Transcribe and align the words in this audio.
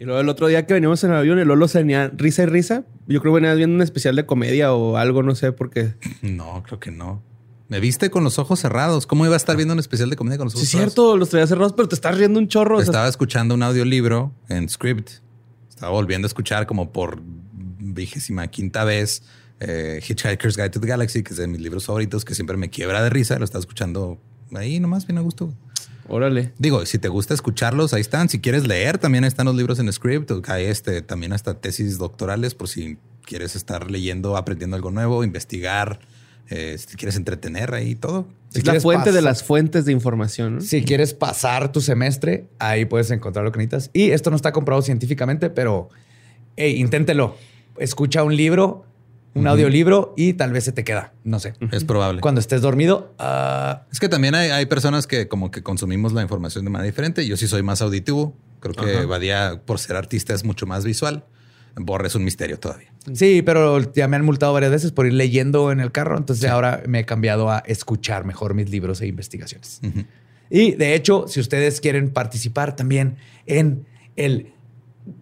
Y 0.00 0.04
luego 0.04 0.20
el 0.20 0.28
otro 0.28 0.48
día 0.48 0.66
que 0.66 0.74
veníamos 0.74 1.02
en 1.04 1.10
el 1.12 1.16
avión, 1.16 1.38
el 1.38 1.46
Lolo 1.48 1.68
se 1.68 1.78
venía 1.78 2.10
risa 2.14 2.42
y 2.42 2.46
risa. 2.46 2.84
Yo 3.06 3.20
creo 3.20 3.32
que 3.32 3.40
venías 3.40 3.56
viendo 3.56 3.76
un 3.76 3.82
especial 3.82 4.16
de 4.16 4.26
comedia 4.26 4.72
o 4.72 4.96
algo, 4.96 5.22
no 5.22 5.34
sé 5.34 5.52
por 5.52 5.70
qué. 5.70 5.94
No, 6.22 6.62
creo 6.66 6.80
que 6.80 6.90
no. 6.90 7.22
Me 7.68 7.80
viste 7.80 8.10
con 8.10 8.24
los 8.24 8.38
ojos 8.38 8.60
cerrados. 8.60 9.06
¿Cómo 9.06 9.24
iba 9.24 9.34
a 9.34 9.36
estar 9.36 9.56
viendo 9.56 9.72
un 9.72 9.80
especial 9.80 10.10
de 10.10 10.16
comedia 10.16 10.36
con 10.38 10.46
los 10.46 10.54
ojos 10.54 10.68
Sí, 10.68 10.76
es 10.76 10.82
cierto, 10.82 11.16
los 11.16 11.30
traía 11.30 11.46
cerrados, 11.46 11.72
pero 11.72 11.88
te 11.88 11.94
estás 11.94 12.16
riendo 12.18 12.38
un 12.38 12.48
chorro. 12.48 12.76
o 12.76 12.80
sea, 12.80 12.86
Estaba 12.86 13.08
escuchando 13.08 13.54
un 13.54 13.62
audiolibro 13.62 14.32
en 14.48 14.68
script. 14.68 15.10
Estaba 15.70 15.92
volviendo 15.92 16.26
a 16.26 16.28
escuchar 16.28 16.66
como 16.66 16.92
por 16.92 17.20
vigésima 17.78 18.46
quinta 18.48 18.84
vez 18.84 19.22
eh, 19.60 20.00
Hitchhiker's 20.06 20.56
Guide 20.56 20.70
to 20.70 20.80
the 20.80 20.86
Galaxy, 20.86 21.22
que 21.22 21.32
es 21.32 21.38
de 21.38 21.46
mis 21.46 21.60
libros 21.60 21.86
favoritos, 21.86 22.24
que 22.24 22.34
siempre 22.34 22.56
me 22.56 22.68
quiebra 22.68 23.02
de 23.02 23.10
risa. 23.10 23.38
Lo 23.38 23.44
estaba 23.44 23.60
escuchando 23.60 24.18
ahí 24.54 24.78
nomás, 24.80 25.06
bien 25.06 25.18
a 25.18 25.22
gusto. 25.22 25.54
Órale. 26.08 26.52
Digo, 26.58 26.84
si 26.86 26.98
te 26.98 27.08
gusta 27.08 27.34
escucharlos, 27.34 27.94
ahí 27.94 28.00
están. 28.00 28.28
Si 28.28 28.40
quieres 28.40 28.66
leer, 28.66 28.98
también 28.98 29.24
están 29.24 29.46
los 29.46 29.54
libros 29.54 29.78
en 29.78 29.92
script. 29.92 30.30
Hay 30.48 30.66
este, 30.66 31.02
también 31.02 31.32
hasta 31.32 31.54
tesis 31.54 31.98
doctorales 31.98 32.54
por 32.54 32.68
si 32.68 32.98
quieres 33.24 33.56
estar 33.56 33.90
leyendo, 33.90 34.36
aprendiendo 34.36 34.76
algo 34.76 34.90
nuevo, 34.90 35.24
investigar, 35.24 36.00
eh, 36.50 36.76
si 36.78 36.96
quieres 36.96 37.16
entretener 37.16 37.74
ahí 37.74 37.94
todo. 37.94 38.28
Si 38.50 38.60
es 38.60 38.66
la 38.66 38.80
fuente 38.80 39.12
de 39.12 39.22
las 39.22 39.42
fuentes 39.42 39.84
de 39.84 39.92
información. 39.92 40.56
¿no? 40.56 40.60
Si 40.60 40.84
quieres 40.84 41.14
pasar 41.14 41.72
tu 41.72 41.80
semestre, 41.80 42.46
ahí 42.58 42.84
puedes 42.84 43.10
encontrar 43.10 43.44
lo 43.44 43.50
que 43.50 43.58
necesitas. 43.58 43.90
Y 43.92 44.10
esto 44.10 44.30
no 44.30 44.36
está 44.36 44.52
comprobado 44.52 44.82
científicamente, 44.82 45.50
pero 45.50 45.88
hey, 46.56 46.76
inténtelo. 46.78 47.36
Escucha 47.78 48.22
un 48.22 48.36
libro, 48.36 48.84
un 49.34 49.46
audiolibro 49.46 50.14
y 50.16 50.34
tal 50.34 50.52
vez 50.52 50.64
se 50.64 50.72
te 50.72 50.84
queda. 50.84 51.12
No 51.24 51.40
sé. 51.40 51.54
Es 51.72 51.84
probable. 51.84 52.20
Cuando 52.20 52.40
estés 52.40 52.62
dormido, 52.62 53.14
ah, 53.18 53.82
Es 53.92 54.00
que 54.00 54.08
también 54.08 54.34
hay, 54.34 54.50
hay 54.50 54.66
personas 54.66 55.06
que 55.06 55.28
como 55.28 55.50
que 55.50 55.62
consumimos 55.62 56.12
la 56.12 56.22
información 56.22 56.64
de 56.64 56.70
manera 56.70 56.86
diferente. 56.86 57.26
Yo 57.26 57.36
sí 57.36 57.46
soy 57.48 57.62
más 57.62 57.82
auditivo. 57.82 58.36
Creo 58.60 58.74
que 58.74 58.98
Ajá. 58.98 59.06
Badía, 59.06 59.60
por 59.66 59.78
ser 59.78 59.96
artista, 59.96 60.32
es 60.34 60.44
mucho 60.44 60.66
más 60.66 60.84
visual. 60.84 61.24
Borre 61.76 62.06
es 62.06 62.14
un 62.14 62.22
misterio 62.22 62.58
todavía. 62.60 62.92
sí, 63.14 63.42
pero 63.42 63.92
ya 63.92 64.06
me 64.06 64.14
han 64.16 64.24
multado 64.24 64.52
varias 64.52 64.70
veces 64.70 64.92
por 64.92 65.06
ir 65.06 65.12
leyendo 65.14 65.72
en 65.72 65.80
el 65.80 65.90
carro. 65.90 66.16
Entonces 66.16 66.48
ahora 66.48 66.82
me 66.86 67.00
he 67.00 67.04
cambiado 67.04 67.50
a 67.50 67.58
escuchar 67.66 68.24
mejor 68.24 68.54
mis 68.54 68.70
libros 68.70 69.00
e 69.00 69.08
investigaciones. 69.08 69.80
Y 70.50 70.72
de 70.72 70.94
hecho, 70.94 71.24
si 71.26 71.40
ustedes 71.40 71.80
quieren 71.80 72.10
participar 72.10 72.76
también 72.76 73.16
en 73.46 73.86
el 74.14 74.52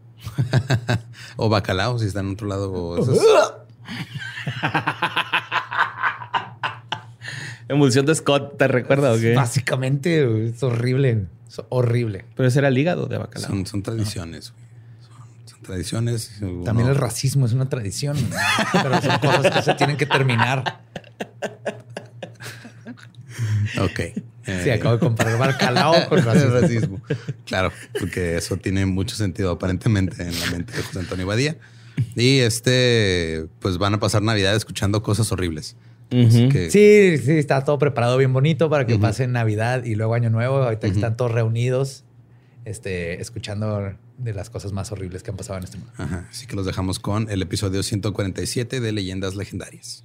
o 1.37 1.49
bacalao, 1.49 1.99
si 1.99 2.07
está 2.07 2.21
en 2.21 2.31
otro 2.33 2.47
lado. 2.47 2.73
o 2.73 2.99
esos- 3.03 3.19
Emulsión 7.69 8.05
de 8.07 8.15
Scott, 8.15 8.57
¿te 8.59 8.69
recuerda 8.69 9.13
o 9.13 9.19
qué? 9.19 9.35
Básicamente 9.35 10.49
es 10.49 10.63
horrible. 10.63 11.27
Es 11.49 11.61
horrible. 11.69 12.25
Pero 12.37 12.49
ese 12.49 12.59
era 12.59 12.69
el 12.69 12.77
hígado 12.79 13.07
de 13.07 13.19
bacalao. 13.19 13.49
son, 13.51 13.67
son 13.67 13.83
tradiciones. 13.83 14.53
güey. 14.53 14.63
Son, 15.09 15.47
son 15.47 15.63
tradiciones. 15.63 16.33
También 16.65 16.87
Uno- 16.87 16.91
el 16.91 16.97
racismo 16.97 17.47
es 17.47 17.53
una 17.53 17.69
tradición, 17.69 18.17
pero 18.73 19.01
son 19.01 19.19
cosas 19.19 19.51
que 19.55 19.63
se 19.63 19.75
tienen 19.75 19.97
que 19.97 20.07
terminar. 20.07 20.81
Ok. 23.81 24.01
Sí, 24.45 24.51
Eh, 24.69 24.73
acabo 24.73 24.95
de 24.95 25.01
comparar 25.01 25.39
bacalao 25.39 25.95
con 26.09 26.23
racismo. 26.25 26.61
racismo. 26.61 27.03
Claro, 27.47 27.71
porque 27.99 28.37
eso 28.37 28.57
tiene 28.57 28.87
mucho 28.87 29.15
sentido 29.17 29.51
aparentemente 29.53 30.23
en 30.23 30.39
la 30.41 30.47
mente 30.51 30.75
de 30.75 30.83
José 30.83 30.99
Antonio 31.01 31.27
Badía. 31.27 31.57
Y 32.17 32.39
este, 32.39 33.47
pues 33.61 33.79
van 33.79 33.95
a 33.95 34.01
pasar 34.01 34.23
Navidad 34.23 34.57
escuchando 34.57 35.03
cosas 35.03 35.31
horribles. 35.33 35.77
Que 36.11 36.69
Sí, 36.71 37.17
sí, 37.25 37.33
está 37.39 37.65
todo 37.65 37.79
preparado 37.79 38.19
bien 38.19 38.33
bonito 38.35 38.69
para 38.69 38.87
que 38.87 38.99
pasen 38.99 39.33
Navidad 39.33 39.85
y 39.85 39.95
luego 39.95 40.13
Año 40.15 40.29
Nuevo. 40.29 40.57
Ahorita 40.63 40.89
que 40.89 40.95
están 40.95 41.17
todos 41.17 41.33
reunidos, 41.33 42.05
este, 42.67 43.21
escuchando 43.21 43.95
de 44.19 44.35
las 44.35 44.51
cosas 44.51 44.73
más 44.73 44.93
horribles 44.93 45.23
que 45.23 45.31
han 45.31 45.37
pasado 45.39 45.59
en 45.59 45.65
este 45.65 45.79
mundo. 45.79 45.93
Ajá, 45.97 46.27
así 46.31 46.47
que 46.47 46.55
los 46.55 46.67
dejamos 46.67 46.99
con 46.99 47.31
el 47.31 47.41
episodio 47.43 47.83
147 47.83 48.81
de 48.81 48.93
Leyendas 48.93 49.37
Legendarias. 49.37 50.05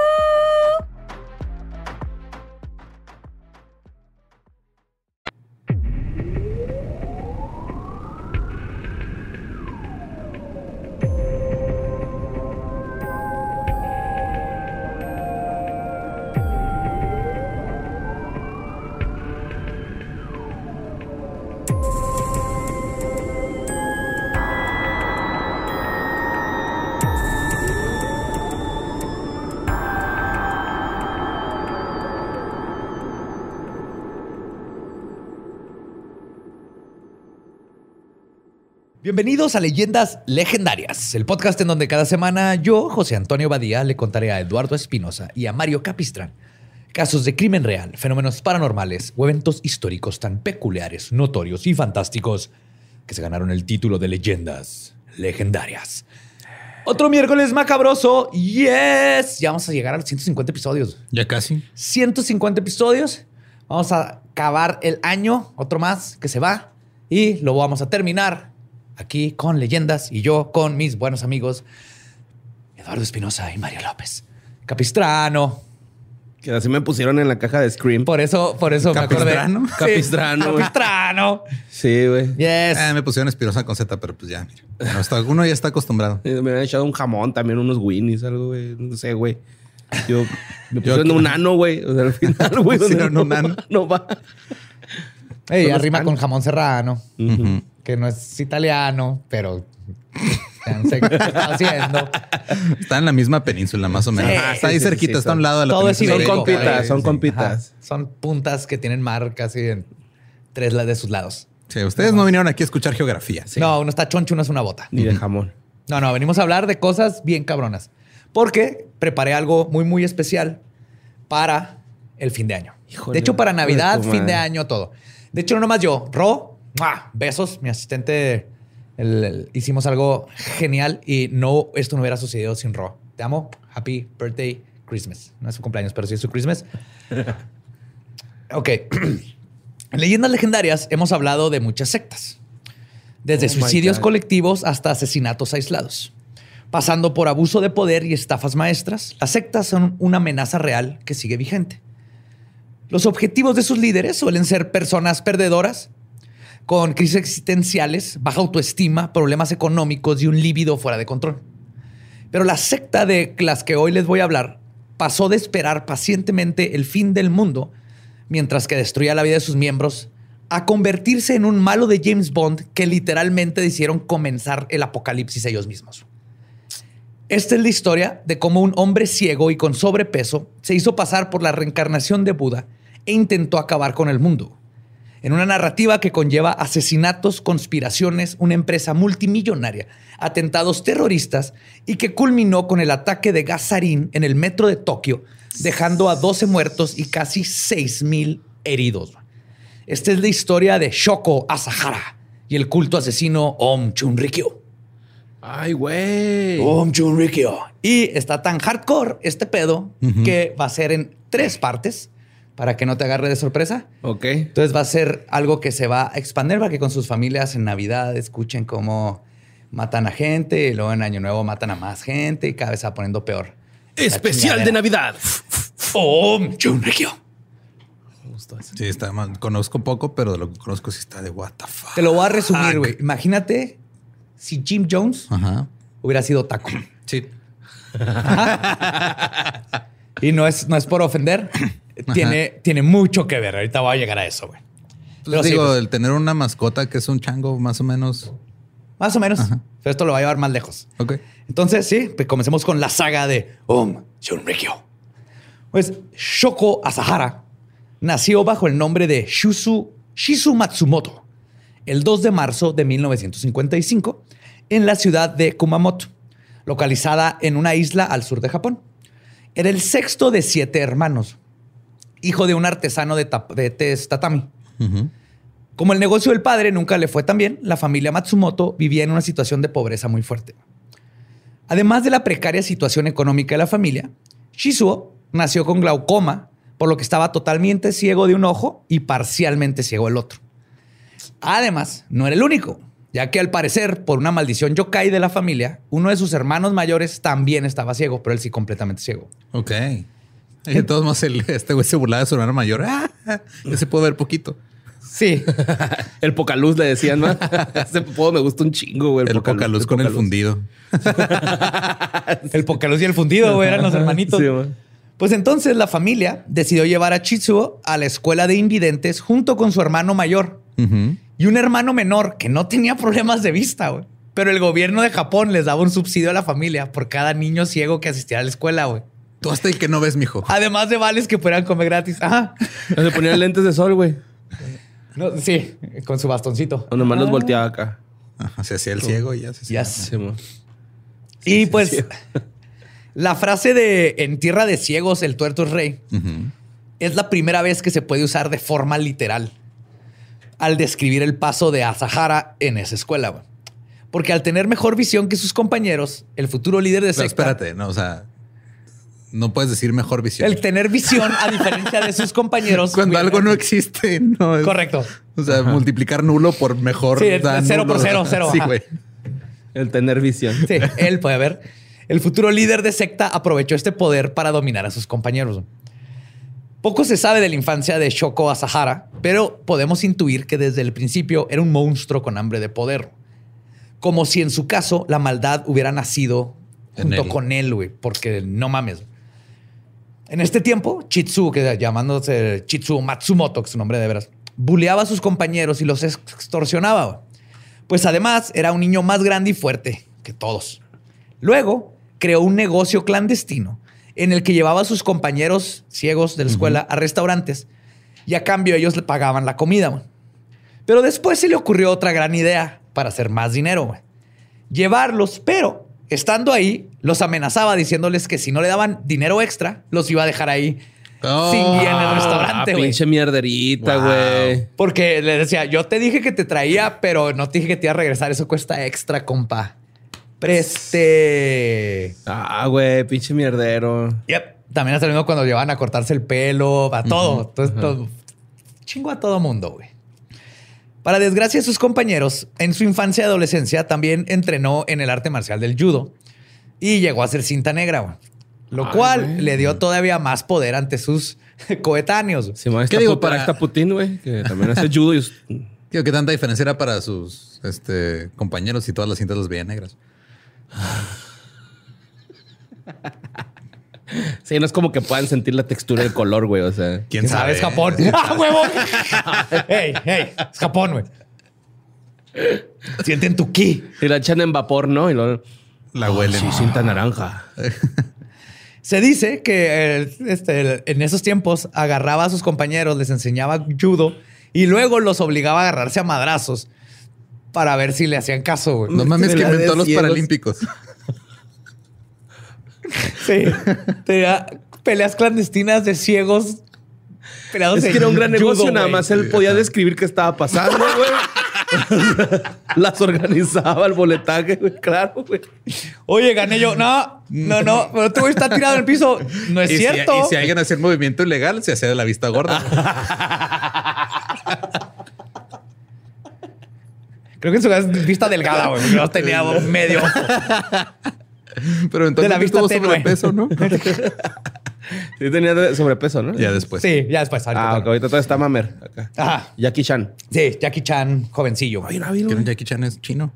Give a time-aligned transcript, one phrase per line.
[39.21, 43.95] Bienvenidos a Leyendas Legendarias, el podcast en donde cada semana yo, José Antonio Badía, le
[43.95, 46.33] contaré a Eduardo Espinosa y a Mario Capistrán
[46.91, 52.49] casos de crimen real, fenómenos paranormales o eventos históricos tan peculiares, notorios y fantásticos
[53.05, 56.03] que se ganaron el título de Leyendas Legendarias.
[56.85, 60.97] Otro miércoles macabroso, yes, ya vamos a llegar a los 150 episodios.
[61.11, 61.63] Ya casi.
[61.75, 63.23] 150 episodios.
[63.67, 66.71] Vamos a acabar el año, otro más que se va.
[67.07, 68.50] Y lo vamos a terminar
[69.01, 71.63] aquí con leyendas y yo con mis buenos amigos
[72.77, 74.23] Eduardo Espinosa y Mario López.
[74.65, 75.61] Capistrano,
[76.41, 78.03] Que así me pusieron en la caja de Scream.
[78.05, 79.33] Por eso, por eso me acordé.
[79.35, 79.67] Capistrano.
[79.67, 80.45] Sí, Capistrano.
[80.55, 81.43] Capistrano.
[81.69, 82.35] Sí, güey.
[82.37, 82.77] Yes.
[82.79, 84.63] Ah, me pusieron espirosa con Z, pero pues ya, mira.
[84.79, 86.19] Bueno, está- uno ya está acostumbrado.
[86.23, 88.75] Me habían echado un jamón, también unos winnies, algo, güey.
[88.79, 89.37] No sé, güey.
[90.07, 90.19] Yo
[90.71, 91.83] me Yo pusieron aquí- un ano, güey.
[91.83, 92.79] O sea, al final, güey.
[93.11, 94.07] no va- No va.
[95.49, 96.05] Ey, arrima pan.
[96.05, 97.61] con jamón serrano, Ujú.
[97.83, 99.65] Que no es italiano, pero
[100.63, 102.09] qué está haciendo.
[102.79, 104.31] Está en la misma península, más o menos.
[104.31, 105.97] Sí, Ah, está ahí sí, cerquita, sí, está a un lado de la todo es
[105.97, 106.25] península.
[106.25, 107.69] Son compitas, son compitas.
[107.71, 107.81] Ajá.
[107.81, 109.85] Son puntas que tienen mar casi en
[110.53, 111.47] tres de sus lados.
[111.67, 113.45] Sí, ustedes no vinieron aquí a escuchar geografía.
[113.57, 114.87] No, uno está choncho, uno es una bota.
[114.91, 115.53] Ni de jamón.
[115.87, 117.89] No, no, venimos a hablar de cosas bien cabronas.
[118.33, 120.61] Porque preparé algo muy, muy especial
[121.27, 121.77] para
[122.17, 122.73] el fin de año.
[122.89, 124.91] Híjole, de hecho, para de Navidad, fin de año, todo.
[125.31, 126.09] De hecho, no nomás yo.
[126.11, 127.09] Ro, ¡mua!
[127.13, 127.59] besos.
[127.61, 128.47] Mi asistente,
[128.97, 132.97] el- el- hicimos algo genial y no, esto no hubiera sucedido sin Ro.
[133.15, 133.49] Te amo.
[133.73, 135.33] Happy birthday, Christmas.
[135.41, 136.65] No es su cumpleaños, pero sí es su Christmas.
[138.53, 138.69] ok.
[138.69, 139.19] En
[139.99, 142.39] leyendas legendarias hemos hablado de muchas sectas.
[143.23, 146.13] Desde Oh suicidios colectivos hasta asesinatos aislados.
[146.71, 151.13] Pasando por abuso de poder y estafas maestras, las sectas son una amenaza real que
[151.13, 151.81] sigue vigente.
[152.89, 155.89] Los objetivos de sus líderes suelen ser personas perdedoras,
[156.65, 161.41] con crisis existenciales, baja autoestima, problemas económicos y un líbido fuera de control.
[162.31, 164.59] Pero la secta de las que hoy les voy a hablar
[164.97, 167.71] pasó de esperar pacientemente el fin del mundo
[168.29, 170.09] mientras que destruía la vida de sus miembros
[170.49, 175.67] a convertirse en un malo de James Bond que literalmente decidieron comenzar el apocalipsis ellos
[175.67, 176.05] mismos.
[177.27, 181.29] Esta es la historia de cómo un hombre ciego y con sobrepeso se hizo pasar
[181.29, 182.67] por la reencarnación de Buda
[183.05, 184.60] e intentó acabar con el mundo.
[185.23, 189.87] En una narrativa que conlleva asesinatos, conspiraciones, una empresa multimillonaria,
[190.17, 191.53] atentados terroristas
[191.85, 195.23] y que culminó con el ataque de gas sarín en el metro de Tokio,
[195.59, 199.13] dejando a 12 muertos y casi 6.000 heridos.
[199.85, 204.59] Esta es la historia de Shoko Asahara y el culto asesino Om Chunrikyo.
[205.41, 206.59] Ay, güey.
[206.59, 207.59] Om Chunrikyo.
[207.81, 209.91] Y está tan hardcore este pedo
[210.23, 212.09] que va a ser en tres partes
[212.55, 213.85] para que no te agarre de sorpresa.
[214.01, 214.25] Ok.
[214.25, 217.55] Entonces va a ser algo que se va a expandir para que con sus familias
[217.55, 219.23] en Navidad escuchen cómo
[219.71, 222.81] matan a gente y luego en Año Nuevo matan a más gente y cada vez
[222.81, 223.55] se va poniendo peor.
[223.95, 224.71] Especial de.
[224.71, 225.15] Navidad.
[225.93, 227.09] Om Chunrikyo.
[228.75, 229.39] Sí, está mal.
[229.39, 231.95] Conozco poco, pero de lo que conozco sí está de what the fuck.
[231.95, 232.97] Te lo voy a resumir, güey.
[232.99, 233.77] Imagínate
[234.35, 235.67] si Jim Jones Ajá.
[236.01, 236.69] hubiera sido taco.
[237.05, 237.27] Sí.
[240.21, 241.49] Y no es, no es por ofender.
[242.13, 243.55] Tiene, tiene mucho que ver.
[243.55, 244.59] Ahorita voy a llegar a eso, güey.
[244.59, 245.79] Pues Pero sí, digo, pues.
[245.79, 248.33] el tener una mascota que es un chango, más o menos.
[248.99, 249.39] Más o menos.
[249.83, 250.87] Pero esto lo va a llevar más lejos.
[250.97, 251.13] Ok.
[251.47, 254.83] Entonces, sí, pues comencemos con la saga de Om Shunrikyo.
[255.71, 257.43] Pues Shoko Asahara
[257.99, 261.21] nació bajo el nombre de Shusu, Shizu Matsumoto
[261.85, 264.23] el 2 de marzo de 1955
[264.69, 266.07] en la ciudad de Kumamoto,
[266.65, 268.79] localizada en una isla al sur de Japón.
[269.55, 271.37] Era el sexto de siete hermanos,
[272.21, 273.25] hijo de un artesano de,
[273.55, 274.49] de tatami.
[275.75, 279.11] Como el negocio del padre nunca le fue tan bien, la familia Matsumoto vivía en
[279.11, 280.55] una situación de pobreza muy fuerte.
[281.67, 284.09] Además de la precaria situación económica de la familia,
[284.53, 289.83] Shizuo nació con glaucoma, por lo que estaba totalmente ciego de un ojo y parcialmente
[289.83, 290.39] ciego del otro.
[291.39, 292.79] Además, no era el único,
[293.13, 296.73] ya que al parecer, por una maldición yokai de la familia, uno de sus hermanos
[296.73, 299.29] mayores también estaba ciego, pero él sí completamente ciego.
[299.51, 299.71] Ok.
[300.67, 302.83] Y de todos modos, el- este güey se burlaba de su hermano mayor.
[302.85, 303.09] Ah,
[303.65, 304.57] ya se puede ver poquito.
[305.03, 305.43] Sí,
[306.21, 307.27] El Pocaluz le decían, ¿no?
[307.73, 309.25] Ese poco me gusta un chingo, güey.
[309.27, 310.15] El poca luz con el Pocaluz.
[310.15, 310.59] fundido.
[312.53, 314.39] el Pocaluz y el fundido güey, eran los hermanitos.
[314.39, 314.67] Sí, güey.
[315.17, 319.71] Pues entonces la familia decidió llevar a Chizuo a la escuela de invidentes junto con
[319.71, 320.61] su hermano mayor
[321.37, 324.05] y un hermano menor que no tenía problemas de vista, güey.
[324.33, 327.65] Pero el gobierno de Japón les daba un subsidio a la familia por cada niño
[327.67, 329.03] ciego que asistiera a la escuela, güey.
[329.41, 330.43] Tú hasta ahí que no ves, mijo.
[330.47, 332.21] Además de vales que pudieran comer gratis.
[332.21, 332.53] Ajá.
[332.87, 334.17] Se ponían lentes de sol, güey.
[335.15, 336.87] No, sí, con su bastoncito.
[336.91, 337.99] O nomás los volteaba acá.
[338.37, 339.83] Ajá, se hacía el ciego y ya se hacía.
[339.83, 340.11] Yes.
[341.43, 342.05] Y pues
[343.15, 345.99] la frase de en tierra de ciegos el tuerto es rey
[346.99, 349.51] es la primera vez que se puede usar de forma literal
[350.59, 353.29] al describir el paso de Asahara en esa escuela.
[353.29, 353.43] güey.
[354.11, 357.73] Porque al tener mejor visión que sus compañeros, el futuro líder de Pero secta, espérate,
[357.73, 358.25] no, o sea,
[359.31, 360.49] no puedes decir mejor visión.
[360.49, 362.91] el tener visión a diferencia de sus compañeros.
[362.95, 364.65] Cuando algo no existe, no es.
[364.65, 365.05] Correcto.
[365.35, 367.19] O sea, multiplicar nulo por mejor.
[367.19, 368.83] Sí, da cero por cero, cero, Sí, güey.
[369.73, 370.55] El tener visión.
[370.67, 371.61] Sí, él puede ver.
[372.09, 375.61] El futuro líder de secta aprovechó este poder para dominar a sus compañeros.
[376.81, 380.93] Poco se sabe de la infancia de Shoko Asahara, pero podemos intuir que desde el
[380.93, 383.11] principio era un monstruo con hambre de poder.
[383.99, 386.55] Como si en su caso la maldad hubiera nacido
[386.95, 387.27] junto él.
[387.29, 389.03] con él, güey, porque no mames.
[390.31, 395.01] En este tiempo, Chitsu, que llamándose Chitsu Matsumoto, que es su nombre de veras, buleaba
[395.01, 397.23] a sus compañeros y los extorsionaba.
[397.87, 400.81] Pues además era un niño más grande y fuerte que todos.
[401.41, 403.81] Luego creó un negocio clandestino
[404.15, 407.67] en el que llevaba a sus compañeros ciegos de la escuela a restaurantes
[408.25, 410.01] y a cambio ellos le pagaban la comida.
[410.85, 413.97] Pero después se le ocurrió otra gran idea para hacer más dinero.
[414.69, 420.09] Llevarlos, pero estando ahí, los amenazaba diciéndoles que si no le daban dinero extra, los
[420.11, 420.77] iba a dejar ahí
[421.23, 421.51] Oh.
[421.51, 422.83] sin guía en el restaurante, güey.
[422.85, 424.05] pinche mierderita, Wow.
[424.05, 424.67] güey.
[424.75, 427.85] Porque le decía, yo te dije que te traía, pero no te dije que te
[427.85, 428.31] iba a regresar.
[428.31, 429.75] Eso cuesta extra, compa.
[430.39, 432.15] Preste.
[432.25, 434.09] Ah, güey, pinche mierdero.
[434.27, 434.55] Yep.
[434.73, 437.53] También hasta el mismo cuando llevaban a cortarse el pelo, a todo.
[438.85, 439.89] Chingo a todo mundo, güey.
[441.03, 445.29] Para desgracia de sus compañeros, en su infancia y adolescencia también entrenó en el arte
[445.29, 446.13] marcial del judo
[446.79, 448.15] y llegó a ser cinta negra, güey.
[448.69, 451.37] Lo Ay, cual le dio todavía más poder ante sus
[451.81, 452.51] coetáneos.
[452.55, 455.21] Si me ¿Qué digo para- Está Putin, güey, que también hace judo y
[455.91, 459.67] Digo, ¿qué tanta diferencia era para sus este, compañeros y todas las cintas las veían
[459.67, 459.97] negras?
[464.43, 466.61] Sí, no es como que puedan sentir la textura del color, güey.
[466.61, 467.53] O sea, ¿Quién sabe?
[467.53, 467.95] Es Japón.
[468.13, 468.61] ¡Ah, huevo!
[469.67, 470.33] ¡Ey, ey!
[470.51, 471.05] Es Japón, güey.
[473.03, 473.83] Sienten tu ki.
[473.99, 475.09] si la echan en vapor, ¿no?
[475.09, 475.43] Y luego.
[475.93, 476.39] La huelen.
[476.39, 477.45] Sí, cinta naranja.
[478.81, 484.15] Se dice que este, en esos tiempos agarraba a sus compañeros, les enseñaba judo
[484.53, 486.67] y luego los obligaba a agarrarse a madrazos
[487.51, 488.91] para ver si le hacían caso, güey.
[488.93, 490.57] No mames, De que inventó los paralímpicos.
[493.31, 493.45] Sí.
[494.05, 494.45] Tenía
[494.83, 496.57] peleas clandestinas de ciegos.
[497.51, 500.35] peleados Es que era un gran judo, negocio, nada más él podía describir qué estaba
[500.35, 501.09] pasando, güey.
[502.75, 505.39] Las organizaba el boletaje, güey, claro, güey.
[506.05, 506.75] Oye, gané yo.
[506.75, 507.89] No, no, no.
[507.93, 509.19] Pero tú está tirado en el piso.
[509.49, 510.25] No es Y si- cierto.
[510.25, 512.61] y si alguien hacía el movimiento ilegal, se hacía de la vista gorda.
[517.39, 518.81] Creo que en su vista delgada, güey.
[518.91, 520.01] No tenía medio.
[521.91, 522.87] Pero entonces De la vista tuvo tenue.
[522.87, 523.49] sobrepeso, ¿no?
[525.19, 526.33] Sí tenía sobrepeso, ¿no?
[526.37, 526.81] ya después.
[526.81, 527.45] Sí, ya después.
[527.47, 528.75] ahorita Ah, ok, ahorita todo está mamer.
[528.81, 529.11] Acá.
[529.15, 529.53] Ajá.
[529.55, 530.11] Jackie Chan.
[530.29, 531.83] Sí, Jackie Chan, jovencillo.
[531.87, 533.31] Ay, no, un Jackie Chan es chino.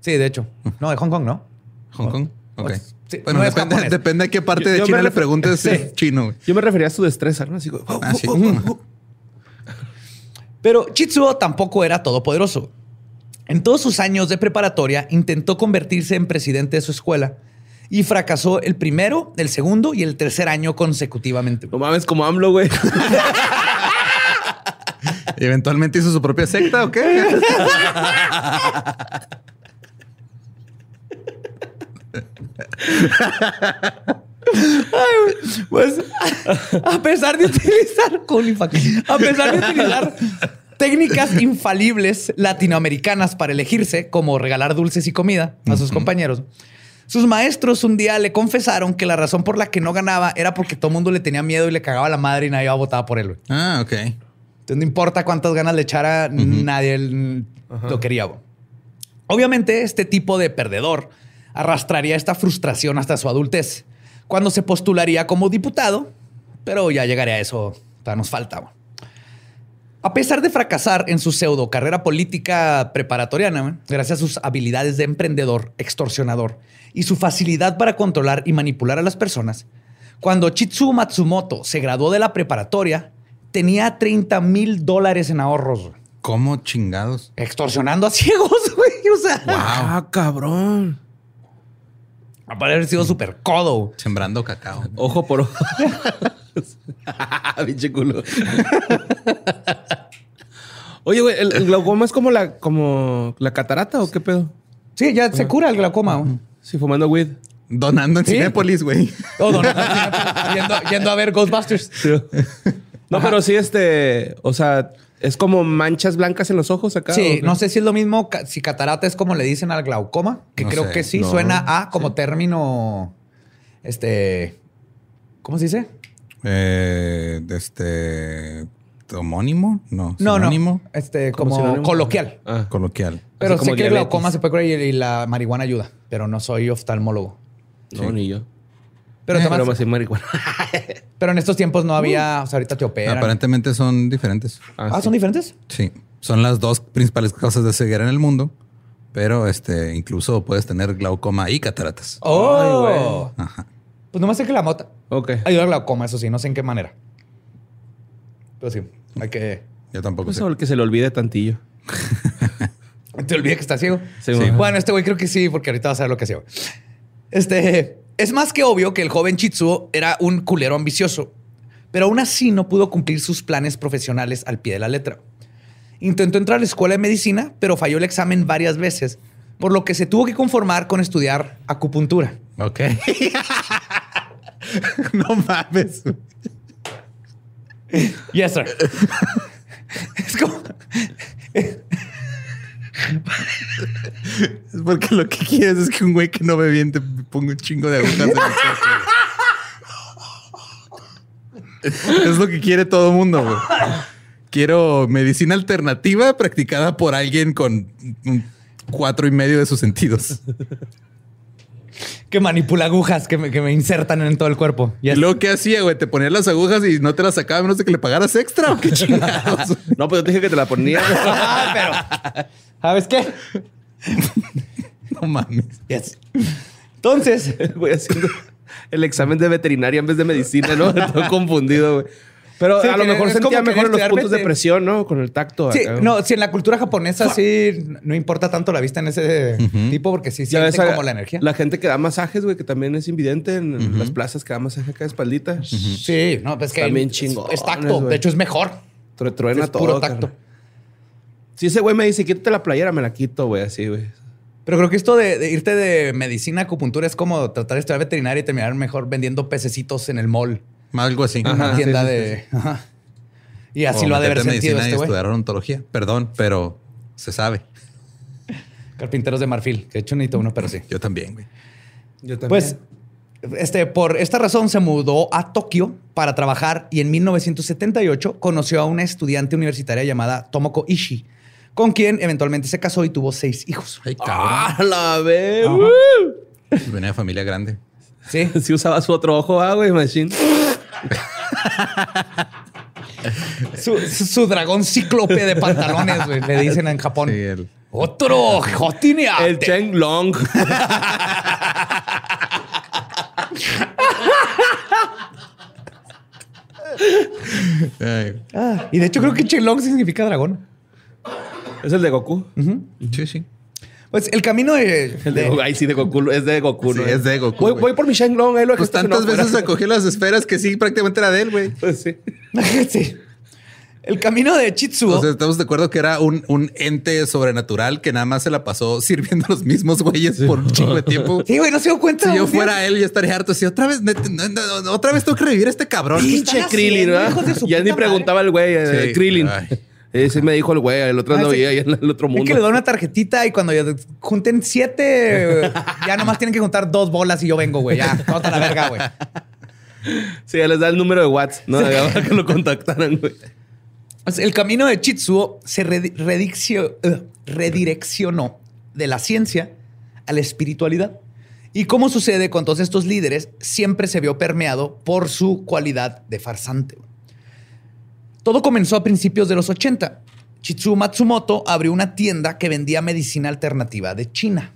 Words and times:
Sí, 0.00 0.12
de 0.12 0.26
hecho. 0.26 0.46
No, 0.80 0.90
de 0.90 0.96
Hong 0.96 1.10
Kong, 1.10 1.24
¿no? 1.24 1.44
Hong 1.92 2.10
Kong. 2.10 2.28
Ok. 2.56 2.72
sí, 3.08 3.18
bueno, 3.22 3.38
no 3.40 3.44
depende, 3.44 3.88
depende 3.88 4.24
de 4.24 4.30
qué 4.30 4.42
parte 4.42 4.64
Yo- 4.64 4.70
de 4.70 4.82
China 4.82 4.96
me 4.96 5.02
le 5.04 5.10
preguntes 5.12 5.60
si 5.60 5.68
Sí. 5.68 5.74
es 5.76 5.94
chino. 5.94 6.32
Yo 6.46 6.54
me 6.54 6.60
refería 6.60 6.86
a 6.88 6.90
su 6.90 7.04
destreza, 7.04 7.44
¿no? 7.46 7.56
Así, 7.58 7.68
güey, 7.68 7.82
Ah, 7.86 8.12
sí. 8.14 8.26
Pero 10.62 10.86
Chitsuo 10.92 11.36
tampoco 11.36 11.84
era 11.84 12.02
todopoderoso. 12.02 12.70
En 13.46 13.62
todos 13.62 13.80
sus 13.80 14.00
años 14.00 14.28
de 14.28 14.38
preparatoria 14.38 15.06
intentó 15.10 15.56
convertirse 15.56 16.16
en 16.16 16.26
presidente 16.26 16.76
de 16.78 16.80
su 16.80 16.90
escuela 16.90 17.36
y 17.88 18.02
fracasó 18.02 18.60
el 18.60 18.76
primero, 18.76 19.32
el 19.36 19.48
segundo 19.48 19.94
y 19.94 20.02
el 20.02 20.16
tercer 20.16 20.48
año 20.48 20.76
consecutivamente. 20.76 21.68
No 21.70 21.78
mames, 21.78 22.06
como 22.06 22.24
AMLO, 22.24 22.50
güey. 22.52 22.68
¿Y 25.38 25.44
eventualmente 25.44 25.98
hizo 25.98 26.12
su 26.12 26.20
propia 26.22 26.46
secta 26.46 26.84
o 26.84 26.90
qué? 26.90 27.40
Pues 35.68 35.94
a 36.84 37.02
pesar 37.02 37.36
de 37.36 37.46
utilizar 37.46 38.20
a 39.08 39.18
pesar 39.18 39.52
de 39.52 39.58
utilizar 39.58 40.16
técnicas 40.78 41.40
infalibles 41.40 42.32
latinoamericanas 42.36 43.34
para 43.34 43.52
elegirse, 43.52 44.10
como 44.10 44.38
regalar 44.38 44.74
dulces 44.74 45.06
y 45.06 45.12
comida 45.12 45.58
a 45.66 45.76
sus 45.76 45.90
compañeros, 45.90 46.42
sus 47.06 47.26
maestros 47.26 47.84
un 47.84 47.96
día 47.96 48.18
le 48.18 48.32
confesaron 48.32 48.94
que 48.94 49.06
la 49.06 49.16
razón 49.16 49.44
por 49.44 49.56
la 49.58 49.66
que 49.66 49.80
no 49.80 49.92
ganaba 49.92 50.32
era 50.36 50.54
porque 50.54 50.76
todo 50.76 50.88
el 50.88 50.94
mundo 50.94 51.10
le 51.10 51.20
tenía 51.20 51.42
miedo 51.42 51.68
y 51.68 51.70
le 51.70 51.82
cagaba 51.82 52.08
la 52.08 52.16
madre 52.16 52.46
y 52.46 52.50
nadie 52.50 52.64
iba 52.64 52.72
a 52.72 52.76
votar 52.76 53.06
por 53.06 53.18
él. 53.18 53.38
Ah, 53.48 53.80
ok. 53.82 53.92
Entonces 53.92 54.76
no 54.76 54.82
importa 54.82 55.24
cuántas 55.24 55.54
ganas 55.54 55.74
le 55.74 55.82
echara, 55.82 56.28
nadie 56.28 56.98
lo 56.98 58.00
quería. 58.00 58.28
Obviamente, 59.28 59.82
este 59.82 60.04
tipo 60.04 60.38
de 60.38 60.50
perdedor 60.50 61.10
arrastraría 61.54 62.16
esta 62.16 62.34
frustración 62.34 62.98
hasta 62.98 63.16
su 63.16 63.28
adultez, 63.28 63.84
cuando 64.28 64.50
se 64.50 64.62
postularía 64.62 65.26
como 65.26 65.48
diputado, 65.48 66.12
pero 66.64 66.90
ya 66.90 67.04
llegaré 67.06 67.32
a 67.32 67.40
eso, 67.40 67.74
todavía 68.02 68.18
nos 68.18 68.30
falta. 68.30 68.58
güey. 68.60 68.72
A 70.06 70.14
pesar 70.14 70.40
de 70.40 70.50
fracasar 70.50 71.04
en 71.08 71.18
su 71.18 71.32
pseudo 71.32 71.68
carrera 71.68 72.04
política 72.04 72.92
preparatoriana, 72.94 73.80
gracias 73.88 74.18
a 74.18 74.20
sus 74.20 74.38
habilidades 74.40 74.96
de 74.96 75.02
emprendedor, 75.02 75.72
extorsionador 75.78 76.60
y 76.94 77.02
su 77.02 77.16
facilidad 77.16 77.76
para 77.76 77.96
controlar 77.96 78.44
y 78.46 78.52
manipular 78.52 79.00
a 79.00 79.02
las 79.02 79.16
personas, 79.16 79.66
cuando 80.20 80.48
Chitsu 80.50 80.92
Matsumoto 80.92 81.64
se 81.64 81.80
graduó 81.80 82.12
de 82.12 82.20
la 82.20 82.32
preparatoria, 82.32 83.10
tenía 83.50 83.98
30 83.98 84.40
mil 84.42 84.86
dólares 84.86 85.28
en 85.30 85.40
ahorros. 85.40 85.90
¿Cómo 86.20 86.54
chingados? 86.58 87.32
extorsionando 87.34 88.06
a 88.06 88.10
ciegos, 88.10 88.52
güey. 88.76 89.12
O 89.12 89.16
sea, 89.20 89.42
Ah, 89.48 90.06
cabrón. 90.12 91.00
Para 92.46 92.74
haber 92.74 92.86
sido 92.86 93.04
súper 93.04 93.36
codo. 93.42 93.74
güey. 93.76 93.92
Sembrando 93.96 94.44
cacao. 94.44 94.84
Ojo 94.96 95.26
por 95.26 95.40
ojo. 95.42 95.52
Pinche 97.66 97.92
culo. 97.92 98.22
Oye, 101.04 101.20
güey, 101.20 101.38
¿el, 101.38 101.52
el 101.54 101.66
glaucoma 101.66 102.04
es 102.04 102.12
como 102.12 102.30
la, 102.30 102.56
como 102.58 103.36
la 103.38 103.52
catarata 103.52 104.02
o 104.02 104.10
qué 104.10 104.20
pedo? 104.20 104.50
Sí, 104.94 105.12
ya 105.14 105.30
se 105.32 105.46
cura 105.46 105.68
el 105.70 105.76
glaucoma. 105.76 106.24
Sí, 106.60 106.78
fumando 106.78 107.06
weed. 107.08 107.28
Donando 107.68 108.20
en 108.20 108.26
Sí. 108.26 108.32
Cinépolis, 108.32 108.82
güey. 108.82 109.10
Oh, 109.38 109.50
no, 109.52 109.62
no, 109.62 109.72
no, 109.72 110.54
yendo, 110.54 110.74
yendo 110.90 111.10
a 111.10 111.14
ver 111.14 111.32
Ghostbusters. 111.32 111.90
No, 113.10 113.20
pero 113.20 113.40
sí, 113.42 113.54
este, 113.54 114.34
o 114.42 114.52
sea, 114.52 114.92
es 115.20 115.36
como 115.36 115.64
manchas 115.64 116.16
blancas 116.16 116.50
en 116.50 116.56
los 116.56 116.70
ojos 116.70 116.96
acá. 116.96 117.12
¿o 117.12 117.14
Sí, 117.14 117.40
no 117.42 117.54
sé 117.56 117.68
si 117.68 117.78
es 117.78 117.84
lo 117.84 117.92
mismo, 117.92 118.28
si 118.46 118.60
catarata 118.60 119.06
es 119.06 119.16
como 119.16 119.34
le 119.34 119.44
dicen 119.44 119.70
al 119.70 119.82
glaucoma, 119.82 120.40
que 120.54 120.64
No 120.64 120.70
creo 120.70 120.84
sé. 120.84 120.90
que 120.92 121.02
sí, 121.04 121.20
No. 121.20 121.30
suena 121.30 121.64
a 121.66 121.90
como 121.90 122.12
término, 122.12 123.14
este, 123.82 124.58
¿cómo 125.42 125.58
se 125.58 125.64
dice? 125.64 125.88
Eh, 126.44 127.40
este. 127.50 128.66
¿Homónimo? 129.16 129.80
No. 129.90 130.16
No, 130.18 130.34
¿Sinónimo? 130.34 130.80
no, 130.82 130.90
este, 130.92 131.30
¿Como 131.32 131.54
sinónimo? 131.56 131.82
coloquial. 131.84 132.40
Ah, 132.44 132.66
Coloquial. 132.68 133.22
Pero 133.38 133.56
como 133.56 133.70
sé 133.72 133.76
que 133.76 133.86
el 133.86 133.90
glaucoma 133.92 134.32
se 134.32 134.40
puede 134.40 134.50
curar 134.50 134.64
y, 134.64 134.92
la 134.92 135.26
marihuana 135.28 135.62
ayuda, 135.64 135.92
pero 136.08 136.26
no 136.26 136.40
soy 136.40 136.70
oftalmólogo. 136.70 137.38
no, 137.92 138.10
ni 138.10 138.26
yo. 138.26 138.38
Pero 139.24 139.38
Pero 139.40 139.48
Tomás, 139.50 139.66
más 139.66 139.78
sin 139.78 139.88
marihuana. 139.90 140.24
Pero 141.18 141.32
en 141.32 141.38
estos 141.38 141.56
tiempos 141.56 141.84
no 141.84 141.94
había, 141.96 142.42
o 142.42 142.46
sea, 142.46 142.58
ahorita 142.58 142.76
te 142.76 142.84
operan. 142.84 143.16
Aparentemente 143.18 143.72
son 143.74 144.10
diferentes. 144.10 144.60
Ah, 144.76 145.00
¿son 145.00 145.12
diferentes? 145.12 145.54
Sí. 145.68 145.92
Son 146.20 146.42
las 146.42 146.60
dos 146.60 146.80
principales 146.80 147.32
causas 147.32 147.64
de 147.64 147.72
ceguera 147.72 148.04
en 148.04 148.10
el 148.10 148.18
mundo. 148.18 148.50
Pero 149.12 149.46
este, 149.46 149.94
incluso 149.94 150.44
puedes 150.44 150.66
tener 150.66 150.94
glaucoma 150.94 151.48
y 151.48 151.58
cataratas. 151.58 152.18
Oh. 152.20 153.30
Ajá. 153.38 153.66
Pues 154.10 154.20
nomás 154.20 154.36
sé 154.36 154.44
que 154.46 154.52
la 154.52 154.62
mota 154.62 154.88
Ok. 155.08 155.30
ayuda 155.44 155.62
al 155.62 155.68
glaucoma, 155.68 156.04
eso 156.04 156.18
sí, 156.18 156.28
no 156.28 156.38
sé 156.38 156.48
en 156.48 156.54
qué 156.54 156.62
manera. 156.62 156.94
Pero 158.60 158.70
sí, 158.70 158.82
hay 159.20 159.28
que... 159.30 159.62
Yo 159.92 160.02
tampoco 160.02 160.26
Pues 160.26 160.36
sé. 160.36 160.44
el 160.44 160.56
que 160.58 160.66
se 160.66 160.76
le 160.76 160.82
olvide 160.82 161.10
tantillo. 161.10 161.56
Te 163.26 163.34
olvidé 163.34 163.54
que 163.54 163.62
está 163.62 163.78
ciego. 163.78 164.00
Sí, 164.20 164.34
Sí. 164.34 164.50
Bueno, 164.50 164.76
este 164.76 164.92
güey 164.92 165.02
creo 165.02 165.16
que 165.16 165.26
sí, 165.26 165.48
porque 165.48 165.70
ahorita 165.70 165.88
vas 165.88 166.00
a 166.00 166.02
ver 166.04 166.10
lo 166.10 166.16
que 166.18 166.24
hacía. 166.24 166.36
güey. 166.36 166.46
Este 167.30 167.98
es 168.18 168.32
más 168.32 168.52
que 168.52 168.64
obvio 168.64 168.94
que 168.94 169.02
el 169.02 169.08
joven 169.08 169.36
Chitsuo 169.36 169.90
era 169.92 170.16
un 170.20 170.40
culero 170.40 170.74
ambicioso, 170.74 171.32
pero 171.90 172.06
aún 172.06 172.18
así 172.18 172.50
no 172.50 172.68
pudo 172.68 172.90
cumplir 172.90 173.20
sus 173.20 173.42
planes 173.42 173.76
profesionales 173.76 174.44
al 174.46 174.58
pie 174.58 174.74
de 174.74 174.78
la 174.78 174.88
letra. 174.88 175.20
Intentó 176.00 176.38
entrar 176.38 176.56
a 176.56 176.60
la 176.60 176.66
escuela 176.66 176.94
de 176.94 176.98
medicina, 176.98 177.54
pero 177.58 177.76
falló 177.76 177.98
el 177.98 178.04
examen 178.04 178.46
varias 178.46 178.76
veces, 178.76 179.18
por 179.58 179.72
lo 179.72 179.84
que 179.84 179.94
se 179.94 180.06
tuvo 180.06 180.26
que 180.26 180.34
conformar 180.34 180.86
con 180.86 181.00
estudiar 181.00 181.58
acupuntura. 181.66 182.38
Ok. 182.58 182.80
no 185.12 185.36
mames. 185.36 186.02
Yes, 188.32 188.52
sir. 188.52 188.66
es 190.16 190.36
como 190.36 190.62
Es 194.74 194.82
porque 194.84 195.14
lo 195.14 195.28
que 195.28 195.38
quieres 195.38 195.78
es 195.78 195.90
que 195.90 196.04
un 196.04 196.12
güey 196.12 196.30
que 196.30 196.44
no 196.44 196.56
ve 196.56 196.70
bien 196.70 196.92
te 196.92 197.00
ponga 197.00 197.50
un 197.52 197.56
chingo 197.56 197.90
de 197.90 197.98
agujas 197.98 198.20
en 198.20 198.30
el. 198.30 198.36
Es 201.82 202.36
lo 202.38 202.48
que 202.48 202.60
quiere 202.60 202.84
todo 202.84 203.10
el 203.10 203.16
mundo, 203.16 203.42
güey. 203.42 203.56
Quiero 204.50 205.06
medicina 205.08 205.54
alternativa 205.54 206.36
practicada 206.36 206.96
por 206.96 207.14
alguien 207.14 207.52
con 207.52 207.92
cuatro 208.90 209.26
y 209.26 209.30
medio 209.30 209.58
de 209.58 209.66
sus 209.66 209.78
sentidos. 209.80 210.40
que 212.30 212.40
manipula 212.40 212.86
agujas 212.86 213.28
que 213.28 213.38
me, 213.38 213.50
que 213.50 213.60
me 213.60 213.72
insertan 213.72 214.20
en 214.22 214.36
todo 214.36 214.48
el 214.48 214.56
cuerpo. 214.56 214.94
Y 215.00 215.10
Yes. 215.10 215.18
luego, 215.18 215.38
¿qué 215.38 215.50
hacía, 215.50 215.82
güey? 215.82 215.96
Te 215.96 216.06
ponías 216.06 216.32
las 216.32 216.48
agujas 216.48 216.84
y 216.84 216.98
no 216.98 217.14
te 217.14 217.22
las 217.22 217.34
sacaba 217.36 217.60
a 217.60 217.62
menos 217.62 217.78
de 217.78 217.84
que 217.84 217.90
le 217.92 217.98
pagaras 217.98 218.34
extra 218.36 218.72
o 218.72 218.80
qué 218.80 218.90
chingados. 218.92 219.76
No, 219.96 220.08
pues 220.08 220.20
yo 220.20 220.24
te 220.24 220.30
dije 220.32 220.40
que 220.40 220.50
te 220.50 220.56
la 220.56 220.66
ponía. 220.66 221.00
Ah, 221.28 221.70
pero 222.34 222.46
¿sabes 222.80 223.06
qué? 223.08 223.26
no 225.10 225.26
mames. 225.28 225.64
Yes. 225.88 226.18
Entonces, 226.96 227.54
Voy 227.76 227.90
haciendo 227.92 228.28
el 228.90 229.04
examen 229.04 229.38
de 229.38 229.48
veterinaria 229.48 229.98
en 230.00 230.06
vez 230.06 230.16
de 230.16 230.24
medicina, 230.24 230.74
¿no? 230.76 230.92
Todo 231.12 231.28
confundido, 231.28 231.94
güey. 232.02 232.06
Pero 232.58 232.80
Sí, 232.80 232.88
a 232.88 232.96
lo 232.96 233.04
mejor 233.04 233.30
sentía 233.30 233.60
mejor 233.60 233.64
querer 233.64 233.76
los 233.76 233.84
estudiar 233.90 234.10
puntos 234.10 234.30
de 234.30 234.38
presión, 234.38 234.82
¿no? 234.86 235.04
Con 235.06 235.20
el 235.20 235.30
tacto. 235.30 235.70
sí, 235.72 235.80
acá. 235.80 236.00
no, 236.00 236.22
si 236.24 236.32
en 236.32 236.40
la 236.40 236.50
cultura 236.50 236.78
japonesa 236.78 237.28
sí 237.28 237.84
no 238.00 238.14
importa 238.14 238.50
tanto 238.50 238.72
la 238.72 238.80
vista 238.80 239.00
en 239.00 239.08
ese 239.08 239.58
tipo 239.90 240.10
porque 240.10 240.30
sí 240.30 240.44
Ya 240.46 240.60
sienten 240.62 240.72
ves 240.80 240.90
como 240.90 241.02
la 241.02 241.10
energía. 241.10 241.38
La 241.42 241.52
gente 241.52 241.78
que 241.78 241.86
da 241.86 241.98
masajes, 241.98 242.44
güey, 242.44 242.56
que 242.56 242.64
también 242.64 242.94
es 242.94 243.08
invidente 243.08 243.56
en 243.56 243.98
las 243.98 244.10
plazas 244.10 244.42
que 244.42 244.54
da 244.54 244.58
masaje 244.58 244.90
acá 244.90 245.00
de 245.00 245.08
espaldita. 245.08 245.62
Sí, 245.64 246.40
no, 246.42 246.56
pues 246.56 246.72
que 246.72 246.80
También 246.80 247.10
es- 247.10 247.22
es 247.50 247.62
tacto. 247.62 248.00
De 248.00 248.16
hecho, 248.16 248.30
es 248.30 248.36
mejor. 248.36 248.70
Tru- 249.18 249.34
Truena 249.34 249.64
Es 249.64 249.70
todo. 249.70 249.80
puro 249.82 250.00
tacto. 250.00 250.30
Si 251.56 251.66
ese 251.66 251.80
güey 251.80 251.96
me 251.96 252.04
dice, 252.04 252.24
quítate 252.24 252.50
la 252.50 252.62
playera, 252.62 252.92
me 252.92 253.02
la 253.02 253.12
quito, 253.12 253.46
güey, 253.46 253.62
así, 253.62 253.88
güey. 253.88 254.06
Pero 254.64 254.78
creo 254.78 254.90
que 254.90 254.96
esto 254.96 255.16
de, 255.16 255.38
de 255.38 255.50
irte 255.50 255.74
de 255.74 256.12
medicina 256.12 256.60
a 256.60 256.64
acupuntura 256.64 257.06
es 257.06 257.16
como 257.16 257.50
tratar 257.50 257.76
de 257.76 257.80
estudiar 257.80 257.98
veterinaria 257.98 258.40
y 258.40 258.44
terminar 258.44 258.74
mejor 258.74 259.08
vendiendo 259.08 259.48
pececitos 259.48 260.08
en 260.08 260.18
el 260.18 260.28
mall. 260.28 260.60
Algo 260.92 261.24
así. 261.24 261.40
En 261.40 261.48
una 261.48 261.66
Ajá, 261.68 261.76
tienda 261.76 262.02
sí, 262.02 262.08
sí, 262.08 262.14
de. 262.14 262.44
Ajá. 262.52 262.84
Y 263.74 263.84
así 263.84 264.06
O 264.06 264.08
lo 264.08 264.16
ha 264.16 264.20
de 264.20 264.26
haber 264.26 264.38
sentido 264.40 264.76
medicina 264.76 264.80
este 264.80 264.96
y 264.96 265.00
estudiar 265.00 265.26
odontología. 265.26 265.82
Perdón, 265.92 266.30
pero 266.36 266.78
se 267.14 267.32
sabe. 267.32 267.60
Carpinteros 268.96 269.38
de 269.38 269.46
marfil. 269.46 269.86
Que 269.86 269.94
de 269.94 269.98
hecho 269.98 270.16
necesito 270.16 270.38
uno, 270.38 270.54
pero 270.54 270.68
sí. 270.68 270.80
Yo 270.88 270.98
también, 270.98 271.34
güey. 271.34 271.46
Yo 272.22 272.38
también. 272.38 272.48
Pues, 272.48 272.76
este, 273.58 273.86
por 273.86 274.16
esta 274.16 274.38
razón 274.38 274.68
se 274.68 274.80
mudó 274.80 275.28
a 275.32 275.52
Tokio 275.52 275.94
para 276.14 276.34
trabajar 276.34 276.88
y 276.90 277.00
en 277.00 277.10
1978 277.10 278.40
conoció 278.40 278.80
a 278.80 278.86
una 278.86 279.02
estudiante 279.02 279.56
universitaria 279.56 280.04
llamada 280.04 280.44
Tomoko 280.50 280.86
Ishii, 280.88 281.26
con 281.76 281.92
quien 281.92 282.18
eventualmente 282.22 282.66
se 282.68 282.80
casó 282.80 283.04
y 283.04 283.10
tuvo 283.10 283.30
seis 283.32 283.64
hijos. 283.68 284.00
Ay, 284.04 284.16
cabrón. 284.16 284.36
¡Ah, 284.50 284.76
la! 284.82 285.18
Venía 285.20 287.08
de 287.10 287.12
familia 287.14 287.44
grande. 287.44 287.76
Sí. 288.28 288.50
Si 288.62 288.72
usaba 288.72 289.00
su 289.02 289.12
otro 289.12 289.36
ojo, 289.38 289.60
ah, 289.60 289.74
güey, 289.74 289.92
machine. 289.92 290.34
Su, 293.78 293.98
su- 294.08 294.24
su 294.26 294.46
dragón 294.46 294.84
cíclope 294.84 295.44
de 295.44 295.54
pantalones, 295.56 296.24
güey, 296.26 296.40
le 296.40 296.60
dicen 296.62 296.88
en 296.88 296.96
Japón. 296.96 297.28
Sí, 297.28 297.34
el- 297.38 297.68
Otro 297.90 298.62
jotineate. 298.62 299.44
El 299.46 299.58
Cheng 299.58 299.94
Long. 299.96 300.34
Ay, 308.00 308.42
Ah, 308.54 308.88
y 308.92 308.98
de 308.98 309.06
hecho 309.06 309.20
creo 309.20 309.34
que 309.34 309.44
Chenlong 309.44 309.80
significa 309.80 310.24
dragón. 310.24 310.66
Es 311.86 311.92
el 311.92 312.02
de 312.02 312.10
Goku. 312.10 312.44
sí, 313.12 313.26
sí. 313.26 313.44
Pues 314.10 314.28
el 314.32 314.40
camino 314.40 314.74
de... 314.74 315.16
El 315.24 315.34
de. 315.34 315.58
Ay, 315.62 315.74
sí, 315.74 315.84
de 315.84 315.92
Goku. 315.94 316.30
Es 316.30 316.44
de 316.44 316.60
Goku, 316.60 316.92
Sí, 316.94 317.00
¿no? 317.00 317.06
es 317.06 317.24
de 317.24 317.38
Goku, 317.38 317.74
Voy, 317.74 317.92
por 317.92 318.06
mi 318.06 318.14
Shang 318.14 318.36
Long. 318.36 318.56
Ahí 318.56 318.64
lo 318.64 318.76
Pues 318.76 318.90
tantas 318.90 319.26
veces 319.26 319.54
acogió 319.54 319.86
las 319.86 320.04
esferas 320.04 320.46
que 320.46 320.58
sí, 320.58 320.76
prácticamente 320.76 321.20
era 321.20 321.30
de 321.30 321.42
él, 321.42 321.50
güey. 321.50 321.70
Pues 321.70 322.02
sí. 322.02 322.16
sí. 322.88 323.16
El 324.04 324.20
camino 324.20 324.56
de 324.56 324.72
Chitsuo... 324.72 325.18
O 325.18 325.20
sea, 325.20 325.30
estamos 325.32 325.58
de 325.58 325.64
acuerdo 325.64 325.90
que 325.90 325.98
era 325.98 326.20
un, 326.20 326.44
un 326.46 326.70
ente 326.76 327.26
sobrenatural 327.26 328.00
que 328.00 328.12
nada 328.12 328.24
más 328.24 328.44
se 328.44 328.50
la 328.50 328.62
pasó 328.62 329.00
sirviendo 329.02 329.46
a 329.46 329.48
los 329.50 329.64
mismos 329.64 330.00
güeyes 330.02 330.40
por 330.42 330.60
un 330.60 330.70
chingo 330.70 330.94
de 330.94 331.02
tiempo. 331.02 331.42
sí, 331.44 331.58
güey, 331.58 331.72
no 331.72 331.80
se 331.80 331.88
dio 331.88 331.98
cuenta. 331.98 332.30
Si 332.30 332.36
yo 332.38 332.46
fuera 332.46 332.86
él, 332.86 333.00
ya 333.00 333.06
estaría 333.06 333.34
harto. 333.34 333.52
Si 333.52 333.66
otra 333.66 333.88
vez, 333.88 334.00
no, 334.02 334.12
no, 334.12 334.82
no, 334.82 334.92
otra 334.92 335.12
vez 335.12 335.24
tengo 335.24 335.36
que 335.36 335.44
revivir 335.44 335.66
a 335.66 335.70
este 335.70 335.88
cabrón. 335.88 336.20
Pinche 336.24 336.64
Krillin, 336.70 337.10
de 337.10 337.54
su 337.58 337.66
Ya 337.66 337.80
ni 337.80 337.92
preguntaba 337.92 338.40
el 338.42 338.52
güey, 338.52 338.74
eh, 338.74 339.06
Sí. 339.08 339.12
Krillin. 339.14 339.48
Ay. 339.48 339.68
Eh, 340.24 340.30
sí 340.30 340.40
me 340.42 340.52
dijo 340.52 340.72
el 340.72 340.78
güey, 340.78 341.00
el 341.02 341.18
otro 341.18 341.36
Ah, 341.36 341.40
no 341.42 341.50
sí. 341.50 341.64
ahí 341.64 341.78
en 341.78 341.90
el 342.00 342.10
otro 342.10 342.26
Es 342.28 342.32
mundo. 342.32 342.44
que 342.46 342.54
le 342.54 342.60
doy 342.60 342.70
una 342.70 342.82
tarjetita 342.84 343.44
y 343.46 343.50
cuando 343.52 343.72
ya 343.72 343.84
junten 344.20 344.62
siete, 344.62 345.70
ya 346.06 346.16
nomás 346.16 346.38
tienen 346.38 346.52
que 346.52 346.60
juntar 346.60 346.90
dos 346.90 347.10
bolas 347.10 347.42
y 347.42 347.48
yo 347.48 347.56
vengo, 347.56 347.80
güey. 347.80 347.98
Ya, 347.98 348.16
toda 348.26 348.50
la 348.50 348.58
verga, 348.58 348.88
güey. 348.88 349.00
Sí, 350.44 350.58
ya 350.58 350.68
les 350.68 350.78
da 350.78 350.88
el 350.88 350.96
número 350.96 351.20
de 351.20 351.26
Watts, 351.26 351.62
¿no? 351.66 351.80
Para 351.80 352.22
que 352.22 352.32
lo 352.34 352.44
contactaran, 352.46 353.16
güey. 353.16 353.32
Pues, 354.24 354.38
El 354.38 354.54
camino 354.54 354.86
de 354.86 355.00
Chitsuo 355.00 355.60
se 355.64 355.82
eh, 355.82 357.22
redireccionó 357.46 358.60
de 358.94 359.06
la 359.06 359.18
ciencia 359.18 359.72
a 360.26 360.32
la 360.32 360.40
espiritualidad. 360.40 361.20
Y 361.72 361.84
como 361.84 362.08
sucede 362.08 362.48
con 362.50 362.64
todos 362.64 362.80
estos 362.80 363.04
líderes, 363.04 363.50
siempre 363.60 364.06
se 364.06 364.20
vio 364.20 364.38
permeado 364.38 364.98
por 365.04 365.28
su 365.28 365.64
cualidad 365.64 366.22
de 366.28 366.38
farsante. 366.38 366.96
Todo 368.46 368.62
comenzó 368.62 368.94
a 368.94 369.02
principios 369.02 369.48
de 369.48 369.56
los 369.56 369.70
80. 369.70 370.20
Chitsuo 370.60 370.94
Matsumoto 370.94 371.64
abrió 371.66 371.92
una 371.92 372.14
tienda 372.14 372.58
que 372.58 372.68
vendía 372.68 373.02
medicina 373.02 373.48
alternativa 373.48 374.14
de 374.14 374.30
China. 374.30 374.72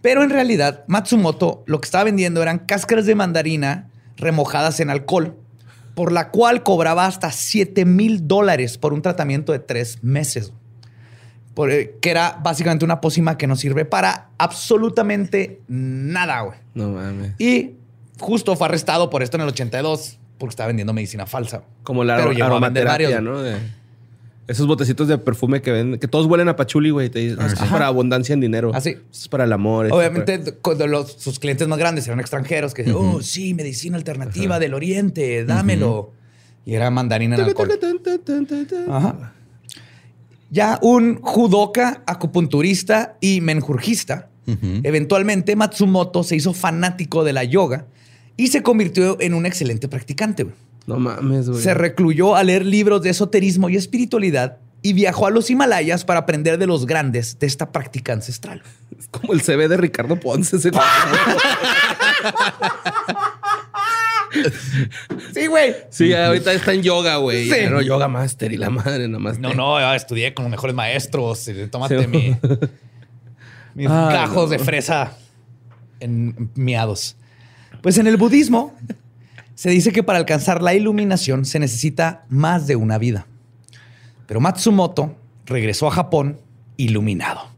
Pero 0.00 0.22
en 0.22 0.30
realidad, 0.30 0.82
Matsumoto 0.86 1.64
lo 1.66 1.82
que 1.82 1.84
estaba 1.84 2.04
vendiendo 2.04 2.40
eran 2.40 2.60
cáscaras 2.60 3.04
de 3.04 3.14
mandarina 3.14 3.90
remojadas 4.16 4.80
en 4.80 4.88
alcohol, 4.88 5.36
por 5.94 6.12
la 6.12 6.30
cual 6.30 6.62
cobraba 6.62 7.04
hasta 7.04 7.30
7 7.30 7.84
mil 7.84 8.26
dólares 8.26 8.78
por 8.78 8.94
un 8.94 9.02
tratamiento 9.02 9.52
de 9.52 9.58
tres 9.58 10.02
meses. 10.02 10.54
Por, 11.52 11.70
eh, 11.70 11.98
que 12.00 12.08
era 12.08 12.40
básicamente 12.42 12.86
una 12.86 13.02
pócima 13.02 13.36
que 13.36 13.46
no 13.46 13.56
sirve 13.56 13.84
para 13.84 14.30
absolutamente 14.38 15.60
nada, 15.68 16.40
güey. 16.40 16.58
No 16.72 16.88
mames. 16.88 17.38
Y 17.38 17.72
justo 18.18 18.56
fue 18.56 18.66
arrestado 18.66 19.10
por 19.10 19.22
esto 19.22 19.36
en 19.36 19.42
el 19.42 19.48
82, 19.48 20.20
porque 20.42 20.54
estaba 20.54 20.66
vendiendo 20.66 20.92
medicina 20.92 21.24
falsa. 21.24 21.62
Como 21.84 22.02
la 22.02 22.16
Pero 22.16 22.44
aromaterapia. 22.44 23.20
¿no? 23.20 23.40
De 23.40 23.58
esos 24.48 24.66
botecitos 24.66 25.06
de 25.06 25.16
perfume 25.18 25.62
que 25.62 25.70
venden, 25.70 26.00
que 26.00 26.08
todos 26.08 26.26
huelen 26.26 26.48
a 26.48 26.56
pachuli, 26.56 26.90
güey. 26.90 27.08
Te 27.10 27.20
dicen, 27.20 27.40
esto 27.46 27.62
es 27.62 27.70
para 27.70 27.86
abundancia 27.86 28.32
en 28.32 28.40
dinero. 28.40 28.72
Ah, 28.74 28.80
sí. 28.80 28.90
Esto 28.90 29.06
es 29.12 29.28
para 29.28 29.44
el 29.44 29.52
amor. 29.52 29.86
Obviamente, 29.92 30.54
cuando 30.60 30.88
los, 30.88 31.12
sus 31.12 31.38
clientes 31.38 31.68
más 31.68 31.78
grandes 31.78 32.08
eran 32.08 32.18
extranjeros 32.18 32.74
que 32.74 32.82
decían, 32.82 33.00
oh, 33.00 33.22
sí, 33.22 33.54
medicina 33.54 33.96
alternativa 33.96 34.58
del 34.58 34.74
oriente, 34.74 35.44
dámelo. 35.44 36.10
Y 36.66 36.74
era 36.74 36.90
mandarina 36.90 37.36
en 37.36 37.42
alcohol. 37.42 37.70
Ajá. 38.90 39.32
Ya 40.50 40.80
un 40.82 41.20
judoka, 41.22 42.02
acupunturista 42.04 43.16
y 43.20 43.40
menjurjista, 43.40 44.28
eventualmente 44.82 45.54
Matsumoto 45.54 46.24
se 46.24 46.34
hizo 46.34 46.52
fanático 46.52 47.22
de 47.22 47.32
la 47.32 47.44
yoga 47.44 47.86
y 48.36 48.48
se 48.48 48.62
convirtió 48.62 49.16
en 49.20 49.34
un 49.34 49.46
excelente 49.46 49.88
practicante. 49.88 50.44
güey. 50.44 50.54
No 50.86 50.98
mames, 50.98 51.48
güey. 51.48 51.62
Se 51.62 51.74
recluyó 51.74 52.34
a 52.36 52.42
leer 52.42 52.64
libros 52.66 53.02
de 53.02 53.10
esoterismo 53.10 53.68
y 53.68 53.76
espiritualidad 53.76 54.58
y 54.82 54.94
viajó 54.94 55.26
a 55.28 55.30
los 55.30 55.48
Himalayas 55.48 56.04
para 56.04 56.20
aprender 56.20 56.58
de 56.58 56.66
los 56.66 56.86
grandes 56.86 57.38
de 57.38 57.46
esta 57.46 57.70
práctica 57.70 58.12
ancestral. 58.12 58.62
Es 58.98 59.06
como 59.08 59.32
el 59.32 59.40
CV 59.42 59.68
de 59.68 59.76
Ricardo 59.76 60.18
Ponce. 60.18 60.56
ese- 60.56 60.72
Sí, 65.34 65.46
güey. 65.46 65.74
Sí, 65.90 66.12
ahorita 66.14 66.52
está 66.52 66.72
en 66.72 66.82
yoga, 66.82 67.16
güey. 67.16 67.48
Sí. 67.50 67.56
No, 67.70 67.80
yoga 67.82 68.08
master 68.08 68.52
y 68.52 68.56
la 68.56 68.70
madre 68.70 69.08
nomás. 69.08 69.38
No, 69.38 69.52
no, 69.54 69.78
ya 69.78 69.94
estudié 69.94 70.32
con 70.34 70.44
los 70.44 70.50
mejores 70.50 70.74
maestros. 70.74 71.46
y 71.48 71.66
Tómate 71.68 72.00
Sí. 72.02 72.08
mi, 72.08 72.36
mis 73.74 73.88
gajos 73.88 74.44
no. 74.44 74.48
de 74.48 74.58
fresa 74.58 75.12
en 76.00 76.50
miados. 76.54 77.16
Pues 77.82 77.98
en 77.98 78.06
el 78.06 78.16
budismo 78.16 78.74
se 79.54 79.70
dice 79.70 79.92
que 79.92 80.02
para 80.02 80.18
alcanzar 80.18 80.62
la 80.62 80.74
iluminación 80.74 81.44
se 81.44 81.58
necesita 81.58 82.24
más 82.28 82.66
de 82.66 82.76
una 82.76 82.96
vida. 82.96 83.26
Pero 84.26 84.40
Matsumoto 84.40 85.16
regresó 85.44 85.88
a 85.88 85.90
Japón 85.90 86.40
iluminado. 86.76 87.52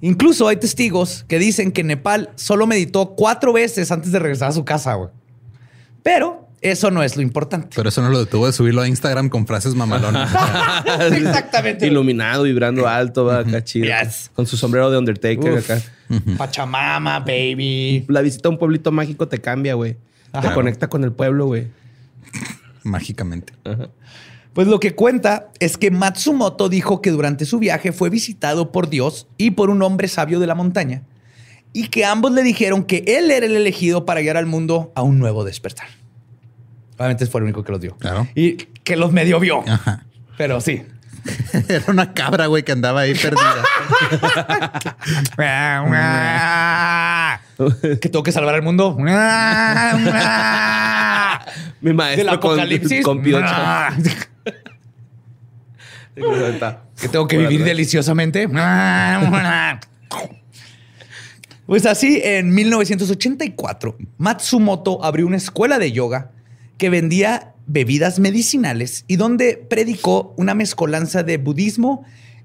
Incluso 0.00 0.48
hay 0.48 0.56
testigos 0.56 1.26
que 1.28 1.38
dicen 1.38 1.72
que 1.72 1.82
en 1.82 1.88
Nepal 1.88 2.30
solo 2.36 2.66
meditó 2.66 3.14
cuatro 3.16 3.52
veces 3.52 3.92
antes 3.92 4.12
de 4.12 4.18
regresar 4.18 4.48
a 4.48 4.52
su 4.52 4.64
casa, 4.64 4.94
güey. 4.94 5.10
Pero 6.02 6.48
eso 6.62 6.90
no 6.90 7.02
es 7.02 7.16
lo 7.16 7.22
importante. 7.22 7.68
Pero 7.74 7.88
eso 7.88 8.00
no 8.02 8.08
lo 8.08 8.18
detuvo 8.18 8.46
de 8.46 8.52
subirlo 8.52 8.82
a 8.82 8.88
Instagram 8.88 9.28
con 9.28 9.46
frases 9.46 9.74
mamalonas. 9.74 10.32
Exactamente. 11.12 11.86
Iluminado, 11.86 12.44
vibrando 12.44 12.88
alto, 12.88 13.26
va 13.26 13.40
acá 13.40 13.62
chido. 13.62 13.86
Yes. 13.86 14.30
Con 14.34 14.46
su 14.46 14.56
sombrero 14.56 14.90
de 14.90 14.98
Undertaker 14.98 15.52
Uf. 15.52 15.70
acá. 15.70 15.82
Pachamama, 16.36 17.20
baby. 17.20 18.04
La 18.08 18.20
visita 18.20 18.48
a 18.48 18.52
un 18.52 18.58
pueblito 18.58 18.90
mágico 18.92 19.28
te 19.28 19.38
cambia, 19.38 19.74
güey. 19.74 19.94
Te 20.32 20.38
Ajá. 20.38 20.54
conecta 20.54 20.88
con 20.88 21.04
el 21.04 21.12
pueblo, 21.12 21.46
güey. 21.46 21.68
Mágicamente. 22.82 23.52
Pues 24.52 24.66
lo 24.66 24.80
que 24.80 24.94
cuenta 24.94 25.50
es 25.60 25.76
que 25.76 25.90
Matsumoto 25.90 26.68
dijo 26.68 27.00
que 27.02 27.10
durante 27.10 27.44
su 27.44 27.58
viaje 27.58 27.92
fue 27.92 28.10
visitado 28.10 28.72
por 28.72 28.88
Dios 28.88 29.28
y 29.36 29.52
por 29.52 29.70
un 29.70 29.82
hombre 29.82 30.08
sabio 30.08 30.40
de 30.40 30.46
la 30.46 30.54
montaña 30.54 31.02
y 31.72 31.88
que 31.88 32.04
ambos 32.04 32.32
le 32.32 32.42
dijeron 32.42 32.84
que 32.84 33.04
él 33.06 33.30
era 33.30 33.46
el 33.46 33.54
elegido 33.54 34.04
para 34.04 34.20
guiar 34.20 34.36
al 34.36 34.46
mundo 34.46 34.92
a 34.94 35.02
un 35.02 35.18
nuevo 35.18 35.44
despertar. 35.44 35.86
Obviamente 36.96 37.26
fue 37.26 37.40
el 37.40 37.44
único 37.44 37.62
que 37.62 37.72
los 37.72 37.80
dio. 37.80 37.96
Claro. 37.96 38.26
Y 38.34 38.54
que 38.56 38.96
los 38.96 39.12
medio 39.12 39.38
vio. 39.40 39.62
Ajá. 39.68 40.04
Pero 40.36 40.60
sí. 40.60 40.82
Era 41.68 41.84
una 41.88 42.12
cabra, 42.12 42.46
güey, 42.46 42.62
que 42.62 42.72
andaba 42.72 43.00
ahí 43.00 43.14
perdida. 43.14 43.64
que 48.00 48.08
tengo 48.08 48.22
que 48.22 48.32
salvar 48.32 48.54
al 48.54 48.62
mundo. 48.62 48.96
Mi 51.80 51.92
maestro 51.92 52.30
Del 52.30 52.40
con, 52.40 52.52
apocalipsis. 52.52 53.04
con 53.04 53.22
piocha. 53.22 53.90
que 56.14 57.08
tengo 57.08 57.26
que 57.26 57.38
vivir 57.38 57.64
deliciosamente. 57.64 58.48
Pues 61.66 61.86
así, 61.86 62.20
en 62.24 62.52
1984, 62.52 63.96
Matsumoto 64.18 65.04
abrió 65.04 65.26
una 65.26 65.36
escuela 65.36 65.78
de 65.78 65.92
yoga 65.92 66.32
que 66.80 66.88
vendía 66.90 67.52
bebidas 67.66 68.18
medicinales 68.18 69.04
y 69.06 69.16
donde 69.16 69.56
predicó 69.68 70.34
una 70.38 70.54
mezcolanza 70.54 71.22
de 71.22 71.36
budismo, 71.36 72.04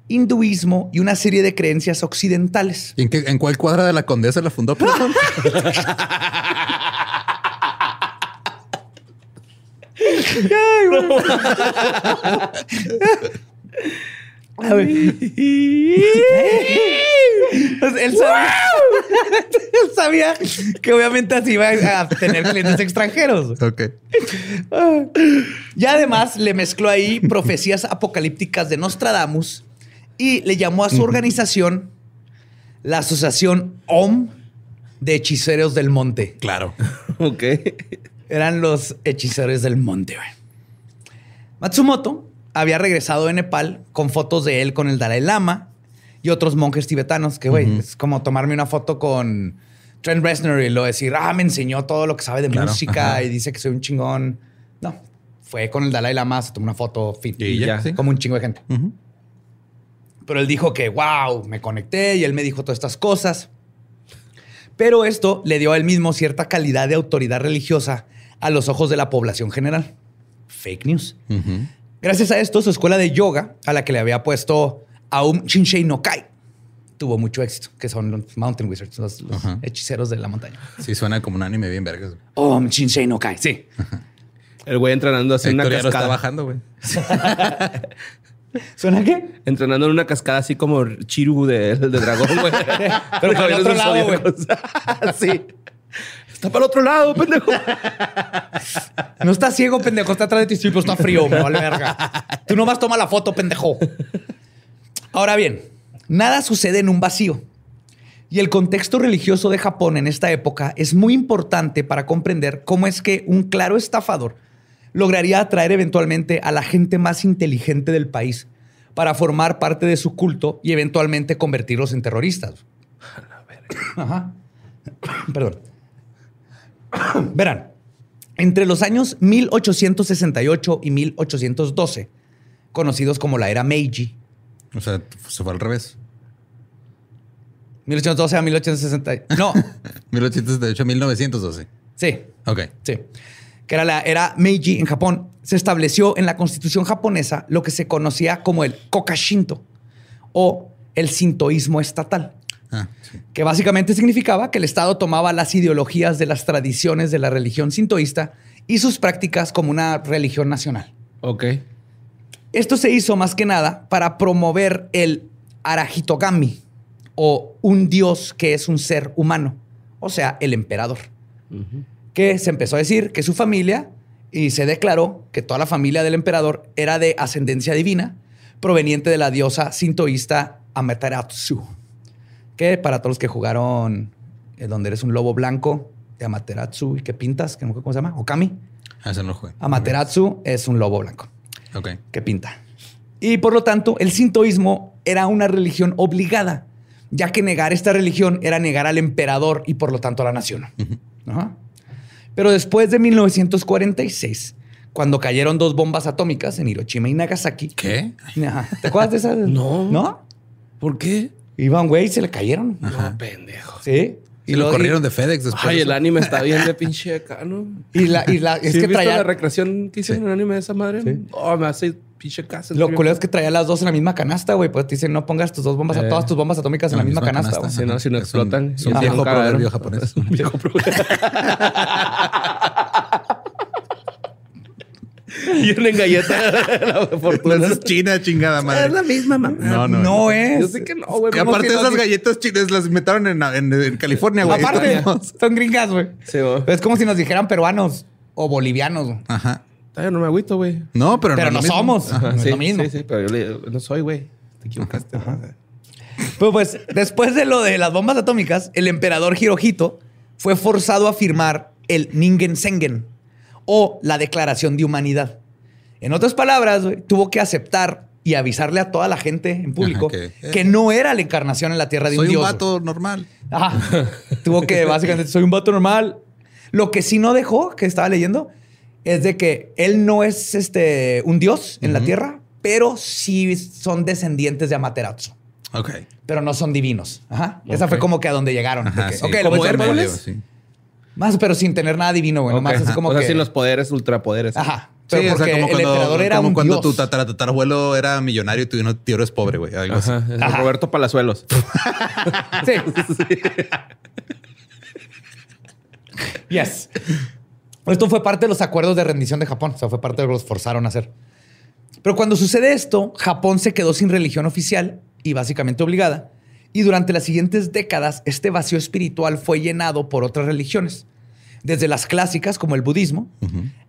hinduismo 0.09 0.89
y 0.93 0.99
una 0.99 1.15
serie 1.15 1.41
de 1.41 1.55
creencias 1.55 2.03
occidentales. 2.03 2.93
¿Y 2.97 3.03
en, 3.03 3.09
qué- 3.09 3.23
en 3.25 3.37
cuál 3.39 3.57
cuadra 3.57 3.85
de 3.85 3.93
la 3.93 4.03
condesa 4.03 4.41
la 4.41 4.49
fundó? 4.49 4.75
perdón? 4.75 5.13
A 14.57 14.73
ver. 14.73 14.87
Pues 17.79 17.95
él 17.97 18.17
sabía, 18.17 18.53
él 19.83 19.91
sabía 19.95 20.33
que 20.81 20.93
obviamente 20.93 21.35
así 21.35 21.53
iba 21.53 21.69
a 21.69 22.09
tener 22.09 22.43
clientes 22.43 22.79
extranjeros. 22.79 23.61
ok. 23.61 23.81
Y 25.75 25.85
además 25.85 26.37
le 26.37 26.53
mezcló 26.53 26.89
ahí 26.89 27.19
profecías 27.19 27.85
apocalípticas 27.85 28.69
de 28.69 28.77
Nostradamus 28.77 29.63
y 30.17 30.41
le 30.41 30.57
llamó 30.57 30.85
a 30.85 30.89
su 30.89 31.01
organización 31.03 31.91
la 32.83 32.97
Asociación 32.99 33.75
OM 33.85 34.29
de 34.99 35.15
Hechiceros 35.15 35.75
del 35.75 35.89
Monte. 35.89 36.37
Claro. 36.39 36.73
ok. 37.19 37.43
Eran 38.29 38.59
los 38.61 38.95
hechiceros 39.03 39.61
del 39.61 39.77
monte. 39.77 40.15
güey. 40.15 40.27
Matsumoto 41.59 42.24
había 42.55 42.77
regresado 42.79 43.27
de 43.27 43.33
Nepal 43.33 43.83
con 43.91 44.09
fotos 44.09 44.45
de 44.45 44.61
él 44.63 44.73
con 44.73 44.89
el 44.89 44.97
Dalai 44.97 45.21
Lama 45.21 45.69
y 46.23 46.29
otros 46.29 46.55
monjes 46.55 46.87
tibetanos, 46.87 47.37
que 47.37 47.49
güey, 47.49 47.77
es 47.79 47.95
como 47.95 48.23
tomarme 48.23 48.53
una 48.55 48.65
foto 48.65 48.97
con 48.97 49.57
Trent 50.01 50.23
Reznor 50.23 50.61
y 50.61 50.69
luego 50.69 50.87
decir, 50.87 51.13
ah, 51.15 51.33
me 51.33 51.43
enseñó 51.43 51.85
todo 51.85 52.07
lo 52.07 52.15
que 52.17 52.23
sabe 52.23 52.41
de 52.41 52.49
Claro, 52.49 52.67
música 52.67 53.11
ajá. 53.13 53.23
y 53.23 53.29
dice 53.29 53.51
que 53.51 53.59
soy 53.59 53.71
un 53.71 53.81
chingón. 53.81 54.39
No, 54.81 54.95
fue 55.41 55.69
con 55.69 55.83
el 55.83 55.91
Dalai 55.91 56.13
Lama, 56.15 56.41
se 56.41 56.51
tomó 56.53 56.63
una 56.63 56.73
foto 56.73 57.13
fin. 57.13 57.35
Y 57.37 57.59
ya, 57.59 57.81
sí. 57.81 57.93
Como 57.93 58.09
un 58.09 58.17
chingo 58.17 58.35
de 58.35 58.41
gente. 58.41 58.61
Pero 60.25 60.39
él 60.39 60.47
dijo 60.47 60.73
que, 60.73 60.89
wow, 60.89 61.45
me 61.47 61.61
conecté 61.61 62.15
y 62.15 62.23
él 62.23 62.33
me 62.33 62.41
dijo 62.41 62.63
todas 62.63 62.77
estas 62.77 62.97
cosas. 62.97 63.49
Pero 64.77 65.05
esto 65.05 65.41
le 65.45 65.59
dio 65.59 65.71
a 65.71 65.77
él 65.77 65.83
mismo 65.83 66.13
cierta 66.13 66.49
calidad 66.49 66.89
de 66.89 66.95
autoridad 66.95 67.39
religiosa 67.41 68.05
a 68.39 68.49
los 68.49 68.67
ojos 68.69 68.89
de 68.89 68.97
la 68.97 69.09
población 69.09 69.51
general. 69.51 69.93
Fake 70.47 70.85
news. 70.85 71.15
Ujú. 71.29 71.67
Gracias 72.01 72.31
a 72.31 72.39
esto, 72.39 72.61
su 72.61 72.69
escuela 72.69 72.97
de 72.97 73.11
yoga, 73.11 73.55
a 73.65 73.73
la 73.73 73.83
que 73.83 73.93
le 73.93 73.99
había 73.99 74.23
puesto 74.23 74.85
Aum 75.09 75.45
Shinsei 75.45 75.83
no 75.83 76.01
Kai, 76.01 76.25
tuvo 76.97 77.17
mucho 77.17 77.41
éxito, 77.41 77.69
que 77.79 77.89
son 77.89 78.11
los 78.11 78.37
Mountain 78.37 78.69
Wizards, 78.69 78.99
los, 78.99 79.23
hechiceros 79.61 80.09
de 80.09 80.17
la 80.17 80.27
montaña. 80.27 80.59
Sí, 80.79 80.95
suena 80.95 81.21
como 81.21 81.37
un 81.37 81.43
anime 81.43 81.69
bien 81.69 81.83
vergas. 81.83 82.13
Om 82.35 82.67
Shinsei 82.67 83.07
no 83.07 83.19
Kai, 83.19 83.37
sí. 83.37 83.65
El 84.65 84.79
güey 84.79 84.93
entrenando 84.93 85.35
así 85.35 85.49
en 85.49 85.55
una 85.55 85.65
lo 85.65 85.69
está 85.69 85.83
cascada. 85.83 86.07
bajando, 86.07 86.45
güey. 86.45 86.57
¿Suena 88.75 89.03
qué? 89.03 89.41
Entrenando 89.45 89.85
en 89.85 89.91
una 89.91 90.05
cascada 90.07 90.39
así 90.39 90.55
como 90.55 90.85
Chiru 91.05 91.45
de, 91.45 91.75
de 91.77 91.99
dragón, 91.99 92.29
güey. 92.39 92.53
Pero 93.21 93.47
el 93.47 93.53
otro 93.53 93.73
lado, 93.73 94.05
güey. 94.05 94.19
Sí. 95.19 95.41
Está 96.45 96.53
para 96.53 96.65
el 96.65 96.69
otro 96.69 96.81
lado, 96.83 97.15
pendejo. 97.15 97.51
No 99.23 99.31
está 99.31 99.49
ciego, 99.49 99.79
pendejo, 99.79 100.11
está 100.11 100.25
atrás 100.25 100.41
de 100.41 100.45
ti, 100.45 100.55
sí, 100.55 100.67
pero 100.67 100.81
está 100.81 100.95
frío, 100.95 101.27
me 101.27 101.41
vale 101.41 101.59
verga. 101.59 101.97
Tú 102.45 102.55
nomás 102.55 102.77
toma 102.77 102.97
la 102.97 103.07
foto, 103.07 103.33
pendejo. 103.33 103.79
Ahora 105.11 105.35
bien, 105.35 105.63
nada 106.07 106.43
sucede 106.43 106.79
en 106.79 106.89
un 106.89 106.99
vacío. 106.99 107.41
Y 108.29 108.39
el 108.39 108.49
contexto 108.49 108.99
religioso 108.99 109.49
de 109.49 109.57
Japón 109.57 109.97
en 109.97 110.05
esta 110.05 110.31
época 110.31 110.73
es 110.75 110.93
muy 110.93 111.13
importante 111.13 111.83
para 111.83 112.05
comprender 112.05 112.63
cómo 112.63 112.85
es 112.85 113.01
que 113.01 113.23
un 113.25 113.43
claro 113.43 113.75
estafador 113.75 114.35
lograría 114.93 115.39
atraer 115.39 115.71
eventualmente 115.71 116.41
a 116.43 116.51
la 116.51 116.61
gente 116.61 116.99
más 116.99 117.25
inteligente 117.25 117.91
del 117.91 118.07
país 118.07 118.47
para 118.93 119.15
formar 119.15 119.57
parte 119.57 119.87
de 119.87 119.97
su 119.97 120.15
culto 120.15 120.59
y 120.63 120.73
eventualmente 120.73 121.39
convertirlos 121.39 121.91
en 121.91 122.03
terroristas. 122.03 122.65
Ajá. 123.95 124.31
Perdón. 125.33 125.74
Verán, 127.33 127.71
entre 128.37 128.65
los 128.65 128.81
años 128.81 129.17
1868 129.19 130.79
y 130.83 130.91
1812, 130.91 132.09
conocidos 132.71 133.19
como 133.19 133.37
la 133.37 133.49
era 133.49 133.63
Meiji, 133.63 134.15
O 134.75 134.81
sea, 134.81 135.01
se 135.27 135.43
fue 135.43 135.53
al 135.53 135.59
revés. 135.59 135.97
1812 137.85 138.35
a 138.37 138.41
1860. 138.41 139.35
No, 139.37 139.53
1878 140.11 140.83
a 140.83 140.85
1912. 140.85 141.67
sí, 141.95 142.19
Ok. 142.45 142.59
sí. 142.83 142.99
Que 143.67 143.75
era 143.75 143.83
la 143.85 144.01
era 144.01 144.33
Meiji 144.37 144.79
en 144.79 144.85
Japón. 144.85 145.29
Se 145.41 145.55
estableció 145.55 146.15
en 146.17 146.25
la 146.25 146.35
constitución 146.37 146.83
japonesa 146.83 147.45
lo 147.49 147.63
que 147.63 147.71
se 147.71 147.87
conocía 147.87 148.43
como 148.43 148.63
el 148.63 148.75
Kokashinto 148.89 149.63
o 150.33 150.71
el 150.95 151.09
sintoísmo 151.09 151.81
estatal. 151.81 152.33
Ah, 152.71 152.87
sí. 153.01 153.19
que 153.33 153.43
básicamente 153.43 153.93
significaba 153.93 154.51
que 154.51 154.57
el 154.57 154.63
Estado 154.63 154.97
tomaba 154.97 155.33
las 155.33 155.53
ideologías 155.55 156.17
de 156.17 156.25
las 156.25 156.45
tradiciones 156.45 157.11
de 157.11 157.19
la 157.19 157.29
religión 157.29 157.71
sintoísta 157.71 158.33
y 158.67 158.79
sus 158.79 158.97
prácticas 158.99 159.53
como 159.53 159.71
una 159.71 159.99
religión 159.99 160.49
nacional. 160.49 160.93
Ok. 161.21 161.45
Esto 162.53 162.77
se 162.77 162.89
hizo 162.89 163.15
más 163.15 163.35
que 163.35 163.45
nada 163.45 163.87
para 163.89 164.17
promover 164.17 164.89
el 164.93 165.23
Arahitogami 165.63 166.61
o 167.15 167.55
un 167.61 167.89
dios 167.89 168.33
que 168.33 168.53
es 168.53 168.67
un 168.67 168.77
ser 168.77 169.13
humano, 169.15 169.55
o 169.99 170.09
sea, 170.09 170.37
el 170.39 170.53
emperador. 170.53 170.97
Que 172.13 172.37
se 172.39 172.49
empezó 172.49 172.75
a 172.75 172.79
decir 172.79 173.11
que 173.11 173.23
su 173.23 173.33
familia 173.33 173.89
y 174.31 174.49
se 174.49 174.65
declaró 174.65 175.25
que 175.31 175.41
toda 175.41 175.57
la 175.57 175.65
familia 175.65 176.03
del 176.03 176.13
emperador 176.13 176.69
era 176.75 176.99
de 176.99 177.15
ascendencia 177.17 177.73
divina 177.73 178.15
proveniente 178.59 179.09
de 179.09 179.17
la 179.17 179.31
diosa 179.31 179.71
sintoísta 179.71 180.59
Amaterasu. 180.73 181.63
Que 182.55 182.77
para 182.77 182.99
todos 182.99 183.11
los 183.11 183.19
que 183.19 183.27
jugaron 183.27 184.11
eh, 184.57 184.67
donde 184.67 184.87
eres 184.87 185.03
un 185.03 185.13
lobo 185.13 185.33
blanco 185.33 185.91
de 186.19 186.25
Amaterasu 186.25 186.97
y 186.97 187.01
que 187.01 187.13
pintas, 187.13 187.57
que 187.57 187.65
no 187.65 187.67
me 187.67 187.71
acuerdo 187.71 187.83
¿cómo 187.83 187.93
se 187.93 187.97
llama? 187.97 188.17
Okami. 188.17 188.53
Ah, 189.03 189.11
ese 189.11 189.23
no 189.23 189.33
lo. 189.33 189.53
Amaterasu 189.59 190.41
es 190.45 190.67
un 190.67 190.79
lobo 190.79 190.99
blanco 190.99 191.27
Ok. 191.73 191.89
que 192.11 192.21
pinta. 192.21 192.61
Y 193.19 193.37
por 193.37 193.53
lo 193.53 193.63
tanto, 193.63 193.97
el 193.99 194.11
sintoísmo 194.11 194.93
era 195.05 195.27
una 195.27 195.47
religión 195.47 195.93
obligada, 195.97 196.65
ya 197.11 197.31
que 197.31 197.41
negar 197.41 197.73
esta 197.73 197.91
religión 197.93 198.39
era 198.43 198.59
negar 198.59 198.87
al 198.87 198.97
emperador 198.97 199.63
y 199.67 199.75
por 199.75 199.91
lo 199.91 199.99
tanto 199.99 200.23
a 200.23 200.25
la 200.25 200.31
nación. 200.33 200.65
Ajá. 201.27 201.51
Pero 202.35 202.51
después 202.51 202.89
de 202.91 202.99
1946, 202.99 204.55
cuando 204.93 205.19
cayeron 205.19 205.57
dos 205.57 205.75
bombas 205.75 206.07
atómicas 206.07 206.59
en 206.59 206.67
Hiroshima 206.67 207.09
y 207.09 207.13
Nagasaki. 207.13 207.69
¿Qué? 207.69 208.13
¿Te 208.81 208.87
acuerdas 208.87 209.11
de 209.11 209.17
esas? 209.17 209.37
No. 209.49 209.89
¿No? 209.91 210.21
¿Por 210.79 210.97
qué? 210.97 211.31
Iban, 211.57 211.87
güey, 211.87 212.05
y 212.05 212.07
se 212.09 212.21
le 212.21 212.29
cayeron. 212.29 212.77
No, 212.81 213.17
pendejo. 213.17 213.79
Sí. 213.83 214.17
Y 214.47 214.51
lo 214.53 214.57
luego- 214.59 214.73
corrieron 214.73 215.01
de 215.01 215.09
FedEx 215.09 215.43
después. 215.45 215.65
Ay, 215.65 215.77
de 215.77 215.81
el 215.83 215.91
anime 215.91 216.19
está 216.19 216.41
bien 216.43 216.63
de 216.65 216.73
pinche 216.75 217.15
acá, 217.15 217.39
¿no? 217.45 217.65
Y 217.93 218.05
la, 218.07 218.23
y 218.29 218.37
la, 218.39 218.57
es 218.57 218.73
¿Sí 218.73 218.79
que 218.81 218.87
traía. 218.89 219.17
la 219.17 219.23
recreación 219.23 219.89
que 219.89 220.01
hicieron 220.01 220.21
Sí. 220.21 220.25
en 220.25 220.27
el 220.31 220.33
anime 220.39 220.53
de 220.53 220.59
esa 220.59 220.73
madre? 220.75 221.01
Sí. 221.01 221.25
Oh, 221.31 221.57
me 221.57 221.65
hace 221.65 221.95
pinche 222.19 222.45
casa. 222.45 222.73
Lo 222.75 222.93
culero 222.93 223.13
es 223.13 223.19
que 223.19 223.27
traía 223.27 223.49
las 223.51 223.65
dos 223.67 223.81
en 223.81 223.85
la 223.85 223.91
misma 223.91 224.13
canasta, 224.13 224.53
güey. 224.53 224.71
Pues 224.71 224.85
te 224.87 224.95
dicen, 224.95 225.13
no 225.13 225.25
pongas 225.25 225.51
tus 225.51 225.63
dos 225.63 225.75
bombas, 225.77 225.97
Eh. 225.97 226.03
todas 226.09 226.25
tus 226.27 226.37
bombas 226.37 226.59
atómicas 226.59 226.91
en 226.91 226.99
la, 226.99 227.03
misma, 227.03 227.21
canasta. 227.21 227.57
güey. 227.57 227.71
Sí, 227.71 227.85
no, 227.85 227.97
si 227.99 228.09
no 228.11 228.17
Es 228.19 228.33
un- 228.33 228.41
explotan. 228.41 228.73
Es 228.75 228.85
un 228.85 228.99
viejo 228.99 229.17
un 229.17 229.23
proverbio 229.23 229.71
japonés. 229.71 230.15
Un 230.17 230.29
viejo 230.29 230.57
proverbio. 230.59 230.93
y 235.65 235.79
una 235.79 235.89
galleta 235.91 236.51
de 236.79 236.85
la 236.85 237.07
fortuna. 237.19 237.67
es 237.67 237.79
China, 237.81 238.21
chingada 238.21 238.61
madre. 238.61 238.85
Es 238.87 238.91
la 238.93 239.03
misma 239.03 239.37
mamá. 239.37 239.57
No, 239.59 239.87
no. 239.87 239.99
No 239.99 240.31
es. 240.31 240.59
Yo 240.59 240.67
sé 240.67 240.83
que 240.83 240.95
no, 240.95 241.05
güey. 241.07 241.31
Y 241.33 241.37
¿cómo 241.39 241.51
aparte 241.51 241.73
no? 241.73 241.79
esas 241.79 241.95
galletas 241.95 242.39
chinas 242.39 242.71
las 242.71 242.85
inventaron 242.87 243.27
en, 243.27 243.41
en- 243.43 243.73
en 243.73 243.97
California, 243.97 244.43
güey. 244.45 244.59
Aparte, 244.61 245.03
son 245.39 245.55
gringas, 245.55 245.89
güey. 245.89 246.07
Sí, 246.23 246.39
güey. 246.39 246.63
Es 246.67 246.81
como 246.81 246.97
si 246.97 247.05
nos 247.05 247.17
dijeran 247.17 247.47
peruanos 247.47 248.05
o 248.33 248.47
bolivianos. 248.49 249.17
Ajá. 249.27 249.63
Todavía 249.93 250.11
no 250.11 250.19
me 250.19 250.25
agüito, 250.25 250.57
güey. 250.57 250.83
No, 250.93 251.19
pero, 251.21 251.35
Pero 251.35 251.51
no, 251.51 251.61
somos. 251.61 252.11
Ajá. 252.11 252.31
No 252.31 252.35
es 252.35 252.41
sí, 252.43 252.49
lo 252.49 252.57
mismo. 252.57 252.83
Sí, 252.83 252.89
sí, 252.89 253.05
pero 253.07 253.21
yo 253.21 253.27
le- 253.29 253.71
no 253.71 253.79
soy, 253.79 254.01
güey. 254.01 254.27
Te 254.61 254.67
equivocaste. 254.67 255.17
Pues, 256.39 256.51
pues, 256.51 256.77
después 256.93 257.35
de 257.35 257.45
lo 257.45 257.61
de 257.61 257.77
las 257.77 257.91
bombas 257.93 258.17
atómicas, 258.17 258.71
el 258.73 258.87
emperador 258.87 259.37
Hirohito 259.39 259.99
fue 260.37 260.55
forzado 260.55 261.07
a 261.07 261.13
firmar 261.13 261.71
el 261.87 262.09
Ningen 262.13 262.55
Sengen 262.55 263.05
o 263.65 263.99
la 264.03 264.17
Declaración 264.17 264.75
de 264.77 264.83
Humanidad. 264.85 265.39
En 266.05 266.13
otras 266.13 266.35
palabras, 266.35 266.83
tuvo 267.07 267.31
que 267.31 267.39
aceptar 267.39 268.07
y 268.23 268.35
avisarle 268.35 268.79
a 268.79 268.91
toda 268.91 269.07
la 269.07 269.17
gente 269.17 269.49
en 269.51 269.73
público 269.73 270.07
Ajá, 270.07 270.17
que- 270.41 270.51
que, 270.51 270.63
no 270.63 270.91
era 270.91 271.13
la 271.15 271.21
encarnación 271.21 271.71
en 271.71 271.79
la 271.79 271.89
tierra 271.89 272.11
de 272.11 272.15
Soy 272.15 272.25
un 272.25 272.25
un 272.27 272.29
dios. 272.31 272.43
vato 272.43 272.79
normal. 272.79 273.27
Ajá. 273.49 274.07
tuvo 274.43 274.61
que 274.61 274.85
básicamente 274.85 275.31
soy 275.31 275.41
un 275.41 275.49
vato 275.49 275.71
normal. 275.71 276.17
Lo 276.71 276.91
que 276.91 277.01
sí 277.01 277.17
no 277.17 277.33
dejó, 277.33 277.75
que 277.75 277.87
estaba 277.87 278.07
leyendo, 278.07 278.49
es 279.03 279.23
de 279.23 279.35
que 279.35 279.73
él 279.77 280.05
no 280.05 280.23
es 280.23 280.53
este 280.53 281.23
un 281.25 281.39
dios 281.39 281.79
en 281.81 281.91
la 281.93 282.01
tierra, 282.01 282.39
pero 282.61 282.97
sí 282.97 283.55
son 283.55 284.05
descendientes 284.05 284.69
de 284.69 284.75
Amaterasu 284.75 285.31
Ok. 285.73 285.89
pero 286.27 286.41
no 286.41 286.53
son 286.53 286.71
divinos. 286.71 287.23
Ajá. 287.29 287.63
Esa 287.67 287.87
fue 287.87 287.97
como 287.97 288.19
que 288.19 288.27
a 288.27 288.31
donde 288.31 288.53
llegaron. 288.53 288.87
Ajá, 288.87 289.09
que, 289.09 289.17
sí. 289.17 289.25
ok, 289.25 289.33
lo 289.43 289.49
¿Como 289.49 289.57
voy 289.57 289.67
a 289.67 289.71
hacer 289.71 289.81
Hércules? 289.81 290.11
por- 290.11 290.19
sí. 290.19 290.39
Más, 291.15 291.37
pero 291.37 291.55
sin 291.55 291.73
tener 291.73 291.97
nada 291.97 292.13
divino, 292.13 292.47
así 292.67 292.83
ajá. 292.83 292.93
como 292.93 293.09
o 293.09 293.11
sea, 293.13 293.21
que. 293.21 293.27
sin 293.27 293.37
los 293.37 293.49
poderes, 293.49 293.89
ultrapoderes. 293.91 294.55
Ajá. 294.57 294.89
Sí, 295.07 295.17
o 295.17 295.37
sea, 295.37 295.51
como 295.51 295.65
el 295.67 295.71
cuando, 295.71 295.89
emperador 295.93 296.21
era 296.23 296.35
como 296.37 296.47
un 296.47 296.53
cuando 296.55 296.73
dios. 296.75 296.81
tu 296.81 296.93
tatara- 296.93 297.25
tatarabuelo 297.27 297.95
era 297.95 298.19
millonario 298.21 298.67
y 298.71 298.83
no, 298.83 298.95
tú 298.95 299.13
eres 299.13 299.29
pobre, 299.31 299.57
güey. 299.59 299.75
Algo 299.75 299.95
así. 299.97 300.09
Ajá. 300.11 300.33
es 300.33 300.41
Ajá. 300.41 300.57
Roberto 300.57 300.89
Palazuelos. 300.91 301.45
Sí. 302.65 302.73
yes. 306.49 306.89
Esto 307.85 308.09
fue 308.09 308.23
parte 308.23 308.45
de 308.45 308.49
los 308.49 308.61
acuerdos 308.61 308.95
de 308.95 309.03
rendición 309.03 309.39
de 309.39 309.45
Japón. 309.45 309.73
O 309.75 309.77
sea, 309.77 309.89
fue 309.89 310.01
parte 310.01 310.21
de 310.21 310.27
lo 310.27 310.29
que 310.29 310.33
los 310.39 310.45
forzaron 310.45 310.85
a 310.85 310.89
hacer. 310.89 311.11
Pero 312.01 312.15
cuando 312.15 312.35
sucede 312.35 312.73
esto, 312.73 313.13
Japón 313.17 313.59
se 313.59 313.73
quedó 313.73 313.93
sin 313.93 314.09
religión 314.09 314.45
oficial 314.45 315.01
y 315.23 315.33
básicamente 315.33 315.83
obligada. 315.83 316.31
Y 316.73 316.81
durante 316.81 317.13
las 317.13 317.23
siguientes 317.23 317.71
décadas, 317.71 318.21
este 318.25 318.49
vacío 318.49 318.77
espiritual 318.77 319.37
fue 319.37 319.61
llenado 319.61 320.09
por 320.09 320.23
otras 320.23 320.45
religiones. 320.45 321.05
Desde 321.65 321.87
las 321.87 322.05
clásicas, 322.05 322.59
como 322.59 322.75
el 322.75 322.83
budismo, 322.83 323.27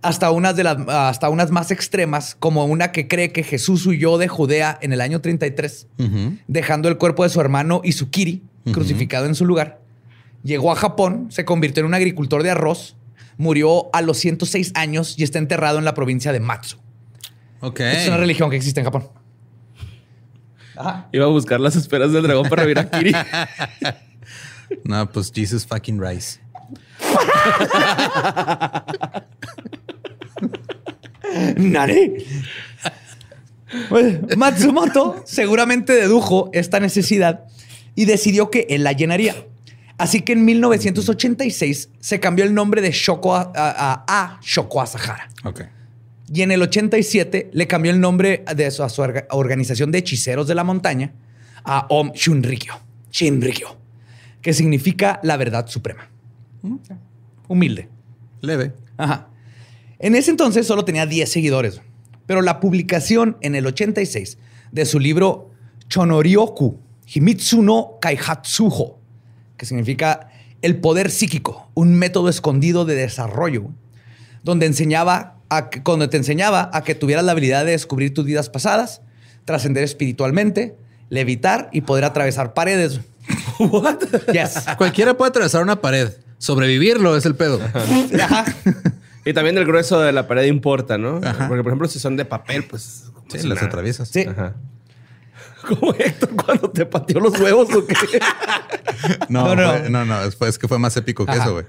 hasta, 0.00 0.30
unas 0.30 0.56
de 0.56 0.64
las, 0.64 0.78
hasta 0.88 1.28
unas 1.28 1.50
más 1.50 1.70
extremas, 1.70 2.34
como 2.38 2.64
una 2.64 2.90
que 2.90 3.06
cree 3.06 3.32
que 3.32 3.42
Jesús 3.42 3.84
huyó 3.84 4.16
de 4.16 4.28
Judea 4.28 4.78
en 4.80 4.94
el 4.94 5.02
año 5.02 5.20
33 5.20 5.86
Ujú. 5.98 6.38
dejando 6.48 6.88
el 6.88 6.96
cuerpo 6.96 7.22
de 7.24 7.28
su 7.28 7.38
hermano 7.38 7.82
Isukiri 7.84 8.42
crucificado 8.72 9.26
en 9.26 9.34
su 9.34 9.44
lugar. 9.44 9.82
Llegó 10.42 10.72
a 10.72 10.74
Japón, 10.76 11.26
se 11.30 11.44
convirtió 11.44 11.82
en 11.82 11.88
un 11.88 11.94
agricultor 11.94 12.42
de 12.42 12.50
arroz, 12.50 12.96
murió 13.36 13.94
a 13.94 14.00
los 14.00 14.16
106 14.16 14.72
años 14.74 15.14
y 15.18 15.22
está 15.24 15.38
enterrado 15.38 15.78
en 15.78 15.84
la 15.84 15.92
provincia 15.92 16.32
de 16.32 16.40
Matsu. 16.40 16.78
Ok. 17.60 17.80
Es 17.80 18.08
una 18.08 18.16
religión 18.16 18.48
que 18.48 18.56
existe 18.56 18.80
en 18.80 18.84
Japón. 18.84 19.08
Ajá. 20.76 21.08
Iba 21.12 21.26
a 21.26 21.28
buscar 21.28 21.60
las 21.60 21.76
esferas 21.76 22.10
del 22.10 22.22
dragón 22.22 22.48
para 22.48 22.64
ver 22.64 22.78
a 22.78 22.88
Kiri. 22.90 23.12
No, 24.84 25.08
pues 25.10 25.30
Jesus 25.32 25.64
fucking 25.64 26.00
Rice. 26.00 26.40
¿Nani? 31.56 32.12
Pues, 33.88 34.36
Matsumoto 34.36 35.22
seguramente 35.26 35.92
dedujo 35.92 36.50
esta 36.52 36.80
necesidad 36.80 37.44
y 37.94 38.04
decidió 38.04 38.50
que 38.50 38.66
él 38.70 38.84
la 38.84 38.92
llenaría. 38.92 39.34
Así 39.98 40.20
que 40.22 40.34
en 40.34 40.44
1986 40.44 41.90
se 42.00 42.20
cambió 42.20 42.44
el 42.44 42.54
nombre 42.54 42.82
de 42.82 42.90
Shoko 42.92 43.34
a, 43.34 43.50
a- 43.54 44.04
a 44.06 44.38
Shoko 44.42 44.82
Asahara. 44.82 45.28
Ok. 45.44 45.62
Y 46.32 46.42
en 46.42 46.50
el 46.50 46.60
87 46.62 47.50
le 47.52 47.66
cambió 47.66 47.92
el 47.92 48.00
nombre 48.00 48.44
de 48.54 48.70
su, 48.70 48.82
a 48.82 48.88
su 48.88 49.02
orga- 49.02 49.26
organización 49.30 49.90
de 49.92 49.98
hechiceros 49.98 50.46
de 50.48 50.54
la 50.54 50.64
montaña 50.64 51.12
a 51.64 51.86
Om 51.88 52.12
Shunrikyo. 52.14 52.74
Shinrikyo. 53.10 53.76
Que 54.42 54.52
significa 54.52 55.18
la 55.22 55.36
verdad 55.36 55.66
suprema. 55.66 56.08
Humilde. 57.48 57.88
Leve. 58.40 58.72
Ajá. 58.96 59.28
En 59.98 60.14
ese 60.14 60.30
entonces 60.30 60.66
solo 60.66 60.84
tenía 60.84 61.06
10 61.06 61.30
seguidores, 61.30 61.80
pero 62.26 62.42
la 62.42 62.60
publicación 62.60 63.36
en 63.40 63.54
el 63.54 63.66
86 63.66 64.38
de 64.72 64.84
su 64.84 64.98
libro 64.98 65.50
Chonoryoku 65.88 66.80
Himitsu 67.06 67.62
no 67.62 67.98
Kaihatsuho, 68.00 68.98
que 69.56 69.66
significa 69.66 70.28
el 70.62 70.80
poder 70.80 71.10
psíquico, 71.10 71.70
un 71.74 71.94
método 71.94 72.28
escondido 72.28 72.84
de 72.84 72.96
desarrollo, 72.96 73.70
donde 74.42 74.66
enseñaba 74.66 75.36
a 75.48 75.70
que, 75.70 75.82
cuando 75.82 76.08
te 76.08 76.16
enseñaba 76.16 76.70
a 76.72 76.82
que 76.82 76.94
tuvieras 76.94 77.24
la 77.24 77.32
habilidad 77.32 77.64
de 77.64 77.72
descubrir 77.72 78.12
tus 78.12 78.24
vidas 78.24 78.50
pasadas, 78.50 79.02
trascender 79.44 79.84
espiritualmente, 79.84 80.76
levitar 81.08 81.68
y 81.72 81.82
poder 81.82 82.04
atravesar 82.04 82.52
paredes. 82.52 83.00
What? 83.58 83.98
Yes. 84.32 84.64
Cualquiera 84.76 85.16
puede 85.16 85.28
atravesar 85.28 85.62
una 85.62 85.80
pared. 85.80 86.10
Sobrevivirlo 86.38 87.16
es 87.16 87.26
el 87.26 87.34
pedo. 87.34 87.60
Ajá. 87.62 88.44
y 89.24 89.32
también 89.32 89.56
el 89.58 89.64
grueso 89.64 90.00
de 90.00 90.12
la 90.12 90.26
pared 90.28 90.44
importa, 90.46 90.98
¿no? 90.98 91.20
Porque, 91.20 91.62
por 91.62 91.66
ejemplo, 91.68 91.88
si 91.88 91.98
son 91.98 92.16
de 92.16 92.24
papel, 92.24 92.64
pues. 92.64 93.04
Sí, 93.28 93.40
si 93.40 93.46
las 93.48 93.56
nada. 93.56 93.68
atraviesas. 93.68 94.08
Sí. 94.08 94.20
Ajá. 94.28 94.54
Como 95.66 95.92
Héctor 95.94 96.30
cuando 96.36 96.70
te 96.70 96.86
pateó 96.86 97.18
los 97.18 97.38
huevos 97.40 97.68
o 97.74 97.86
qué. 97.86 97.94
No, 99.28 99.54
No, 99.54 99.56
no. 99.56 99.70
fue- 99.80 99.90
no, 99.90 100.04
no, 100.04 100.22
es, 100.22 100.36
fue- 100.36 100.48
es 100.48 100.58
que 100.58 100.68
fue 100.68 100.78
más 100.78 100.96
épico 100.96 101.26
que 101.26 101.32
Ajá. 101.32 101.42
eso, 101.44 101.52
güey. 101.54 101.66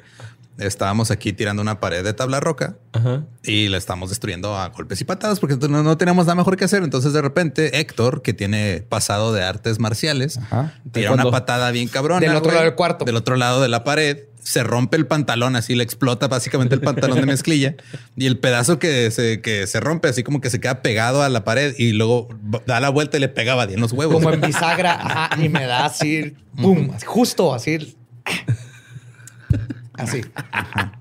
Estábamos 0.59 1.11
aquí 1.11 1.33
tirando 1.33 1.61
una 1.61 1.79
pared 1.79 2.03
de 2.03 2.13
tabla 2.13 2.39
roca 2.39 2.77
Ajá. 2.93 3.25
y 3.43 3.67
la 3.69 3.77
estamos 3.77 4.09
destruyendo 4.09 4.57
a 4.57 4.69
golpes 4.69 4.99
y 5.01 5.03
patadas 5.03 5.39
porque 5.39 5.55
no, 5.67 5.83
no 5.83 5.97
teníamos 5.97 6.25
nada 6.25 6.33
mejor 6.35 6.57
que 6.57 6.65
hacer. 6.65 6.81
Entonces, 6.83 7.13
de 7.13 7.21
repente, 7.21 7.79
Héctor, 7.79 8.23
que 8.23 8.33
tiene 8.33 8.83
pasado 8.87 9.33
de 9.33 9.43
artes 9.43 9.79
marciales, 9.79 10.37
Ajá. 10.37 10.73
tira 10.91 11.11
una 11.11 11.29
patada 11.29 11.69
bien 11.71 11.87
cabrona. 11.87 12.19
Del 12.21 12.35
otro 12.35 12.51
lado 12.51 12.63
del 12.63 12.73
cuarto. 12.75 13.05
Del 13.05 13.15
otro 13.15 13.35
lado 13.35 13.61
de 13.61 13.67
la 13.67 13.83
pared. 13.83 14.19
Se 14.47 14.63
rompe 14.63 14.95
el 14.95 15.05
pantalón, 15.07 15.57
así 15.57 15.75
le 15.75 15.83
explota 15.83 16.29
básicamente 16.29 16.73
el 16.73 16.79
pantalón 16.79 17.19
de 17.19 17.25
mezclilla 17.33 17.75
y 18.15 18.27
el 18.27 18.37
pedazo 18.39 18.79
que 18.79 19.11
se, 19.11 19.41
que 19.41 19.67
se 19.67 19.81
rompe, 19.81 20.07
así 20.07 20.23
como 20.23 20.39
que 20.39 20.49
se 20.49 20.61
queda 20.61 20.81
pegado 20.81 21.21
a 21.21 21.27
la 21.27 21.43
pared 21.43 21.75
y 21.77 21.91
luego 21.91 22.29
da 22.65 22.79
la 22.79 22.87
vuelta 22.89 23.17
y 23.17 23.19
le 23.19 23.27
pegaba 23.27 23.65
bien 23.65 23.81
los 23.81 23.91
huevos. 23.91 24.13
como 24.15 24.31
en 24.33 24.39
bisagra, 24.39 24.93
ajá, 24.93 25.43
y 25.43 25.49
me 25.49 25.65
da 25.65 25.85
así, 25.85 26.33
pum, 26.61 26.91
así, 26.95 27.05
justo 27.05 27.53
así. 27.53 27.97
Así. 29.95 30.21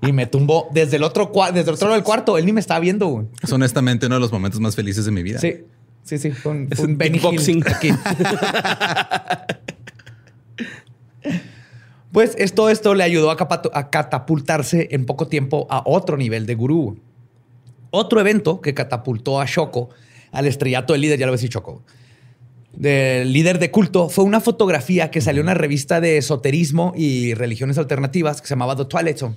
Y 0.01 0.11
me 0.11 0.25
tumbó 0.25 0.69
desde 0.73 0.97
el 0.97 1.03
otro 1.03 1.31
cua- 1.31 1.51
desde 1.51 1.69
el 1.69 1.75
otro 1.75 1.87
lado 1.87 1.95
del 1.97 2.03
cuarto. 2.03 2.35
Él 2.39 2.47
ni 2.47 2.51
me 2.51 2.59
estaba 2.59 2.79
viendo, 2.79 3.05
güey. 3.05 3.27
Es 3.43 3.51
honestamente 3.51 4.07
uno 4.07 4.15
de 4.15 4.21
los 4.21 4.31
momentos 4.31 4.59
más 4.59 4.75
felices 4.75 5.05
de 5.05 5.11
mi 5.11 5.21
vida. 5.21 5.37
Sí, 5.39 5.57
sí, 6.03 6.17
sí. 6.17 6.31
Fue 6.31 6.51
un, 6.53 6.67
fue 6.69 6.97
kickboxing. 7.11 7.63
aquí. 7.67 7.91
Pues 12.11 12.35
esto, 12.37 12.69
esto 12.69 12.95
le 12.95 13.03
ayudó 13.03 13.31
a, 13.31 13.89
catapultarse 13.89 14.87
en 14.91 15.05
poco 15.05 15.27
tiempo 15.27 15.67
a 15.69 15.83
otro 15.85 16.17
nivel 16.17 16.45
de 16.45 16.55
gurú. 16.55 16.99
Otro 17.91 18.19
evento 18.19 18.61
que 18.61 18.73
catapultó 18.73 19.41
a 19.41 19.45
Shoko 19.45 19.89
al 20.31 20.45
estrellato 20.45 20.93
del 20.93 21.01
líder, 21.01 21.19
ya 21.19 21.25
lo 21.25 21.31
ves, 21.31 21.41
Shoko, 21.41 21.83
del 22.73 23.33
líder 23.33 23.59
de 23.59 23.71
culto, 23.71 24.09
fue 24.09 24.23
una 24.23 24.39
fotografía 24.39 25.09
que 25.09 25.21
salió 25.21 25.41
en 25.41 25.47
una 25.47 25.55
revista 25.55 25.99
de 25.99 26.17
esoterismo 26.17 26.93
y 26.95 27.33
religiones 27.33 27.77
alternativas 27.77 28.41
que 28.41 28.47
se 28.47 28.53
llamaba 28.53 28.75
The 28.75 28.85
Twilight 28.85 29.17
Zone, 29.17 29.35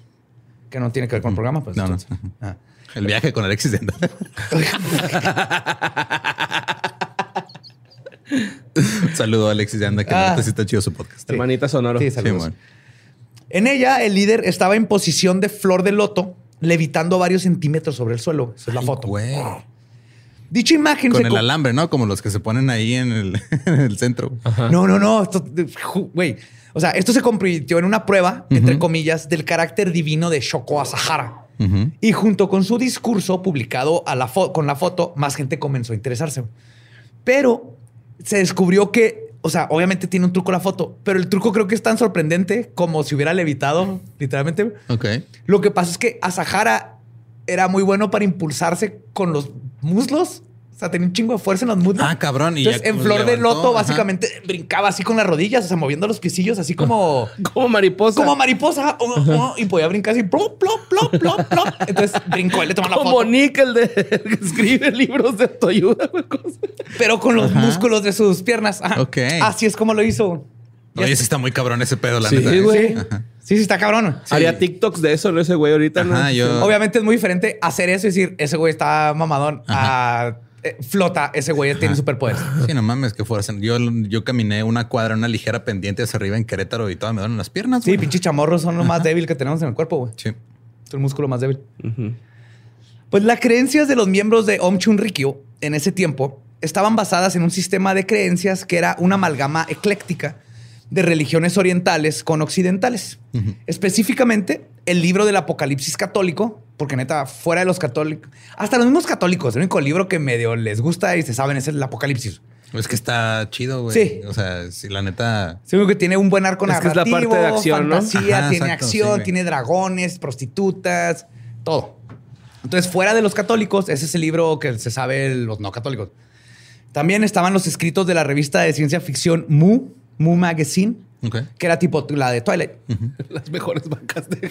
que 0.69 0.79
no 0.79 0.93
tiene 0.93 1.09
que 1.09 1.17
ver 1.17 1.23
con 1.23 1.31
el 1.31 1.37
programa. 1.37 1.65
Pues, 1.65 1.77
No, 1.77 1.89
no. 1.89 1.97
ah. 2.41 2.57
El 2.95 3.07
viaje 3.07 3.33
con 3.33 3.45
Alexis 3.45 3.73
Denda. 3.73 3.95
Saludo 9.25 9.49
a 9.49 9.53
Alexis 9.53 9.81
Danda, 9.81 10.05
que 10.05 10.15
Ah. 10.15 10.37
sí 10.43 10.49
está 10.51 10.65
chido 10.67 10.83
su 10.83 10.93
podcast. 10.93 11.29
Hermanita 11.31 11.69
Sonoro. 11.69 11.99
Sí, 11.99 12.07
Sí, 12.07 12.11
saludos. 12.13 12.39
bueno. 12.39 12.55
En 13.51 13.67
ella, 13.67 14.03
el 14.05 14.15
líder 14.15 14.43
estaba 14.45 14.77
en 14.77 14.87
posición 14.87 15.41
de 15.41 15.49
flor 15.49 15.83
de 15.83 15.93
loto, 15.93 16.37
levitando 16.61 17.19
varios 17.19 17.43
centímetros 17.43 17.97
sobre 17.97 18.15
el 18.15 18.21
suelo. 18.21 18.53
Esa 18.57 18.71
es 18.71 18.75
la 18.75 18.81
Ay, 18.81 18.87
foto. 18.87 19.09
güey. 19.09 19.35
Dicha 20.51 20.75
imagen 20.75 21.13
Con 21.13 21.25
el 21.27 21.37
alambre, 21.37 21.73
¿no? 21.73 21.89
Como 21.91 22.07
los 22.07 22.23
que 22.23 22.31
se 22.31 22.41
ponen 22.41 22.71
ahí 22.71 22.95
en 22.95 23.13
el, 23.13 23.41
en 23.67 23.81
el 23.81 23.99
centro. 23.99 24.33
No, 24.71 24.87
no, 24.89 24.99
no. 24.99 25.23
Esto, 25.23 25.45
güey. 26.13 26.37
O 26.73 26.81
sea, 26.81 26.91
esto 26.91 27.13
se 27.13 27.21
convirtió 27.23 27.79
en 27.79 27.85
una 27.85 28.07
prueba, 28.07 28.47
entre 28.51 28.79
comillas, 28.79 29.29
del 29.29 29.45
carácter 29.45 29.93
divino 29.93 30.31
de 30.31 30.41
Shoko 30.41 30.81
Asahara. 30.81 31.47
Ujú. 31.59 31.91
Y 32.01 32.13
junto 32.13 32.49
con 32.49 32.65
su 32.65 32.79
discurso 32.79 33.43
publicado 33.43 34.03
a 34.07 34.15
la 34.17 34.29
fo- 34.29 34.53
con 34.53 34.67
la 34.67 34.77
foto, 34.77 35.13
más 35.17 35.35
gente 35.37 35.59
comenzó 35.59 35.93
a 35.93 35.97
interesarse. 35.97 36.45
Pero 37.25 37.77
se 38.25 38.39
descubrió 38.39 38.93
que, 38.93 39.33
o 39.43 39.51
sea, 39.51 39.67
obviamente 39.71 40.07
tiene 40.07 40.27
un 40.27 40.33
truco 40.33 40.53
la 40.53 40.61
foto, 40.61 40.99
pero 41.05 41.19
el 41.19 41.29
truco 41.29 41.53
creo 41.53 41.67
que 41.67 41.75
es 41.75 41.83
tan 41.83 41.99
sorprendente 41.99 42.73
como 42.75 43.03
si 43.03 43.15
hubiera 43.15 43.35
levitado, 43.35 44.01
literalmente. 44.19 44.73
Ok. 44.89 45.07
Lo 45.47 45.61
que 45.61 45.71
pasa 45.71 45.93
es 45.93 45.99
que 45.99 46.19
Asahara 46.23 46.99
era 47.47 47.69
muy 47.69 47.83
bueno 47.83 48.11
para 48.11 48.25
impulsarse 48.25 49.01
con 49.13 49.33
los 49.33 49.51
muslos. 49.81 50.43
O 50.81 50.83
sea, 50.83 50.91
tenía 50.91 51.09
un 51.09 51.13
chingo 51.13 51.35
de 51.35 51.39
fuerza 51.39 51.67
en 51.67 51.69
los 51.69 51.77
muslos. 51.77 52.07
Ah, 52.09 52.19
cabrón, 52.19 52.57
y 52.57 52.61
Entonces, 52.63 52.81
ya 52.83 52.89
en 52.89 52.97
como 52.97 53.05
flor 53.05 53.27
de 53.27 53.37
loto, 53.37 53.65
ajá. 53.69 53.83
básicamente 53.83 54.29
brincaba 54.47 54.89
así 54.89 55.03
con 55.03 55.19
las 55.19 55.27
rodillas, 55.27 55.67
o 55.67 55.69
sea, 55.69 55.77
moviendo 55.77 56.07
los 56.07 56.21
piecillos, 56.21 56.59
así 56.59 56.75
como, 56.75 57.29
Como 57.53 57.69
mariposa. 57.69 58.17
como 58.17 58.35
mariposa. 58.35 58.97
oh, 58.99 59.15
oh, 59.29 59.55
y 59.59 59.67
podía 59.67 59.89
brincar 59.89 60.13
así, 60.15 60.23
plop, 60.23 60.59
plop, 60.59 60.81
plop, 60.89 61.17
plop, 61.19 61.47
plop. 61.49 61.69
Entonces 61.87 62.19
brincó 62.29 62.65
y 62.65 62.69
le 62.69 62.73
tomó 62.75 62.89
la 62.89 62.97
Como 62.97 63.11
foto. 63.11 63.25
Nick, 63.27 63.59
el 63.59 63.75
de 63.75 63.83
el 64.25 64.39
que 64.39 64.45
escribe 64.47 64.91
libros 64.91 65.37
de 65.37 65.45
autoayuda. 65.45 66.11
Pero 66.97 67.21
con 67.21 67.37
los 67.37 67.53
músculos 67.53 68.03
de 68.03 68.13
sus 68.15 68.43
piernas. 68.43 68.81
Ajá. 68.83 69.03
Ok. 69.03 69.19
Así 69.43 69.67
es 69.67 69.77
como 69.77 69.93
lo 69.93 70.03
hizo. 70.03 70.47
Oye, 70.97 71.15
sí 71.15 71.23
está 71.23 71.37
muy 71.37 71.53
cabrón 71.53 71.83
ese 71.83 71.97
pedo, 71.99 72.21
la 72.21 72.29
Sí, 72.31 72.37
neta. 72.39 72.57
güey. 72.63 72.89
Sí, 72.89 72.95
sí, 73.43 73.57
sí, 73.57 73.63
está 73.63 73.79
cabrón. 73.79 74.19
Haría 74.31 74.59
TikToks 74.59 75.01
de 75.03 75.13
eso, 75.13 75.31
¿no? 75.31 75.41
Ese 75.41 75.55
güey 75.55 75.73
ahorita, 75.73 76.05
¿no? 76.05 76.17
Ajá, 76.17 76.33
yo- 76.33 76.65
Obviamente 76.65 76.99
es 76.99 77.05
muy 77.05 77.17
diferente 77.17 77.59
hacer 77.63 77.89
eso 77.91 78.07
y 78.07 78.11
decir, 78.11 78.35
ese 78.39 78.57
güey 78.57 78.71
está 78.71 79.13
mamadón, 79.15 79.63
a 79.69 80.37
eh, 80.63 80.77
flota, 80.83 81.31
ese 81.35 81.53
güey 81.53 81.75
tiene 81.79 81.97
superpoderes. 81.97 82.41
Sí, 82.67 82.75
no 82.75 82.83
mames, 82.83 83.13
que 83.13 83.25
fuerza. 83.25 83.53
Yo, 83.59 83.79
yo 83.79 84.25
caminé 84.25 84.63
una 84.63 84.89
cuadra, 84.89 85.15
una 85.15 85.29
ligera 85.29 85.65
pendiente 85.65 86.03
hacia 86.03 86.17
arriba 86.17 86.37
en 86.37 86.45
Querétaro 86.45 86.91
y 86.91 86.97
todas 86.97 87.15
me 87.15 87.21
duelen 87.21 87.39
las 87.39 87.51
piernas. 87.51 87.85
Sí, 87.85 87.91
güey. 87.91 87.99
pinches 87.99 88.21
chamorros 88.21 88.63
son 88.63 88.77
lo 88.77 88.85
más 88.85 89.03
débil 89.03 89.27
que 89.27 89.35
tenemos 89.35 89.61
en 89.63 89.69
el 89.69 89.75
cuerpo, 89.75 89.99
güey. 89.99 90.13
Sí. 90.17 90.31
Es 90.87 90.95
el 90.95 91.01
músculo 91.01 91.29
más 91.29 91.41
débil. 91.41 91.61
Pues 93.11 93.25
las 93.25 93.41
creencias 93.41 93.89
de 93.89 93.97
los 93.97 94.09
miembros 94.09 94.47
de 94.47 94.59
Om 94.61 94.79
Chunrikyo 94.79 95.43
en 95.61 95.75
ese 95.75 95.93
tiempo 95.93 96.43
estaban 96.61 96.97
basadas 96.97 97.35
en 97.37 97.43
un 97.43 97.51
sistema 97.51 97.95
de 97.95 98.07
creencias 98.07 98.65
que 98.65 98.77
era 98.79 98.97
una 98.99 99.17
amalgama 99.17 99.67
ecléctica 99.69 100.37
de 100.91 101.03
religiones 101.03 101.57
orientales 101.57 102.25
con 102.25 102.43
occidentales. 102.43 103.19
Específicamente, 103.67 104.67
el 104.87 105.03
libro 105.03 105.25
del 105.25 105.37
Apocalipsis 105.37 105.97
católico, 105.97 106.63
porque 106.81 106.97
neta, 106.97 107.27
fuera 107.27 107.61
de 107.61 107.67
los 107.67 107.79
católicos, 107.79 108.31
hasta 108.57 108.79
los 108.79 108.87
mismos 108.87 109.05
católicos, 109.07 109.55
el 109.55 109.61
único 109.61 109.83
libro 109.83 110.09
que 110.09 110.19
medio 110.19 110.57
les 110.57 110.81
gusta 110.81 111.15
y 111.19 111.23
se 111.23 111.35
saben 111.35 111.59
es 111.59 111.69
el 111.69 111.83
Apocalipsis. 111.83 112.41
Es 112.73 112.89
que 112.89 112.95
está 112.95 113.49
chido, 113.51 113.83
güey. 113.83 113.95
Sí. 113.95 114.23
O 114.27 114.33
sea, 114.33 114.71
sí, 114.73 114.89
la 114.89 115.03
neta. 115.03 115.61
Único 115.71 115.87
que 115.89 115.95
tiene 115.95 116.17
un 116.17 116.31
buen 116.31 116.47
arco 116.47 116.65
Es 116.67 116.81
que 116.81 116.89
es 116.89 116.97
la 116.97 117.05
narrativo, 117.05 117.33
parte 117.33 117.37
de 117.37 117.47
acción, 117.55 117.89
¿no? 117.91 117.97
fantasía, 117.97 118.39
Ajá, 118.39 118.49
tiene 118.49 118.65
exacto, 118.65 118.87
sí, 118.87 118.97
acción, 118.97 119.09
güey. 119.11 119.25
tiene 119.25 119.45
dragones, 119.45 120.19
prostitutas, 120.19 121.27
todo. 121.65 121.99
Entonces, 122.65 122.91
fuera 122.91 123.13
de 123.13 123.21
los 123.21 123.35
católicos, 123.35 123.91
ese 123.91 124.07
es 124.07 124.15
el 124.15 124.23
libro 124.23 124.59
que 124.59 124.79
se 124.79 124.91
sabe 124.91 125.35
los 125.35 125.61
no 125.61 125.71
católicos. 125.71 126.09
También 126.93 127.25
estaban 127.25 127.53
los 127.53 127.67
escritos 127.67 128.07
de 128.07 128.15
la 128.15 128.25
revista 128.25 128.61
de 128.63 128.73
ciencia 128.73 129.03
ficción 129.03 129.45
Mu, 129.51 129.89
Mu 130.17 130.35
Magazine, 130.37 130.95
Ok. 131.23 131.37
que 131.59 131.67
era 131.67 131.79
tipo 131.79 132.07
la 132.09 132.31
de 132.31 132.41
Twilight. 132.41 132.71
Las 133.29 133.51
mejores 133.51 133.87
bancas 133.87 134.31
de 134.31 134.51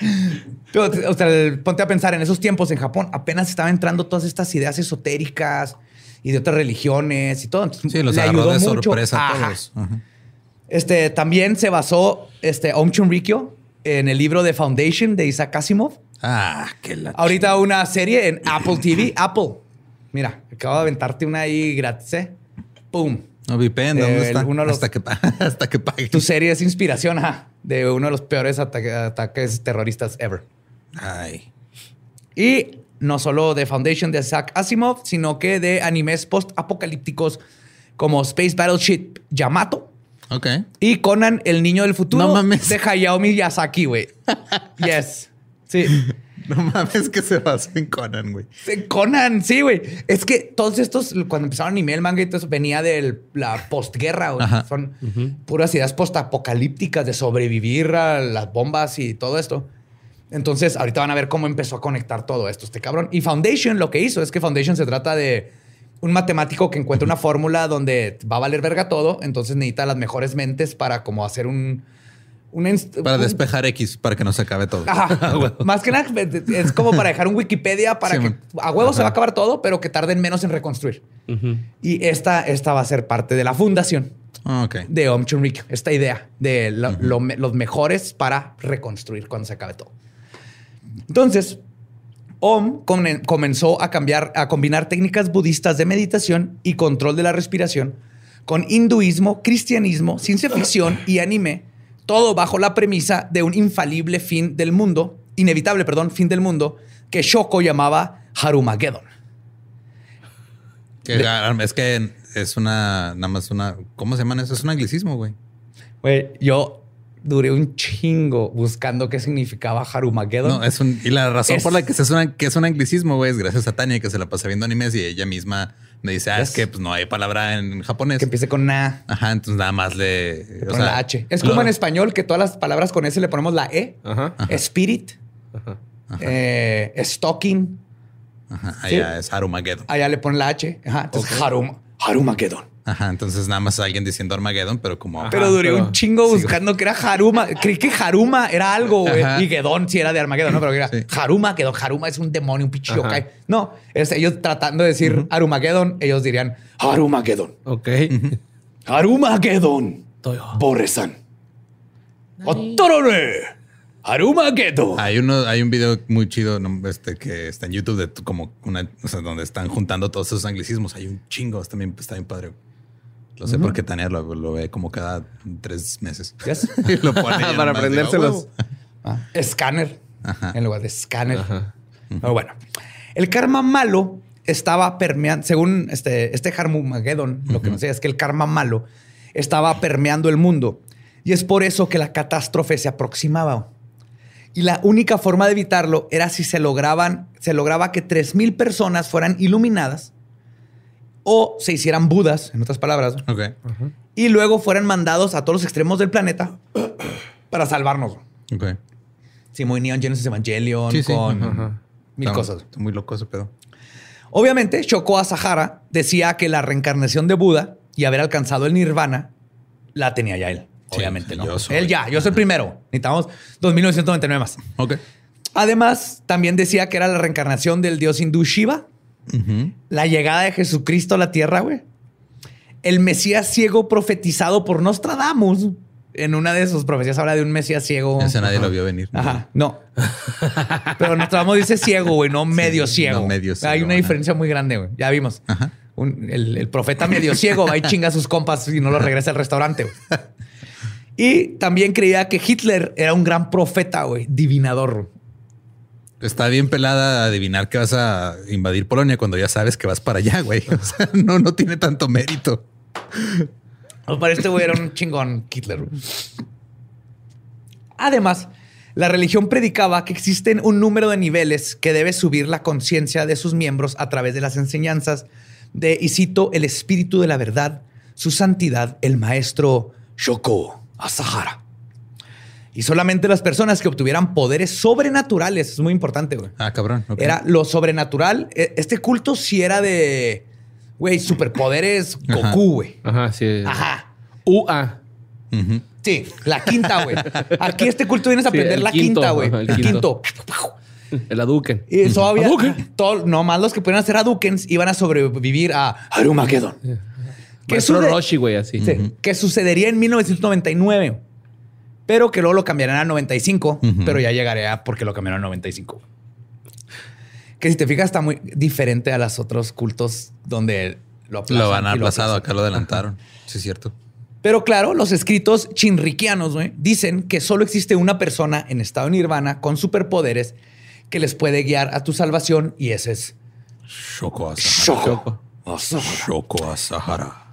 Pero, 0.72 0.90
o 1.10 1.14
sea, 1.14 1.28
el- 1.28 1.60
ponte 1.60 1.82
a 1.82 1.86
pensar, 1.86 2.14
en 2.14 2.22
esos 2.22 2.40
tiempos 2.40 2.70
en 2.70 2.78
Japón 2.78 3.08
apenas 3.12 3.48
estaban 3.50 3.72
entrando 3.72 4.06
todas 4.06 4.24
estas 4.24 4.54
ideas 4.54 4.78
esotéricas 4.78 5.76
y 6.22 6.32
de 6.32 6.38
otras 6.38 6.56
religiones 6.56 7.44
y 7.44 7.48
todo. 7.48 7.64
Entonces, 7.64 7.90
Sí, 7.92 8.02
los 8.02 8.14
le 8.16 8.22
agarró 8.22 8.40
ayudó 8.40 8.52
de 8.52 8.58
mucho. 8.58 8.82
sorpresa 8.82 9.28
a 9.28 9.32
todos. 9.34 9.72
Ajá. 9.74 10.00
Este, 10.68 11.08
también 11.10 11.56
se 11.56 11.70
basó 11.70 12.28
este, 12.42 12.74
Om 12.74 12.90
Chunrikyo 12.90 13.56
en 13.84 14.08
el 14.08 14.18
libro 14.18 14.42
de 14.42 14.52
Foundation 14.52 15.16
de 15.16 15.26
Isaac 15.26 15.56
Asimov. 15.56 15.92
Ah, 16.22 16.68
qué 16.82 16.96
la. 16.96 17.10
Ahorita 17.12 17.56
una 17.56 17.86
serie 17.86 18.28
en 18.28 18.42
Apple 18.44 18.76
TV. 18.78 19.12
Apple. 19.16 19.50
Mira, 20.12 20.42
acabo 20.52 20.74
de 20.74 20.80
aventarte 20.82 21.24
una 21.24 21.40
ahí 21.40 21.74
gratis. 21.74 22.12
¿eh? 22.14 22.32
¡Pum! 22.90 23.18
No, 23.48 23.56
VPN, 23.56 23.98
¿dónde 24.00 24.26
está? 24.28 24.44
uno 24.44 24.64
los- 24.64 24.74
hasta, 24.74 24.90
que, 24.90 25.00
hasta 25.40 25.68
que 25.68 25.78
pague. 25.78 26.08
Tu 26.08 26.20
serie 26.20 26.50
es 26.52 26.60
inspiración 26.62 27.18
ajá, 27.18 27.48
de 27.62 27.90
uno 27.90 28.06
de 28.06 28.10
los 28.12 28.20
peores 28.20 28.58
ataque- 28.58 28.92
ataques 28.92 29.62
terroristas 29.62 30.16
ever. 30.20 30.44
Ay. 30.96 31.50
Y 32.36 32.78
no 33.00 33.18
solo 33.18 33.54
de 33.54 33.64
Foundation 33.66 34.12
de 34.12 34.20
Isaac 34.20 34.52
Asimov, 34.54 35.00
sino 35.04 35.38
que 35.38 35.60
de 35.60 35.82
animes 35.82 36.26
post-apocalípticos 36.26 37.40
como 37.96 38.20
Space 38.22 38.54
Battleship 38.56 39.18
Yamato 39.30 39.92
Ok. 40.30 40.46
y 40.80 40.96
Conan, 40.98 41.40
el 41.44 41.62
niño 41.62 41.82
del 41.84 41.94
futuro 41.94 42.26
No 42.26 42.34
mames. 42.34 42.68
de 42.68 42.80
Hayao 42.84 43.18
Miyazaki, 43.18 43.86
güey. 43.86 44.08
yes. 44.84 45.30
Sí. 45.68 45.86
No 46.48 46.56
mames 46.56 47.08
que 47.10 47.22
se 47.22 47.38
basó 47.38 47.70
en 47.74 47.86
Conan, 47.86 48.32
güey. 48.32 48.46
Conan, 48.88 49.42
sí, 49.44 49.60
güey. 49.60 49.82
Es 50.06 50.24
que 50.24 50.40
todos 50.40 50.78
estos, 50.78 51.14
cuando 51.28 51.46
empezaron 51.46 51.72
anime, 51.72 51.94
el 51.94 52.00
manga 52.00 52.22
y 52.22 52.26
todo 52.26 52.38
eso, 52.38 52.48
venía 52.48 52.82
de 52.82 53.20
la 53.34 53.68
postguerra, 53.68 54.32
güey. 54.32 54.46
Son 54.68 55.36
puras 55.44 55.74
ideas 55.74 55.92
postapocalípticas 55.92 57.06
de 57.06 57.12
sobrevivir 57.12 57.94
a 57.94 58.20
las 58.20 58.52
bombas 58.52 58.98
y 58.98 59.14
todo 59.14 59.38
esto. 59.38 59.68
Entonces, 60.30 60.76
ahorita 60.76 61.00
van 61.00 61.10
a 61.10 61.14
ver 61.14 61.28
cómo 61.28 61.46
empezó 61.46 61.76
a 61.76 61.80
conectar 61.80 62.26
todo 62.26 62.48
esto, 62.48 62.64
este 62.64 62.80
cabrón. 62.80 63.08
Y 63.12 63.20
Foundation 63.20 63.78
lo 63.78 63.90
que 63.90 64.00
hizo 64.00 64.22
es 64.22 64.30
que 64.30 64.40
Foundation 64.40 64.76
se 64.76 64.84
trata 64.84 65.16
de 65.16 65.52
un 66.00 66.12
matemático 66.12 66.70
que 66.70 66.78
encuentra 66.78 67.06
una 67.06 67.16
fórmula 67.16 67.66
donde 67.66 68.18
va 68.30 68.36
a 68.36 68.40
valer 68.40 68.60
verga 68.60 68.88
todo, 68.88 69.18
entonces 69.22 69.56
necesita 69.56 69.86
las 69.86 69.96
mejores 69.96 70.34
mentes 70.34 70.74
para 70.74 71.02
como 71.02 71.24
hacer 71.24 71.46
un... 71.46 71.82
Para 73.04 73.16
un- 73.16 73.22
despejar 73.22 73.66
X, 73.66 73.96
para 73.98 74.16
que 74.16 74.24
no 74.24 74.32
se 74.32 74.42
acabe 74.42 74.66
todo. 74.66 74.84
Ajá. 74.86 75.34
Más 75.64 75.82
que 75.82 75.90
nada, 75.90 76.08
es 76.20 76.72
como 76.72 76.92
para 76.92 77.10
dejar 77.10 77.28
un 77.28 77.34
Wikipedia 77.34 77.98
para 77.98 78.14
Sí, 78.16 78.20
que 78.20 78.34
a 78.60 78.70
huevo 78.72 78.92
se 78.92 79.02
va 79.02 79.08
a 79.08 79.10
acabar 79.10 79.32
todo, 79.34 79.60
pero 79.62 79.80
que 79.80 79.88
tarden 79.90 80.20
menos 80.20 80.42
en 80.44 80.50
reconstruir. 80.50 81.02
Y 81.82 82.04
esta, 82.06 82.40
esta 82.46 82.72
va 82.72 82.80
a 82.80 82.84
ser 82.84 83.06
parte 83.06 83.34
de 83.34 83.44
la 83.44 83.52
fundación 83.54 84.12
Ah, 84.44 84.66
de 84.88 85.08
Om 85.10 85.24
Chunrikyo. 85.26 85.64
Esta 85.68 85.92
idea 85.92 86.28
de 86.40 86.70
lo- 86.70 86.96
lo 87.00 87.20
me- 87.20 87.36
los 87.36 87.52
mejores 87.52 88.14
para 88.14 88.54
reconstruir 88.60 89.28
cuando 89.28 89.44
se 89.46 89.52
acabe 89.52 89.74
todo. 89.74 89.92
Entonces, 91.08 91.58
Om 92.40 92.84
comen- 92.84 93.24
comenzó 93.26 93.82
a 93.82 93.90
cambiar, 93.90 94.32
a 94.36 94.46
combinar 94.48 94.88
técnicas 94.88 95.32
budistas 95.32 95.76
de 95.76 95.84
meditación 95.86 96.58
y 96.62 96.74
control 96.74 97.16
de 97.16 97.24
la 97.24 97.32
respiración 97.32 97.94
con 98.44 98.64
hinduismo, 98.68 99.42
cristianismo, 99.42 100.18
ciencia 100.18 100.48
ficción 100.48 100.98
y 101.06 101.18
anime, 101.18 101.64
todo 102.08 102.34
bajo 102.34 102.58
la 102.58 102.72
premisa 102.72 103.28
de 103.30 103.42
un 103.42 103.52
infalible 103.52 104.18
fin 104.18 104.56
del 104.56 104.72
mundo, 104.72 105.22
inevitable, 105.36 105.84
perdón, 105.84 106.10
fin 106.10 106.26
del 106.26 106.40
mundo, 106.40 106.78
que 107.10 107.20
Shoko 107.20 107.60
llamaba 107.60 108.22
Harumageddon. 108.34 109.02
Que, 111.04 111.22
es 111.60 111.72
que 111.74 112.10
es 112.34 112.56
una, 112.56 113.14
nada 113.14 113.28
más 113.28 113.50
una, 113.50 113.76
¿cómo 113.94 114.16
se 114.16 114.22
llaman 114.22 114.40
eso? 114.40 114.54
Es 114.54 114.64
un 114.64 114.70
anglicismo, 114.70 115.16
güey. 115.16 115.34
Güey, 116.00 116.30
yo 116.40 116.82
duré 117.22 117.50
un 117.52 117.74
chingo 117.76 118.48
buscando 118.52 119.10
qué 119.10 119.20
significaba 119.20 119.82
Harumageddon. 119.82 120.60
No, 120.60 120.64
es 120.64 120.80
un, 120.80 120.98
y 121.04 121.10
la 121.10 121.28
razón 121.28 121.56
Es- 121.56 121.62
por 121.62 121.74
la 121.74 121.84
que 121.84 121.92
es, 121.92 122.10
una, 122.10 122.34
que 122.36 122.46
es 122.46 122.56
un 122.56 122.64
anglicismo, 122.64 123.16
güey, 123.16 123.32
es 123.32 123.36
gracias 123.38 123.68
a 123.68 123.72
Tania 123.76 124.00
que 124.00 124.08
se 124.08 124.18
la 124.18 124.30
pasa 124.30 124.48
viendo 124.48 124.64
animes 124.64 124.94
y 124.94 125.04
ella 125.04 125.26
misma 125.26 125.74
me 126.02 126.12
dice, 126.12 126.30
ah, 126.30 126.40
es 126.40 126.52
que 126.52 126.66
pues 126.66 126.80
no 126.80 126.92
hay 126.92 127.06
palabra 127.06 127.58
en 127.58 127.82
japonés. 127.82 128.18
que 128.18 128.24
empiece 128.24 128.48
con 128.48 128.66
na. 128.66 129.02
Ajá, 129.08 129.32
entonces 129.32 129.58
nada 129.58 129.72
más 129.72 129.96
le. 129.96 130.42
o 130.62 130.66
Con 130.66 130.76
sea, 130.76 130.84
la 130.84 130.98
H. 130.98 131.26
Es 131.28 131.42
lo- 131.42 131.50
como 131.50 131.62
en 131.62 131.68
español 131.68 132.12
que 132.14 132.22
todas 132.24 132.38
las 132.38 132.56
palabras 132.56 132.92
con 132.92 133.04
S 133.04 133.20
le 133.20 133.28
ponemos 133.28 133.52
la 133.54 133.66
E. 133.66 133.96
Ajá. 134.04 134.34
Spirit. 134.50 135.12
eh, 136.20 136.92
stalking. 137.04 137.78
Ajá, 138.50 138.74
Sí. 138.88 138.94
allá 138.96 139.18
es 139.18 139.32
Harumageddon. 139.32 139.84
Allá 139.88 140.08
le 140.08 140.18
ponen 140.18 140.38
la 140.38 140.48
H. 140.48 140.80
Ajá. 140.86 141.02
Entonces, 141.04 141.40
Harum, 141.42 141.76
Harumageddon. 142.00 142.64
Ajá, 142.90 143.10
entonces 143.10 143.48
nada 143.48 143.60
más 143.60 143.78
alguien 143.80 144.02
diciendo 144.04 144.34
Armageddon, 144.34 144.78
pero 144.78 144.98
como. 144.98 145.28
Pero 145.30 145.50
duré 145.50 145.70
pero- 145.72 145.84
un 145.84 145.92
chingo 145.92 146.26
buscando 146.28 146.76
que 146.76 146.84
era 146.84 146.92
Haruma. 146.92 147.46
Creí 147.60 147.76
que 147.76 147.90
Haruma 147.90 148.48
era 148.48 148.74
algo, 148.74 149.02
güey. 149.02 149.44
Y 149.44 149.48
Gedón 149.48 149.88
sí 149.88 149.98
era 150.00 150.12
de 150.12 150.20
Armageddon, 150.20 150.54
¿no? 150.54 150.60
Pero 150.60 150.72
era 150.72 150.88
Sí. 150.88 151.04
Haruma, 151.16 151.54
Gedón. 151.54 151.74
Haruma 151.80 152.08
es 152.08 152.18
un 152.18 152.32
demonio, 152.32 152.64
un 152.66 152.70
pinche. 152.70 152.94
No, 153.46 153.74
es 153.92 154.12
ellos 154.12 154.40
tratando 154.40 154.84
de 154.84 154.88
decir 154.90 155.26
Arumageddon, 155.30 155.96
ellos 156.00 156.22
dirían 156.22 156.56
Harumageddon. 156.78 157.54
Ok. 157.64 157.88
Harumageddon. 158.86 160.04
Borresan. 160.58 161.16
Otorore. 162.44 163.56
Harumageddon. 164.02 164.98
Hay 164.98 165.18
uno, 165.18 165.40
hay 165.46 165.60
un 165.60 165.70
video 165.70 165.98
muy 166.08 166.28
chido 166.28 166.58
este, 166.88 167.16
que 167.16 167.48
está 167.48 167.66
en 167.66 167.72
YouTube 167.72 167.96
de 167.98 168.22
como 168.22 168.52
una, 168.62 168.88
o 169.02 169.08
sea, 169.08 169.20
donde 169.20 169.42
están 169.42 169.68
juntando 169.68 170.10
todos 170.10 170.28
esos 170.28 170.44
anglicismos. 170.46 170.94
Hay 170.94 171.06
un 171.06 171.20
chingo, 171.28 171.60
está 171.60 171.76
bien, 171.76 171.94
está 171.98 172.14
bien 172.14 172.24
padre. 172.24 172.52
Lo 173.38 173.46
sé 173.46 173.58
porque 173.58 173.82
Tania 173.82 174.08
lo, 174.08 174.34
lo 174.34 174.52
ve 174.52 174.70
como 174.70 174.90
cada 174.90 175.24
tres 175.60 176.02
meses. 176.02 176.34
¿Yes? 176.44 176.68
Y 176.88 176.96
lo 176.96 177.14
pone 177.14 177.44
Para 177.56 177.70
aprendérselos. 177.72 178.48
"Ah, 178.58 178.64
huevo". 178.64 178.76
Ah, 179.04 179.28
escáner. 179.34 180.00
Ajá. 180.22 180.52
En 180.54 180.64
lugar 180.64 180.80
de 180.80 180.88
escáner. 180.88 181.38
Pero 182.08 182.32
bueno, 182.32 182.52
el 183.14 183.28
karma 183.28 183.62
malo 183.62 184.20
estaba 184.44 184.98
permeando, 184.98 185.46
según 185.46 185.88
este, 185.90 186.34
este 186.34 186.52
Harmumageddon, 186.56 187.42
lo 187.46 187.60
que 187.62 187.70
nos 187.70 187.80
decía 187.80 187.92
es 187.92 188.00
que 188.00 188.08
el 188.08 188.16
karma 188.16 188.46
malo 188.46 188.84
estaba 189.34 189.80
permeando 189.80 190.28
el 190.28 190.36
mundo. 190.36 190.80
Y 191.22 191.32
es 191.32 191.44
por 191.44 191.62
eso 191.62 191.88
que 191.88 191.98
la 191.98 192.12
catástrofe 192.12 192.78
se 192.78 192.88
aproximaba. 192.88 193.68
Y 194.54 194.62
la 194.62 194.80
única 194.82 195.18
forma 195.18 195.46
de 195.46 195.52
evitarlo 195.52 196.08
era 196.10 196.30
si 196.30 196.42
se 196.44 196.58
lograban, 196.58 197.28
se 197.38 197.52
lograba 197.52 197.92
que 197.92 198.06
3.000 198.06 198.56
personas 198.56 199.08
fueran 199.08 199.36
iluminadas 199.38 200.14
o 201.30 201.56
se 201.60 201.72
hicieran 201.72 202.08
budas, 202.08 202.52
en 202.54 202.62
otras 202.62 202.78
palabras, 202.78 203.16
Ok. 203.28 203.40
y 204.14 204.28
luego 204.30 204.58
fueran 204.58 204.86
mandados 204.86 205.34
a 205.34 205.44
todos 205.44 205.56
los 205.56 205.64
extremos 205.64 205.98
del 205.98 206.08
planeta 206.10 206.58
para 207.50 207.66
salvarnos. 207.66 208.16
Ok. 208.54 208.64
Sí, 209.52 209.64
muy 209.64 209.80
Neon 209.80 210.00
Genesis 210.00 210.24
Evangelion 210.24 210.90
Sí, 210.92 211.02
sí. 211.02 211.12
con 211.12 211.42
Ajá. 211.42 211.82
mil 212.16 212.28
Está- 212.28 212.34
cosas. 212.38 212.62
Está 212.62 212.80
muy 212.80 212.92
loco 212.92 213.14
ese 213.14 213.26
pedo. 213.26 213.50
Obviamente, 214.30 214.82
Shoko 214.82 215.18
Asahara 215.18 215.82
decía 215.90 216.36
que 216.36 216.48
la 216.48 216.62
reencarnación 216.62 217.26
de 217.28 217.34
Buda 217.34 217.76
y 217.96 218.04
haber 218.04 218.20
alcanzado 218.20 218.66
el 218.66 218.74
nirvana 218.74 219.30
la 219.94 220.14
tenía 220.14 220.36
ya 220.36 220.50
él. 220.50 220.66
Sí, 220.90 220.98
Obviamente, 220.98 221.36
¿no? 221.36 221.44
yo 221.44 221.58
soy. 221.58 221.76
Él 221.76 221.88
ya, 221.88 222.08
yo 222.08 222.20
soy 222.20 222.30
el 222.30 222.34
primero. 222.34 222.80
Necesitamos 222.92 223.26
2999 223.60 224.38
más. 224.38 224.56
Ok. 224.76 224.94
Además, 225.54 226.22
también 226.26 226.56
decía 226.56 226.88
que 226.88 226.96
era 226.96 227.08
la 227.08 227.18
reencarnación 227.18 227.82
del 227.82 227.98
dios 227.98 228.20
hindú 228.20 228.44
Shiva, 228.44 228.86
La 229.88 230.06
llegada 230.06 230.42
de 230.42 230.52
Jesucristo 230.52 231.14
a 231.14 231.18
la 231.18 231.30
tierra, 231.32 231.60
güey. 231.60 231.82
El 232.82 233.00
Mesías 233.00 233.48
ciego 233.52 233.88
profetizado 233.88 234.64
por 234.64 234.82
Nostradamus. 234.82 235.70
En 236.14 236.34
una 236.34 236.52
de 236.52 236.66
sus 236.66 236.84
profecías 236.84 237.18
habla 237.18 237.36
de 237.36 237.42
un 237.42 237.52
Mesías 237.52 237.84
ciego. 237.84 238.20
Ese 238.20 238.40
nadie 238.40 238.58
lo 238.58 238.70
vio 238.70 238.84
venir. 238.84 239.08
Ajá, 239.12 239.48
no. 239.54 239.78
Pero 240.98 241.16
Nostradamus 241.16 241.56
dice 241.56 241.76
ciego, 241.76 242.14
güey, 242.14 242.30
no 242.30 242.44
medio 242.44 242.86
ciego. 242.86 243.20
no 243.20 243.26
medio 243.26 243.54
ciego, 243.54 243.72
Hay 243.72 243.82
una 243.82 243.94
diferencia 243.94 244.34
muy 244.34 244.48
grande, 244.48 244.76
güey. 244.78 244.90
Ya 244.96 245.10
vimos. 245.10 245.42
Ajá. 245.46 245.72
Un- 245.94 246.28
el, 246.30 246.56
el 246.56 246.68
profeta 246.68 247.06
medio 247.08 247.34
ciego 247.34 247.66
va 247.66 247.76
y 247.76 247.82
chinga 247.82 248.08
a 248.08 248.10
sus 248.12 248.28
compas 248.28 248.68
y 248.68 248.80
no 248.80 248.90
lo 248.90 248.98
regresa 248.98 249.30
al 249.30 249.36
restaurante, 249.36 249.84
güey. 249.84 249.94
Y 251.20 251.56
también 251.58 251.92
creía 251.94 252.28
que 252.28 252.40
Hitler 252.44 252.94
era 252.96 253.12
un 253.12 253.24
gran 253.24 253.50
profeta, 253.50 254.04
güey, 254.04 254.26
divinador. 254.30 255.10
Está 256.20 256.48
bien 256.48 256.68
pelada 256.68 257.24
adivinar 257.24 257.68
que 257.68 257.78
vas 257.78 257.92
a 257.92 258.36
invadir 258.48 258.88
Polonia 258.88 259.16
cuando 259.16 259.38
ya 259.38 259.48
sabes 259.48 259.76
que 259.76 259.86
vas 259.86 260.00
para 260.00 260.18
allá, 260.18 260.40
güey. 260.40 260.64
O 260.68 260.84
sea, 260.84 261.08
no, 261.14 261.38
no 261.38 261.54
tiene 261.54 261.76
tanto 261.76 262.08
mérito. 262.08 262.64
Para 264.04 264.32
este 264.32 264.48
güey 264.48 264.64
era 264.64 264.72
un 264.80 264.94
chingón 264.94 265.46
Hitler. 265.52 265.86
Además, 267.98 268.48
la 268.94 269.08
religión 269.08 269.48
predicaba 269.48 270.04
que 270.04 270.12
existen 270.12 270.60
un 270.64 270.80
número 270.80 271.08
de 271.10 271.16
niveles 271.16 271.76
que 271.76 271.92
debe 271.92 272.12
subir 272.12 272.48
la 272.48 272.62
conciencia 272.62 273.26
de 273.26 273.36
sus 273.36 273.54
miembros 273.54 273.94
a 273.98 274.08
través 274.08 274.34
de 274.34 274.40
las 274.40 274.56
enseñanzas 274.56 275.26
de, 275.72 275.98
y 276.00 276.08
cito, 276.08 276.50
el 276.52 276.64
espíritu 276.64 277.20
de 277.20 277.26
la 277.26 277.36
verdad, 277.36 277.82
su 278.14 278.30
santidad, 278.30 278.98
el 279.02 279.16
maestro 279.18 279.92
Shoko 280.16 280.82
Asahara. 280.96 281.67
Y 282.74 282.82
solamente 282.82 283.26
las 283.28 283.42
personas 283.42 283.80
que 283.82 283.88
obtuvieran 283.88 284.34
poderes 284.34 284.70
sobrenaturales, 284.70 285.72
es 285.72 285.80
muy 285.80 285.92
importante, 285.92 286.36
güey. 286.36 286.50
Ah, 286.58 286.72
cabrón. 286.72 287.04
Era 287.18 287.42
lo 287.44 287.64
sobrenatural. 287.64 288.48
E- 288.54 288.74
Este 288.76 288.98
culto 288.98 289.34
sí 289.36 289.62
era 289.62 289.80
de, 289.80 290.46
güey, 290.98 291.18
superpoderes. 291.18 292.18
Goku, 292.28 292.72
güey. 292.74 293.00
Ajá, 293.02 293.32
sí. 293.32 293.62
Ajá. 293.66 294.12
UA. 294.44 295.00
Ujú. 295.52 295.80
Sí, 296.02 296.26
la 296.44 296.62
quinta, 296.62 297.04
güey. 297.04 297.16
Aquí 297.58 297.88
este 297.88 298.06
culto 298.06 298.28
vienes 298.30 298.46
a 298.46 298.50
aprender 298.50 298.78
la 298.80 298.92
quinto, 298.92 299.20
quinta, 299.20 299.30
güey. 299.32 299.48
El, 299.48 299.70
el 299.70 299.76
quinto. 299.76 300.22
quinto. 300.22 300.74
El 301.30 301.40
Aduken. 301.40 301.84
Y 301.88 302.00
eso 302.00 302.24
había. 302.26 302.48
Todo, 302.94 303.26
nomás 303.26 303.60
los 303.60 303.72
que 303.72 303.80
pueden 303.80 303.98
hacer 303.98 304.16
Hadukens 304.16 304.70
iban 304.70 304.88
a 304.88 304.94
sobrevivir 304.94 305.72
a 305.72 305.90
Harumagedon. 306.10 306.76
Que, 307.66 307.74
Maestro 307.74 308.00
sude- 308.00 308.10
Roshi, 308.10 308.36
güey, 308.36 308.56
así. 308.56 308.80
sí, 308.80 309.12
que 309.20 309.34
sucedería 309.34 309.88
en 309.88 309.98
1999. 309.98 311.20
Pero 312.08 312.30
que 312.30 312.40
luego 312.40 312.54
lo 312.54 312.64
cambiarán 312.64 312.96
a 312.96 313.04
95. 313.04 313.80
Ujú. 313.82 314.04
Pero 314.06 314.18
ya 314.18 314.32
llegaré 314.32 314.66
a 314.66 314.82
porque 314.82 315.04
lo 315.04 315.12
cambiaron 315.12 315.44
a 315.44 315.46
95. 315.46 316.00
Que 317.60 317.68
si 317.68 317.76
te 317.76 317.86
fijas, 317.86 318.06
está 318.06 318.22
muy 318.22 318.40
diferente 318.42 319.12
a 319.12 319.18
los 319.18 319.38
otros 319.38 319.74
cultos 319.74 320.32
donde 320.46 320.96
lo 321.28 321.40
aplazan. 321.40 321.58
Lo 321.62 321.68
van 321.68 321.86
a 321.86 321.92
aplazado, 321.92 322.34
acá 322.34 322.54
lo 322.54 322.60
adelantaron. 322.60 323.18
Sí, 323.44 323.58
es 323.58 323.62
cierto. 323.62 323.92
Pero 324.40 324.64
claro, 324.64 324.94
los 324.94 325.12
escritos 325.12 325.68
chinriquianos 325.74 326.56
dicen 326.78 327.24
que 327.24 327.42
solo 327.42 327.62
existe 327.62 327.94
una 327.94 328.16
persona 328.16 328.64
en 328.66 328.80
estado 328.80 329.10
nirvana 329.10 329.60
con 329.60 329.76
superpoderes 329.76 330.54
que 331.10 331.20
les 331.20 331.34
puede 331.34 331.62
guiar 331.62 331.94
a 331.94 332.04
tu 332.04 332.14
salvación 332.14 332.74
y 332.78 332.92
ese 332.92 333.12
es 333.12 333.34
Shoko 333.86 334.52
Asahara. 334.52 335.04
Shoko. 335.04 335.42
Shoko 336.26 336.70
Asahara. 336.70 337.47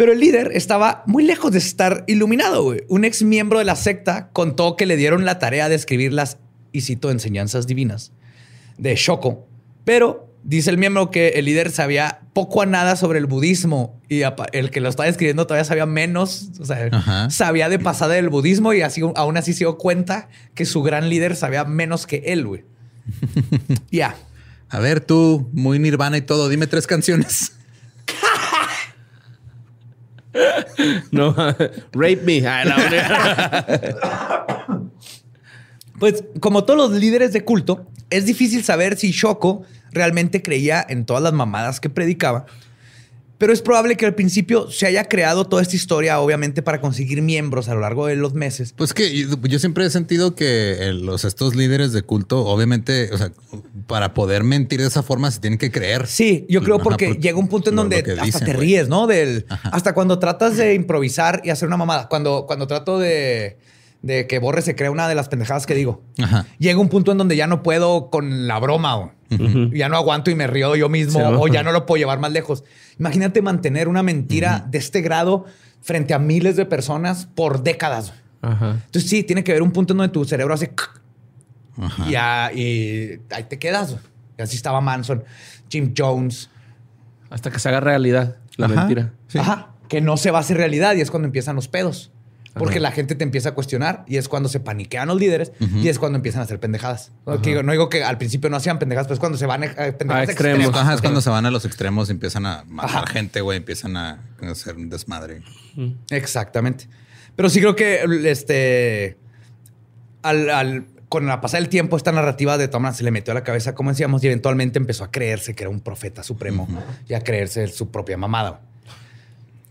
Pero 0.00 0.12
el 0.12 0.20
líder 0.20 0.52
estaba 0.54 1.02
muy 1.04 1.24
lejos 1.24 1.52
de 1.52 1.58
estar 1.58 2.04
iluminado. 2.06 2.62
güey. 2.62 2.84
Un 2.88 3.04
ex 3.04 3.22
miembro 3.22 3.58
de 3.58 3.66
la 3.66 3.76
secta 3.76 4.30
contó 4.32 4.74
que 4.74 4.86
le 4.86 4.96
dieron 4.96 5.26
la 5.26 5.38
tarea 5.38 5.68
de 5.68 5.74
escribir 5.74 6.14
las, 6.14 6.38
y 6.72 6.80
cito, 6.80 7.10
enseñanzas 7.10 7.66
divinas 7.66 8.10
de 8.78 8.94
Shoko. 8.94 9.46
Pero 9.84 10.32
dice 10.42 10.70
el 10.70 10.78
miembro 10.78 11.10
que 11.10 11.28
el 11.36 11.44
líder 11.44 11.70
sabía 11.70 12.20
poco 12.32 12.62
a 12.62 12.64
nada 12.64 12.96
sobre 12.96 13.18
el 13.18 13.26
budismo 13.26 14.00
y 14.08 14.22
el 14.52 14.70
que 14.70 14.80
lo 14.80 14.88
estaba 14.88 15.06
escribiendo 15.06 15.46
todavía 15.46 15.66
sabía 15.66 15.84
menos. 15.84 16.48
O 16.58 16.64
sea, 16.64 16.88
Ajá. 16.90 17.28
sabía 17.28 17.68
de 17.68 17.78
pasada 17.78 18.14
del 18.14 18.30
budismo 18.30 18.72
y 18.72 18.80
así, 18.80 19.02
aún 19.16 19.36
así 19.36 19.52
se 19.52 19.64
dio 19.64 19.76
cuenta 19.76 20.30
que 20.54 20.64
su 20.64 20.82
gran 20.82 21.10
líder 21.10 21.36
sabía 21.36 21.66
menos 21.66 22.06
que 22.06 22.22
él, 22.24 22.46
güey. 22.46 22.64
Ya. 23.90 24.16
A 24.70 24.78
ver, 24.78 25.00
tú, 25.02 25.50
muy 25.52 25.78
nirvana 25.78 26.16
y 26.16 26.22
todo, 26.22 26.48
dime 26.48 26.66
tres 26.66 26.86
canciones. 26.86 27.52
No, 31.10 31.34
rape 31.92 32.20
me. 32.24 32.46
Ah. 32.46 32.70
Pues 35.98 36.24
como 36.40 36.64
todos 36.64 36.90
los 36.90 36.98
líderes 36.98 37.32
de 37.32 37.44
culto, 37.44 37.86
es 38.08 38.24
difícil 38.24 38.64
saber 38.64 38.96
si 38.96 39.10
Shoko 39.10 39.62
realmente 39.92 40.42
creía 40.42 40.84
en 40.88 41.04
todas 41.04 41.22
las 41.22 41.32
mamadas 41.32 41.80
que 41.80 41.90
predicaba, 41.90 42.46
pero 43.40 43.54
es 43.54 43.62
probable 43.62 43.96
que 43.96 44.04
al 44.04 44.14
principio 44.14 44.70
se 44.70 44.84
haya 44.84 45.04
creado 45.04 45.46
toda 45.46 45.62
esta 45.62 45.74
historia, 45.74 46.20
obviamente, 46.20 46.60
para 46.60 46.78
conseguir 46.82 47.22
miembros 47.22 47.70
a 47.70 47.74
lo 47.74 47.80
largo 47.80 48.06
de 48.06 48.14
los 48.14 48.34
meses. 48.34 48.74
Pues 48.76 48.92
que 48.92 49.26
yo, 49.26 49.58
siempre 49.58 49.86
he 49.86 49.88
sentido 49.88 50.34
que 50.34 50.72
eh, 50.72 50.92
los 50.92 51.24
estos 51.24 51.56
líderes 51.56 51.94
de 51.94 52.02
culto, 52.02 52.44
obviamente, 52.44 53.08
o 53.10 53.16
sea, 53.16 53.32
para 53.86 54.12
poder 54.12 54.44
mentir 54.44 54.82
de 54.82 54.88
esa 54.88 55.02
forma 55.02 55.30
se 55.30 55.40
tienen 55.40 55.58
que 55.58 55.70
creer. 55.70 56.06
Sí, 56.06 56.44
yo 56.50 56.62
creo 56.62 56.74
Ajá, 56.74 56.84
porque 56.84 57.06
porque 57.08 57.22
llega 57.22 57.38
un 57.38 57.48
punto 57.48 57.70
en 57.70 57.76
donde 57.76 58.00
hasta 58.00 58.24
dicen, 58.24 58.44
te 58.44 58.52
ríes, 58.52 58.90
¿no? 58.90 59.06
Del, 59.06 59.46
Ajá. 59.48 59.70
hasta 59.70 59.94
cuando 59.94 60.18
tratas 60.18 60.58
de 60.58 60.74
improvisar 60.74 61.40
y 61.42 61.48
hacer 61.48 61.66
una 61.66 61.78
mamada. 61.78 62.10
Cuando, 62.10 62.44
cuando 62.46 62.66
trato 62.66 62.98
de, 62.98 63.56
de 64.02 64.26
que 64.26 64.38
Borre 64.38 64.62
se 64.62 64.74
crea 64.74 64.90
una 64.90 65.08
de 65.08 65.14
las 65.14 65.28
pendejadas 65.28 65.66
que 65.66 65.74
digo. 65.74 66.02
Ajá. 66.22 66.46
Llega 66.58 66.78
un 66.78 66.88
punto 66.88 67.12
en 67.12 67.18
donde 67.18 67.36
ya 67.36 67.46
no 67.46 67.62
puedo 67.62 68.10
con 68.10 68.46
la 68.46 68.58
broma. 68.58 68.94
güey. 68.94 69.78
Ya 69.78 69.88
no 69.88 69.96
aguanto 69.96 70.30
y 70.30 70.34
me 70.34 70.46
río 70.46 70.74
yo 70.74 70.88
mismo 70.88 71.20
o 71.20 71.46
ya 71.48 71.62
no 71.62 71.72
lo 71.72 71.86
puedo 71.86 71.98
llevar 71.98 72.18
más 72.18 72.32
lejos. 72.32 72.64
Imagínate 72.98 73.42
mantener 73.42 73.88
una 73.88 74.02
mentira 74.02 74.66
de 74.68 74.78
este 74.78 75.02
grado 75.02 75.44
frente 75.80 76.14
a 76.14 76.18
miles 76.18 76.56
de 76.56 76.66
personas 76.66 77.26
por 77.26 77.62
décadas. 77.62 78.12
Ajá. 78.42 78.80
Entonces 78.86 79.08
sí, 79.08 79.22
tiene 79.22 79.44
que 79.44 79.52
haber 79.52 79.62
un 79.62 79.70
punto 79.70 79.92
en 79.92 79.98
donde 79.98 80.12
tu 80.12 80.24
cerebro 80.24 80.54
hace... 80.54 80.72
Ajá. 81.80 82.52
Y, 82.52 83.20
ahí 83.30 83.44
te 83.48 83.58
quedas. 83.58 83.96
Y 84.38 84.42
así 84.42 84.56
estaba 84.56 84.80
Manson, 84.80 85.24
Jim 85.68 85.94
Jones. 85.96 86.50
Hasta 87.28 87.50
que 87.50 87.58
se 87.58 87.68
haga 87.68 87.80
realidad 87.80 88.36
la 88.56 88.66
Ajá. 88.66 88.74
mentira. 88.74 89.12
Sí. 89.28 89.38
Ajá. 89.38 89.68
Que 89.88 90.00
no 90.00 90.16
se 90.16 90.30
va 90.30 90.38
a 90.38 90.40
hacer 90.40 90.56
realidad 90.56 90.96
y 90.96 91.00
es 91.00 91.10
cuando 91.10 91.26
empiezan 91.26 91.54
los 91.54 91.68
pedos. 91.68 92.10
Porque 92.54 92.74
Ajá. 92.78 92.82
la 92.82 92.90
gente 92.90 93.14
te 93.14 93.22
empieza 93.22 93.50
a 93.50 93.52
cuestionar 93.52 94.04
y 94.08 94.16
es 94.16 94.28
cuando 94.28 94.48
se 94.48 94.58
paniquean 94.58 95.06
los 95.06 95.18
líderes 95.20 95.52
y 95.60 95.88
es 95.88 95.98
cuando 96.00 96.16
empiezan 96.16 96.40
a 96.40 96.44
hacer 96.44 96.58
pendejadas. 96.58 97.12
No, 97.24 97.40
que 97.40 97.50
digo- 97.50 97.62
no 97.62 97.70
digo 97.70 97.88
que 97.88 98.02
al 98.02 98.18
principio 98.18 98.50
no 98.50 98.56
hacían 98.56 98.78
pendejadas, 98.80 99.06
pero 99.06 99.14
es 99.14 99.20
cuando 99.20 99.38
se 99.38 99.46
van 99.46 99.62
a, 99.62 99.66
a 99.66 99.74
pendejadas 99.92 100.28
A 100.28 100.32
extremos. 100.32 100.74
Ajá, 100.74 100.94
es 100.94 101.00
cuando 101.00 101.20
se 101.20 101.30
van 101.30 101.46
a 101.46 101.50
los 101.52 101.64
extremos 101.64 102.08
y 102.08 102.12
empiezan 102.12 102.46
a 102.46 102.64
matar 102.66 103.04
Ajá. 103.04 103.06
gente, 103.06 103.40
güey, 103.40 103.58
empiezan 103.58 103.96
a 103.96 104.18
hacer 104.42 104.74
un 104.76 104.90
desmadre. 104.90 105.42
Exactamente. 106.10 106.88
Pero 107.36 107.48
sí 107.48 107.60
creo 107.60 107.76
que 107.76 108.00
este 108.24 109.16
al, 110.22 110.50
al- 110.50 110.86
con 111.08 111.26
la 111.26 111.40
pasada 111.40 111.60
del 111.62 111.68
tiempo, 111.70 111.96
esta 111.96 112.12
narrativa 112.12 112.56
de 112.58 112.68
Thomas 112.68 112.96
se 112.96 113.04
le 113.04 113.10
metió 113.10 113.32
a 113.32 113.34
la 113.34 113.42
cabeza, 113.44 113.74
como 113.74 113.90
decíamos, 113.90 114.22
y 114.22 114.26
eventualmente 114.26 114.78
empezó 114.78 115.02
a 115.04 115.10
creerse 115.10 115.54
que 115.54 115.64
era 115.64 115.70
un 115.70 115.80
profeta 115.80 116.22
supremo 116.22 116.68
y 117.08 117.14
a 117.14 117.20
creerse 117.22 117.66
su 117.68 117.90
propia 117.90 118.16
mamada. 118.16 118.60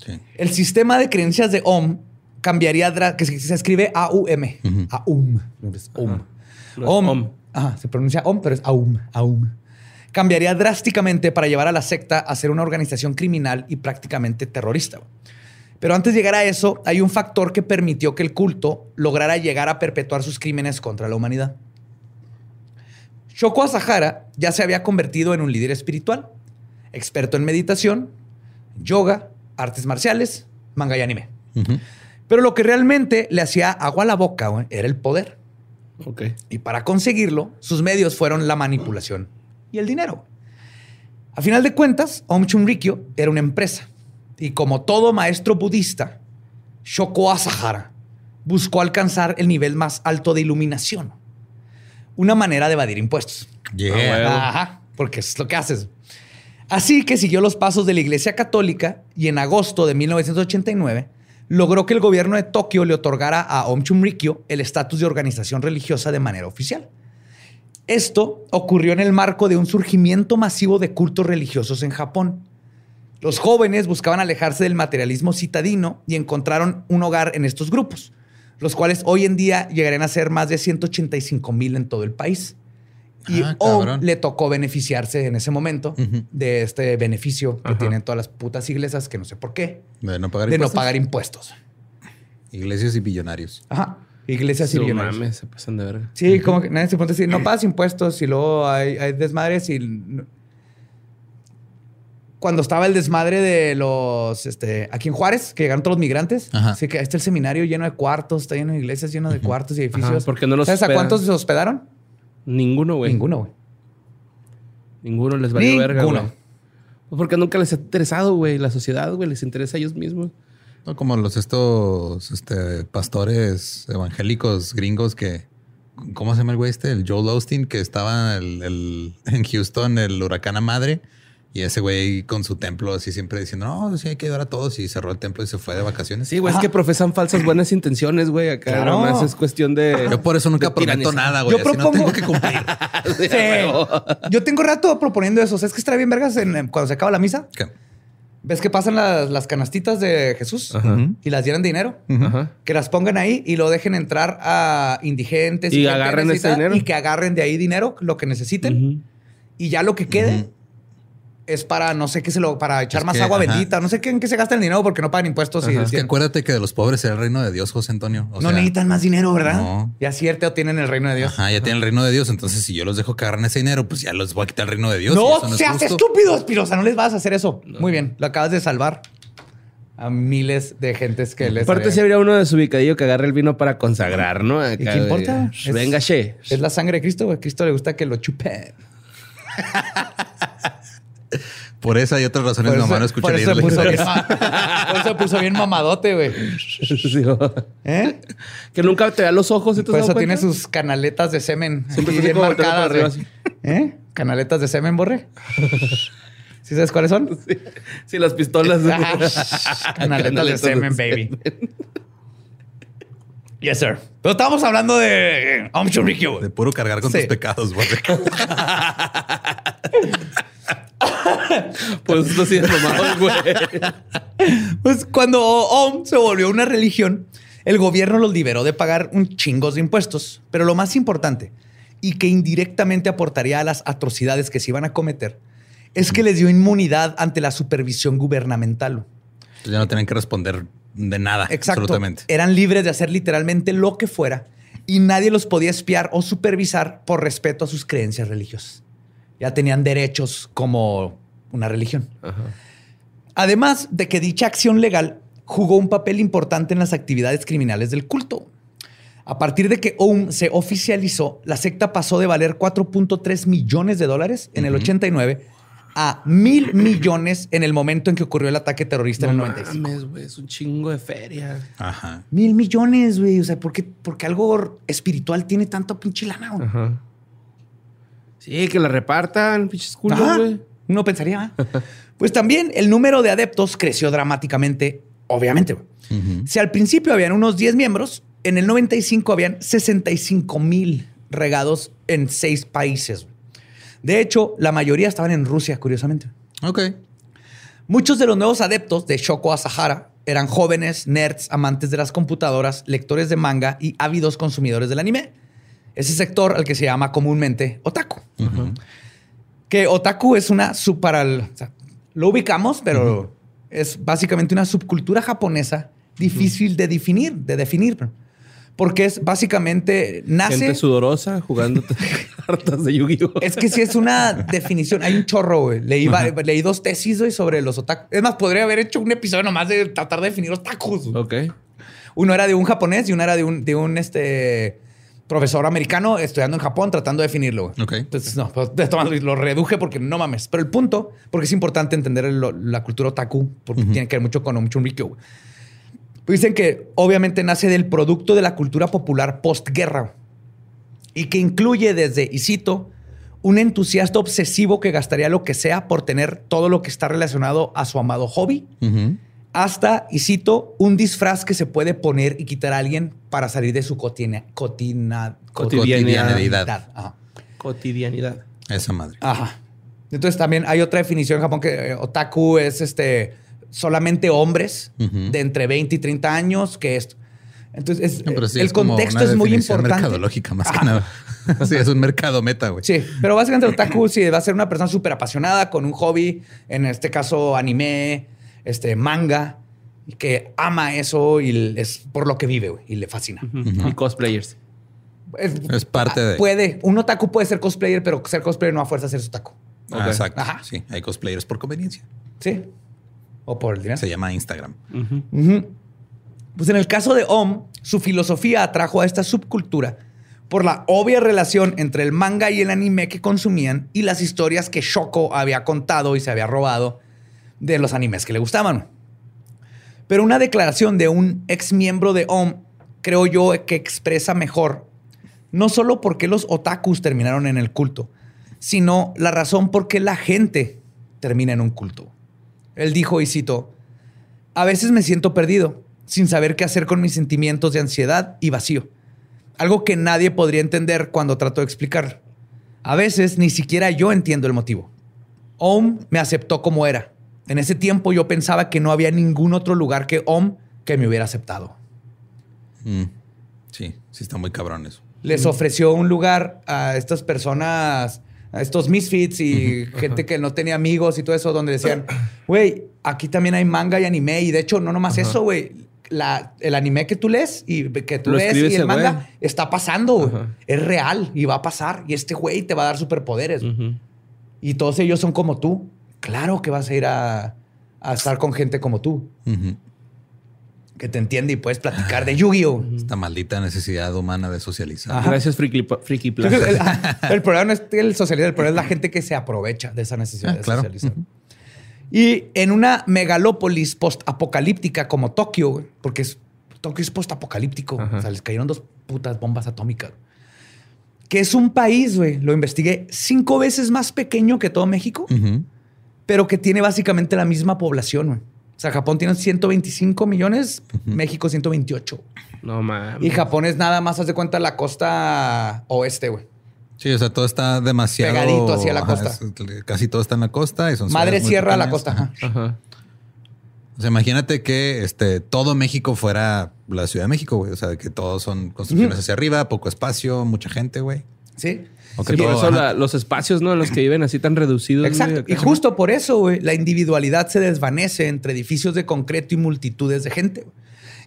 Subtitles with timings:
[0.05, 0.19] Sí.
[0.35, 1.99] El sistema de creencias de OM
[2.41, 4.59] cambiaría, que se, se escribe A-U-M.
[4.89, 5.39] A-U-M.
[5.61, 6.21] No es OM.
[6.83, 7.09] OM.
[7.09, 7.29] om.
[7.53, 8.99] Ajá, se pronuncia OM, pero es AUM.
[9.13, 9.49] AUM.
[10.11, 14.99] Cambiaría drásticamente para llevar a la secta a ser una organización criminal y prácticamente terrorista.
[15.79, 19.37] Pero antes de llegar a eso, hay un factor que permitió que el culto lograra
[19.37, 21.55] llegar a perpetuar sus crímenes contra la humanidad.
[23.33, 26.27] Shoko Asahara ya se había convertido en un líder espiritual,
[26.91, 28.09] experto en meditación,
[28.81, 31.29] yoga, artes marciales, manga y anime.
[32.29, 35.39] Pero lo que realmente le hacía agua a la boca güey, era el poder.
[36.05, 36.21] Ok.
[36.49, 39.27] Y para conseguirlo, sus medios fueron la manipulación
[39.71, 40.25] y el dinero.
[41.33, 43.89] A final de cuentas, Om Chunrikyo era una empresa.
[44.37, 46.19] Y como todo maestro budista,
[46.83, 47.91] Shoko Asahara
[48.45, 51.11] buscó alcanzar el nivel más alto de iluminación.
[52.15, 53.49] Una manera de evadir impuestos.
[53.75, 54.49] Yeah.
[54.49, 55.89] Ajá, porque es lo que haces.
[56.69, 61.09] Así que siguió los pasos de la Iglesia Católica y en agosto de 1989
[61.49, 65.61] logró que el gobierno de Tokio le otorgara a Om Chunrikyo el estatus de organización
[65.61, 66.89] religiosa de manera oficial.
[67.87, 72.47] Esto ocurrió en el marco de un surgimiento masivo de cultos religiosos en Japón.
[73.19, 78.13] Los jóvenes buscaban alejarse del materialismo citadino y encontraron un hogar en estos grupos,
[78.59, 82.11] los cuales hoy en día llegarían a ser más de 185 mil en todo el
[82.11, 82.55] país.
[83.27, 83.99] Y Ah, cabrón.
[84.03, 85.93] le tocó beneficiarse en ese momento
[86.31, 90.17] de este beneficio que tienen todas las putas iglesias, que no sé por qué, De
[90.19, 90.73] no pagar de no impuestos.
[90.79, 91.53] pagar impuestos.
[92.51, 93.63] Iglesias y billonarios.
[93.69, 93.97] Ajá.
[94.25, 95.15] Iglesias y billonarios.
[95.15, 96.09] mames, se pasan de verga.
[96.13, 99.13] Sí, como que nadie se pone a decir, no pagas impuestos y luego hay, hay
[99.13, 99.79] desmadres y...
[99.79, 100.25] no-
[102.39, 106.49] Cuando estaba el desmadre de los, este, aquí en Juárez, que llegaron todos los migrantes,
[106.53, 106.71] Ajá.
[106.71, 109.41] así que ahí está el seminario lleno de cuartos, está lleno de iglesias, lleno de
[109.41, 110.09] cuartos y edificios.
[110.09, 111.89] Ajá, ¿por qué no los ¿Sabes a cuántos se hospedaron?
[112.49, 113.11] Ninguno, güey.
[113.13, 113.51] Ninguno, güey.
[115.03, 116.21] Ninguno les valió verga, Ninguno.
[116.21, 116.33] güey.
[117.09, 118.57] Pues porque nunca les ha interesado, güey.
[118.57, 120.31] La sociedad, güey, les interesa a ellos mismos.
[120.85, 125.47] No como los estos este, pastores evangélicos gringos que.
[126.13, 126.91] ¿Cómo se llama el güey este?
[126.91, 131.01] El Joel Osteen, que estaba el- el- en Houston, el huracán a madre.
[131.51, 134.45] Y ese güey con su templo así siempre diciendo, no, sí hay que ayudar a
[134.45, 134.77] todos.
[134.77, 136.27] Y cerró el templo y se fue de vacaciones.
[136.27, 138.49] Sí, güey, es que profesan falsas buenas intenciones, güey.
[138.49, 138.91] Acá Claro.
[138.91, 140.07] nomás es cuestión de.
[140.11, 141.57] Yo por eso nunca prometo nada, güey.
[141.57, 142.53] Yo Así no tengo que cumplir.
[143.17, 143.27] Sí.
[144.29, 145.55] Yo tengo rato proponiendo eso.
[145.55, 147.47] O sea, es que estaría bien vergas en- en- cuando se acaba la misa.
[147.55, 147.65] ¿Qué?
[148.43, 150.73] ¿Ves que pasan las, las canastitas de Jesús?
[151.23, 151.97] Y las llenan de dinero.
[152.09, 152.51] Ajá.
[152.63, 155.73] Que las pongan ahí y lo dejen entrar a indigentes.
[155.73, 156.75] Y agarren ese dinero.
[156.75, 159.03] Y que agarren de ahí dinero, lo que necesiten.
[159.57, 160.49] Y ya lo que quede
[161.53, 163.47] es para, no sé qué se lo, para echar Es más que, agua ajá.
[163.51, 163.79] bendita.
[163.79, 165.67] No sé qué, en qué se gasta el dinero porque no pagan impuestos.
[165.69, 168.27] Y Es que acuérdate que de los pobres será el reino de Dios, José Antonio.
[168.31, 169.55] O no sea, necesitan más dinero, ¿verdad?
[169.57, 169.93] no.
[169.99, 171.33] Ya cierto, tienen el reino de Dios.
[171.33, 172.29] Ajá, ya tienen el reino de Dios.
[172.29, 174.65] Entonces, si yo los dejo que agarren ese dinero, pues ya los voy a quitar
[174.67, 175.15] el reino de Dios.
[175.15, 175.85] No, es seas justo.
[175.85, 176.75] estúpido, Espirosa.
[176.75, 177.61] No les vas a hacer eso.
[177.79, 179.01] Muy bien, lo acabas de salvar
[179.97, 181.63] a miles de gentes que les.
[181.63, 184.61] Aparte, si habría uno de su ubicadillo que agarre el vino para consagrar, ¿no?
[184.61, 185.51] Acá, ¿Y qué importa?
[185.53, 186.37] Es- Venga, che.
[186.49, 187.37] Es la sangre de Cristo, güey.
[187.37, 188.73] A Cristo le gusta que lo chupen.
[191.79, 193.93] Por esa y otras razones, mi mamá no escucha por leer eso la puso bien,
[193.93, 194.25] historia.
[194.27, 196.31] ma- por eso puso bien mamadote, güey.
[196.57, 197.23] Sí.
[197.85, 198.19] ¿Eh?
[198.73, 199.77] que nunca te vea los ojos.
[199.77, 201.85] ¿sí te Por eso tiene sus canaletas de semen.
[201.89, 203.17] Siempre bien marcadas,
[203.63, 203.95] ¿Eh?
[204.13, 205.27] Canaletas de semen, borre.
[206.63, 207.39] ¿Sí sabes cuáles son?
[208.05, 208.81] Sí, las pistolas.
[209.95, 211.29] Canaletas de semen, baby.
[213.59, 213.97] Yes, sir.
[214.21, 216.41] Pero estábamos hablando de Om güey.
[216.41, 217.17] De puro cargar con Sí.
[217.19, 217.87] tus pecados, güey.
[222.05, 223.33] Por eso está de mamado, güey.
[224.81, 227.27] Pues cuando OM se volvió una religión,
[227.65, 230.41] el gobierno los liberó de pagar un chingos de impuestos.
[230.51, 231.51] Pero lo más importante,
[232.01, 235.39] y que indirectamente aportaría a las atrocidades que se iban a cometer,
[235.93, 239.05] es que les dio inmunidad ante la supervisión gubernamental.
[239.41, 241.47] Entonces ya no tienen que responder de nada.
[241.49, 241.81] Exacto.
[241.81, 242.23] Absolutamente.
[242.27, 244.47] Eran libres de hacer literalmente lo que fuera
[244.85, 248.83] y nadie los podía espiar o supervisar por respeto a sus creencias religiosas.
[249.39, 251.18] Ya tenían derechos como
[251.51, 252.07] una religión.
[253.35, 258.05] Además de que dicha acción legal jugó un papel importante en las actividades criminales del
[258.07, 258.47] culto.
[259.25, 264.07] A partir de que OUM se oficializó, la secta pasó de valer 4.3 millones de
[264.07, 265.45] dólares en el 89
[265.95, 269.45] a mil millones en el momento en que ocurrió el ataque terrorista No en el
[269.55, 269.81] 95.
[269.87, 270.23] mames, güey.
[270.23, 271.59] Es un chingo de feria.
[271.77, 272.23] Ajá.
[272.31, 273.39] Mil millones, güey.
[273.39, 273.83] O sea, ¿por qué?
[273.83, 276.67] Porque algo espiritual tiene tanto pinche lana, güey.
[276.67, 277.01] Ajá.
[278.37, 280.37] Sí, que la repartan, pinches culos, Ajá.
[280.37, 280.61] güey.
[280.89, 281.53] Uno pensaría.
[282.17, 285.77] Pues también el número de adeptos creció dramáticamente, obviamente.
[286.45, 292.27] Si al principio habían unos 10 miembros, en el 95 habían 65 mil regados en
[292.27, 293.27] seis países.
[294.01, 296.29] De hecho, la mayoría estaban en Rusia, curiosamente.
[296.63, 296.79] Ok.
[297.87, 302.83] Muchos de los nuevos adeptos de Shoko Asahara eran jóvenes, nerds, amantes de las computadoras,
[302.87, 305.33] lectores de manga y ávidos consumidores del anime.
[305.95, 308.21] Ese sector al que se llama comúnmente otaku.
[309.69, 311.15] Que otaku es una super...
[311.15, 311.71] o sea,
[312.13, 313.33] lo ubicamos, pero
[313.69, 318.09] es básicamente una subcultura japonesa difícil de definir, de definir.
[318.75, 320.57] Porque es básicamente nace.
[320.57, 321.83] Gente sudorosa jugando
[322.47, 323.41] cartas de Yu-Gi-Oh!
[323.41, 325.03] Es que sí es una definición.
[325.03, 325.81] Hay un chorro, güey.
[325.81, 328.07] Leí, dos tesis, güey, sobre los otakus.
[328.11, 331.09] Es más, podría haber hecho un episodio nomás de tratar de definir otakus.
[331.09, 331.23] güey.
[331.23, 331.53] Ok.
[332.15, 334.79] Uno era de un japonés y uno era de un, de un este,
[335.29, 337.69] profesor americano estudiando en Japón tratando de definirlo.
[337.69, 337.81] güey.
[337.83, 337.93] Ok.
[337.93, 338.71] Entonces, no, pues,
[339.23, 340.49] lo reduje porque no mames.
[340.49, 344.21] Pero el punto, porque es importante entender el- la cultura otaku, porque tiene que ver
[344.21, 345.07] mucho con un Rikyo.
[345.07, 345.21] güey.
[346.25, 350.13] Pues dicen que obviamente nace del producto de la cultura popular postguerra
[351.13, 352.89] y que incluye desde, y cito,
[353.41, 357.71] un entusiasta obsesivo que gastaría lo que sea por tener todo lo que está relacionado
[357.75, 359.15] a su amado hobby, Ujú.
[359.53, 363.73] Hasta, y cito, un disfraz que se puede poner y quitar a alguien para salir
[363.73, 366.87] de su cotina, cotina- Cotidianidad.
[366.93, 367.15] Ajá.
[367.57, 368.43] Cotidianidad.
[368.69, 369.17] Esa madre.
[369.21, 369.57] Ajá.
[370.11, 373.33] Entonces también hay otra definición en Japón que eh, otaku es este
[373.71, 377.15] solamente hombres de entre 20 y 30 años que esto.
[377.73, 379.89] Entonces es- No, pero sí el es contexto es muy importante.
[379.89, 380.79] mercadológica más Ajá.
[380.79, 381.07] que nada.
[381.67, 382.83] sí, es un mercado meta, güey.
[382.83, 385.91] Sí, pero básicamente el otaku sí va a ser una persona súper apasionada con un
[385.91, 388.25] hobby, en este caso anime,
[388.69, 389.57] este manga,
[390.07, 393.41] y que ama eso y es por lo que vive güey, y le fascina.
[393.53, 394.57] Y cosplayers.
[395.37, 398.85] Es, Es parte de- Puede, un otaku puede ser cosplayer, pero ser cosplayer no a
[398.85, 399.51] fuerza ser otaku.
[399.91, 400.07] Ah, Ok.
[400.07, 400.41] exacto.
[400.41, 400.63] Ajá.
[400.63, 402.03] Sí, hay cosplayers por conveniencia.
[402.39, 402.63] Sí.
[403.45, 403.97] O por el dinero.
[403.99, 404.73] Se llama Instagram.
[404.93, 405.67] Ujú.
[406.57, 409.97] Pues en el caso de Om, su filosofía atrajo a esta subcultura
[410.49, 414.69] por la obvia relación entre el manga y el anime que consumían y las historias
[414.69, 416.99] que Shoko había contado y se había robado
[417.59, 418.87] de los animes que le gustaban.
[420.07, 422.55] Pero una declaración de un ex miembro de Om,
[423.01, 424.89] creo yo que expresa mejor
[425.51, 428.09] no solo por qué los otakus terminaron en el culto,
[428.59, 430.81] sino la razón por qué la gente
[431.19, 432.11] termina en un culto.
[432.75, 433.73] Él dijo, y cito,
[434.53, 438.49] a veces me siento perdido, sin saber qué hacer con mis sentimientos de ansiedad y
[438.49, 438.89] vacío.
[439.57, 442.21] Algo que nadie podría entender cuando trato de explicar.
[442.83, 444.89] A veces ni siquiera yo entiendo el motivo.
[445.57, 447.11] Om me aceptó como era.
[447.49, 451.07] En ese tiempo yo pensaba que no había ningún otro lugar que Om que me
[451.07, 451.75] hubiera aceptado.
[452.85, 453.03] Mm.
[453.71, 455.01] Sí, sí está muy cabrón eso.
[455.21, 458.21] Les ofreció un lugar a estas personas,
[458.51, 462.05] a estos misfits y gente que no tenía amigos y todo eso, donde decían,
[462.47, 464.41] güey, aquí también hay manga y anime.
[464.41, 465.89] Y de hecho, no nomás eso, güey.
[466.09, 469.69] La- el anime que tú lees y que tú Lo escribe y el manga está
[469.69, 470.47] pasando.
[470.65, 472.03] Es real y va a pasar.
[472.07, 473.61] Y este güey te va a dar superpoderes.
[474.61, 475.87] Y todos ellos son como tú.
[476.19, 477.55] Claro que vas a ir a,
[478.01, 479.29] a estar con gente como tú,
[480.97, 482.83] que te entiende y puedes platicar de Yu-Gi-Oh!
[482.95, 485.15] Esta maldita necesidad humana de socializar.
[485.17, 485.29] Ajá.
[485.29, 486.45] Gracias, Friki, Friki el,
[487.31, 490.01] el problema no es el socializar, el problema es la gente que se aprovecha de
[490.01, 490.81] esa necesidad Ah, de claro.
[490.81, 491.13] socializar.
[492.11, 496.37] Y en una megalópolis post-apocalíptica como Tokio, porque es,
[496.81, 500.11] Tokio es post-apocalíptico, o sea, les cayeron dos putas bombas atómicas.
[501.29, 505.27] Que es un país, güey, lo investigué, cinco veces más pequeño que todo México.
[506.29, 508.37] Pero que tiene básicamente la misma población, güey.
[508.37, 512.21] O sea, Japón tiene 125 millones, México 128.
[512.61, 513.23] No mames.
[513.23, 516.45] Y Japón es nada más, haz de cuenta, la costa oeste, güey.
[516.97, 518.31] Sí, o sea, todo está demasiado...
[518.33, 519.29] Pegadito hacia la Ajá, costa.
[519.29, 520.91] es- casi todo está en la costa.
[520.91, 522.31] Y son Madre Sierra a la costa.
[522.43, 522.77] Ajá.
[523.97, 527.71] O sea, imagínate que este, todo México fuera la Ciudad de México, güey.
[527.71, 531.23] O sea, que todos son construcciones hacia arriba, poco espacio, mucha gente, güey.
[531.59, 531.81] Sí.
[532.15, 533.71] O que Sí, por eso la- los espacios, ¿no?
[533.73, 535.05] En los que viven así tan reducidos.
[535.07, 535.43] Exacto.
[535.47, 540.23] Y justo por eso, güey, la individualidad se desvanece entre edificios de concreto y multitudes
[540.23, 540.61] de gente.
[540.61, 540.73] güey.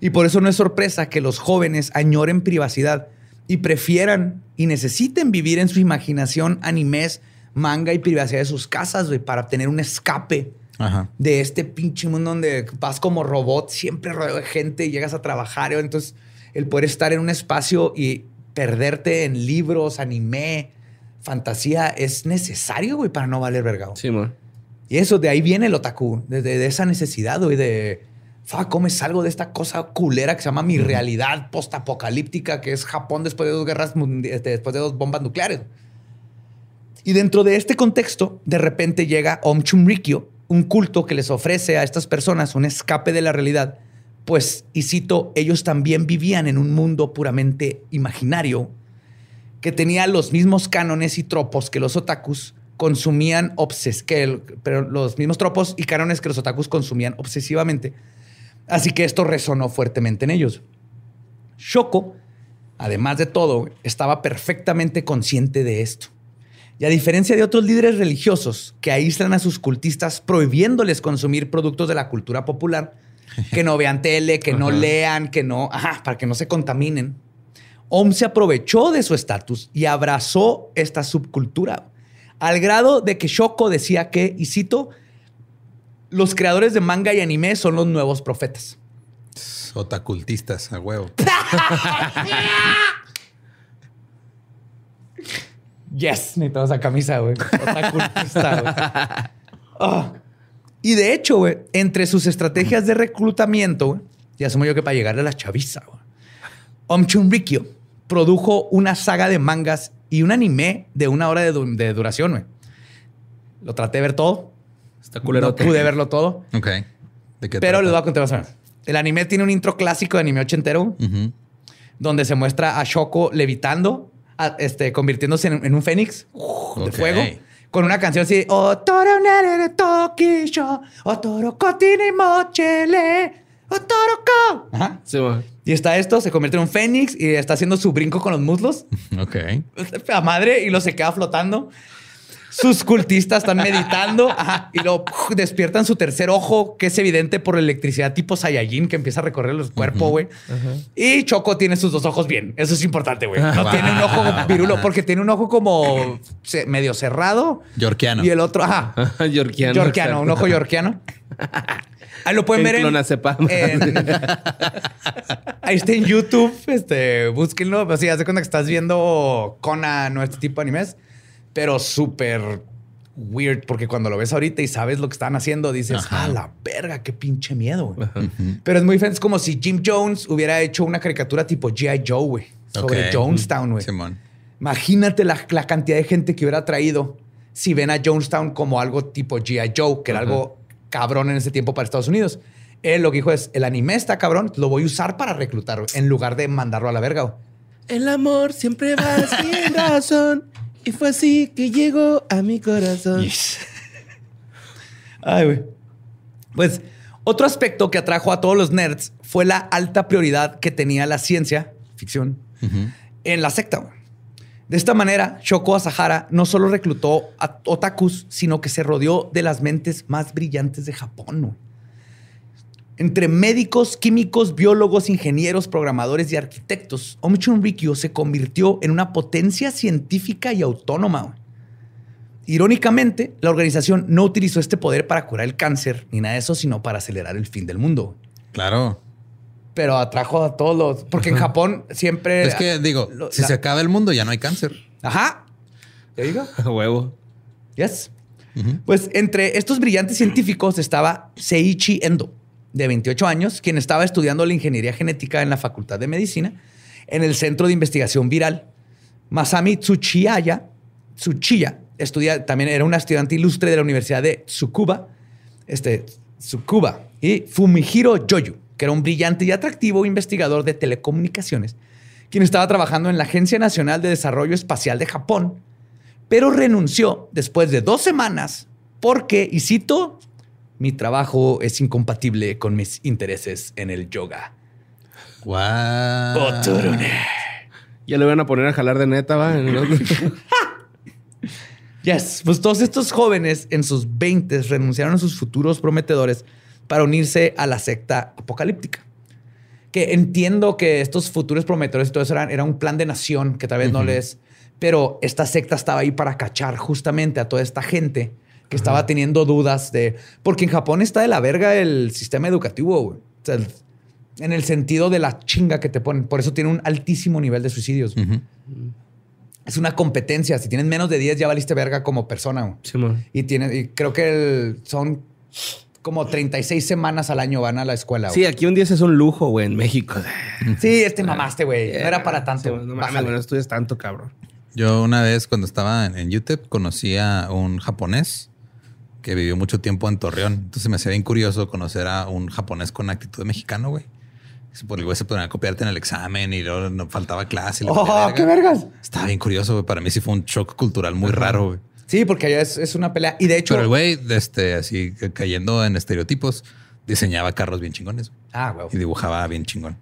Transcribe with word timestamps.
Y 0.01 0.11
por 0.11 0.27
eso 0.27 0.41
no 0.41 0.49
es 0.49 0.57
sorpresa 0.57 1.09
que 1.09 1.21
los 1.21 1.39
jóvenes 1.39 1.93
añoren 1.95 2.41
privacidad 2.41 3.07
y 3.47 3.59
prefieran 3.59 4.43
y 4.57 4.67
necesiten 4.67 5.31
vivir 5.31 5.59
en 5.61 5.69
su 5.69 5.79
imaginación 5.79 6.59
animes, 6.63 7.21
manga 7.55 7.93
y 7.93 7.99
privacidad 8.01 8.41
de 8.41 8.45
sus 8.47 8.67
casas, 8.67 9.07
güey, 9.07 9.19
para 9.21 9.47
tener 9.47 9.69
un 9.69 9.79
escape 9.79 10.53
Ajá. 10.79 11.09
de 11.19 11.41
este 11.41 11.65
pinche 11.65 12.09
mundo 12.09 12.31
donde 12.31 12.67
vas 12.81 12.99
como 12.99 13.23
robot, 13.23 13.71
siempre 13.71 14.13
rodeado 14.13 14.39
de 14.39 14.43
gente, 14.43 14.87
y 14.87 14.91
llegas 14.91 15.15
a 15.15 15.23
trabajar. 15.23 15.73
Entonces, 15.73 16.15
el 16.55 16.67
poder 16.67 16.85
estar 16.85 17.13
en 17.13 17.21
un 17.21 17.31
espacio 17.31 17.93
y 17.97 18.25
perderte 18.55 19.25
en 19.25 19.47
libros, 19.47 20.01
anime, 20.01 20.71
fantasía, 21.21 21.89
es 21.89 22.27
necesario, 22.27 22.97
güey, 22.97 23.11
para 23.11 23.27
no 23.27 23.41
valer 23.41 23.63
vergado. 23.63 23.95
Sí, 23.97 24.11
man. 24.11 24.35
Y 24.89 24.99
eso, 24.99 25.19
de 25.19 25.29
ahí 25.29 25.41
viene 25.41 25.67
el 25.67 25.75
otaku, 25.75 26.23
de, 26.29 26.43
de- 26.43 26.67
esa 26.67 26.85
necesidad, 26.85 27.41
güey, 27.41 27.57
de, 27.57 28.03
fuck, 28.45 28.69
¿cómo 28.69 28.89
salgo 28.91 29.23
de 29.23 29.29
esta 29.29 29.53
cosa 29.53 29.83
culera 29.85 30.37
que 30.37 30.43
se 30.43 30.47
llama 30.49 30.63
mi 30.63 30.79
realidad 30.79 31.51
postapocalíptica, 31.51 32.61
que 32.61 32.73
es 32.73 32.85
Japón 32.85 33.25
después 33.25 33.49
de 33.49 33.53
dos 33.55 33.65
guerras, 33.65 33.95
este, 34.25 34.51
después 34.51 34.75
de 34.75 34.81
dos 34.81 34.99
bombas 34.99 35.23
nucleares? 35.23 35.61
Y 37.05 37.15
dentro 37.15 37.43
de 37.43 37.57
este 37.57 37.75
contexto, 37.75 38.41
de 38.45 38.59
repente 38.59 39.07
llega 39.07 39.41
Om 39.43 39.63
Chumrikyo, 39.63 40.29
un 40.49 40.65
culto 40.65 41.07
que 41.07 41.15
les 41.15 41.31
ofrece 41.31 41.79
a 41.79 41.83
estas 41.83 42.07
personas 42.07 42.55
un 42.55 42.65
escape 42.65 43.13
de 43.13 43.23
la 43.23 43.33
realidad, 43.33 43.79
pues, 44.25 44.65
y 44.73 44.83
cito, 44.83 45.33
ellos 45.35 45.65
también 45.65 46.07
vivían 46.07 46.47
en 46.47 46.59
un 46.59 46.73
mundo 46.73 47.13
puramente 47.13 47.83
imaginario, 47.91 48.71
que 49.61 49.73
tenía 49.73 50.07
los 50.07 50.33
mismos 50.33 50.69
cánones 50.69 51.19
y 51.19 51.23
tropos 51.23 51.71
que 51.71 51.81
los 51.81 51.97
otakus 51.97 52.55
consumían 52.77 53.53
obses 53.57 54.05
pero 54.63 54.83
los 54.83 55.17
mismos 55.17 55.39
tropos 55.39 55.75
y 55.77 55.85
cánones 55.85 56.21
que 56.21 56.29
los 56.29 56.39
otakus 56.39 56.67
consumían 56.67 57.15
obsesivamente. 57.17 57.93
Así 58.67 58.91
que 58.91 59.05
esto 59.05 59.23
resonó 59.25 59.69
fuertemente 59.69 60.25
en 60.25 60.33
ellos. 60.33 60.63
Shoko, 61.59 62.17
además 62.79 63.19
de 63.19 63.27
todo, 63.27 63.69
estaba 63.85 64.21
perfectamente 64.21 65.05
consciente 65.05 65.63
de 65.63 65.83
esto. 65.83 66.09
Y 66.79 66.85
a 66.85 66.89
diferencia 66.89 67.37
de 67.37 67.45
otros 67.45 67.65
líderes 67.65 67.99
religiosos 67.99 68.75
que 68.81 68.91
aíslan 68.91 69.33
a 69.33 69.39
sus 69.39 69.61
cultistas 69.61 70.21
prohibiéndoles 70.21 71.01
consumir 71.01 71.51
productos 71.51 71.87
de 71.87 71.95
la 71.95 72.09
cultura 72.09 72.45
popular, 72.45 72.95
que 73.51 73.65
no 73.65 73.77
vean 73.77 74.03
tele, 74.03 74.41
que 74.41 74.53
no 74.53 74.71
lean, 74.71 75.29
que 75.29 75.43
no, 75.43 75.69
ajá, 75.73 76.03
para 76.03 76.19
que 76.19 76.27
no 76.27 76.35
se 76.35 76.49
contaminen, 76.49 77.17
Om 77.89 78.13
se 78.13 78.25
aprovechó 78.25 78.91
de 78.91 79.03
su 79.03 79.15
estatus 79.15 79.69
y 79.75 79.85
abrazó 79.85 80.71
esta 80.75 81.05
subcultura, 81.05 81.91
al 82.39 82.59
grado 82.59 83.03
de 83.03 83.19
que 83.19 83.29
Shoko 83.29 83.69
decía 83.69 84.09
que, 84.11 84.35
y 84.39 84.47
cito, 84.47 84.89
los 86.09 86.35
creadores 86.35 86.73
de 86.73 86.81
manga 86.81 87.13
y 87.13 87.21
anime 87.21 87.55
son 87.55 87.75
los 87.77 87.87
nuevos 87.87 88.23
profetas. 88.23 88.79
Otacultistas, 89.75 90.73
a 90.73 90.81
huevo. 90.81 91.11
Yes, 95.95 96.39
necesitamos 96.39 96.71
esa 96.71 96.81
camisa, 96.81 97.19
güey. 97.19 97.35
Otacultista, 97.35 98.61
güey. 98.63 98.75
Ah. 99.85 100.13
Y 100.83 100.95
de 100.97 101.15
hecho, 101.15 101.37
güey, 101.39 101.59
entre 101.73 102.07
sus 102.07 102.27
estrategias 102.27 102.87
de 102.87 102.95
reclutamiento, 102.95 103.87
güey, 103.87 104.01
y 104.39 104.45
asumo 104.45 104.65
yo 104.65 104.75
que 104.75 104.83
para 104.83 104.95
llegar 104.95 105.19
a 105.19 105.23
la 105.23 105.33
chaviza, 105.33 105.83
güey, 105.87 105.99
Om 106.89 107.07
Chunrikyo 107.07 107.65
produjo 108.09 108.65
una 108.71 108.95
saga 108.95 109.29
de 109.29 109.39
mangas 109.39 109.93
y 110.11 110.23
un 110.23 110.33
anime 110.33 110.87
de 110.95 111.09
una 111.09 111.29
hora 111.29 111.41
de, 111.43 111.53
du- 111.53 111.77
de 111.77 111.95
duración, 111.95 112.33
güey. 112.33 112.45
Lo 113.63 113.75
traté 113.75 113.99
de 113.99 114.03
ver 114.03 114.13
todo. 114.15 114.51
Está 115.01 115.21
No 115.21 115.25
culerote. 115.25 115.65
pude 115.65 115.83
verlo 115.83 116.09
todo, 116.09 116.45
Ok. 116.53 116.69
¿De 117.41 117.49
qué 117.51 117.61
pero 117.61 117.81
les 117.83 117.91
voy 117.91 118.01
a 118.01 118.03
contar 118.05 118.23
más 118.23 118.33
o 118.33 118.35
menos. 118.37 118.51
El 118.87 118.97
anime 118.97 119.25
tiene 119.25 119.43
un 119.45 119.51
intro 119.51 119.77
clásico 119.77 120.17
de 120.17 120.23
anime 120.23 120.41
ochentero, 120.41 120.97
donde 121.99 122.25
se 122.25 122.35
muestra 122.35 122.81
a 122.81 122.85
Shoko 122.85 123.31
levitando, 123.33 124.11
a- 124.37 124.57
este, 124.59 124.93
convirtiéndose 124.93 125.49
en, 125.49 125.65
en 125.65 125.75
un 125.75 125.83
fénix 125.83 126.27
de 126.85 126.93
fuego, 126.93 127.23
con 127.73 127.85
una 127.85 127.99
canción 127.99 128.23
así, 128.25 128.45
Otoro 128.49 129.19
nerere 129.19 129.71
tokisho, 129.71 130.83
Otoro 131.03 131.59
kotini 131.59 132.13
mochele, 132.17 133.43
Otoro 133.69 134.25
ko. 134.25 134.69
Ajá. 134.73 135.01
Sí. 135.03 135.19
Y 135.65 135.73
está 135.73 135.97
esto, 135.97 136.21
se 136.21 136.31
convierte 136.31 136.57
en 136.59 136.63
un 136.65 136.69
fénix 136.69 137.19
y 137.19 137.35
está 137.35 137.55
haciendo 137.55 137.77
su 137.77 137.93
brinco 137.93 138.21
con 138.21 138.33
los 138.33 138.41
muslos, 138.41 138.85
Ok. 139.19 139.37
a 140.13 140.21
madre, 140.21 140.65
y 140.65 140.71
lo 140.71 140.81
se 140.81 140.95
queda 140.95 141.11
flotando. 141.13 141.71
Sus 142.55 142.85
cultistas 142.85 143.39
están 143.43 143.57
meditando 143.57 144.31
ajá, 144.31 144.71
y 144.75 144.81
lo 144.81 145.05
despiertan 145.35 145.85
su 145.87 145.97
tercer 145.97 146.29
ojo, 146.29 146.77
que 146.77 146.87
es 146.87 146.99
evidente 146.99 147.41
por 147.41 147.55
la 147.55 147.61
electricidad 147.63 148.13
tipo 148.13 148.37
Saiyajin 148.37 148.89
que 148.89 148.97
empieza 148.97 149.21
a 149.21 149.23
recorrer 149.23 149.55
el 149.57 149.73
cuerpo, 149.73 150.11
güey. 150.11 150.29
Y 150.95 151.23
Choco 151.25 151.57
tiene 151.57 151.77
sus 151.77 151.93
dos 151.93 152.05
ojos 152.05 152.27
bien. 152.29 152.53
Eso 152.59 152.75
es 152.75 152.85
importante, 152.85 153.27
güey. 153.27 153.41
No 153.41 153.63
Wow. 153.63 153.71
tiene 153.73 153.91
un 153.93 153.99
ojo 153.99 154.25
virulo, 154.49 154.81
porque 154.83 155.03
tiene 155.03 155.23
un 155.23 155.31
ojo 155.31 155.49
como 155.49 156.21
medio 156.67 156.93
cerrado. 156.95 157.63
Yorkiano. 157.77 158.23
Y 158.25 158.29
el 158.31 158.41
otro, 158.41 158.63
ajá. 158.65 158.95
Yorkiano. 159.31 159.75
Yorkiano, 159.75 160.21
un 160.21 160.31
ojo 160.31 160.47
yorkiano. 160.47 161.01
Ahí 162.25 162.35
lo 162.35 162.45
pueden 162.45 162.65
En 162.67 162.73
ver 162.73 162.81
en, 163.51 163.97
en- 163.97 164.09
Ahí 165.63 165.77
está 165.77 165.93
en 165.93 166.05
YouTube. 166.05 166.53
Este, 166.67 167.29
búsquenlo. 167.29 167.81
Así, 167.91 168.09
haz 168.09 168.19
de 168.19 168.25
cuenta 168.25 168.41
que 168.41 168.45
estás 168.45 168.67
viendo 168.67 169.59
Conan 169.61 170.17
o 170.19 170.23
este 170.23 170.37
tipo 170.37 170.61
de 170.61 170.63
animes, 170.69 170.97
pero 171.53 171.79
súper 171.79 172.63
weird, 173.17 173.67
porque 173.67 173.87
cuando 173.89 174.09
lo 174.09 174.17
ves 174.17 174.33
ahorita 174.33 174.63
y 174.63 174.69
sabes 174.69 174.99
lo 174.99 175.09
que 175.09 175.13
están 175.13 175.37
haciendo, 175.37 175.73
dices, 175.73 175.99
Ajá. 175.99 176.25
ah, 176.25 176.29
la 176.29 176.51
verga, 176.65 177.03
qué 177.03 177.13
pinche 177.13 177.55
miedo. 177.55 177.95
güey". 177.95 178.09
Pero 178.63 178.79
es 178.79 178.85
muy 178.85 178.95
diferente. 178.97 179.15
Es 179.15 179.21
como 179.21 179.39
si 179.39 179.59
Jim 179.63 179.83
Jones 179.85 180.29
hubiera 180.29 180.61
hecho 180.61 180.85
una 180.85 180.99
caricatura 181.01 181.47
tipo 181.47 181.69
G.I. 181.71 182.05
Joe, 182.07 182.27
güey, 182.27 182.47
sobre. 182.73 183.13
Jonestown, 183.13 183.73
güey. 183.73 183.85
Simón. 183.85 184.19
Imagínate 184.61 185.25
la, 185.25 185.39
la 185.51 185.67
cantidad 185.67 185.97
de 185.97 186.05
gente 186.05 186.35
que 186.37 186.45
hubiera 186.45 186.65
traído 186.65 187.17
si 187.53 187.75
ven 187.75 187.91
a 187.91 188.01
Jonestown 188.03 188.53
como 188.53 188.81
algo 188.81 189.05
tipo 189.05 189.39
G.I. 189.39 189.73
Joe, 189.77 190.03
que 190.05 190.13
era 190.13 190.21
algo 190.21 190.57
cabrón 190.89 191.31
en 191.31 191.37
ese 191.37 191.51
tiempo 191.51 191.75
para 191.75 191.85
Estados 191.85 192.09
Unidos. 192.09 192.39
Él 192.83 193.03
lo 193.03 193.11
que 193.11 193.17
dijo 193.19 193.31
es, 193.33 193.51
el 193.53 193.65
anime 193.65 193.95
está 193.95 194.19
cabrón, 194.19 194.53
lo 194.57 194.69
voy 194.69 194.83
a 194.85 194.87
usar 194.87 195.17
para 195.17 195.35
reclutar, 195.35 195.79
güey, 195.81 195.89
en 195.95 196.09
lugar 196.09 196.35
de 196.37 196.49
mandarlo 196.49 196.89
a 196.89 196.93
la 196.93 197.01
verga. 197.01 197.23
güey. 197.23 197.35
El 197.89 198.09
amor 198.09 198.53
siempre 198.53 198.95
va 198.97 199.19
sin 199.27 199.75
razón. 199.75 200.45
Y 200.85 200.93
fue 200.93 201.09
así 201.09 201.49
que 201.55 201.71
llegó 201.71 202.27
a 202.29 202.43
mi 202.43 202.61
corazón. 202.61 203.25
Ay, 205.23 205.45
güey. 205.45 205.63
Pues 206.55 206.81
otro 207.25 207.47
aspecto 207.47 207.91
que 207.91 207.99
atrajo 207.99 208.33
a 208.33 208.41
todos 208.41 208.57
los 208.57 208.73
nerds 208.73 209.13
fue 209.23 209.45
la 209.45 209.57
alta 209.57 210.09
prioridad 210.09 210.59
que 210.59 210.71
tenía 210.71 211.07
la 211.07 211.19
ciencia, 211.19 211.73
ficción, 211.97 212.39
en 213.25 213.43
la 213.43 213.51
secta. 213.51 213.79
güey. 213.79 213.93
De 214.69 214.77
esta 214.77 214.95
manera, 214.95 215.39
Shoko 215.43 215.77
Asahara 215.77 216.27
no 216.31 216.47
solo 216.47 216.69
reclutó 216.69 217.25
a 217.39 217.59
otakus, 217.67 218.27
sino 218.29 218.61
que 218.61 218.69
se 218.69 218.83
rodeó 218.83 219.31
de 219.33 219.43
las 219.43 219.61
mentes 219.61 220.07
más 220.09 220.33
brillantes 220.35 220.87
de 220.87 220.93
Japón. 220.93 221.43
güey. 221.43 221.55
Entre 222.99 223.27
médicos, 223.29 223.97
químicos, 223.97 224.55
biólogos, 224.55 225.09
ingenieros, 225.09 225.67
programadores 225.67 226.31
y 226.33 226.37
arquitectos, 226.37 227.19
Om 227.21 227.37
Chunrikyo 227.39 227.95
se 227.95 228.13
convirtió 228.13 228.79
en 228.83 228.91
una 228.91 229.13
potencia 229.13 229.71
científica 229.71 230.53
y 230.53 230.63
autónoma. 230.63 231.35
Irónicamente, 232.47 233.35
la 233.41 233.51
organización 233.51 234.07
no 234.09 234.25
utilizó 234.25 234.59
este 234.61 234.77
poder 234.77 235.07
para 235.07 235.27
curar 235.27 235.45
el 235.47 235.57
cáncer 235.57 236.07
ni 236.11 236.21
nada 236.21 236.35
de 236.35 236.41
eso, 236.41 236.55
sino 236.55 236.83
para 236.83 236.99
acelerar 236.99 237.37
el 237.37 237.47
fin 237.47 237.67
del 237.67 237.79
mundo. 237.79 238.17
Claro. 238.53 239.01
Pero 239.75 239.97
atrajo 239.97 240.45
a 240.45 240.57
todos 240.57 240.77
los. 240.77 241.05
Porque 241.05 241.31
en 241.31 241.37
Japón 241.37 241.85
siempre. 241.91 242.43
Es 242.43 242.55
que 242.57 242.79
digo, 242.79 243.09
Lo- 243.13 243.33
si 243.33 243.41
la- 243.43 243.49
se 243.49 243.55
acaba 243.55 243.81
el 243.81 243.89
mundo 243.89 244.13
ya 244.13 244.25
no 244.25 244.33
hay 244.33 244.39
cáncer. 244.39 244.73
Ajá. 245.03 245.47
¿Te 246.15 246.25
digo? 246.25 246.45
A 246.63 246.69
huevo. 246.71 247.17
Yes. 247.77 248.11
Pues 248.85 249.09
entre 249.15 249.57
estos 249.57 249.81
brillantes 249.81 250.19
científicos 250.19 250.79
estaba 250.79 251.33
Seiichi 251.37 252.01
Endo, 252.03 252.35
de 252.73 252.89
28 252.89 253.27
años, 253.27 253.61
quien 253.61 253.79
estaba 253.79 254.05
estudiando 254.05 254.47
la 254.47 254.55
ingeniería 254.55 254.93
genética 254.93 255.43
en 255.43 255.51
la 255.51 255.57
Facultad 255.57 255.99
de 255.99 256.09
Medicina 256.09 256.55
en 257.07 257.23
el 257.23 257.35
Centro 257.35 257.67
de 257.67 257.73
Investigación 257.73 258.29
Viral. 258.29 258.65
Masami 259.31 259.77
Tsuchiya, 259.77 260.65
Tsuchiya 261.17 261.79
estudia, 262.03 262.45
también 262.45 262.71
era 262.71 262.85
una 262.85 262.97
estudiante 262.97 263.35
ilustre 263.35 263.71
de 263.71 263.77
la 263.77 263.83
Universidad 263.83 264.23
de 264.23 264.45
Tsukuba, 264.47 265.09
este, 265.67 266.05
Tsukuba, 266.39 267.09
y 267.21 267.45
Fumihiro 267.49 268.27
Yoyu, 268.27 268.57
que 268.77 268.85
era 268.85 268.93
un 268.93 269.03
brillante 269.03 269.45
y 269.45 269.53
atractivo 269.53 270.05
investigador 270.05 270.65
de 270.65 270.75
telecomunicaciones, 270.75 271.77
quien 272.31 272.43
estaba 272.43 272.67
trabajando 272.67 273.11
en 273.11 273.19
la 273.19 273.25
Agencia 273.25 273.59
Nacional 273.59 274.03
de 274.03 274.09
Desarrollo 274.09 274.55
Espacial 274.55 274.99
de 274.99 275.07
Japón, 275.07 275.55
pero 276.29 276.51
renunció 276.51 277.29
después 277.33 277.71
de 277.71 277.83
dos 277.83 278.03
semanas 278.03 278.67
porque, 279.01 279.49
y 279.51 279.61
cito, 279.61 280.19
mi 280.83 280.91
trabajo 280.91 281.61
es 281.63 281.81
incompatible 281.81 282.59
con 282.59 282.75
mis 282.75 282.99
intereses 283.05 283.73
en 283.77 283.89
el 283.89 284.11
yoga. 284.11 284.53
Guau. 285.45 286.41
Otorone. 286.41 287.09
Ya 288.05 288.19
le 288.19 288.25
van 288.25 288.41
a 288.41 288.47
poner 288.47 288.67
a 288.67 288.73
jalar 288.73 288.99
de 288.99 289.07
neta, 289.07 289.37
va. 289.37 289.57
En 289.57 289.69
el- 289.69 290.03
Yes, 292.03 292.43
pues 292.45 292.61
todos 292.61 292.81
estos 292.81 293.13
jóvenes 293.13 293.69
en 293.71 293.85
sus 293.85 294.19
20 294.19 294.61
renunciaron 294.63 295.15
a 295.15 295.19
sus 295.19 295.39
futuros 295.39 295.81
prometedores 295.81 296.45
para 296.89 297.05
unirse 297.05 297.55
a 297.57 297.69
la 297.69 297.79
secta 297.79 298.35
apocalíptica. 298.37 299.07
Que 299.93 300.15
entiendo 300.15 300.77
que 300.77 301.01
estos 301.01 301.31
futuros 301.31 301.65
prometedores 301.65 302.09
y 302.09 302.11
todo 302.11 302.25
eso 302.25 302.33
eran, 302.35 302.51
era 302.51 302.65
un 302.65 302.81
plan 302.81 302.99
de 302.99 303.07
nación 303.07 303.57
que 303.57 303.69
tal 303.69 303.79
vez 303.79 303.93
no 303.93 304.03
les... 304.03 304.39
Pero 304.81 305.21
esta 305.23 305.47
secta 305.47 305.77
estaba 305.77 306.01
ahí 306.01 306.11
para 306.11 306.37
cachar 306.37 306.77
justamente 306.77 307.39
a 307.39 307.49
toda 307.49 307.63
esta 307.63 307.83
gente 307.83 308.33
que 308.73 308.77
estaba 308.77 309.05
teniendo 309.05 309.45
dudas 309.45 309.93
de... 309.93 310.17
Porque 310.43 310.65
en 310.65 310.71
Japón 310.71 311.03
está 311.03 311.21
de 311.21 311.29
la 311.29 311.41
verga 311.41 311.75
el 311.75 312.11
sistema 312.13 312.49
educativo, 312.49 312.99
güey. 313.03 313.19
O 313.19 313.23
sea, 313.45 313.57
el- 313.57 313.67
en 314.39 314.53
el 314.55 314.65
sentido 314.65 315.11
de 315.11 315.19
la 315.19 315.39
chinga 315.41 315.79
que 315.79 315.91
te 315.91 316.01
ponen. 316.01 316.25
Por 316.25 316.41
eso 316.41 316.55
tiene 316.55 316.71
un 316.71 316.81
altísimo 316.85 317.39
nivel 317.39 317.63
de 317.63 317.69
suicidios. 317.69 318.15
Es 319.67 319.77
una 319.77 319.95
competencia. 319.95 320.59
Si 320.59 320.69
tienes 320.71 320.87
menos 320.87 321.09
de 321.11 321.19
10 321.19 321.39
ya 321.39 321.47
valiste 321.47 321.75
verga 321.75 322.03
como 322.03 322.27
persona. 322.27 322.63
güey. 322.63 322.75
Simón. 322.83 323.25
Y, 323.35 323.43
tiene, 323.45 323.77
y 323.77 323.89
creo 323.89 324.13
que 324.15 324.31
el- 324.71 324.81
son 324.85 325.23
como 326.01 326.27
36 326.27 326.85
semanas 326.87 327.29
al 327.31 327.39
año 327.41 327.61
van 327.61 327.79
a 327.79 327.85
la 327.85 327.93
escuela. 327.93 328.31
Sí, 328.31 328.41
güey. 328.41 328.51
aquí 328.53 328.67
un 328.67 328.75
10 328.75 328.91
es 328.93 329.01
un 329.03 329.17
lujo, 329.17 329.49
güey, 329.51 329.67
en 329.67 329.77
México. 329.77 330.15
Sí, 330.81 331.03
este 331.05 331.23
mamaste, 331.23 331.65
güey. 331.65 331.93
No 331.93 331.99
era 331.99 332.23
para 332.23 332.43
tanto. 332.43 332.71
Sí, 332.81 332.87
no 332.87 332.95
mames, 332.97 333.23
no 333.23 333.37
estudias 333.37 333.69
tanto, 333.69 333.99
cabrón. 333.99 334.33
Yo 334.75 335.03
una 335.03 335.21
vez 335.23 335.47
cuando 335.47 335.67
estaba 335.67 336.07
en, 336.07 336.17
en 336.17 336.31
YouTube 336.31 336.67
conocí 336.71 337.19
a 337.19 337.49
un 337.53 337.79
japonés 337.79 338.49
que 339.23 339.35
vivió 339.35 339.57
mucho 339.57 339.81
tiempo 339.81 340.09
en 340.09 340.19
Torreón. 340.19 340.53
Entonces 340.55 340.89
me 340.89 340.97
hacía 340.97 341.11
bien 341.11 341.23
curioso 341.23 341.69
conocer 341.69 342.07
a 342.07 342.29
un 342.29 342.49
japonés 342.49 342.93
con 342.93 343.09
actitud 343.11 343.43
de 343.43 343.47
mexicano, 343.47 343.91
güey. 343.91 344.05
Por 344.89 344.99
el 344.99 345.05
güey 345.05 345.17
se 345.17 345.25
ponía 345.27 345.45
a 345.45 345.49
copiarte 345.49 345.85
en 345.85 345.89
el 345.91 345.97
examen 345.99 346.53
y 346.55 346.63
luego 346.63 346.89
no 346.91 347.07
faltaba 347.09 347.47
clase. 347.47 347.85
y 347.85 347.89
¡Oh, 347.91 348.05
verga. 348.07 348.35
qué 348.35 348.45
vergas! 348.47 348.87
Estaba 349.03 349.27
bien 349.27 349.39
curioso, 349.39 349.75
güey. 349.75 349.85
Para 349.85 350.01
mí 350.01 350.11
sí 350.11 350.21
fue 350.21 350.33
un 350.35 350.45
shock 350.45 350.75
cultural 350.77 351.15
muy 351.15 351.31
raro, 351.31 351.67
güey. 351.69 351.79
Sí, 352.07 352.25
porque 352.25 352.47
allá 352.47 352.61
es, 352.63 352.79
es 352.79 352.95
una 352.95 353.13
pelea. 353.13 353.37
Y 353.39 353.47
de 353.47 353.59
hecho... 353.59 353.75
Pero 353.75 353.83
el 353.83 353.89
güey, 353.89 354.19
este, 354.31 354.75
así 354.75 355.13
ca- 355.13 355.31
cayendo 355.31 355.85
en 355.85 355.97
estereotipos, 355.97 356.65
diseñaba 357.07 357.53
carros 357.53 357.81
bien 357.81 357.93
chingones 357.93 358.33
Ah, 358.53 358.73
güey. 358.75 358.87
y 358.93 358.97
dibujaba 358.97 359.47
bien 359.47 359.65
chingón. 359.67 359.99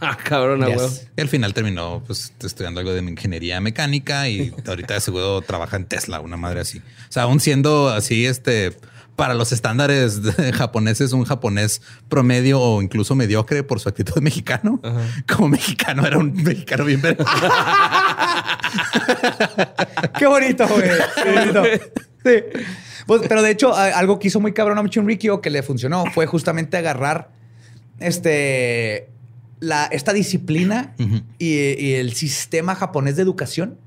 Ah, 0.02 0.16
cabrón, 0.16 0.64
Yes. 0.66 1.08
Y 1.16 1.20
al 1.20 1.28
final 1.28 1.52
terminó 1.52 2.02
pues 2.06 2.32
estudiando 2.42 2.80
algo 2.80 2.92
de 2.92 3.00
ingeniería 3.00 3.60
mecánica 3.60 4.28
y 4.28 4.52
ahorita 4.66 4.94
de 4.94 5.00
seguro 5.00 5.42
trabaja 5.42 5.76
en 5.76 5.84
Tesla, 5.84 6.20
una 6.20 6.36
madre 6.36 6.60
así. 6.60 6.78
O 6.78 7.12
sea, 7.12 7.24
aún 7.24 7.40
siendo 7.40 7.90
así, 7.90 8.24
este, 8.24 8.74
para 9.16 9.34
los 9.34 9.52
estándares 9.52 10.20
japoneses, 10.54 11.12
un 11.12 11.24
japonés 11.24 11.82
promedio 12.08 12.60
o 12.60 12.80
incluso 12.80 13.14
mediocre 13.14 13.62
por 13.62 13.80
su 13.80 13.88
actitud 13.88 14.22
mexicano. 14.22 14.80
Como 15.28 15.48
mexicano, 15.48 16.06
era 16.06 16.16
un 16.16 16.32
mexicano 16.32 16.84
bien 16.86 17.02
verga. 17.02 17.26
Qué 20.18 20.26
bonito, 20.26 20.66
güey. 20.66 20.88
Qué 21.22 21.32
bonito. 21.32 21.62
Sí. 22.24 22.60
Pues, 23.06 23.22
pero 23.28 23.42
de 23.42 23.50
hecho, 23.50 23.74
algo 23.74 24.18
que 24.18 24.28
hizo 24.28 24.40
muy 24.40 24.52
cabrón 24.52 24.78
a 24.78 24.88
Chunrikyo 24.88 25.40
que 25.40 25.50
le 25.50 25.62
funcionó 25.62 26.04
fue 26.12 26.26
justamente 26.26 26.76
agarrar 26.76 27.30
este, 27.98 29.10
la, 29.60 29.86
esta 29.86 30.12
disciplina 30.12 30.94
y, 31.38 31.48
y 31.48 31.92
el 31.94 32.12
sistema 32.14 32.74
japonés 32.74 33.16
de 33.16 33.22
educación 33.22 33.78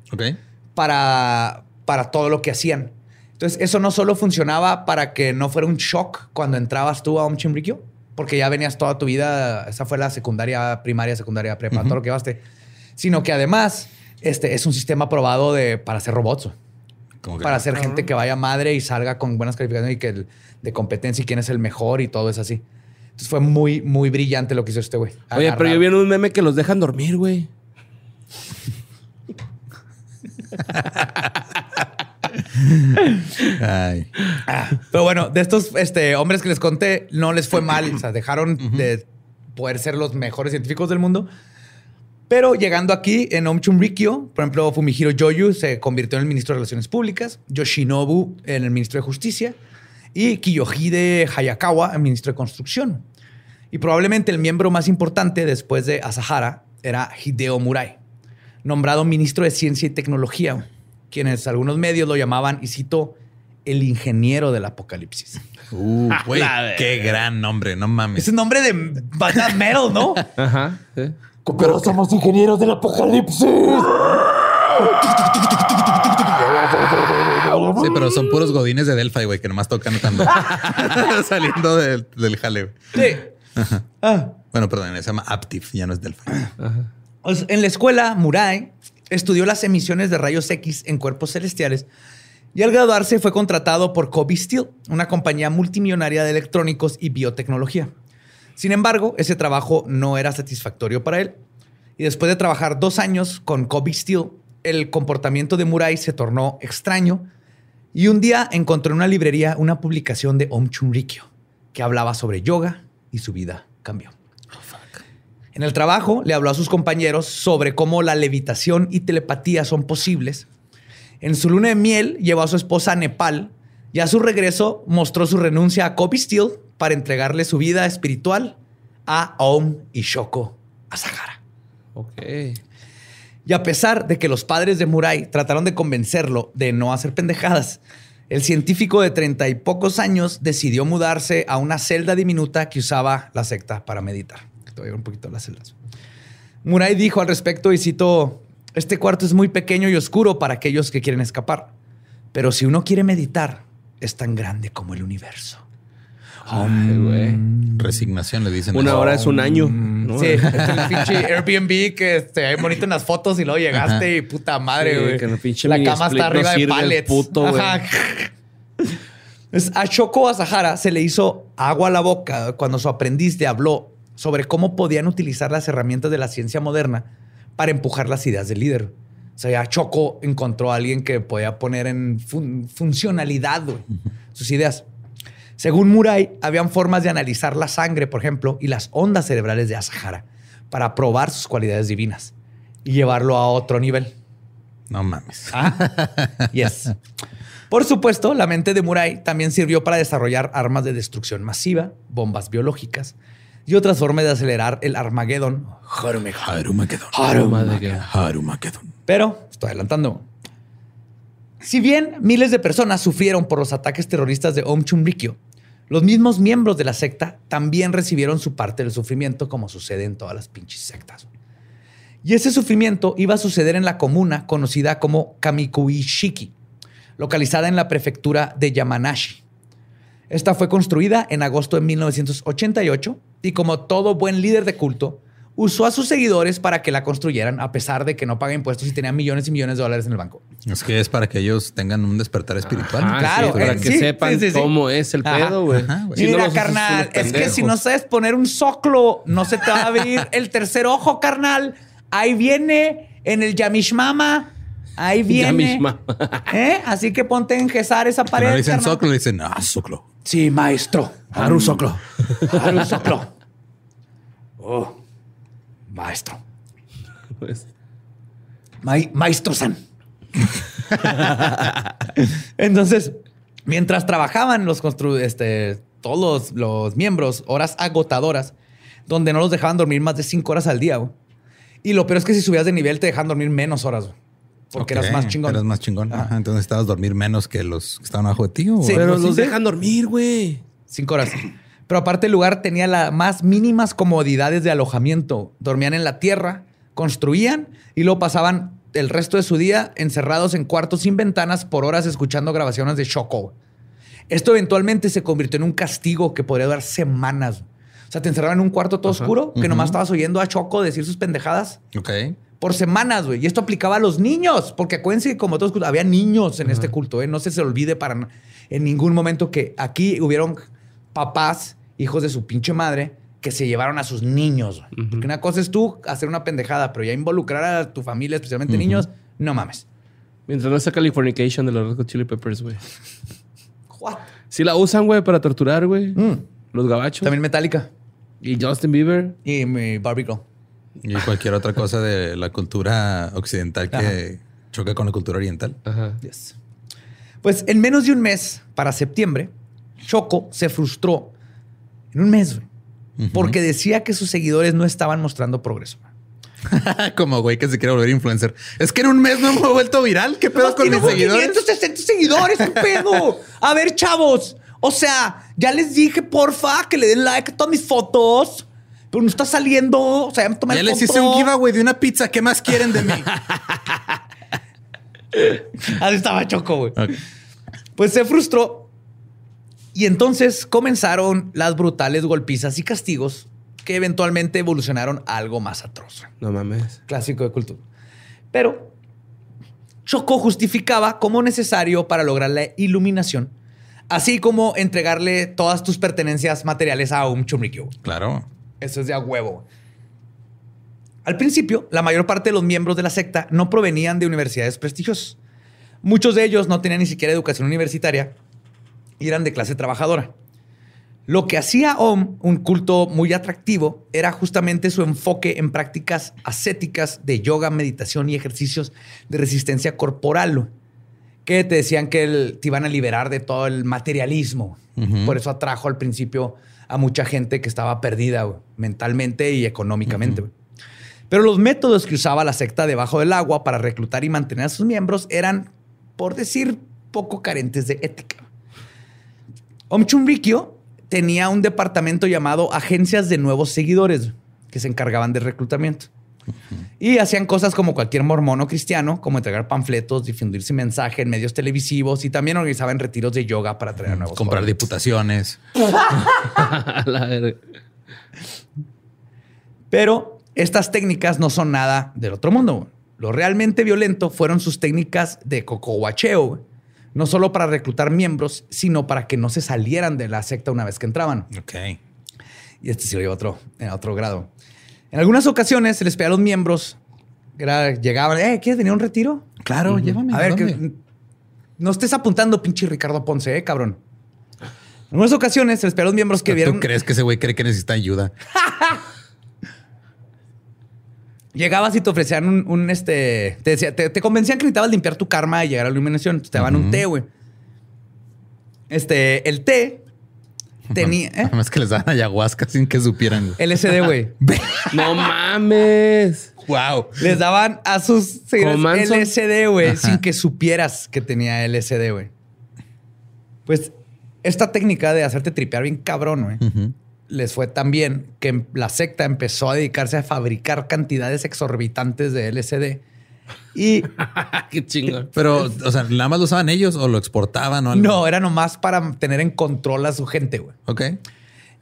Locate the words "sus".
116.56-116.68, 184.34-184.50, 191.32-191.47, 235.91-236.08, 311.03-311.17, 324.03-324.24, 354.14-354.30, 434.70-434.86, 464.60-464.80, 507.99-508.41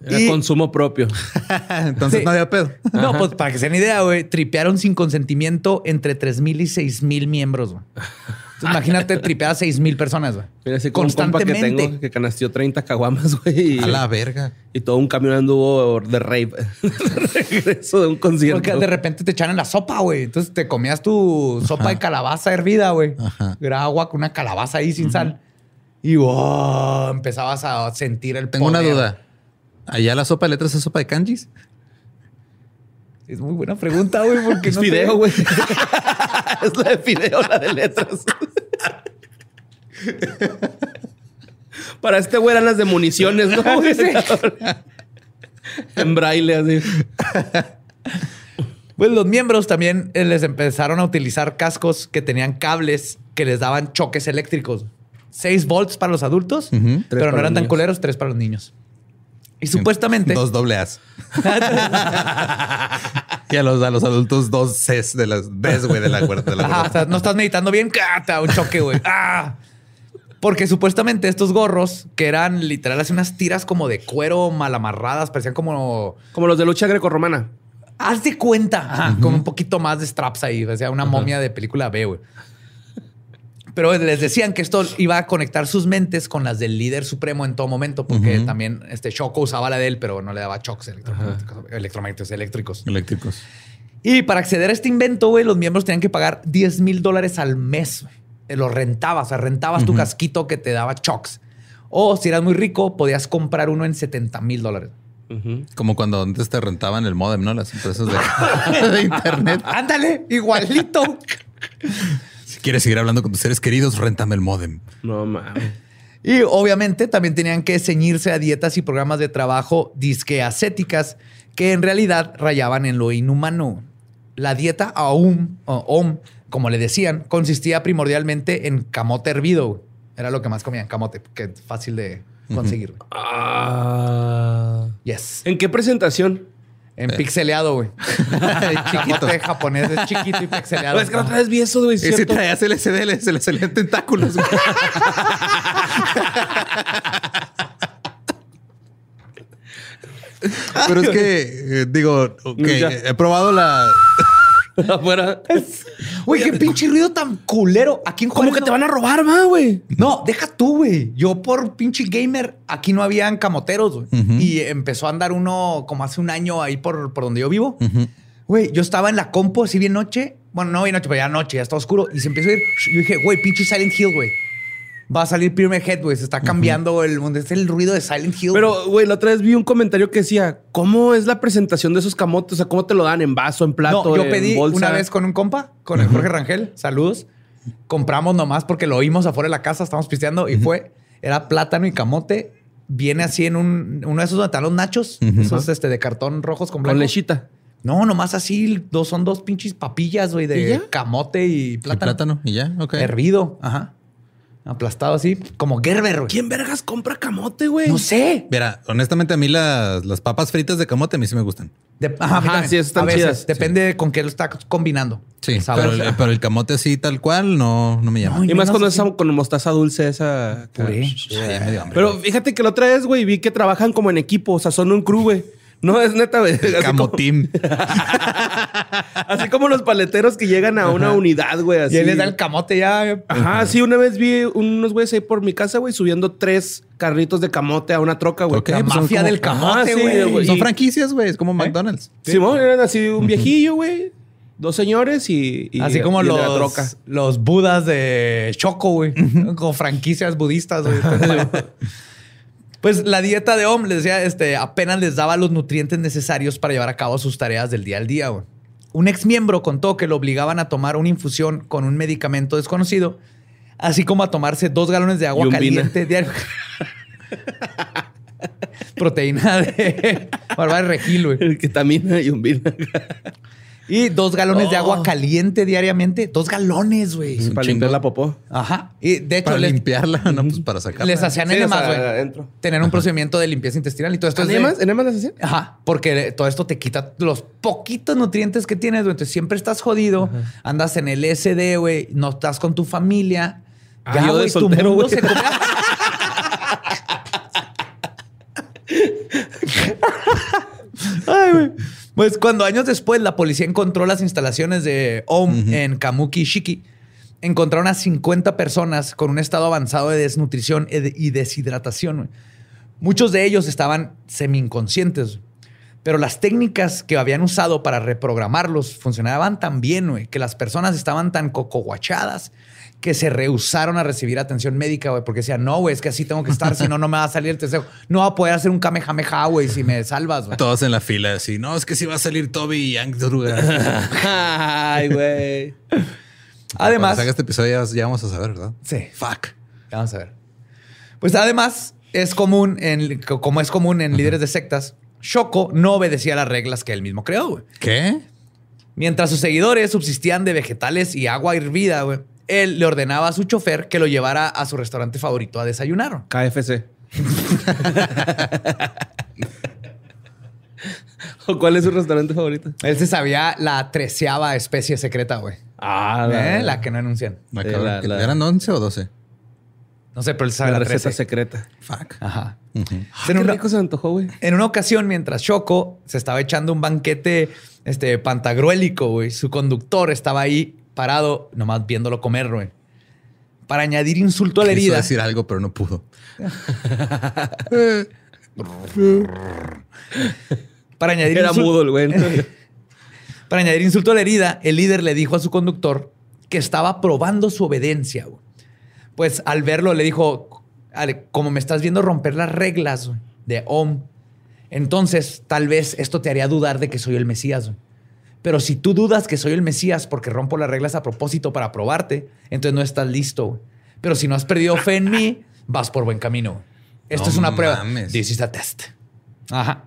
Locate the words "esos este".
195.22-195.88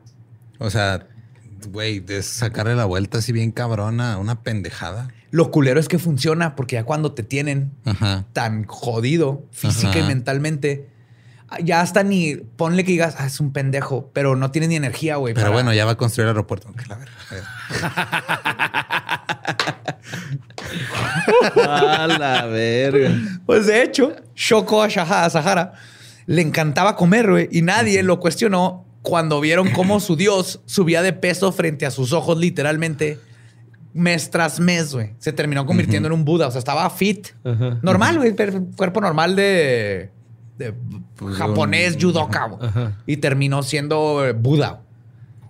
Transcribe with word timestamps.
O 0.59 0.71
sea, 0.71 1.07
güey, 1.69 1.99
de 2.01 2.23
sacarle 2.23 2.75
la 2.77 2.85
vuelta 2.85 3.19
así 3.19 3.33
bien 3.33 3.51
cabrona, 3.51 4.19
una 4.19 4.43
pendejada. 4.43 5.09
Lo 5.31 5.51
culero 5.51 5.81
es 5.81 5.89
que 5.89 5.99
funciona 5.99 6.55
porque 6.55 6.77
ya 6.77 6.85
cuando 6.85 7.13
te 7.13 7.25
tienen 7.25 7.73
Ajá. 7.85 8.25
tan 8.33 8.65
jodido 8.67 9.47
física 9.51 9.99
y 9.99 10.03
mentalmente, 10.05 10.91
ya 11.63 11.81
hasta 11.81 12.03
ni 12.03 12.37
ponle 12.37 12.85
que 12.85 12.93
digas, 12.93 13.17
ah, 13.19 13.27
es 13.27 13.41
un 13.41 13.53
pendejo, 13.53 14.11
pero 14.13 14.37
no 14.37 14.51
tiene 14.51 14.69
ni 14.69 14.77
energía, 14.77 15.17
güey. 15.17 15.35
Pero 15.35 15.47
para- 15.47 15.55
bueno, 15.55 15.73
ya 15.75 15.85
va 15.85 15.93
a 15.93 15.97
construir 15.97 16.25
el 16.25 16.31
aeropuerto. 16.31 16.73
Que 16.73 16.87
la 16.87 16.97
verga. 16.97 17.13
A 21.67 22.07
la 22.07 22.47
verga. 22.47 23.11
Pues 23.47 23.67
de 23.67 23.83
hecho, 23.83 24.15
Shoko 24.35 24.83
a 24.83 24.89
Shaha- 24.89 25.25
a 25.25 25.31
Sahara 25.31 25.73
le 26.27 26.43
encantaba 26.43 26.97
comer, 26.97 27.31
güey, 27.31 27.49
y 27.51 27.63
nadie 27.63 28.03
lo 28.03 28.19
cuestionó 28.21 28.85
cuando 29.03 29.41
vieron 29.41 29.71
cómo 29.71 30.01
su 30.01 30.17
dios 30.17 30.61
subía 30.65 31.03
de 31.03 31.13
peso 31.13 31.53
frente 31.53 31.85
a 31.87 31.91
sus 31.91 32.13
ojos, 32.13 32.39
literalmente, 32.39 33.19
mes 33.93 34.31
tras 34.31 34.59
mes, 34.61 34.95
güey. 34.95 35.13
Se 35.19 35.33
terminó 35.33 35.67
convirtiendo 35.67 36.07
en 36.09 36.13
un 36.15 36.25
Buda, 36.25 36.49
o 36.49 36.51
sea, 36.51 36.59
estaba 36.59 36.89
fit. 36.91 37.29
Normal, 37.83 38.19
güey, 38.19 38.35
cuerpo 38.77 39.01
normal 39.01 39.37
de, 39.37 40.11
de 40.59 40.75
Pues, 41.17 41.37
japonés, 41.37 41.97
judoka. 42.01 42.51
Y 43.07 43.19
terminó 43.19 43.63
siendo 43.63 44.25
eh, 44.27 44.33
Buda. 44.33 44.81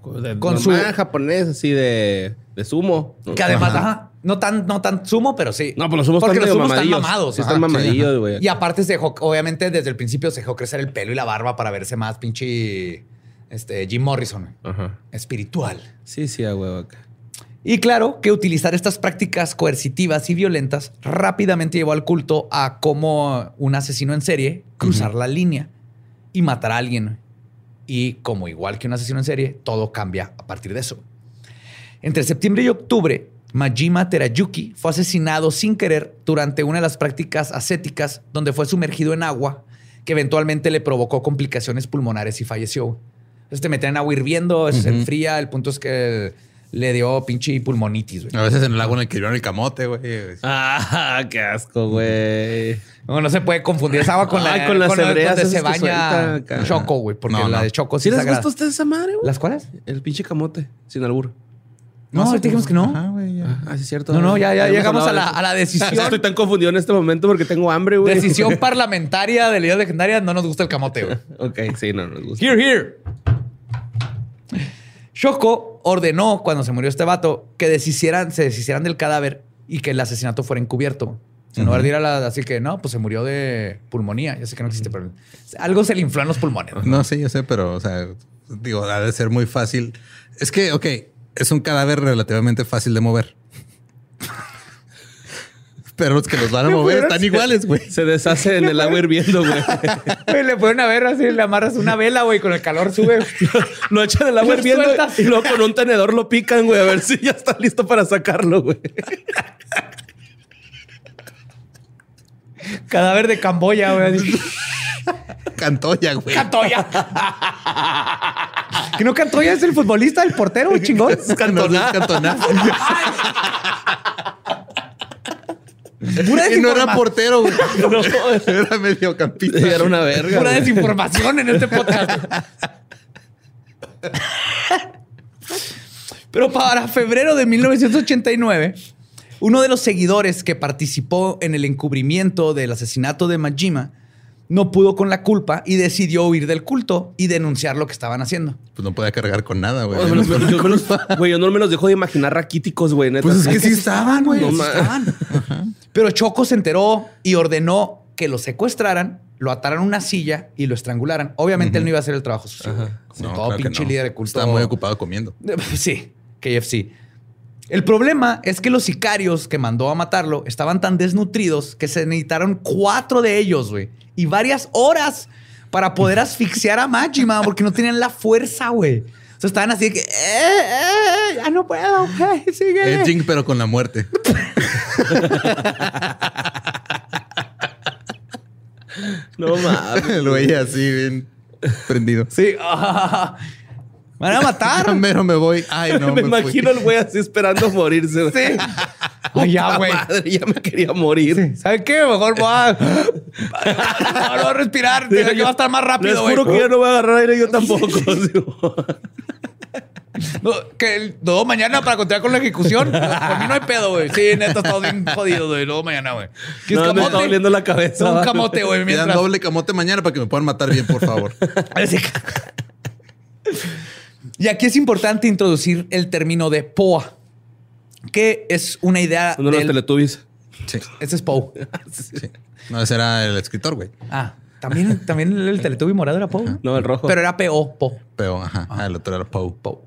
Con 0.00 0.38
Con 0.38 0.58
su 0.58 0.70
japonés 0.70 1.48
así 1.48 1.70
de, 1.70 2.36
de 2.54 2.64
sumo. 2.64 3.16
Que 3.34 3.42
además, 3.42 3.74
ajá, 3.74 4.10
no 4.22 4.38
tan, 4.38 4.66
no 4.66 4.80
tan 4.80 5.06
sumo, 5.06 5.36
pero 5.36 5.52
sí. 5.52 5.74
No, 5.76 5.88
pues 5.88 5.98
los 5.98 6.06
sumos 6.06 6.20
Porque 6.20 6.38
están 6.38 6.48
los 6.48 6.66
sumos 6.66 6.72
están 6.72 6.90
mamados. 6.90 7.34
Sí, 7.34 7.42
están 7.42 7.60
mamadillos, 7.60 8.18
güey. 8.18 8.38
Y 8.40 8.48
aparte 8.48 8.82
se 8.84 8.94
dejó, 8.94 9.14
obviamente 9.20 9.70
desde 9.70 9.90
el 9.90 9.96
principio 9.96 10.30
se 10.30 10.40
dejó 10.40 10.56
crecer 10.56 10.80
el 10.80 10.92
pelo 10.92 11.12
y 11.12 11.14
la 11.14 11.24
barba 11.24 11.56
para 11.56 11.70
verse 11.70 11.96
más 11.96 12.18
pinche 12.18 13.04
este, 13.50 13.86
Jim 13.86 14.02
Morrison. 14.02 14.56
Ajá. 14.62 14.98
Espiritual. 15.12 15.78
Sí, 16.04 16.28
sí, 16.28 16.44
a 16.44 16.54
huevo 16.54 16.78
acá. 16.78 16.98
Y 17.66 17.78
claro 17.78 18.20
que 18.20 18.30
utilizar 18.30 18.74
estas 18.74 18.98
prácticas 18.98 19.54
coercitivas 19.54 20.28
y 20.28 20.34
violentas 20.34 20.92
rápidamente 21.00 21.78
llevó 21.78 21.92
al 21.92 22.04
culto 22.04 22.46
a 22.50 22.78
como 22.78 23.54
un 23.56 23.74
asesino 23.74 24.12
en 24.12 24.20
serie 24.20 24.64
cruzar 24.76 25.14
la 25.14 25.26
línea 25.26 25.70
y 26.34 26.42
matar 26.42 26.72
a 26.72 26.76
alguien. 26.76 27.18
Y 27.86 28.14
como 28.14 28.48
igual 28.48 28.78
que 28.78 28.86
un 28.86 28.92
asesino 28.92 29.18
en 29.18 29.24
serie, 29.24 29.58
todo 29.64 29.92
cambia 29.92 30.34
a 30.36 30.46
partir 30.46 30.74
de 30.74 30.80
eso. 30.80 31.02
Entre 32.02 32.22
septiembre 32.22 32.62
y 32.64 32.68
octubre, 32.68 33.30
Majima 33.54 34.10
Terayuki 34.10 34.74
fue 34.76 34.90
asesinado 34.90 35.50
sin 35.50 35.76
querer 35.76 36.14
durante 36.26 36.64
una 36.64 36.78
de 36.78 36.82
las 36.82 36.98
prácticas 36.98 37.50
ascéticas 37.50 38.20
donde 38.34 38.52
fue 38.52 38.66
sumergido 38.66 39.14
en 39.14 39.22
agua 39.22 39.64
que 40.04 40.12
eventualmente 40.12 40.70
le 40.70 40.82
provocó 40.82 41.22
complicaciones 41.22 41.86
pulmonares 41.86 42.42
y 42.42 42.44
falleció. 42.44 42.98
Entonces 43.44 43.62
te 43.62 43.70
meten 43.70 43.90
en 43.90 43.96
agua 43.96 44.12
hirviendo, 44.12 44.70
se 44.70 44.88
enfría, 44.90 45.38
el 45.38 45.48
punto 45.48 45.70
es 45.70 45.78
que 45.78 46.34
le 46.74 46.92
dio 46.92 47.24
pinche 47.24 47.60
pulmonitis. 47.60 48.24
güey. 48.30 48.36
A 48.36 48.42
veces 48.44 48.62
en 48.62 48.72
el 48.72 48.78
lago 48.78 48.94
en 48.94 49.00
el 49.00 49.08
que 49.08 49.18
vieron 49.18 49.34
el 49.34 49.40
camote, 49.40 49.86
güey. 49.86 50.00
Ah, 50.42 51.22
qué 51.30 51.40
asco, 51.40 51.88
güey. 51.88 52.76
No, 53.06 53.20
no 53.20 53.30
se 53.30 53.40
puede 53.40 53.62
confundir 53.62 54.00
esa 54.00 54.14
agua 54.14 54.28
con 54.28 54.42
la, 54.42 54.52
Ay, 54.54 54.66
con 54.66 54.78
las 54.78 54.96
la- 54.96 55.10
hebreas 55.10 55.36
donde 55.36 55.50
se 55.50 55.60
baña 55.62 56.28
suelta. 56.46 56.64
Choco, 56.64 56.98
güey, 56.98 57.16
porque 57.16 57.36
No, 57.36 57.48
la 57.48 57.58
no. 57.58 57.62
de 57.64 57.70
Choco 57.70 57.98
sí 57.98 58.04
¿Sí 58.04 58.08
es 58.10 58.16
les 58.16 58.26
gusta 58.26 58.46
a 58.46 58.48
ustedes 58.48 58.74
esa 58.74 58.84
madre, 58.84 59.14
güey? 59.14 59.26
¿Las 59.26 59.38
cuáles? 59.38 59.68
El 59.86 60.02
pinche 60.02 60.22
camote, 60.24 60.68
sin 60.88 61.04
albur. 61.04 61.32
No, 62.10 62.22
ahorita 62.22 62.42
dijimos 62.42 62.66
que 62.66 62.74
no. 62.74 62.92
Ajá, 62.94 63.08
güey. 63.08 63.38
ya. 63.38 63.60
Ah, 63.66 63.76
sí, 63.76 63.82
es 63.82 63.88
cierto. 63.88 64.12
No, 64.12 64.20
no, 64.20 64.36
ya, 64.36 64.54
ya 64.54 64.68
llegamos 64.68 65.04
a 65.06 65.12
la, 65.12 65.26
a 65.28 65.42
la 65.42 65.52
decisión. 65.54 65.92
Estoy 65.92 66.20
tan 66.20 66.32
confundido 66.32 66.70
en 66.70 66.76
este 66.76 66.92
momento 66.92 67.26
porque 67.26 67.44
tengo 67.44 67.70
hambre, 67.72 67.98
güey. 67.98 68.14
decisión 68.14 68.56
parlamentaria 68.60 69.50
de 69.50 69.58
Liga 69.58 69.74
Legendaria. 69.74 70.20
No 70.20 70.32
nos 70.32 70.46
gusta 70.46 70.62
el 70.62 70.68
camote, 70.68 71.04
güey. 71.04 71.16
ok, 71.38 71.76
sí, 71.76 71.92
no 71.92 72.06
nos 72.06 72.22
gusta. 72.22 72.44
Here, 72.46 72.62
here. 72.64 72.96
Shoko 75.14 75.80
ordenó 75.84 76.42
cuando 76.42 76.64
se 76.64 76.72
murió 76.72 76.88
este 76.88 77.04
vato 77.04 77.48
que 77.56 77.68
deshicieran, 77.68 78.32
se 78.32 78.42
deshicieran 78.42 78.82
del 78.82 78.96
cadáver 78.96 79.44
y 79.68 79.80
que 79.80 79.92
el 79.92 80.00
asesinato 80.00 80.42
fuera 80.42 80.60
encubierto. 80.60 81.06
O 81.06 81.54
sea, 81.54 81.62
en 81.62 81.66
lugar 81.66 81.82
de 81.82 81.88
ir 81.88 81.94
a 81.94 82.00
la, 82.00 82.26
así 82.26 82.42
que 82.42 82.60
no, 82.60 82.82
pues 82.82 82.90
se 82.90 82.98
murió 82.98 83.22
de 83.22 83.78
pulmonía. 83.88 84.36
Ya 84.38 84.46
sé 84.46 84.56
que 84.56 84.64
no 84.64 84.68
existe, 84.68 84.90
pero 84.90 85.12
algo 85.58 85.84
se 85.84 85.94
le 85.94 86.00
infló 86.00 86.22
en 86.22 86.28
los 86.28 86.38
pulmones. 86.38 86.74
No, 86.84 87.04
sí, 87.04 87.20
yo 87.20 87.28
sé, 87.28 87.44
pero, 87.44 87.74
o 87.74 87.80
sea, 87.80 88.08
digo, 88.48 88.82
ha 88.84 89.00
de 89.00 89.12
ser 89.12 89.30
muy 89.30 89.46
fácil. 89.46 89.94
Es 90.40 90.50
que, 90.50 90.72
ok, 90.72 90.86
es 91.36 91.52
un 91.52 91.60
cadáver 91.60 92.00
relativamente 92.00 92.64
fácil 92.64 92.92
de 92.92 93.00
mover. 93.00 93.36
Pero 95.96 96.14
los 96.14 96.26
que 96.26 96.36
los 96.36 96.50
van 96.50 96.66
a 96.66 96.70
mover 96.76 97.04
están 97.04 97.22
iguales, 97.22 97.66
güey. 97.66 97.88
Se 97.90 98.04
deshace 98.04 98.56
en 98.58 98.64
el 98.64 98.80
agua 98.80 98.98
hirviendo, 98.98 99.44
güey. 99.46 99.62
Le 100.44 100.56
ponen 100.56 100.80
a 100.80 100.86
ver 100.86 101.06
así, 101.06 101.30
le 101.30 101.42
amarras 101.42 101.76
una 101.76 101.94
vela, 101.96 102.22
güey, 102.22 102.40
con 102.40 102.52
el 102.52 102.60
calor 102.60 102.92
sube. 102.92 103.24
Lo 103.90 104.02
echan 104.02 104.22
en 104.22 104.28
el 104.28 104.38
agua 104.38 104.54
hirviendo 104.56 104.84
sueltas. 104.84 105.18
y 105.18 105.24
luego 105.24 105.44
con 105.48 105.60
un 105.60 105.74
tenedor 105.74 106.12
lo 106.14 106.28
pican, 106.28 106.66
güey, 106.66 106.80
a 106.80 106.84
ver 106.84 107.00
si 107.00 107.18
ya 107.18 107.30
está 107.32 107.56
listo 107.58 107.86
para 107.86 108.04
sacarlo, 108.04 108.62
güey. 108.62 108.80
Cadáver 112.88 113.28
de 113.28 113.38
Camboya, 113.38 113.92
güey. 113.92 114.40
Cantoya, 115.56 116.14
güey. 116.14 116.34
Cantoya. 116.34 116.86
¿Que 118.96 119.04
no 119.04 119.12
Cantoya 119.12 119.52
es 119.52 119.62
el 119.62 119.74
futbolista, 119.74 120.22
el 120.22 120.32
portero, 120.32 120.76
chingón? 120.78 121.12
Es 121.12 121.34
Cantona. 121.34 121.92
Cantona. 121.92 122.36
Pura 126.26 126.52
Y 126.54 126.60
no 126.60 126.70
era 126.72 126.94
portero, 126.94 127.42
güey. 127.42 127.52
Era 128.46 128.78
mediocampista. 128.78 129.58
Era 129.58 129.84
una 129.84 130.00
verga. 130.00 130.38
Pura 130.38 130.50
güey. 130.50 130.60
desinformación 130.60 131.38
en 131.38 131.48
este 131.50 131.68
podcast. 131.68 132.24
Pero 136.30 136.50
para 136.52 136.88
febrero 136.88 137.34
de 137.36 137.46
1989, 137.46 138.74
uno 139.40 139.60
de 139.62 139.68
los 139.68 139.80
seguidores 139.80 140.42
que 140.42 140.54
participó 140.56 141.38
en 141.40 141.54
el 141.54 141.64
encubrimiento 141.64 142.54
del 142.54 142.72
asesinato 142.72 143.28
de 143.28 143.38
Majima 143.38 143.92
no 144.48 144.70
pudo 144.70 144.94
con 144.94 145.08
la 145.08 145.22
culpa 145.22 145.62
y 145.64 145.76
decidió 145.76 146.24
huir 146.26 146.46
del 146.46 146.64
culto 146.64 147.14
y 147.16 147.28
denunciar 147.28 147.76
lo 147.76 147.86
que 147.86 147.92
estaban 147.94 148.20
haciendo. 148.20 148.56
Pues 148.74 148.84
no 148.84 148.94
podía 148.94 149.10
cargar 149.10 149.42
con 149.42 149.60
nada, 149.60 149.84
güey. 149.84 149.98
Yo 150.00 150.08
me 150.08 150.16
los- 150.16 150.28
yo 150.28 150.62
me 150.62 150.68
los- 150.68 150.84
Güey, 151.18 151.30
yo 151.30 151.38
no 151.38 151.50
me 151.50 151.58
los 151.58 151.70
dejo 151.70 151.86
de 151.86 151.94
imaginar 151.94 152.34
raquíticos, 152.34 152.92
güey. 152.92 153.10
neta. 153.10 153.22
Pues 153.22 153.38
es 153.38 153.48
que 153.48 153.58
sí 153.60 153.68
estaban, 153.72 154.22
güey. 154.24 154.40
No 154.42 154.50
sí 154.50 154.60
estaban. 154.60 155.73
Pero 155.94 156.10
Choco 156.10 156.44
se 156.44 156.56
enteró 156.56 157.06
y 157.22 157.36
ordenó 157.36 158.02
que 158.16 158.26
lo 158.26 158.36
secuestraran, 158.36 159.22
lo 159.38 159.52
ataran 159.52 159.78
a 159.78 159.82
una 159.82 160.00
silla 160.00 160.48
y 160.56 160.66
lo 160.66 160.74
estrangularan. 160.74 161.34
Obviamente 161.36 161.78
él 161.78 161.84
no 161.84 161.90
iba 161.90 161.98
a 161.98 162.00
hacer 162.00 162.14
el 162.16 162.22
trabajo 162.24 162.48
sucio, 162.48 162.74
güey, 162.74 162.88
como 163.06 163.28
No, 163.28 163.34
todo 163.34 163.44
claro 163.46 163.56
que 163.58 163.62
pinche 163.62 163.82
no. 163.84 163.88
líder 163.88 164.02
de 164.02 164.12
culto. 164.12 164.40
Está 164.40 164.50
muy 164.50 164.60
ocupado 164.62 164.98
comiendo. 164.98 165.34
Sí, 165.76 166.12
KFC. 166.40 166.90
El 167.68 167.84
problema 167.84 168.40
es 168.42 168.60
que 168.60 168.70
los 168.70 168.82
sicarios 168.82 169.46
que 169.46 169.56
mandó 169.56 169.88
a 169.88 169.94
matarlo 169.94 170.42
estaban 170.48 170.80
tan 170.80 170.98
desnutridos 170.98 171.76
que 171.76 171.86
se 171.86 172.04
necesitaron 172.06 172.56
cuatro 172.60 173.22
de 173.22 173.38
ellos, 173.38 173.70
güey, 173.70 173.88
y 174.16 174.26
varias 174.26 174.68
horas 174.72 175.28
para 175.70 175.94
poder 175.94 176.18
asfixiar 176.18 176.80
a 176.80 176.88
Majima 176.88 177.40
porque 177.42 177.62
no 177.62 177.72
tenían 177.72 178.00
la 178.00 178.10
fuerza, 178.10 178.70
güey. 178.70 179.04
O 179.36 179.40
sea, 179.40 179.46
estaban 179.48 179.70
así 179.70 179.84
de 179.90 179.92
que, 179.92 180.00
eh, 180.00 180.04
eh, 180.10 181.36
ya 181.36 181.50
no 181.50 181.66
puedo, 181.68 182.08
güey, 182.18 182.44
sigue. 182.52 182.94
Edging, 183.00 183.24
pero 183.24 183.44
con 183.44 183.58
la 183.58 183.66
muerte. 183.66 184.06
No 189.38 189.56
mames. 189.56 190.08
El 190.08 190.28
güey 190.28 190.52
así, 190.54 190.92
bien 190.92 191.28
prendido. 191.86 192.26
Sí, 192.28 192.54
ah, 192.60 193.36
me 194.20 194.28
van 194.28 194.36
a 194.36 194.40
matar. 194.42 194.94
Mero 194.96 195.24
me 195.24 195.34
voy. 195.34 195.64
Ay, 195.70 195.98
no. 195.98 196.08
me, 196.14 196.22
fui. 196.22 196.28
imagino 196.28 196.70
al 196.70 196.78
güey 196.80 196.96
así 196.98 197.18
esperando 197.18 197.70
morirse. 197.70 198.30
Sí. 198.30 198.56
Ay, 199.34 199.52
ya, 199.52 199.64
Puta 199.66 199.76
güey. 199.78 199.92
madre, 199.92 200.30
ya 200.30 200.46
me 200.46 200.54
quería 200.54 200.92
morir. 200.92 201.56
¿Sabes 201.56 201.82
qué? 201.82 202.04
Mejor 202.06 202.38
voy 202.38 202.46
a, 202.48 202.76
no, 204.36 204.42
no, 204.44 204.52
respirar. 204.52 205.08
que 205.08 205.42
va 205.42 205.48
a 205.48 205.50
estar 205.50 205.68
más 205.70 205.82
rápido, 205.82 206.12
Les 206.14 206.22
güey. 206.22 206.36
juro 206.36 206.52
que 206.52 206.58
ya 206.60 206.68
no 206.68 206.78
voy 206.78 206.86
a 206.86 206.90
agarrar 206.92 207.16
aire 207.18 207.38
yo 207.38 207.48
tampoco. 207.48 207.88
No, 210.42 210.52
que 210.78 210.96
el- 210.96 211.16
luego 211.24 211.44
mañana 211.44 211.82
para 211.82 211.96
continuar 211.96 212.22
con 212.22 212.32
la 212.32 212.38
ejecución. 212.38 212.90
Por 212.92 213.38
mí 213.38 213.46
no 213.48 213.54
hay 213.54 213.60
pedo, 213.60 213.90
güey. 213.90 214.08
Sí, 214.10 214.36
neta, 214.36 214.60
estamos 214.60 214.82
bien 214.82 215.04
jodidos, 215.06 215.48
güey. 215.48 215.66
Luego 215.66 215.82
mañana, 215.82 216.12
güey. 216.12 216.28
¿Quieres 216.66 216.86
No, 216.86 216.94
me 216.94 217.02
está 217.02 217.20
doliendo 217.20 217.50
la 217.50 217.64
cabeza. 217.64 218.10
Un 218.10 218.24
camote, 218.24 218.62
güey. 218.62 218.84
Me 218.84 218.94
dan 218.94 219.06
Mientras... 219.06 219.16
doble 219.16 219.40
camote 219.40 219.72
mañana 219.72 220.02
para 220.02 220.14
que 220.14 220.20
me 220.20 220.26
puedan 220.26 220.44
matar 220.44 220.70
bien, 220.70 220.86
por 220.86 221.04
favor. 221.04 221.34
Y 224.38 224.48
aquí 224.48 224.66
es 224.66 224.76
importante 224.76 225.28
introducir 225.28 225.86
el 225.90 226.10
término 226.10 226.50
de 226.50 226.64
POA, 226.64 227.14
que 228.10 228.46
es 228.48 228.78
una 228.80 229.00
idea 229.00 229.36
Uno 229.38 229.50
de 229.50 229.58
los 229.58 229.66
teletubbies. 229.66 230.24
Sí, 230.66 230.78
Ese 231.00 231.16
es 231.16 231.22
Poe. 231.22 231.50
sí. 231.92 232.30
No, 232.70 232.80
ese 232.80 232.94
era 232.94 233.26
el 233.26 233.36
escritor, 233.36 233.74
güey. 233.74 233.90
Ah, 234.10 234.34
también, 234.60 235.04
también 235.04 235.36
el 235.36 235.60
Teletubby 235.60 235.92
morado 235.92 236.16
era 236.16 236.28
Poe. 236.28 236.56
¿no? 236.62 236.78
El 236.78 236.84
rojo. 236.84 237.06
Pero 237.06 237.20
era 237.20 237.36
PO, 237.36 237.76
Po. 237.78 237.98
Pero, 238.16 238.42
ajá, 238.42 238.66
ah, 238.70 238.86
el 238.86 238.96
otro 238.96 239.14
era 239.14 239.24
Poe. 239.24 239.52
Poe. 239.60 239.78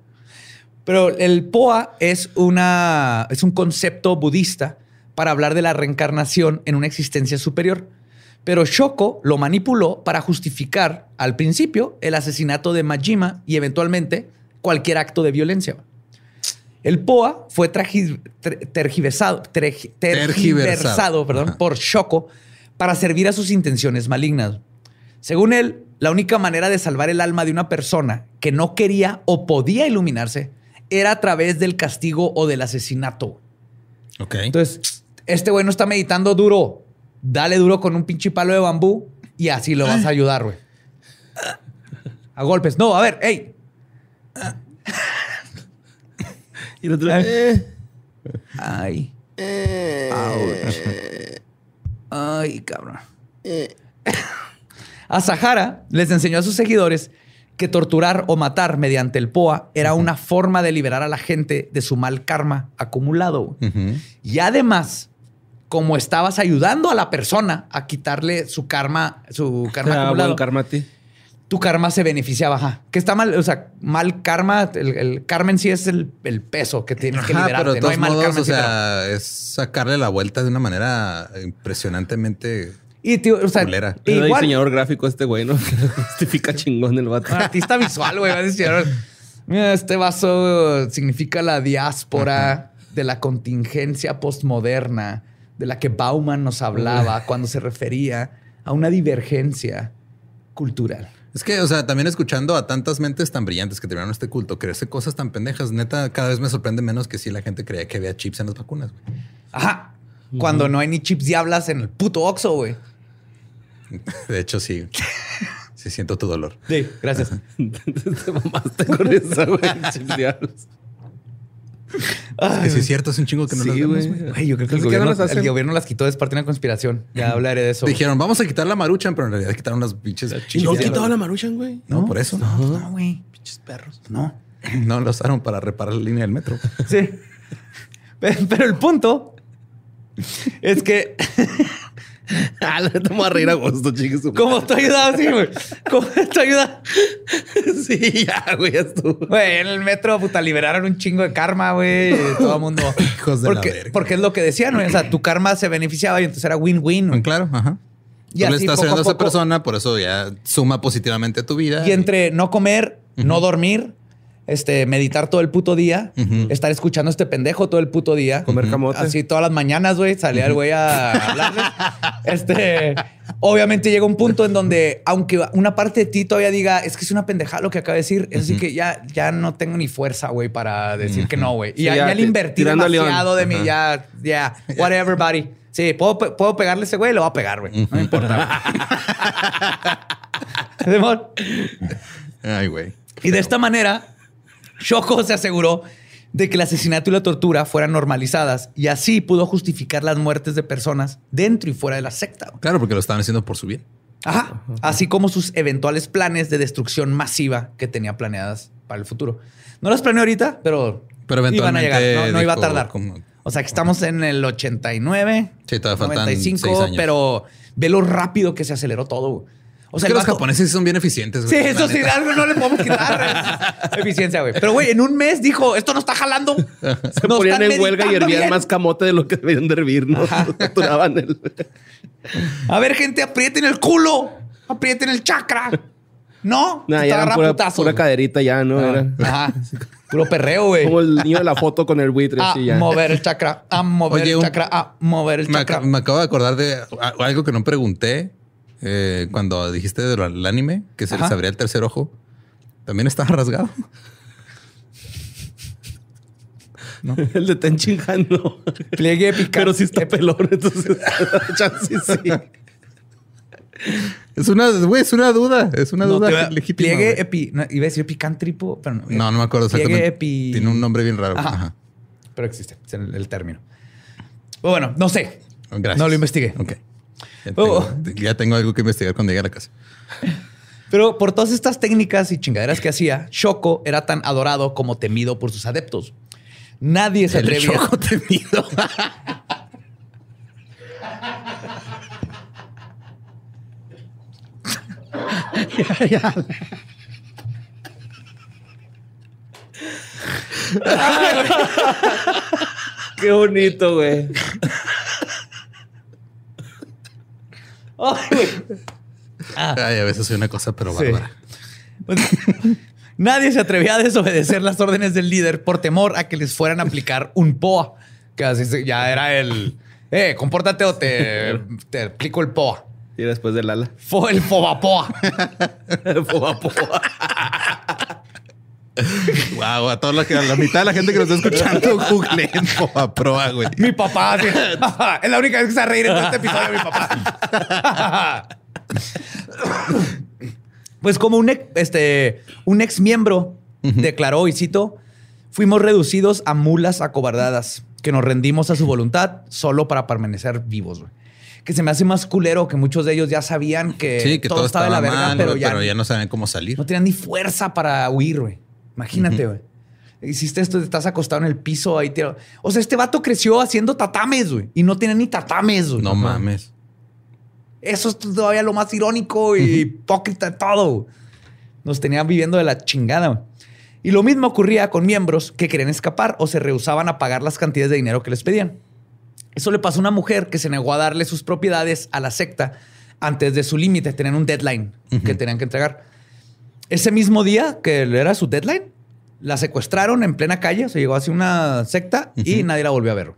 Pero 0.87 1.09
el 1.09 1.43
POA 1.43 1.97
es, 1.99 2.29
una, 2.35 3.27
es 3.29 3.43
un 3.43 3.51
concepto 3.51 4.15
budista 4.15 4.77
para 5.15 5.31
hablar 5.31 5.53
de 5.53 5.61
la 5.61 5.73
reencarnación 5.73 6.61
en 6.63 6.75
una 6.75 6.87
existencia 6.87 7.37
superior. 7.37 7.89
Pero 8.45 8.63
Shoko 8.63 9.19
lo 9.25 9.37
manipuló 9.37 10.05
para 10.05 10.21
justificar 10.21 11.09
al 11.17 11.35
principio 11.35 11.97
el 11.99 12.15
asesinato 12.15 12.71
de 12.71 12.83
Majima 12.83 13.43
y 13.45 13.57
eventualmente 13.57 14.29
cualquier 14.61 14.97
acto 14.97 15.23
de 15.23 15.33
violencia. 15.33 15.75
El 16.83 16.99
POA 16.99 17.47
fue 17.49 17.67
tergiversado, 17.67 19.43
perdón, 21.27 21.55
por 21.59 21.75
Shoko 21.75 22.29
para 22.77 22.95
servir 22.95 23.27
a 23.27 23.33
sus 23.33 23.51
intenciones 23.51 24.07
malignas. 24.07 24.61
Según 25.19 25.51
él, 25.51 25.83
la 25.99 26.11
única 26.11 26.37
manera 26.37 26.69
de 26.69 26.79
salvar 26.79 27.09
el 27.09 27.19
alma 27.19 27.43
de 27.43 27.51
una 27.51 27.67
persona 27.67 28.27
que 28.39 28.53
no 28.53 28.73
quería 28.73 29.21
o 29.25 29.45
podía 29.45 29.85
iluminarse 29.85 30.55
era 30.89 31.11
a 31.11 31.19
través 31.19 31.59
del 31.59 31.75
castigo 31.75 32.33
o 32.35 32.47
del 32.47 32.61
asesinato. 32.61 33.41
Ok. 34.19 34.35
Entonces, 34.35 35.03
este 35.25 35.51
güey 35.51 35.63
no 35.63 35.71
está 35.71 35.85
meditando 35.85 36.35
duro. 36.35 36.83
Dale 37.21 37.57
duro 37.57 37.79
con 37.79 37.95
un 37.95 38.03
pinche 38.05 38.31
palo 38.31 38.53
de 38.53 38.59
bambú 38.59 39.09
y 39.37 39.49
así 39.49 39.75
lo 39.75 39.85
vas 39.85 40.05
a 40.05 40.09
ayudar, 40.09 40.43
güey. 40.43 40.57
A 42.35 42.43
golpes. 42.43 42.77
No, 42.77 42.95
a 42.95 43.01
ver, 43.01 43.19
hey. 43.21 43.53
Y 46.79 46.87
el 46.87 46.93
otro, 46.93 47.09
eh, 47.11 47.73
Ay. 48.59 49.11
Ouch. 50.11 50.75
Ay, 52.09 52.59
cabrón. 52.61 52.97
A 55.07 55.21
Sahara 55.21 55.85
les 55.89 56.11
enseñó 56.11 56.37
a 56.37 56.43
sus 56.43 56.55
seguidores 56.55 57.09
que 57.57 57.67
torturar 57.67 58.23
o 58.27 58.35
matar 58.37 58.77
mediante 58.77 59.17
el 59.19 59.29
POA 59.29 59.71
era 59.73 59.93
una 59.95 60.15
forma 60.15 60.61
de 60.61 60.71
liberar 60.71 61.01
a 61.03 61.07
la 61.07 61.17
gente 61.17 61.69
de 61.73 61.81
su 61.81 61.95
mal 61.97 62.23
karma 62.23 62.69
acumulado. 62.77 63.57
Y 64.23 64.39
además, 64.39 65.09
como 65.67 65.97
estabas 65.97 66.39
ayudando 66.39 66.89
a 66.91 66.95
la 66.95 67.09
persona 67.09 67.65
a 67.71 67.87
quitarle 67.87 68.47
su 68.47 68.67
karma, 68.67 69.23
su 69.31 69.69
karma 69.73 69.95
ah, 69.95 70.01
acumulado, 70.03 70.29
buen 70.29 70.37
karma 70.37 70.59
a 70.61 70.63
ti. 70.65 70.85
tu 71.47 71.59
karma 71.59 71.89
se 71.91 72.03
beneficiaba. 72.03 72.55
Ajá. 72.57 72.81
Que 72.91 72.99
está 72.99 73.15
mal, 73.15 73.33
o 73.33 73.41
sea, 73.43 73.67
mal 73.81 74.21
karma, 74.21 74.69
el, 74.75 74.95
el 74.95 75.25
karma 75.25 75.49
en 75.51 75.57
sí 75.57 75.69
es 75.71 75.87
el, 75.87 76.11
el 76.23 76.41
peso 76.41 76.85
que 76.85 76.95
tienes 76.95 77.25
que 77.25 77.33
liberarte. 77.33 77.57
pero 77.63 77.73
de 77.73 77.81
no 77.81 77.87
hay 77.89 77.95
todos 77.97 78.01
mal 78.01 78.11
modos, 78.11 78.23
karma 78.25 78.37
en 78.37 78.41
o 78.41 78.45
sí, 78.45 78.51
pero- 78.51 78.63
sea, 78.63 79.07
es 79.15 79.23
sacarle 79.25 79.97
la 79.97 80.09
vuelta 80.09 80.43
de 80.43 80.49
una 80.49 80.59
manera 80.59 81.29
impresionantemente 81.43 82.73
Y, 83.07 83.19
tío, 83.19 83.39
o 83.41 83.47
sea, 83.47 83.63
culera. 83.63 83.95
Era 84.03 84.25
igual, 84.25 84.41
diseñador 84.41 84.69
gráfico 84.69 85.07
este 85.07 85.23
güey, 85.23 85.45
¿no? 85.45 85.57
Justifica 85.95 86.53
chingón 86.53 86.97
el 86.97 87.07
vato. 87.07 87.33
artista 87.33 87.77
visual, 87.77 88.19
güey, 88.19 88.33
mira, 89.45 89.71
este 89.71 89.95
vaso 89.95 90.89
significa 90.89 91.41
la 91.41 91.61
diáspora 91.61 92.73
de 92.93 93.05
la 93.05 93.21
contingencia 93.21 94.19
postmoderna 94.19 95.23
de 95.57 95.67
la 95.67 95.79
que 95.79 95.87
Bauman 95.87 96.43
nos 96.43 96.61
hablaba 96.61 97.23
cuando 97.23 97.47
se 97.47 97.61
refería 97.61 98.31
a 98.65 98.73
una 98.73 98.89
divergencia 98.89 99.93
cultural. 100.53 101.09
Es 101.33 101.45
que, 101.45 101.61
o 101.61 101.67
sea, 101.67 101.87
también 101.87 102.07
escuchando 102.07 102.57
a 102.57 102.67
tantas 102.67 102.99
mentes 102.99 103.31
tan 103.31 103.45
brillantes 103.45 103.79
que 103.79 103.87
terminaron 103.87 104.11
este 104.11 104.27
culto, 104.27 104.59
creerse 104.59 104.89
cosas 104.89 105.15
tan 105.15 105.31
pendejas, 105.31 105.71
neta, 105.71 106.11
cada 106.11 106.27
vez 106.27 106.41
me 106.41 106.49
sorprende 106.49 106.81
menos 106.81 107.07
que 107.07 107.19
si 107.19 107.31
la 107.31 107.41
gente 107.41 107.63
creía 107.63 107.87
que 107.87 107.95
había 107.95 108.17
chips 108.17 108.41
en 108.41 108.47
las 108.47 108.55
vacunas. 108.55 108.91
güey. 108.91 109.17
Ajá. 109.53 109.93
Cuando 110.37 110.67
no 110.67 110.79
hay 110.79 110.89
ni 110.89 110.99
chips 110.99 111.23
diablas 111.23 111.69
en 111.69 111.79
el 111.81 111.89
puto 111.89 112.23
Oxxo, 112.23 112.53
güey. 112.53 112.75
De 114.27 114.39
hecho, 114.39 114.59
sí. 114.59 114.87
Sí 115.75 115.89
siento 115.89 116.17
tu 116.17 116.27
dolor. 116.27 116.57
Sí, 116.67 116.87
gracias. 117.01 117.31
Te 117.57 118.31
mamaste 118.31 118.85
con 118.85 119.07
esa, 119.13 119.45
güey. 119.45 119.61
Diablos. 120.17 120.67
Es 122.39 122.59
que 122.63 122.69
sí 122.69 122.79
es 122.79 122.85
cierto, 122.85 123.11
es 123.11 123.17
un 123.19 123.25
chingo 123.25 123.47
que 123.47 123.55
no 123.55 123.63
Sí, 123.63 123.69
las 123.69 123.77
vemos, 123.77 124.07
güey. 124.33 124.45
yo 124.47 124.57
creo 124.57 124.67
que 124.67 124.75
el 124.75 124.81
¿Por 124.81 124.91
qué 124.91 124.99
no 124.99 125.05
gobierno, 125.05 125.23
el 125.41 125.47
gobierno 125.49 125.73
las 125.73 125.85
quitó, 125.85 126.05
es 126.05 126.17
parte 126.17 126.35
de 126.35 126.41
una 126.41 126.45
conspiración. 126.45 127.05
Ya 127.15 127.31
hablaré 127.31 127.61
de 127.61 127.69
eso. 127.69 127.85
Dijeron, 127.85 128.17
vamos 128.17 128.41
a 128.41 128.45
quitar 128.45 128.67
la 128.67 128.75
maruchan, 128.75 129.15
pero 129.15 129.27
en 129.27 129.31
realidad 129.33 129.55
quitaron 129.55 129.79
las 129.79 129.93
pinches. 129.93 130.35
Y 130.53 130.63
no 130.63 130.75
quitaba 130.75 131.07
la 131.07 131.15
maruchan, 131.17 131.55
güey. 131.55 131.81
No, 131.87 132.05
por 132.05 132.17
eso. 132.17 132.37
No, 132.37 132.91
güey. 132.91 133.23
Pinches 133.31 133.59
perros. 133.59 134.01
No. 134.09 134.35
No 134.81 134.99
lo 134.99 135.11
usaron 135.11 135.39
para 135.39 135.61
reparar 135.61 135.93
la 135.93 136.01
línea 136.01 136.23
del 136.23 136.31
metro. 136.31 136.57
Sí. 136.89 137.09
Pe- 138.19 138.37
Pero 138.49 138.65
el 138.65 138.75
punto 138.75 139.35
es 140.61 140.83
que, 140.83 141.15
Ah, 142.61 142.81
la 142.81 142.89
neta 142.89 143.09
me 143.11 143.15
voy 143.17 143.25
a 143.25 143.29
reír 143.29 143.49
a 143.49 143.53
gusto, 143.53 143.91
chingue 143.91 144.17
su 144.17 144.33
como 144.33 144.61
tú 144.63 144.73
ayudas 144.73 145.13
así, 145.13 145.27
güey. 145.27 145.49
Como 145.89 146.05
tú 146.07 146.39
ayudas. 146.39 146.69
Sí, 147.85 148.25
ya, 148.25 148.55
güey, 148.57 148.73
ya 148.73 148.81
estuvo. 148.81 149.15
Güey, 149.27 149.57
en 149.57 149.67
el 149.67 149.79
metro, 149.81 150.19
puta, 150.19 150.41
liberaron 150.41 150.85
un 150.85 150.97
chingo 150.97 151.23
de 151.23 151.33
karma, 151.33 151.71
güey. 151.73 152.15
Todo 152.37 152.55
el 152.55 152.61
mundo. 152.61 152.83
Hijos 152.99 153.41
de 153.41 153.49
la 153.49 153.53
porque, 153.55 153.71
verga. 153.71 153.89
Porque 153.93 154.13
es 154.15 154.19
lo 154.19 154.33
que 154.33 154.41
decían, 154.41 154.73
güey. 154.75 154.85
O 154.87 154.89
sea, 154.89 155.09
tu 155.09 155.21
karma 155.21 155.55
se 155.55 155.67
beneficiaba 155.69 156.19
y 156.21 156.25
entonces 156.25 156.43
era 156.43 156.57
win-win. 156.57 157.21
Claro, 157.21 157.49
ajá. 157.51 157.77
Y 158.33 158.43
Tú 158.43 158.49
le 158.49 158.55
así, 158.55 158.65
estás 158.65 158.75
poco 158.75 158.81
a 158.81 158.83
ayudando 158.83 158.99
a 158.99 159.01
esa 159.01 159.11
poco- 159.11 159.23
persona, 159.23 159.63
por 159.63 159.75
eso 159.75 159.97
ya 159.97 160.31
suma 160.43 160.81
positivamente 160.81 161.39
a 161.41 161.45
tu 161.45 161.55
vida. 161.55 161.87
Y 161.87 161.91
entre 161.91 162.31
no 162.31 162.51
comer, 162.51 162.99
no 163.15 163.39
dormir, 163.39 163.93
este, 164.47 164.85
meditar 164.85 165.29
todo 165.29 165.41
el 165.41 165.49
puto 165.49 165.75
día, 165.75 166.13
estar 166.49 166.71
escuchando 166.71 167.09
a 167.09 167.11
este 167.11 167.25
pendejo 167.25 167.69
todo 167.69 167.79
el 167.79 167.89
puto 167.89 168.15
día. 168.15 168.43
Comer 168.43 168.69
camote. 168.69 168.97
Así 168.99 169.23
todas 169.23 169.41
las 169.41 169.51
mañanas, 169.51 169.97
güey, 169.97 170.17
salía 170.17 170.45
el 170.47 170.53
güey 170.53 170.71
a 170.71 171.11
hablarles. 171.11 171.63
Este, 172.23 172.95
obviamente 173.41 173.91
llega 173.91 174.05
un 174.05 174.15
punto 174.15 174.45
en 174.45 174.53
donde, 174.53 175.01
aunque 175.05 175.39
una 175.53 175.75
parte 175.75 176.01
de 176.01 176.05
ti 176.07 176.25
todavía 176.25 176.49
diga, 176.51 176.79
es 176.79 176.97
que 176.97 177.05
es 177.05 177.11
una 177.11 177.25
pendejada 177.25 177.61
lo 177.61 177.69
que 177.69 177.79
acaba 177.79 177.93
de 177.93 177.99
decir, 177.99 178.27
es 178.31 178.43
así 178.43 178.57
que 178.57 178.73
ya, 178.73 179.03
ya 179.13 179.31
no 179.31 179.53
tengo 179.53 179.77
ni 179.77 179.87
fuerza, 179.87 180.29
güey, 180.29 180.49
para 180.49 180.97
decir 180.97 181.27
que 181.27 181.37
no, 181.37 181.53
güey. 181.53 181.71
Y 181.75 181.79
Sí, 181.79 181.83
ya, 181.83 181.95
ya 181.95 182.15
le 182.15 182.21
invertí 182.23 182.63
demasiado 183.03 183.35
de 183.35 183.45
mí, 183.45 183.55
ya, 183.65 184.05
ya, 184.23 184.55
whatever, 184.77 185.15
buddy. 185.15 185.49
Sí, 185.71 185.93
puedo, 185.93 186.17
pe- 186.17 186.31
puedo 186.31 186.55
pegarle 186.55 186.83
a 186.83 186.85
ese 186.85 186.97
güey, 186.97 187.13
lo 187.13 187.21
voy 187.21 187.29
a 187.29 187.33
pegar, 187.33 187.59
güey. 187.59 187.71
No 187.85 187.87
me 187.91 188.01
importa. 188.01 188.61
Ay, 192.43 192.67
güey. 192.67 192.93
Y 193.23 193.31
de 193.31 193.39
esta 193.39 193.57
manera, 193.57 194.03
Shoko 194.79 195.23
se 195.23 195.33
aseguró 195.33 195.83
de 196.33 196.49
que 196.49 196.55
el 196.55 196.61
asesinato 196.61 197.09
y 197.09 197.13
la 197.13 197.23
tortura 197.23 197.65
fueran 197.65 197.91
normalizadas 197.93 198.69
y 198.75 198.87
así 198.87 199.21
pudo 199.21 199.45
justificar 199.45 200.03
las 200.03 200.17
muertes 200.17 200.55
de 200.55 200.63
personas 200.63 201.19
dentro 201.31 201.69
y 201.69 201.73
fuera 201.73 201.95
de 201.95 202.01
la 202.01 202.11
secta. 202.11 202.51
Claro, 202.59 202.79
porque 202.79 202.93
lo 202.93 202.99
estaban 202.99 203.21
haciendo 203.21 203.43
por 203.45 203.57
su 203.57 203.65
bien. 203.67 203.83
Ajá. 204.23 204.61
Así 204.81 205.07
como 205.07 205.29
sus 205.29 205.51
eventuales 205.55 206.07
planes 206.07 206.49
de 206.49 206.57
destrucción 206.57 207.13
masiva 207.13 207.69
que 207.77 207.87
tenía 207.87 208.17
planeadas 208.17 208.71
para 208.87 208.99
el 208.99 209.05
futuro. 209.05 209.39
No 209.81 209.89
las 209.89 210.01
planeó 210.01 210.21
ahorita, 210.21 210.59
pero, 210.63 211.05
Pero 211.27 211.41
iban 211.47 211.77
a 211.77 211.79
eventualmente 211.81 212.09
llegar. 212.09 212.27
No, 212.27 212.31
no 212.33 212.41
iba 212.41 212.53
a 212.53 212.57
tardar. 212.57 212.87
como- 212.89 213.15
O 213.43 213.51
sea 213.51 213.61
que 213.61 213.67
estamos 213.67 214.01
en 214.01 214.23
el 214.23 214.43
89. 214.43 215.51
Sí, 215.67 215.79
todavía 215.79 215.97
faltan 216.05 216.25
95, 216.25 216.57
seis 216.61 216.77
años. 216.79 216.97
pero 216.97 217.43
ve 217.75 217.87
lo 217.89 218.01
rápido 218.01 218.53
que 218.53 218.65
se 218.65 218.73
aceleró 218.73 219.05
todo. 219.05 219.45
O 219.97 219.99
sea, 219.99 220.07
sea, 220.07 220.09
el 220.09 220.13
los 220.15 220.23
vato- 220.23 220.33
japoneses 220.33 220.71
son 220.71 220.83
bien 220.83 220.95
eficientes. 220.95 221.43
Sí, 221.43 221.49
güey, 221.49 221.63
la 221.63 221.69
eso 221.71 221.87
sí, 221.87 221.97
algo 222.01 222.33
no 222.33 222.45
le 222.45 222.55
podemos 222.55 222.79
quitar. 222.81 223.77
es 223.91 223.97
eficiencia, 223.99 224.41
güey. 224.41 224.53
Pero, 224.53 224.71
güey, 224.73 224.91
en 224.91 225.01
un 225.01 225.15
mes 225.17 225.41
dijo, 225.41 225.75
esto 225.75 225.93
no 225.93 225.99
está 225.99 226.15
jalando. 226.15 226.55
Se 227.13 227.27
ponían 227.27 227.61
en 227.63 227.79
huelga 227.81 228.05
y 228.11 228.15
hervían 228.15 228.49
más 228.49 228.65
camote 228.65 229.05
de 229.05 229.13
lo 229.13 229.27
que 229.27 229.35
debían 229.37 229.67
de 229.67 229.73
hervir, 229.73 230.07
¿no? 230.07 230.21
El... 231.17 231.39
A 232.69 232.79
ver, 232.79 232.95
gente, 232.95 233.21
aprieten 233.23 233.65
el 233.65 233.79
culo. 233.79 234.31
Aprieten 234.67 235.09
el 235.09 235.23
chakra. 235.23 235.71
No, 236.43 236.85
Nah, 236.87 237.01
te 237.01 237.07
ya 237.07 237.15
eran 237.15 237.29
agarra 237.29 237.55
pura, 237.75 237.93
caderita 237.95 238.41
ya, 238.41 238.63
¿no? 238.63 238.79
Ah, 238.79 238.89
Era 238.89 239.13
Ajá. 239.21 239.53
Puro 240.09 240.25
perreo, 240.25 240.67
güey. 240.67 240.85
como 240.85 240.99
el 241.01 241.15
niño 241.15 241.39
de 241.39 241.43
la 241.43 241.55
foto 241.55 241.85
con 241.85 241.99
el 241.99 242.11
buitre. 242.11 242.39
A 242.43 242.51
así 242.51 242.65
ya. 242.65 242.77
mover 242.77 243.11
el 243.11 243.21
chakra, 243.21 243.65
a 243.69 243.83
mover 243.83 244.21
Oye, 244.21 244.31
el 244.31 244.37
un- 244.37 244.43
chakra, 244.43 244.69
a 244.71 244.93
mover 244.99 245.41
el 245.41 245.47
Me, 245.47 245.53
chakra. 245.55 245.81
ac- 245.81 245.85
me 245.85 245.97
acabo 245.97 246.19
de 246.19 246.23
acordar 246.25 246.55
de 246.55 246.77
algo 247.19 247.43
que 247.43 247.51
no 247.51 247.63
pregunté 247.63 248.31
eh, 248.81 249.27
cuando 249.31 249.71
dijiste 249.71 250.01
del 250.01 250.45
anime, 250.45 250.83
que 250.95 251.07
se 251.07 251.15
Ajá. 251.15 251.25
les 251.25 251.31
abría 251.33 251.49
el 251.49 251.57
tercer 251.57 251.83
ojo. 251.83 252.11
También 252.85 253.07
estaba 253.07 253.29
rasgado. 253.35 253.69
El 257.33 257.45
de 257.45 257.55
Tenchinhan 257.55 258.27
no. 258.29 258.57
Pliegue 258.91 259.31
picante. 259.31 259.59
Pero 259.59 259.73
sí 259.73 259.83
está 259.83 260.07
pelón, 260.07 260.35
entonces 260.51 260.97
chance 261.55 261.95
sí. 261.99 262.31
Es 264.35 264.47
una, 264.49 264.71
güey, 264.71 265.03
es 265.03 265.13
una 265.13 265.31
duda. 265.31 265.69
Es 265.73 265.93
una 265.93 266.05
No, 266.05 266.13
duda 266.15 266.31
va- 266.31 266.49
legítima. 266.49 266.77
Pliegue 266.77 267.11
güey. 267.11 267.21
epi... 267.21 267.51
no, 267.53 267.65
iba 267.69 267.83
a 267.83 267.85
decir 267.89 268.01
epicántripo, 268.01 268.81
pero 268.81 268.95
no. 268.95 269.03
No, 269.09 269.31
no 269.31 269.37
me 269.37 269.43
acuerdo 269.43 269.69
Pliegue 269.69 269.83
exactamente. 269.85 270.15
epi... 270.15 270.49
Tiene 270.53 270.69
un 270.69 270.79
nombre 270.81 271.03
bien 271.03 271.17
raro. 271.17 271.37
Ajá. 271.37 271.49
Ajá. 271.49 271.75
Pero 272.35 272.47
existe, 272.47 272.77
es 272.85 272.93
el, 272.93 273.13
el 273.15 273.27
término. 273.29 273.59
Bueno, 274.61 274.93
no 274.97 275.07
sé. 275.07 275.39
Gracias. 275.69 275.97
No 275.99 276.07
lo 276.07 276.15
investigué. 276.15 276.55
Ok. 276.57 276.73
Ya 277.47 277.53
Oh. 277.63 277.83
tengo, 278.03 278.19
ya 278.21 278.35
tengo 278.37 278.55
algo 278.55 278.73
que 278.73 278.81
investigar 278.81 279.13
cuando 279.13 279.31
llegue 279.31 279.39
a 279.39 279.43
la 279.43 279.49
casa. 279.49 279.69
Pero 280.89 281.17
por 281.17 281.31
todas 281.33 281.51
estas 281.51 281.79
técnicas 281.79 282.31
y 282.31 282.37
chingaderas 282.39 282.79
que 282.79 282.89
hacía, 282.89 283.27
Shoko 283.31 283.81
era 283.85 284.05
tan 284.05 284.21
adorado 284.23 284.73
como 284.73 284.97
temido 284.97 285.37
por 285.39 285.51
sus 285.51 285.65
adeptos. 285.65 286.13
Nadie 286.79 287.27
se 287.27 287.39
El 287.39 287.45
atrevía. 287.47 287.71
choco 287.73 287.97
temido. 287.99 288.67
Qué 303.19 303.31
bonito, 303.31 303.95
güey. 303.95 304.27
Ay, 307.97 308.27
güey. 308.31 308.47
Ay, 309.55 309.99
a 309.99 310.03
veces 310.03 310.27
soy 310.27 310.35
una 310.35 310.47
cosa, 310.47 310.75
pero 310.75 310.91
Sí. 310.97 311.05
bárbara. 311.05 311.31
Nadie 313.17 313.51
se 313.51 313.59
atrevía 313.59 313.95
a 313.95 313.97
desobedecer 313.97 314.61
las 314.61 314.79
órdenes 314.79 315.13
del 315.15 315.29
líder 315.29 315.63
por 315.63 315.79
temor 315.79 316.17
a 316.17 316.27
que 316.27 316.37
les 316.37 316.53
fueran 316.55 316.79
a 316.79 316.83
aplicar 316.83 317.31
un 317.33 317.57
POA, 317.57 317.93
que 318.35 318.45
así 318.45 318.83
ya 318.85 319.11
era 319.11 319.33
el, 319.39 319.75
eh, 320.11 320.35
compórtate 320.37 320.83
o 320.85 320.93
te, 320.95 321.59
te 321.89 322.03
aplico 322.03 322.41
el 322.41 322.49
POA. 322.49 322.83
Y 323.19 323.23
después 323.23 323.55
del 323.55 323.67
ala. 323.71 323.89
Fue 323.97 324.31
el 324.31 324.41
FOBAPOA. 324.43 325.07
Poa, 326.29 326.59
poa. 326.59 327.01
Wow, 329.55 329.89
a 329.89 329.99
toda 329.99 330.13
la, 330.13 330.21
a 330.21 330.41
la 330.43 330.55
mitad 330.55 330.79
de 330.79 330.85
la 330.85 330.93
gente 330.93 331.13
que 331.13 331.19
nos 331.19 331.29
está 331.29 331.47
escuchando, 331.47 331.97
googleen 332.09 332.49
a 332.95 333.13
proa, 333.13 333.51
güey. 333.51 333.67
Mi 333.77 333.91
papá. 333.91 334.37
sí. 334.39 334.47
es 335.23 335.29
la 335.29 335.39
única 335.39 335.59
vez 335.59 335.67
que 335.67 335.73
se 335.73 335.77
va 335.77 335.83
a 335.83 335.85
reír 335.87 336.05
en 336.07 336.13
todo 336.13 336.25
este 336.25 336.37
episodio, 336.37 336.69
mi 336.71 336.77
papá. 336.77 338.47
pues 341.01 341.19
como 341.19 341.37
un 341.37 341.49
ex, 341.49 341.65
este, 341.75 342.41
un 342.65 342.81
ex 342.81 342.99
miembro 342.99 343.57
declaró, 343.81 344.47
y 344.47 344.51
cito, 344.51 344.97
fuimos 345.51 345.81
reducidos 345.81 346.43
a 346.45 346.53
mulas 346.53 347.01
acobardadas, 347.01 347.83
que 348.01 348.11
nos 348.11 348.23
rendimos 348.23 348.69
a 348.69 348.75
su 348.75 348.85
voluntad 348.85 349.41
solo 349.49 349.87
para 349.87 350.07
permanecer 350.07 350.59
vivos. 350.61 350.99
güey. 350.99 351.11
Que 351.63 351.73
se 351.73 351.83
me 351.83 351.91
hace 351.91 352.05
más 352.05 352.25
culero 352.25 352.67
que 352.67 352.77
muchos 352.77 353.05
de 353.05 353.13
ellos 353.13 353.29
ya 353.29 353.41
sabían 353.41 353.93
que, 353.93 354.21
Sí, 354.21 354.39
que 354.39 354.47
todo, 354.47 354.65
estaba 354.65 354.85
de 354.85 354.91
la 354.91 355.01
verga, 355.01 355.27
mal, 355.27 355.37
pero, 355.37 355.57
ya, 355.57 355.67
pero 355.69 355.83
ya 355.83 355.93
no 355.93 356.05
saben 356.05 356.29
cómo 356.29 356.47
salir. 356.47 356.77
no 356.77 356.85
tenían 356.85 357.03
ni 357.03 357.11
fuerza 357.11 357.73
para 357.73 358.09
huir, 358.09 358.39
güey. 358.39 358.59
Imagínate, 358.97 359.45
güey. 359.45 359.59
Hiciste 360.21 360.61
esto, 360.61 360.79
estás 360.79 361.05
acostado 361.05 361.41
en 361.43 361.47
el 361.47 361.55
piso 361.57 361.97
ahí. 361.97 362.09
tirado. 362.09 362.35
O 362.63 362.71
sea, 362.71 362.81
este 362.81 362.95
vato 362.95 363.21
creció 363.21 363.61
haciendo 363.61 363.95
tatames, 363.95 364.51
güey. 364.51 364.69
Y 364.73 364.83
no 364.83 364.97
tenía 364.97 365.15
ni 365.15 365.27
tatames, 365.27 365.91
güey. 365.91 366.01
No 366.01 366.15
mames. 366.15 366.73
Eso 367.81 368.09
es 368.09 368.17
todavía 368.17 368.63
lo 368.63 368.73
más 368.73 368.91
irónico 368.93 369.55
y 369.55 369.61
hipócrita 369.81 370.49
de 370.49 370.57
todo. 370.57 371.07
Nos 371.83 371.99
tenían 371.99 372.25
viviendo 372.27 372.57
de 372.57 372.63
la 372.63 372.77
chingada. 372.79 373.27
güey. 373.27 373.39
Y 374.01 374.11
lo 374.11 374.23
mismo 374.23 374.47
ocurría 374.47 374.89
con 374.89 375.05
miembros 375.05 375.51
que 375.51 375.67
querían 375.67 375.89
escapar 375.89 376.35
o 376.39 376.47
se 376.47 376.59
rehusaban 376.59 377.07
a 377.09 377.19
pagar 377.19 377.43
las 377.43 377.57
cantidades 377.57 377.91
de 377.91 377.97
dinero 377.97 378.23
que 378.23 378.31
les 378.31 378.43
pedían. 378.43 378.79
Eso 379.53 379.69
le 379.71 379.79
pasó 379.79 379.99
a 379.99 380.01
una 380.01 380.11
mujer 380.11 380.49
que 380.49 380.57
se 380.57 380.69
negó 380.69 380.93
a 380.93 380.97
darle 380.97 381.25
sus 381.25 381.43
propiedades 381.43 382.09
a 382.11 382.19
la 382.19 382.31
secta 382.31 382.73
antes 383.19 383.53
de 383.53 383.63
su 383.63 383.77
límite. 383.77 384.13
Tenían 384.13 384.35
un 384.35 384.45
deadline 384.45 384.93
que 385.23 385.35
tenían 385.35 385.57
que 385.57 385.63
entregar. 385.65 386.03
Ese 386.89 387.11
mismo 387.11 387.43
día 387.43 387.79
que 387.83 388.01
era 388.01 388.33
su 388.35 388.47
deadline, 388.47 388.91
la 389.41 389.57
secuestraron 389.57 390.23
en 390.23 390.35
plena 390.35 390.59
calle. 390.59 390.89
Se 390.89 390.99
llegó 390.99 391.15
hacia 391.15 391.33
una 391.33 391.85
secta 391.85 392.31
y 392.35 392.63
nadie 392.63 392.83
la 392.83 392.89
volvió 392.89 393.11
a 393.11 393.15
ver. 393.15 393.33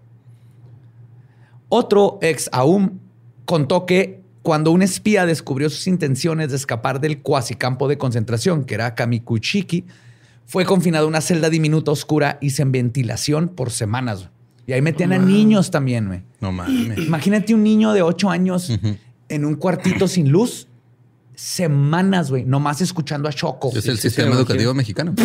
Otro 1.68 2.20
ex 2.22 2.50
Aum 2.52 3.00
contó 3.46 3.86
que 3.86 4.22
cuando 4.42 4.72
un 4.72 4.82
espía 4.82 5.26
descubrió 5.26 5.70
sus 5.70 5.88
intenciones 5.88 6.50
de 6.50 6.56
escapar 6.56 7.02
del 7.02 7.22
cuasicampo 7.22 7.88
de 7.88 7.98
concentración, 7.98 8.64
que 8.64 8.76
era 8.76 8.96
Kamikuchiki, 8.96 9.86
fue 10.46 10.66
confinado 10.66 11.06
a 11.06 11.08
una 11.08 11.22
celda 11.22 11.50
diminuta 11.50 11.92
oscura 11.92 12.38
y 12.42 12.52
sin 12.52 12.72
ventilación 12.72 13.50
por 13.50 13.70
semanas. 13.70 14.30
Y 14.66 14.74
ahí 14.74 14.82
metían 14.82 15.14
a 15.14 15.18
niños 15.18 15.70
también, 15.70 16.08
güey. 16.08 16.22
No 16.40 16.52
mames. 16.52 16.98
Imagínate 17.00 17.54
un 17.54 17.64
niño 17.64 17.92
de 17.92 18.02
8 18.02 18.30
años 18.30 18.72
en 19.28 19.46
un 19.46 19.56
cuartito 19.56 20.08
sin 20.08 20.30
luz, 20.30 20.69
semanas, 21.40 22.30
güey, 22.30 22.44
nomás 22.46 22.82
escuchando 22.82 23.30
a 23.30 23.34
Choco. 23.34 23.72
Es 23.76 23.86
el 23.88 23.96
sí, 23.98 24.04
sistema 24.10 24.32
sí, 24.32 24.38
educativo 24.38 24.74
mexicano. 24.74 25.14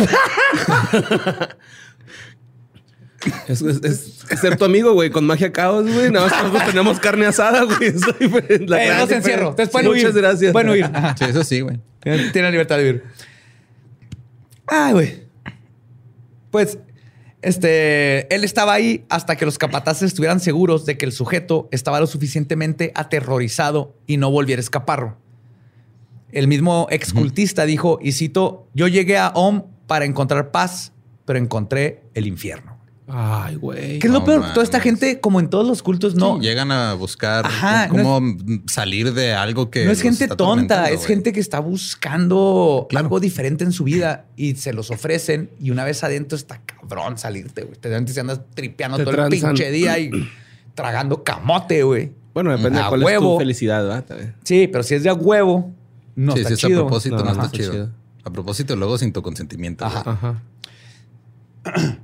Es, 3.47 3.61
es- 3.61 3.83
es- 3.83 4.23
es 4.29 4.39
ser 4.39 4.55
tu 4.55 4.65
amigo, 4.65 4.93
güey, 4.93 5.09
con 5.09 5.25
magia 5.25 5.51
caos, 5.51 5.91
güey. 5.91 6.11
Nada 6.11 6.27
más 6.27 6.43
nosotros 6.43 6.65
tenemos 6.69 6.99
carne 6.99 7.25
asada, 7.25 7.63
güey. 7.63 7.85
Eso 7.89 8.11
es 8.11 8.19
diferente. 8.19 8.67
La 8.67 8.83
Eh, 8.85 8.97
no 8.99 9.07
se 9.07 9.15
encierro. 9.15 9.49
Ustedes 9.49 9.69
pueden 9.69 9.87
huir. 9.87 10.03
Muchas 10.03 10.15
gracias. 10.15 10.51
Pueden 10.51 10.69
huir. 10.69 10.85
Sí, 11.17 11.25
eso 11.25 11.43
sí, 11.43 11.61
güey. 11.61 11.79
Tiene 12.01 12.29
tiene 12.29 12.47
la 12.47 12.51
libertad 12.51 12.77
de 12.77 12.83
vivir. 12.83 13.03
Ay, 14.67 14.93
güey. 14.93 15.23
Pues, 16.51 16.77
este, 17.41 18.33
él 18.33 18.43
estaba 18.43 18.73
ahí 18.73 19.05
hasta 19.09 19.35
que 19.37 19.45
los 19.45 19.57
capataces 19.57 20.03
estuvieran 20.03 20.39
seguros 20.39 20.85
de 20.85 20.97
que 20.97 21.05
el 21.05 21.11
sujeto 21.11 21.67
estaba 21.71 21.99
lo 21.99 22.05
suficientemente 22.07 22.91
aterrorizado 22.93 23.95
y 24.05 24.17
no 24.17 24.29
volviera 24.29 24.59
a 24.59 24.63
escapar. 24.63 25.15
El 26.31 26.47
mismo 26.47 26.87
excultista 26.89 27.65
dijo, 27.65 27.99
y 28.01 28.11
cito, 28.11 28.67
yo 28.73 28.87
llegué 28.87 29.17
a 29.17 29.29
Om 29.29 29.63
para 29.87 30.05
encontrar 30.05 30.51
paz, 30.51 30.91
pero 31.25 31.39
encontré 31.39 32.03
el 32.13 32.27
infierno. 32.27 32.75
Ay, 33.07 33.55
güey. 33.55 33.99
¿Qué 33.99 34.07
es 34.07 34.13
lo 34.13 34.19
No 34.21 34.25
peor? 34.25 34.53
Toda 34.53 34.63
esta 34.63 34.79
gente, 34.79 35.19
como 35.19 35.39
en 35.39 35.47
todos 35.51 35.67
los 35.67 35.83
cultos, 35.83 36.15
no, 36.15 36.37
Sí, 36.37 36.41
llegan 36.41 36.71
a 36.71 36.95
buscar 36.95 37.45
Ajá, 37.45 37.87
cómo 37.87 38.19
salir 38.65 39.13
de 39.13 39.33
algo 39.33 39.69
que. 39.69 39.85
no 39.85 39.91
es 39.91 40.01
gente 40.01 40.27
tonta, 40.27 40.89
es 40.89 41.05
gente 41.05 41.31
que 41.31 41.39
está 41.39 41.59
buscando 41.59 42.87
Claro. 42.89 43.05
algo 43.05 43.19
diferente 43.19 43.63
en 43.63 43.71
su 43.71 43.83
vida 43.83 44.25
y 44.35 44.55
se 44.55 44.73
los 44.73 44.89
ofrecen 44.91 45.51
y 45.59 45.69
una 45.69 45.83
vez 45.83 46.03
adentro 46.03 46.35
está 46.35 46.61
cabrón 46.65 47.17
salirte, 47.19 47.63
güey. 47.63 47.77
Te 47.79 47.93
antes 47.93 48.17
andas 48.17 48.41
tripeando 48.55 48.97
Te 48.97 49.03
todo 49.03 49.23
el 49.23 49.29
pinche 49.29 49.69
día 49.71 49.99
y 49.99 50.09
tragando 50.73 51.23
camote, 51.23 51.83
güey. 51.83 52.11
Bueno, 52.33 52.57
depende 52.57 52.79
A 52.79 52.83
de 52.83 52.89
cuál 52.89 53.01
es 53.01 53.05
huevo. 53.05 53.33
tu 53.33 53.39
felicidad, 53.39 53.83
¿verdad? 53.83 54.33
Sí, 54.43 54.67
pero 54.67 54.83
si 54.83 54.95
es 54.95 55.03
de 55.03 55.09
a 55.09 55.13
huevo, 55.13 55.71
no 56.15 56.33
sí, 56.33 56.39
está 56.41 56.53
es 56.53 56.63
a 56.63 56.67
propósito, 56.67 57.17
no, 57.17 57.23
No, 57.23 57.31
está 57.31 57.51
chido. 57.51 57.71
chido. 57.71 57.89
A 58.23 58.29
propósito, 58.31 58.75
luego 58.75 58.97
sin 58.97 59.13
tu 59.13 59.21
consentimiento. 59.21 59.85
Ajá. 59.85 60.41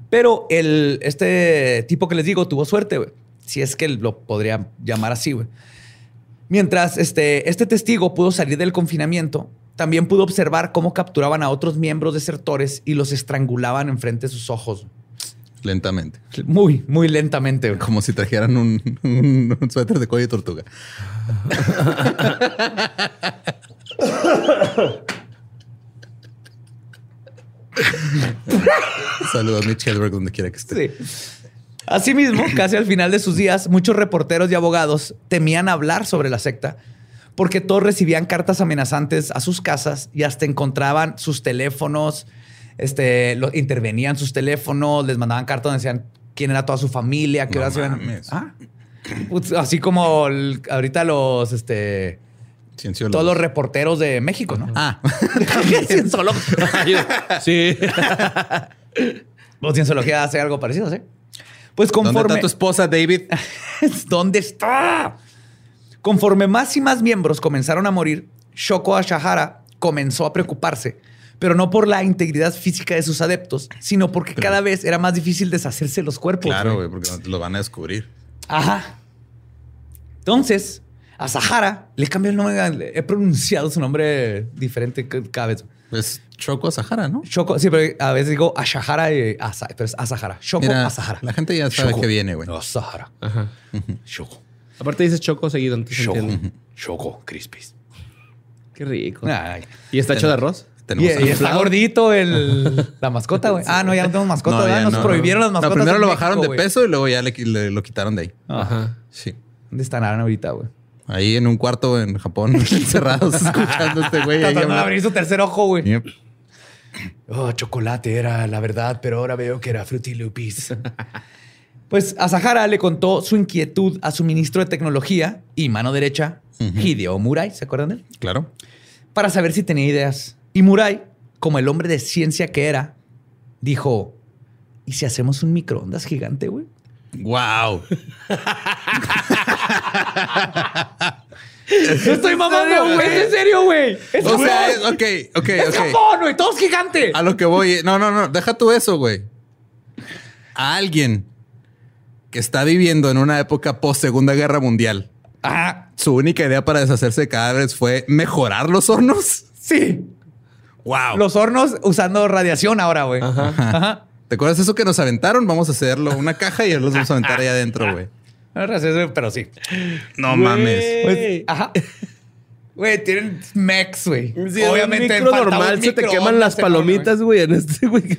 Pero 0.09 0.47
el, 0.49 0.99
este 1.01 1.83
tipo 1.87 2.07
que 2.07 2.15
les 2.15 2.25
digo 2.25 2.47
tuvo 2.47 2.65
suerte, 2.65 2.97
güey. 2.97 3.09
Si 3.45 3.61
es 3.61 3.75
que 3.75 3.87
lo 3.89 4.19
podría 4.19 4.67
llamar 4.83 5.11
así, 5.11 5.31
güey. 5.33 5.47
Mientras 6.49 6.97
este, 6.97 7.49
este 7.49 7.65
testigo 7.65 8.13
pudo 8.13 8.31
salir 8.31 8.57
del 8.57 8.71
confinamiento, 8.73 9.49
también 9.75 10.07
pudo 10.07 10.23
observar 10.23 10.71
cómo 10.73 10.93
capturaban 10.93 11.43
a 11.43 11.49
otros 11.49 11.77
miembros 11.77 12.13
desertores 12.13 12.81
y 12.85 12.93
los 12.95 13.11
estrangulaban 13.11 13.89
enfrente 13.89 14.27
de 14.27 14.33
sus 14.33 14.49
ojos. 14.49 14.85
Lentamente. 15.63 16.19
Muy, 16.45 16.83
muy 16.87 17.07
lentamente. 17.07 17.69
güey. 17.69 17.79
Como 17.79 18.01
si 18.01 18.13
trajeran 18.13 18.57
un, 18.57 18.81
un- 19.03 19.57
un 19.61 19.71
suéter 19.71 19.99
de 19.99 20.07
cuello 20.07 20.25
de 20.25 20.29
tortuga. 20.29 20.63
Saludos 29.31 29.65
a 29.65 29.67
Mitch 29.69 29.87
Hedberg 29.87 30.11
donde 30.11 30.31
quiera 30.31 30.49
que 30.51 30.57
esté. 30.57 30.89
Sí. 30.89 31.37
Asimismo, 31.87 32.43
casi 32.55 32.75
al 32.75 32.85
final 32.85 33.11
de 33.11 33.19
sus 33.19 33.35
días, 33.35 33.69
muchos 33.69 33.95
reporteros 33.95 34.51
y 34.51 34.55
abogados 34.55 35.15
temían 35.27 35.67
hablar 35.69 36.05
sobre 36.05 36.29
la 36.29 36.39
secta 36.39 36.77
porque 37.35 37.61
todos 37.61 37.81
recibían 37.81 38.25
cartas 38.25 38.59
amenazantes 38.61 39.31
a 39.31 39.39
sus 39.39 39.61
casas 39.61 40.09
y 40.13 40.23
hasta 40.23 40.45
encontraban 40.45 41.17
sus 41.17 41.43
teléfonos, 41.43 42.27
este, 42.77 43.35
lo- 43.37 43.49
intervenían 43.53 44.17
sus 44.17 44.33
teléfonos, 44.33 45.05
les 45.07 45.17
mandaban 45.17 45.45
cartas 45.45 45.71
donde 45.71 45.77
decían 45.77 46.05
quién 46.35 46.51
era 46.51 46.65
toda 46.65 46.77
su 46.77 46.89
familia, 46.89 47.47
qué 47.47 47.57
No 47.59 47.67
iban- 47.69 47.91
mames. 47.91 48.27
Ah. 48.33 48.53
Pues, 49.29 49.53
Así 49.53 49.79
como 49.79 50.27
el- 50.27 50.61
ahorita 50.69 51.03
los, 51.05 51.53
este, 51.53 52.19
Cienciólogo. 52.81 53.11
todos 53.11 53.25
los 53.25 53.37
reporteros 53.37 53.99
de 53.99 54.21
México, 54.21 54.57
¿no? 54.57 54.67
Ah, 54.75 54.99
Cienciólogos. 55.87 56.43
Sí. 57.41 57.77
O 59.61 59.73
cienciología 59.73 60.23
hace 60.23 60.41
algo 60.41 60.59
parecido, 60.59 60.89
¿sí? 60.89 60.97
Pues 61.75 61.91
¿dónde 61.91 62.07
conforme... 62.09 62.33
está 62.33 62.41
tu 62.41 62.47
esposa, 62.47 62.87
David? 62.87 63.21
¿Dónde 64.07 64.39
está? 64.39 65.17
Conforme 66.01 66.47
más 66.47 66.75
y 66.75 66.81
más 66.81 67.03
miembros 67.03 67.39
comenzaron 67.39 67.85
a 67.85 67.91
morir, 67.91 68.27
Shoko 68.55 68.95
Ashahara 68.95 69.61
comenzó 69.77 70.25
a 70.25 70.33
preocuparse, 70.33 70.99
pero 71.37 71.53
no 71.53 71.69
por 71.69 71.87
la 71.87 72.03
integridad 72.03 72.53
física 72.53 72.95
de 72.95 73.03
sus 73.03 73.21
adeptos, 73.21 73.69
sino 73.79 74.11
porque 74.11 74.33
cada 74.33 74.61
vez 74.61 74.83
era 74.83 74.97
más 74.97 75.13
difícil 75.13 75.51
deshacerse 75.51 76.01
de 76.01 76.05
los 76.05 76.17
cuerpos. 76.17 76.49
Claro, 76.49 76.75
güey, 76.75 76.89
porque 76.89 77.09
lo 77.25 77.37
van 77.37 77.53
a 77.55 77.59
descubrir. 77.59 78.09
Ajá. 78.47 78.97
Entonces, 80.17 80.81
a 81.23 81.27
Sahara 81.27 81.87
le 81.95 82.07
cambió 82.07 82.31
el 82.31 82.37
nombre. 82.37 82.91
He 82.95 83.03
pronunciado 83.03 83.69
su 83.69 83.79
nombre 83.79 84.47
diferente 84.55 85.07
ca- 85.07 85.21
cada 85.31 85.47
vez. 85.47 85.65
Pues 85.89 86.21
Choco 86.37 86.71
Sahara, 86.71 87.07
¿no? 87.09 87.21
Shoko, 87.25 87.59
sí, 87.59 87.69
pero 87.69 87.95
a 87.99 88.13
veces 88.13 88.29
digo 88.29 88.53
Ashahara 88.57 89.13
y 89.13 89.35
Asa, 89.39 89.67
pero 89.69 89.83
es 89.85 89.95
Asahara. 89.97 90.37
Shoko 90.41 90.65
Mira, 90.65 90.85
Asahara. 90.87 91.19
la 91.21 91.33
gente 91.33 91.55
ya 91.55 91.69
sabe 91.69 91.89
Shoko 91.89 92.01
que 92.01 92.07
viene, 92.07 92.33
güey. 92.35 92.47
Asahara. 92.49 93.11
Ajá. 93.19 93.49
Shoko. 94.05 94.41
Aparte 94.79 95.03
dices 95.03 95.19
choco 95.19 95.49
seguido, 95.49 95.75
entonces 95.75 96.05
entiendo. 96.07 96.49
Shoko 96.75 97.21
Crispies. 97.25 97.75
Qué 98.73 98.85
rico. 98.85 99.27
Ay. 99.27 99.63
¿Y 99.91 99.99
está 99.99 100.13
hecho 100.13 100.27
de 100.27 100.33
arroz? 100.33 100.65
Y, 100.79 100.85
Tenemos 100.87 101.21
y 101.21 101.29
está 101.29 101.53
gordito 101.55 102.11
el, 102.13 102.95
la 102.99 103.09
mascota, 103.09 103.51
güey. 103.51 103.63
Ah, 103.67 103.83
no, 103.83 103.93
ya 103.93 104.03
no 104.03 104.09
tenemos 104.09 104.27
mascota, 104.27 104.67
No, 104.67 104.81
Nos 104.89 104.93
no. 104.93 105.03
prohibieron 105.03 105.41
las 105.41 105.51
No, 105.51 105.61
mascotas. 105.61 105.75
primero 105.75 105.95
en 105.97 106.01
lo 106.01 106.07
México, 106.07 106.19
bajaron 106.25 106.41
de 106.41 106.49
peso 106.49 106.83
y 106.83 106.87
luego 106.89 107.07
ya 107.07 107.21
le, 107.21 107.31
le- 107.31 107.69
lo 107.71 107.83
quitaron 107.83 108.15
de 108.15 108.23
ahí. 108.23 108.31
Ajá. 108.47 108.97
Sí. 109.09 109.35
¿Dónde 109.69 109.83
están 109.83 110.03
ahorita, 110.03 110.51
güey? 110.51 110.67
Ahí 111.11 111.35
en 111.35 111.45
un 111.45 111.57
cuarto 111.57 112.01
en 112.01 112.17
Japón, 112.17 112.55
encerrados, 112.71 113.35
escuchando 113.35 114.01
a 114.01 114.05
este 114.05 114.23
güey. 114.23 114.39
Tratando 114.39 114.73
de 114.73 114.79
abrir 114.79 115.01
su 115.01 115.11
tercer 115.11 115.41
ojo, 115.41 115.67
güey. 115.67 115.83
Yep. 115.83 116.05
Oh, 117.27 117.51
chocolate 117.51 118.15
era 118.15 118.47
la 118.47 118.59
verdad, 118.61 118.99
pero 119.01 119.19
ahora 119.19 119.35
veo 119.35 119.59
que 119.59 119.69
era 119.69 119.83
Fruity 119.83 120.15
Loopies. 120.15 120.73
pues 121.89 122.15
Asahara 122.17 122.65
le 122.67 122.77
contó 122.77 123.21
su 123.21 123.35
inquietud 123.35 123.99
a 124.01 124.11
su 124.11 124.23
ministro 124.23 124.63
de 124.63 124.69
tecnología 124.69 125.41
y 125.55 125.67
mano 125.67 125.91
derecha, 125.91 126.41
Hideo 126.59 127.19
Murai, 127.19 127.51
¿se 127.51 127.65
acuerdan 127.65 127.89
de 127.89 127.95
él? 127.95 128.05
Claro. 128.19 128.49
Para 129.13 129.29
saber 129.29 129.51
si 129.51 129.63
tenía 129.63 129.85
ideas. 129.85 130.37
Y 130.53 130.61
Murai, 130.61 131.03
como 131.39 131.59
el 131.59 131.67
hombre 131.67 131.89
de 131.89 131.99
ciencia 131.99 132.47
que 132.47 132.67
era, 132.67 132.95
dijo, 133.59 134.15
¿y 134.85 134.93
si 134.93 135.05
hacemos 135.05 135.43
un 135.43 135.51
microondas 135.51 136.05
gigante, 136.05 136.47
güey? 136.47 136.67
Wow. 137.19 137.81
No 142.05 142.11
estoy 142.13 142.35
mamando, 142.35 142.95
güey. 142.95 143.07
Es 143.07 143.25
en 143.25 143.31
serio, 143.31 143.63
güey. 143.63 143.97
Es 144.13 144.25
O 144.25 144.37
sea, 144.37 144.69
es- 144.71 144.77
ok, 144.79 145.03
ok, 145.35 145.49
Es 145.49 145.69
ok. 145.69 145.75
Japón, 145.75 146.19
güey. 146.21 146.35
Todo 146.35 146.51
es 146.53 146.59
gigante. 146.59 147.11
A 147.13 147.21
lo 147.21 147.37
que 147.37 147.45
voy. 147.45 147.79
No, 147.83 147.97
no, 147.99 148.11
no. 148.11 148.27
Deja 148.27 148.53
tú 148.55 148.71
eso, 148.71 148.97
güey. 148.97 149.23
A 150.55 150.75
alguien 150.75 151.25
que 152.29 152.39
está 152.39 152.63
viviendo 152.63 153.09
en 153.09 153.17
una 153.17 153.39
época 153.39 153.79
post 153.81 154.01
Segunda 154.01 154.33
Guerra 154.33 154.59
Mundial, 154.59 155.09
Ah, 155.43 155.87
su 155.95 156.13
única 156.15 156.43
idea 156.45 156.63
para 156.63 156.81
deshacerse 156.81 157.21
de 157.21 157.27
cadáveres 157.27 157.75
fue 157.75 158.05
mejorar 158.07 158.69
los 158.69 158.89
hornos. 158.89 159.45
sí. 159.59 160.01
Wow. 160.83 161.17
Los 161.17 161.35
hornos 161.35 161.75
usando 161.83 162.27
radiación 162.27 162.79
ahora, 162.79 163.03
güey. 163.03 163.21
Ajá. 163.21 164.05
¿Te 164.27 164.35
acuerdas 164.35 164.57
eso 164.59 164.73
que 164.75 164.83
nos 164.85 164.97
aventaron? 164.99 165.45
Vamos 165.45 165.67
a 165.69 165.73
hacerlo 165.73 166.15
una 166.17 166.33
caja 166.35 166.65
y 166.65 166.73
los 166.79 166.93
vamos 166.93 167.09
a 167.09 167.13
aventar 167.13 167.39
ahí 167.39 167.47
adentro, 167.47 167.91
güey. 167.91 168.07
Pero 168.53 169.31
sí. 169.31 169.47
No 170.17 170.35
mames. 170.35 170.83
Pues, 171.03 171.43
ajá. 171.47 171.71
Güey, 172.73 173.03
tienen 173.03 173.41
mechs, 173.53 174.07
güey. 174.07 174.33
Sí, 174.49 174.63
Obviamente, 174.63 175.17
en 175.17 175.25
normal 175.25 175.81
se 175.83 175.91
te 175.91 176.03
queman 176.03 176.39
las 176.39 176.55
palomitas, 176.55 177.21
güey, 177.21 177.41
en 177.41 177.51
este, 177.53 177.85
güey. 177.85 178.17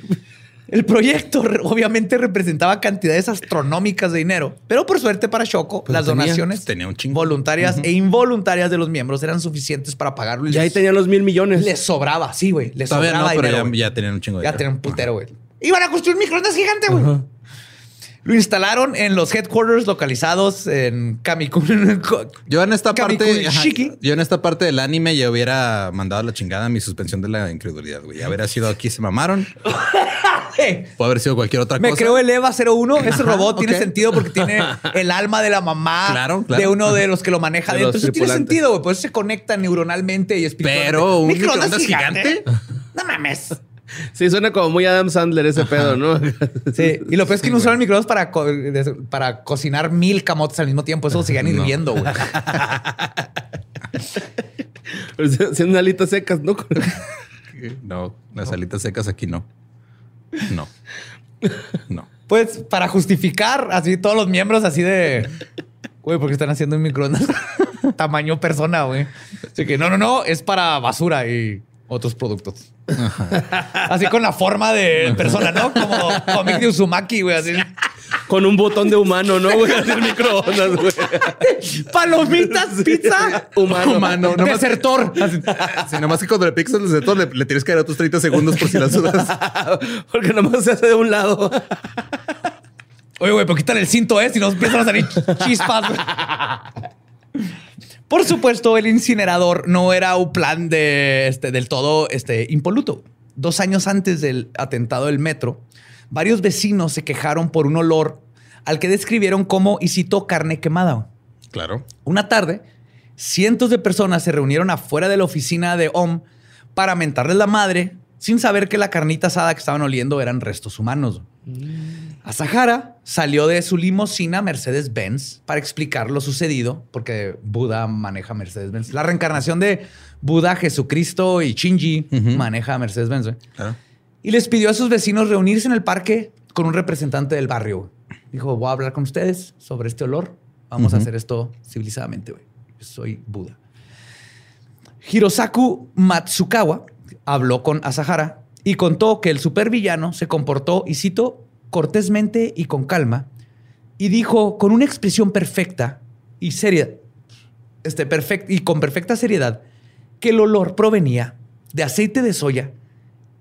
El 0.69 0.85
proyecto 0.85 1.41
obviamente 1.63 2.17
representaba 2.17 2.79
cantidades 2.79 3.27
astronómicas 3.27 4.11
de 4.11 4.19
dinero, 4.19 4.55
pero 4.67 4.85
por 4.85 4.99
suerte 4.99 5.27
para 5.27 5.43
Shoko, 5.43 5.83
Pero 5.83 5.93
las 5.93 6.05
tenía- 6.05 6.23
donaciones 6.25 6.65
tenía 6.65 6.87
un 6.87 6.95
chingo. 6.95 7.15
voluntarias 7.15 7.77
e 7.83 7.91
involuntarias 7.91 8.69
de 8.71 8.77
los 8.77 8.89
miembros 8.89 9.21
eran 9.23 9.41
suficientes 9.41 9.95
para 9.95 10.15
pagarlo. 10.15 10.49
Y 10.49 10.57
ahí 10.57 10.69
tenían 10.69 10.93
los 10.95 11.07
mil 11.07 11.23
millones. 11.23 11.65
Les 11.65 11.79
sobraba, 11.79 12.31
sí, 12.33 12.51
güey. 12.51 12.71
Les 12.75 12.87
Todavía 12.89 13.11
no, 13.11 13.17
sobraba 13.19 13.31
pero 13.35 13.41
dinero, 13.47 13.63
ya, 13.65 13.69
güey. 13.69 13.79
ya 13.79 13.93
tenían 13.93 14.13
un 14.13 14.21
chingo 14.21 14.37
de 14.39 14.43
Ya 14.45 14.51
dinero. 14.51 14.57
tenían 14.59 14.73
un 14.75 14.81
putero, 14.81 15.13
güey. 15.13 15.27
Iban 15.61 15.83
a 15.83 15.89
construir 15.89 16.15
un 16.15 16.19
microondas 16.19 16.55
gigante, 16.55 16.87
güey. 16.89 17.03
Lo 18.25 18.33
instalaron 18.35 18.95
en 18.95 19.15
los 19.15 19.33
headquarters 19.35 19.85
localizados 19.85 20.65
en 20.67 21.19
Kamikun. 21.23 22.01
Yo 22.47 22.63
en 22.63 22.71
esta 22.73 22.95
parte, 22.95 23.47
ajá, 23.47 23.63
yo 23.99 24.13
en 24.13 24.19
esta 24.21 24.41
parte 24.41 24.63
del 24.65 24.79
anime 24.79 25.15
ya 25.17 25.29
hubiera 25.29 25.91
mandado 25.93 26.21
a 26.21 26.23
la 26.23 26.33
chingada 26.33 26.69
mi 26.69 26.79
suspensión 26.79 27.21
de 27.21 27.27
la 27.29 27.51
incredulidad, 27.51 28.01
güey. 28.01 28.19
Ya 28.19 28.27
hubiera 28.27 28.47
sido 28.47 28.69
aquí 28.69 28.89
se 28.89 29.01
mamaron. 29.01 29.45
Puede 30.55 30.87
haber 30.99 31.19
sido 31.19 31.35
cualquier 31.35 31.61
otra 31.63 31.79
Me 31.79 31.89
cosa. 31.89 31.99
creo 31.99 32.17
el 32.17 32.29
EVA 32.29 32.51
01. 32.51 32.97
Ese 32.99 33.09
Ajá, 33.09 33.23
robot 33.23 33.57
tiene 33.57 33.77
sentido 33.77 34.11
porque 34.13 34.29
tiene 34.29 34.61
el 34.93 35.09
alma 35.11 35.41
de 35.41 35.49
la 35.49 35.61
mamá 35.61 36.09
Claro, 36.11 36.43
claro. 36.45 36.61
de 36.61 36.67
uno 36.67 36.93
de 36.93 37.07
los 37.07 37.23
que 37.23 37.31
lo 37.31 37.39
maneja 37.39 37.73
De 37.73 37.79
dentro. 37.79 37.97
Eso 37.97 38.11
tiene 38.11 38.27
sentido, 38.27 38.69
güey. 38.69 38.81
Por 38.83 38.91
eso 38.93 39.01
se 39.01 39.11
conecta 39.11 39.57
neuronalmente 39.57 40.37
y 40.37 40.45
espiritualmente. 40.45 40.91
Pero 40.91 41.17
un 41.19 41.27
microondas 41.27 41.75
gigante. 41.77 42.43
No 42.93 43.03
mames. 43.05 43.49
Sí, 44.13 44.29
suena 44.29 44.51
como 44.51 44.69
muy 44.69 44.85
Adam 44.85 45.09
Sandler 45.09 45.45
ese 45.45 45.65
pedo, 45.65 45.95
¿no? 45.95 46.19
Sí, 46.73 46.99
y 47.09 47.15
lo 47.15 47.25
peor 47.25 47.35
es 47.35 47.41
que 47.41 47.49
no 47.51 47.57
usaron 47.57 47.79
microondas 47.79 48.05
para, 48.05 48.31
co- 48.31 48.45
para 49.09 49.43
cocinar 49.43 49.91
mil 49.91 50.23
camotes 50.23 50.59
al 50.59 50.65
mismo 50.67 50.83
tiempo. 50.83 51.07
Eso 51.07 51.17
lo 51.19 51.23
seguían 51.23 51.45
No. 51.45 51.51
hirviendo, 51.51 51.91
güey. 51.93 52.03
Pero 55.15 55.29
Haciendo 55.51 55.79
alitas 55.79 56.09
secas, 56.09 56.41
¿no? 56.41 56.55
No, 57.81 58.13
las 58.35 58.51
alitas 58.51 58.81
secas 58.81 59.07
aquí 59.07 59.25
no. 59.25 59.45
No. 60.51 60.67
No. 61.87 62.05
Pues 62.27 62.57
para 62.57 62.89
justificar 62.89 63.69
así 63.71 63.95
todos 63.95 64.17
los 64.17 64.27
miembros 64.27 64.65
así 64.65 64.81
de... 64.81 65.29
Güey, 66.01 66.19
porque 66.19 66.33
están 66.33 66.49
haciendo 66.49 66.75
un 66.75 66.81
microondas 66.81 67.23
tamaño 67.95 68.41
persona, 68.41 68.83
güey. 68.83 69.07
Así 69.49 69.65
que 69.65 69.77
no, 69.77 69.89
no, 69.89 69.97
no, 69.97 70.25
es 70.25 70.43
para 70.43 70.77
basura 70.79 71.25
y 71.25 71.61
otros 71.87 72.15
productos. 72.15 72.72
Así 73.73 74.05
con 74.07 74.21
la 74.21 74.33
forma 74.33 74.73
de 74.73 75.13
persona, 75.15 75.51
¿no? 75.51 75.71
Como 75.73 76.11
cómic 76.33 76.59
de 76.59 76.67
Uzumaki, 76.67 77.21
güey. 77.21 77.35
Así. 77.37 77.53
Con 78.27 78.45
un 78.45 78.55
botón 78.55 78.89
de 78.89 78.95
humano, 78.95 79.39
¿no, 79.39 79.51
güey? 79.51 79.71
Hacer 79.71 80.01
microondas, 80.01 80.69
güey. 80.75 80.91
Palomitas, 81.91 82.67
pizza, 82.83 83.47
Humano. 83.55 83.97
Humano, 83.97 84.35
nomás- 84.37 84.59
desertor. 84.59 85.13
Así. 85.21 85.41
Sí, 85.89 85.97
nomás 86.01 86.19
que 86.19 86.27
cuando 86.27 86.45
le 86.45 86.51
picas 86.51 86.73
el 86.75 86.83
desertor 86.83 87.17
le, 87.17 87.25
le 87.33 87.45
tienes 87.45 87.63
que 87.63 87.71
dar 87.71 87.81
otros 87.81 87.97
30 87.97 88.19
segundos 88.19 88.55
por 88.57 88.67
si 88.69 88.77
las 88.77 88.91
dudas. 88.91 89.27
Porque 90.11 90.33
nomás 90.33 90.63
se 90.63 90.71
hace 90.73 90.87
de 90.87 90.93
un 90.95 91.09
lado. 91.09 91.49
Oye, 93.19 93.31
güey, 93.31 93.45
pero 93.45 93.55
quítale 93.55 93.79
el 93.79 93.87
cinto, 93.87 94.19
¿eh? 94.21 94.29
Si 94.31 94.39
no 94.39 94.49
empiezan 94.49 94.81
a 94.81 94.85
salir 94.85 95.07
chispas. 95.45 95.85
güey. 95.87 97.45
Por 98.07 98.25
supuesto, 98.25 98.77
el 98.77 98.87
incinerador 98.87 99.67
no 99.67 99.93
era 99.93 100.15
un 100.15 100.31
plan 100.31 100.69
de, 100.69 101.27
este, 101.27 101.51
del 101.51 101.67
todo 101.67 102.07
este, 102.09 102.47
impoluto. 102.49 103.03
Dos 103.35 103.59
años 103.59 103.87
antes 103.87 104.21
del 104.21 104.49
atentado 104.57 105.07
del 105.07 105.19
metro, 105.19 105.61
varios 106.09 106.41
vecinos 106.41 106.93
se 106.93 107.03
quejaron 107.03 107.49
por 107.49 107.65
un 107.65 107.77
olor 107.77 108.21
al 108.65 108.79
que 108.79 108.87
describieron 108.87 109.45
como, 109.45 109.77
y 109.81 109.87
cito, 109.87 110.27
carne 110.27 110.59
quemada. 110.59 111.09
Claro. 111.51 111.85
Una 112.03 112.29
tarde, 112.29 112.61
cientos 113.15 113.69
de 113.69 113.79
personas 113.79 114.23
se 114.23 114.31
reunieron 114.31 114.69
afuera 114.69 115.09
de 115.09 115.17
la 115.17 115.23
oficina 115.23 115.75
de 115.77 115.89
OM 115.93 116.21
para 116.73 116.95
mentarles 116.95 117.37
la 117.37 117.47
madre 117.47 117.97
sin 118.17 118.39
saber 118.39 118.69
que 118.69 118.77
la 118.77 118.89
carnita 118.89 119.27
asada 119.27 119.53
que 119.53 119.59
estaban 119.59 119.81
oliendo 119.81 120.21
eran 120.21 120.39
restos 120.39 120.79
humanos. 120.79 121.21
Asahara 122.23 122.97
salió 123.03 123.47
de 123.47 123.61
su 123.61 123.75
limusina 123.75 124.41
Mercedes-Benz 124.41 125.41
para 125.45 125.59
explicar 125.59 126.09
lo 126.09 126.21
sucedido, 126.21 126.85
porque 126.91 127.37
Buda 127.43 127.85
maneja 127.87 128.33
Mercedes-Benz. 128.33 128.93
La 128.93 129.03
reencarnación 129.03 129.59
de 129.59 129.87
Buda, 130.21 130.55
Jesucristo 130.55 131.41
y 131.41 131.53
Shinji 131.53 132.07
maneja 132.37 132.77
Mercedes-Benz. 132.77 133.35
Y 134.21 134.31
les 134.31 134.47
pidió 134.47 134.69
a 134.69 134.73
sus 134.73 134.89
vecinos 134.89 135.29
reunirse 135.29 135.67
en 135.67 135.73
el 135.73 135.83
parque 135.83 136.31
con 136.53 136.65
un 136.65 136.73
representante 136.73 137.35
del 137.35 137.47
barrio. 137.47 137.91
Dijo, 138.31 138.55
voy 138.55 138.69
a 138.69 138.71
hablar 138.71 138.93
con 138.93 139.03
ustedes 139.03 139.53
sobre 139.57 139.89
este 139.89 140.05
olor. 140.05 140.37
Vamos 140.69 140.93
a 140.93 140.97
hacer 140.97 141.15
esto 141.15 141.51
civilizadamente, 141.67 142.31
güey. 142.31 142.43
Yo 142.79 142.85
soy 142.85 143.21
Buda. 143.27 143.57
Hirosaku 145.11 145.89
Matsukawa 145.95 146.85
habló 147.25 147.63
con 147.63 147.81
Asahara 147.83 148.43
y 148.63 148.75
contó 148.75 149.19
que 149.19 149.29
el 149.29 149.39
supervillano 149.39 150.13
se 150.13 150.27
comportó, 150.29 150.85
y 150.87 150.95
cito, 150.95 151.45
cortésmente 151.73 152.53
y 152.55 152.65
con 152.65 152.85
calma, 152.85 153.25
y 153.97 154.09
dijo 154.09 154.59
con 154.59 154.71
una 154.71 154.85
expresión 154.85 155.31
perfecta 155.31 156.01
y 156.39 156.51
seria, 156.51 156.91
este, 157.83 158.07
perfect- 158.07 158.45
y 158.47 158.59
con 158.59 158.79
perfecta 158.79 159.15
seriedad, 159.15 159.61
que 160.19 160.29
el 160.29 160.39
olor 160.39 160.75
provenía 160.75 161.33
de 161.73 161.81
aceite 161.81 162.21
de 162.21 162.31
soya 162.33 162.69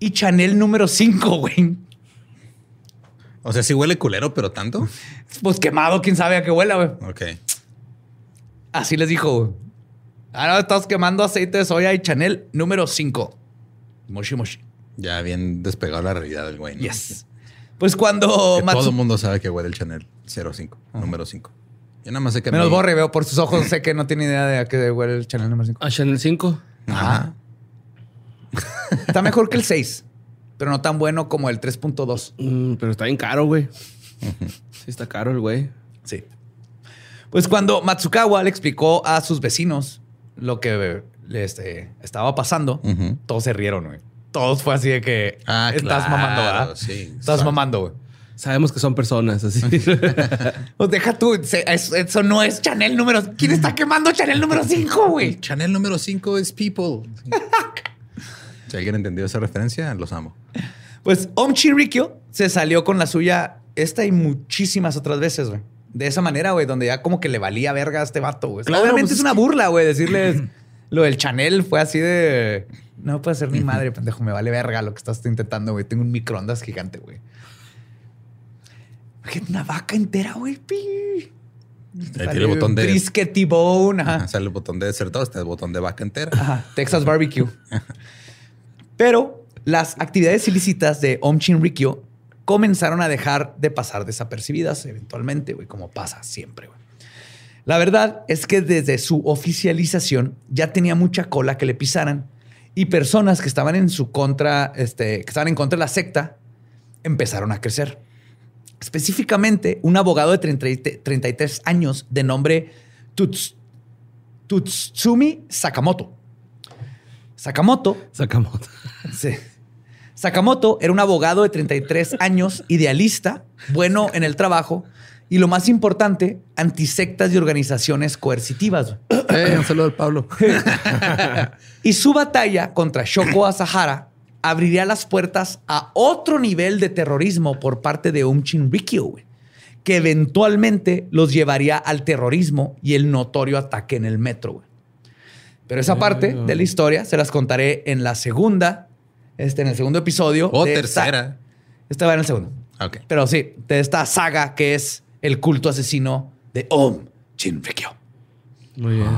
y 0.00 0.12
Chanel 0.12 0.58
número 0.58 0.88
5, 0.88 1.36
güey. 1.40 1.76
O 3.42 3.52
sea, 3.52 3.62
sí 3.62 3.74
huele 3.74 3.98
culero, 3.98 4.32
pero 4.32 4.50
tanto. 4.52 4.88
Pues 5.42 5.60
quemado, 5.60 6.00
quién 6.00 6.16
sabe 6.16 6.36
a 6.36 6.42
qué 6.42 6.50
huela, 6.50 6.76
güey. 6.76 7.10
Ok. 7.10 7.22
Así 8.72 8.96
les 8.96 9.10
dijo, 9.10 9.38
güey. 9.44 9.50
Ahora 10.32 10.60
estás 10.60 10.86
quemando 10.86 11.22
aceite 11.22 11.58
de 11.58 11.64
soya 11.66 11.92
y 11.92 11.98
Chanel 12.00 12.46
número 12.52 12.86
5. 12.86 13.36
Moshi 14.08 14.36
moshi. 14.36 14.60
Ya 14.96 15.20
bien 15.20 15.62
despegado 15.62 16.02
la 16.02 16.14
realidad 16.14 16.46
del 16.46 16.56
güey. 16.56 16.76
¿no? 16.76 16.80
Yes. 16.82 17.26
Pues 17.78 17.96
cuando 17.96 18.56
Que 18.60 18.64
Matsu- 18.66 18.72
todo 18.74 18.88
el 18.90 18.94
mundo 18.96 19.18
sabe 19.18 19.40
que 19.40 19.50
huele 19.50 19.68
el 19.68 19.74
Chanel 19.74 20.06
05, 20.26 20.78
número 20.94 21.26
5. 21.26 21.50
Yo 22.04 22.12
nada 22.12 22.20
más 22.20 22.32
sé 22.34 22.42
que. 22.42 22.50
Menos 22.50 22.66
mi- 22.68 22.72
borre, 22.72 22.94
veo 22.94 23.10
por 23.12 23.24
sus 23.24 23.38
ojos, 23.38 23.66
sé 23.66 23.82
que 23.82 23.94
no 23.94 24.06
tiene 24.06 24.24
idea 24.24 24.46
de 24.46 24.58
a 24.58 24.64
qué 24.66 24.90
huele 24.90 25.16
el 25.16 25.26
Chanel 25.26 25.50
número 25.50 25.66
5. 25.66 25.84
A 25.84 25.90
Chanel 25.90 26.18
5. 26.18 26.58
Ajá. 26.88 27.34
Está 29.06 29.22
mejor 29.22 29.48
que 29.48 29.56
el 29.56 29.64
6, 29.64 30.04
pero 30.58 30.70
no 30.70 30.80
tan 30.80 30.98
bueno 30.98 31.28
como 31.28 31.48
el 31.48 31.60
3.2. 31.60 32.34
Mm, 32.38 32.74
pero 32.74 32.92
está 32.92 33.04
bien 33.04 33.16
caro, 33.16 33.46
güey. 33.46 33.68
Sí, 34.20 34.84
está 34.86 35.08
caro 35.08 35.30
el 35.30 35.40
güey. 35.40 35.70
Sí. 36.04 36.24
Pues 37.30 37.48
cuando 37.48 37.82
Matsukawa 37.82 38.42
le 38.42 38.50
explicó 38.50 39.04
a 39.06 39.20
sus 39.22 39.40
vecinos 39.40 40.02
lo 40.36 40.60
que 40.60 41.02
le, 41.26 41.44
este, 41.44 41.92
estaba 42.02 42.34
pasando, 42.34 42.80
todos 43.26 43.44
se 43.44 43.52
rieron, 43.52 43.84
güey. 43.86 44.00
Todos 44.32 44.62
fue 44.62 44.74
así 44.74 44.88
de 44.88 45.00
que 45.00 45.38
Ah, 45.46 45.70
estás 45.74 46.04
claro, 46.06 46.10
mamando, 46.10 46.42
¿verdad? 46.42 46.70
sí. 46.74 47.14
Estás 47.18 47.44
mamando, 47.44 47.80
güey. 47.80 47.92
Sabemos 48.34 48.72
que 48.72 48.80
son 48.80 48.94
personas 48.94 49.44
así. 49.44 49.60
Pues 50.76 50.90
deja 50.90 51.16
tú, 51.16 51.34
eso, 51.34 52.22
no 52.24 52.42
es 52.42 52.60
Chanel 52.60 52.96
número. 52.96 53.22
¿Quién 53.36 53.52
está 53.52 53.74
quemando 53.74 54.10
Chanel 54.10 54.40
número 54.40 54.64
5, 54.64 55.08
güey? 55.10 55.38
Chanel 55.38 55.72
número 55.72 55.96
5 55.98 56.38
es 56.38 56.50
People. 56.52 57.08
si 58.68 58.76
alguien 58.76 58.94
entendió 58.96 59.26
esa 59.26 59.38
referencia, 59.38 59.94
los 59.94 60.12
amo. 60.12 60.34
Pues 61.02 61.28
Om 61.34 61.52
Chinrikyo 61.52 62.16
se 62.30 62.48
salió 62.48 62.84
con 62.84 62.98
la 62.98 63.06
suya 63.06 63.58
esta 63.76 64.04
y 64.04 64.12
muchísimas 64.12 64.96
otras 64.96 65.20
veces, 65.20 65.48
güey. 65.48 65.60
De 65.92 66.06
esa 66.06 66.22
manera, 66.22 66.52
güey, 66.52 66.64
donde 66.64 66.86
ya 66.86 67.02
como 67.02 67.20
que 67.20 67.28
le 67.28 67.38
valía 67.38 67.72
verga 67.72 68.00
a 68.00 68.02
este 68.04 68.18
vato, 68.20 68.48
güey. 68.48 68.64
Claro, 68.64 68.82
Obviamente 68.82 69.08
pues 69.08 69.12
es 69.12 69.18
es 69.18 69.22
una 69.22 69.34
burla, 69.34 69.68
güey, 69.68 69.84
decirles 69.86 70.42
lo 70.90 71.02
del 71.02 71.16
Chanel 71.18 71.62
fue 71.64 71.80
así 71.80 71.98
de 71.98 72.66
no 72.98 73.22
puede 73.22 73.34
ser 73.36 73.50
ni 73.50 73.60
madre, 73.60 73.92
pendejo, 73.92 74.22
me 74.22 74.32
vale 74.32 74.50
verga 74.50 74.82
lo 74.82 74.92
que 74.94 74.98
estás 74.98 75.24
intentando, 75.24 75.72
güey. 75.72 75.84
Tengo 75.84 76.02
un 76.02 76.10
microondas 76.10 76.62
gigante, 76.62 76.98
güey. 76.98 77.18
Una 79.48 79.64
vaca 79.64 79.96
entera, 79.96 80.34
güey. 80.34 80.60
Ahí 80.68 81.32
tiene 82.14 82.32
el 82.32 82.46
botón 82.46 82.74
de. 82.74 82.84
Brisket 82.84 83.36
ajá. 83.36 84.14
Ajá, 84.14 84.28
Sale 84.28 84.44
el 84.44 84.50
botón 84.50 84.78
de 84.78 84.86
desertor, 84.86 85.22
está 85.22 85.38
el 85.38 85.44
botón 85.44 85.72
de 85.72 85.80
vaca 85.80 86.02
entera. 86.02 86.30
Ajá, 86.32 86.64
Texas 86.74 87.04
Barbecue. 87.04 87.46
Pero 88.96 89.46
las 89.64 89.96
actividades 89.98 90.46
ilícitas 90.48 91.00
de 91.00 91.18
Om 91.20 91.38
Chinrikyo 91.38 92.02
comenzaron 92.44 93.02
a 93.02 93.08
dejar 93.08 93.54
de 93.58 93.70
pasar 93.70 94.04
desapercibidas 94.04 94.84
eventualmente, 94.86 95.52
güey, 95.52 95.66
como 95.66 95.90
pasa 95.90 96.22
siempre, 96.22 96.66
güey. 96.66 96.78
La 97.64 97.78
verdad 97.78 98.22
es 98.26 98.46
que 98.46 98.60
desde 98.60 98.98
su 98.98 99.22
oficialización 99.24 100.34
ya 100.48 100.72
tenía 100.72 100.96
mucha 100.96 101.24
cola 101.24 101.58
que 101.58 101.66
le 101.66 101.74
pisaran 101.74 102.26
y 102.74 102.86
personas 102.86 103.40
que 103.40 103.48
estaban 103.48 103.74
en 103.76 103.88
su 103.88 104.10
contra, 104.10 104.72
este, 104.76 105.20
que 105.24 105.28
estaban 105.30 105.48
en 105.48 105.54
contra 105.54 105.76
de 105.76 105.80
la 105.80 105.88
secta, 105.88 106.36
empezaron 107.02 107.52
a 107.52 107.60
crecer. 107.60 107.98
Específicamente, 108.80 109.78
un 109.82 109.96
abogado 109.96 110.32
de 110.32 110.38
30 110.38 110.68
y- 110.68 110.76
33 110.76 111.62
años 111.64 112.06
de 112.10 112.22
nombre 112.24 112.72
Tuts- 113.16 113.54
Tutsumi 114.46 115.44
Sakamoto. 115.48 116.12
Sakamoto 117.36 117.96
Sacamos. 118.12 118.60
Sí. 119.12 119.30
Sakamoto 120.14 120.78
era 120.80 120.92
un 120.92 121.00
abogado 121.00 121.42
de 121.42 121.48
33 121.48 122.16
años, 122.20 122.64
idealista, 122.68 123.44
bueno 123.72 124.08
en 124.14 124.22
el 124.24 124.36
trabajo 124.36 124.84
y 125.32 125.38
lo 125.38 125.48
más 125.48 125.66
importante, 125.70 126.40
antisectas 126.56 127.32
y 127.32 127.38
organizaciones 127.38 128.18
coercitivas. 128.18 128.96
Eh, 129.08 129.54
un 129.56 129.64
saludo 129.64 129.86
al 129.86 129.94
Pablo. 129.94 130.28
Y 131.82 131.94
su 131.94 132.12
batalla 132.12 132.74
contra 132.74 133.04
Shoko 133.06 133.46
Asahara 133.46 134.08
abriría 134.42 134.84
las 134.84 135.06
puertas 135.06 135.60
a 135.66 135.90
otro 135.94 136.38
nivel 136.38 136.80
de 136.80 136.90
terrorismo 136.90 137.58
por 137.58 137.80
parte 137.80 138.12
de 138.12 138.24
Um 138.26 138.42
Chinrikyo, 138.42 139.04
güey, 139.04 139.24
que 139.84 139.96
eventualmente 139.96 141.08
los 141.10 141.32
llevaría 141.32 141.78
al 141.78 142.04
terrorismo 142.04 142.76
y 142.82 142.92
el 142.94 143.10
notorio 143.10 143.56
ataque 143.56 143.96
en 143.96 144.04
el 144.04 144.18
metro. 144.18 144.52
güey. 144.52 144.66
Pero 145.66 145.80
esa 145.80 145.96
parte 145.98 146.34
de 146.34 146.54
la 146.54 146.62
historia 146.62 147.06
se 147.06 147.16
las 147.16 147.30
contaré 147.30 147.84
en 147.86 148.04
la 148.04 148.14
segunda, 148.16 148.88
este, 149.38 149.62
en 149.62 149.68
el 149.68 149.76
segundo 149.76 149.98
episodio. 150.00 150.50
O 150.52 150.66
esta- 150.66 150.80
tercera. 150.82 151.38
Esta 151.88 152.06
va 152.06 152.12
en 152.12 152.20
el 152.20 152.26
segundo. 152.26 152.52
Ok. 152.80 152.98
Pero 153.08 153.26
sí, 153.26 153.54
de 153.66 153.80
esta 153.80 154.04
saga 154.04 154.54
que 154.54 154.74
es 154.74 155.02
el 155.22 155.40
culto 155.40 155.68
asesino 155.70 156.30
de 156.52 156.66
Om 156.68 156.98
Chinrikyo. 157.36 157.88
Muy 158.76 158.96
bien. 158.96 159.08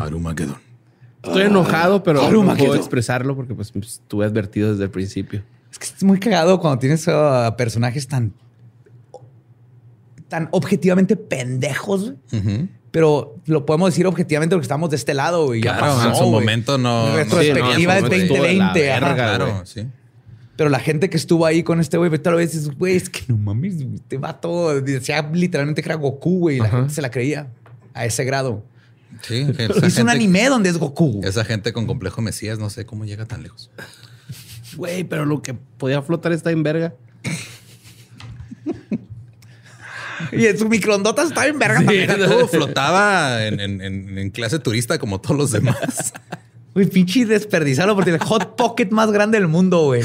Estoy 1.23 1.43
enojado, 1.43 2.03
pero 2.03 2.21
no 2.31 2.55
puedo 2.57 2.75
expresarlo 2.75 3.35
porque 3.35 3.55
pues, 3.55 3.73
pues, 3.73 3.95
estuve 3.95 4.27
advertido 4.27 4.71
desde 4.73 4.85
el 4.85 4.91
principio. 4.91 5.43
Es 5.73 5.79
que 5.79 5.87
es 5.87 6.05
muy 6.05 6.19
cagado 6.21 6.61
cuando 6.61 6.79
tienes 6.79 7.09
a 7.09 7.57
personajes 7.57 8.07
tan, 8.07 8.33
tan 10.29 10.49
objetivamente 10.53 11.17
pendejos, 11.17 12.13
güey. 12.31 12.41
Ujú. 12.41 12.69
pero 12.91 13.35
lo 13.47 13.67
podemos 13.67 13.91
decir 13.91 14.07
objetivamente 14.07 14.55
porque 14.55 14.65
estamos 14.65 14.89
de 14.91 14.95
este 14.97 15.15
lado 15.15 15.53
y 15.55 15.61
ya 15.63 15.77
Claro, 15.79 15.95
pasó, 15.97 16.09
en 16.11 16.15
su 16.15 16.21
güey. 16.27 16.31
momento 16.33 16.79
no. 16.79 17.09
no- 17.09 17.17
Retrospectiva 17.17 17.75
Sí, 17.75 17.83
no, 17.87 17.93
de 17.93 18.01
la 18.01 18.01
2020. 18.09 18.93
ajá. 18.93 19.01
verga, 19.01 19.15
Claro, 19.15 19.47
güey. 19.53 19.67
sí. 19.67 19.87
Pero 20.57 20.71
la 20.71 20.79
gente 20.79 21.11
que 21.11 21.17
estuvo 21.17 21.47
ahí 21.47 21.63
con 21.65 21.81
este 21.81 21.97
güey, 21.97 22.17
tal 22.19 22.37
vez 22.37 22.53
dices, 22.53 22.71
güey, 22.77 22.97
es 22.97 23.11
que 23.11 23.23
no 23.29 23.37
mames, 23.37 23.75
este 23.81 24.19
vato 24.19 24.81
decía 24.81 25.29
literalmente 25.33 25.83
que 25.83 25.89
era 25.89 25.97
Goku, 25.97 26.39
güey, 26.39 26.57
y 26.57 26.61
la 26.61 26.67
Ajá. 26.67 26.77
gente 26.79 26.95
se 26.95 27.03
la 27.03 27.11
creía 27.11 27.49
a 27.93 28.05
ese 28.05 28.25
grado. 28.25 28.65
Sí, 29.23 29.47
esa 29.59 29.65
Hizo 29.65 29.75
un 29.87 29.91
gente- 29.91 30.11
anime 30.13 30.49
donde 30.49 30.69
es 30.71 30.79
Goku. 30.79 31.21
Esa 31.25 31.45
gente 31.45 31.73
con 31.73 31.87
complejo 31.87 32.21
mesías, 32.23 32.59
no 32.59 32.71
sé 32.71 32.87
cómo 32.87 33.05
llega 33.05 33.27
tan 33.27 33.43
lejos. 33.43 33.71
Güey, 34.77 35.05
pero 35.05 35.25
lo 35.25 35.41
que 35.43 35.55
podía 35.55 36.03
flotar 36.03 36.33
está 36.33 36.51
en 36.51 36.63
verga. 36.63 36.95
Y 40.33 40.47
en 40.47 40.59
su 40.59 40.69
microondotas 40.69 41.29
estaba 41.29 41.47
en 41.47 41.59
verga 41.59 41.77
también. 41.79 42.09
Todo 42.17 42.49
flotaba 42.49 43.45
en, 43.45 43.61
en- 43.61 43.81
en- 43.81 44.19
en 44.19 44.31
clase 44.31 44.59
turista 44.59 44.99
como 44.99 45.21
todos 45.21 45.37
los 45.37 45.51
demás. 45.53 46.13
Güey, 46.75 46.87
pinche 46.89 47.25
desperdiciarlo 47.25 47.95
porque 47.95 48.11
el 48.11 48.19
hot 48.19 48.57
pocket 48.57 48.89
más 48.91 49.11
grande 49.13 49.39
del 49.39 49.47
mundo, 49.49 49.85
güey. 49.85 50.03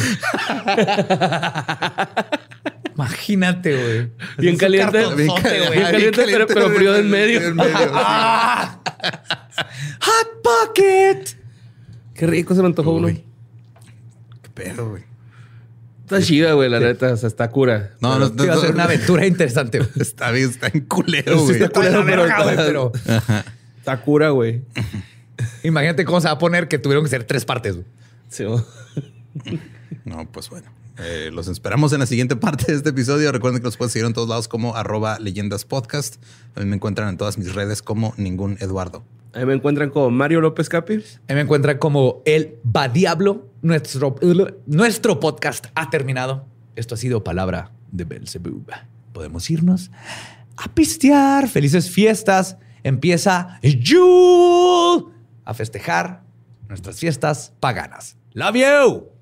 Imagínate, 2.95 3.75
güey. 3.75 4.11
Bien 4.37 4.57
caliente, 4.57 4.99
bien 5.15 5.31
caliente, 5.35 6.23
pero- 6.25 6.47
pero 6.47 6.69
frío 6.71 6.95
en 6.95 7.09
medio. 7.09 7.41
En 7.41 7.55
medio. 7.55 7.91
¡Ah! 7.93 8.79
¡Hot 10.01 10.41
pocket! 10.43 11.23
Qué 12.13 12.27
rico 12.27 12.53
se 12.53 12.61
me 12.61 12.67
antojó 12.67 12.91
uno. 12.93 13.07
Qué 13.07 14.49
pedo, 14.53 14.89
güey. 14.89 15.03
Está 16.03 16.21
chida, 16.21 16.53
güey, 16.53 16.69
la 16.69 16.79
neta. 16.79 17.13
O 17.13 17.17
sea, 17.17 17.27
está 17.27 17.49
cura. 17.49 17.91
No, 18.01 18.19
no, 18.19 18.29
no, 18.29 18.43
Iba 18.43 18.55
a 18.55 18.57
ser 18.57 18.71
una 18.71 18.83
aventura 18.83 19.25
interesante. 19.25 19.77
güey. 19.79 19.89
Está 19.99 20.31
bien, 20.31 20.49
está 20.49 20.69
en 20.73 20.81
culero, 20.81 21.39
Sí, 21.47 21.53
está 21.53 21.69
pero, 21.69 22.03
güey, 22.03 22.13
está- 22.15 22.55
pero 22.65 22.91
está 23.77 24.01
cura, 24.01 24.29
güey. 24.31 24.61
imagínate 25.63 26.05
cómo 26.05 26.21
se 26.21 26.27
va 26.27 26.33
a 26.33 26.37
poner 26.37 26.67
que 26.67 26.77
tuvieron 26.77 27.03
que 27.03 27.09
ser 27.09 27.23
tres 27.23 27.45
partes. 27.45 27.77
Sí. 28.29 28.45
No, 30.05 30.29
pues 30.31 30.49
bueno. 30.49 30.71
Eh, 31.01 31.29
los 31.31 31.47
esperamos 31.47 31.93
en 31.93 31.99
la 31.99 32.05
siguiente 32.05 32.35
parte 32.35 32.65
de 32.67 32.77
este 32.77 32.89
episodio. 32.89 33.31
Recuerden 33.31 33.61
que 33.61 33.65
los 33.65 33.77
pueden 33.77 33.91
seguir 33.91 34.05
en 34.05 34.13
todos 34.13 34.27
lados 34.27 34.47
como 34.47 34.75
arroba 34.75 35.17
leyendas 35.19 35.63
podcast. 35.63 36.21
A 36.55 36.59
mí 36.59 36.65
me 36.65 36.75
encuentran 36.75 37.09
en 37.09 37.17
todas 37.17 37.37
mis 37.37 37.53
redes 37.55 37.81
como 37.81 38.13
ningún 38.17 38.57
Eduardo. 38.59 39.03
Ahí 39.33 39.45
me 39.45 39.53
encuentran 39.53 39.91
como 39.91 40.09
Mario 40.09 40.41
López 40.41 40.67
Capi. 40.67 41.03
Ahí 41.27 41.35
me 41.35 41.41
encuentran 41.41 41.77
como 41.77 42.21
el 42.25 42.57
Va 42.65 42.89
Diablo. 42.89 43.47
Nuestro, 43.61 44.15
nuestro 44.65 45.19
podcast 45.19 45.67
ha 45.75 45.89
terminado. 45.89 46.45
Esto 46.75 46.95
ha 46.95 46.97
sido 46.97 47.23
Palabra 47.23 47.71
de 47.91 48.03
Belzebub. 48.03 48.65
Podemos 49.13 49.49
irnos 49.49 49.91
a 50.57 50.73
pistear. 50.73 51.47
Felices 51.47 51.89
fiestas. 51.89 52.57
Empieza 52.83 53.59
Yule 53.61 55.18
a 55.49 55.53
festejar 55.55 56.21
nuestras 56.67 56.99
fiestas 56.99 57.51
paganas. 57.59 58.15
Love 58.33 58.55
you. 58.55 59.18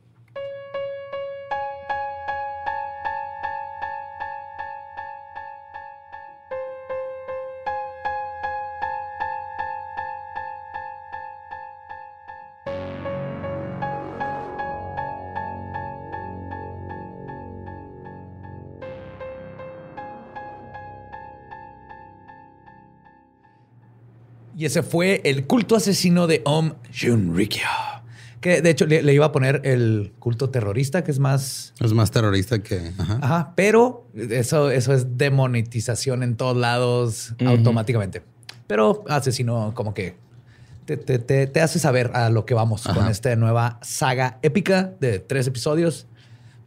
Y 24.57 24.65
ese 24.65 24.81
fue 24.81 25.21
el 25.23 25.45
culto 25.45 25.75
asesino 25.75 26.25
de 26.27 26.41
Om 26.43 26.73
Shinrikyo. 26.91 27.61
Que 28.41 28.61
de 28.61 28.69
hecho 28.71 28.85
le, 28.87 29.01
le 29.03 29.13
iba 29.13 29.25
a 29.27 29.31
poner 29.31 29.61
el 29.65 30.13
culto 30.19 30.49
terrorista, 30.49 31.03
que 31.03 31.11
es 31.11 31.19
más. 31.19 31.73
Es 31.79 31.93
más 31.93 32.11
terrorista 32.11 32.59
que. 32.63 32.91
Ajá. 32.97 33.19
Ajá, 33.21 33.53
pero 33.55 34.07
eso, 34.15 34.69
eso 34.71 34.93
es 34.93 35.17
demonetización 35.17 36.23
en 36.23 36.35
todos 36.37 36.57
lados 36.57 37.33
automáticamente. 37.45 38.23
Pero 38.67 39.03
asesino, 39.07 39.73
como 39.75 39.93
que 39.93 40.17
te, 40.85 40.97
te- 40.97 41.19
te- 41.19 41.47
te 41.47 41.61
hace 41.61 41.79
saber 41.79 42.11
a 42.13 42.29
lo 42.29 42.45
que 42.45 42.53
vamos 42.53 42.83
con 42.83 43.07
esta 43.09 43.35
nueva 43.35 43.79
saga 43.81 44.39
épica 44.41 44.93
de 44.99 45.19
tres 45.19 45.47
episodios. 45.47 46.07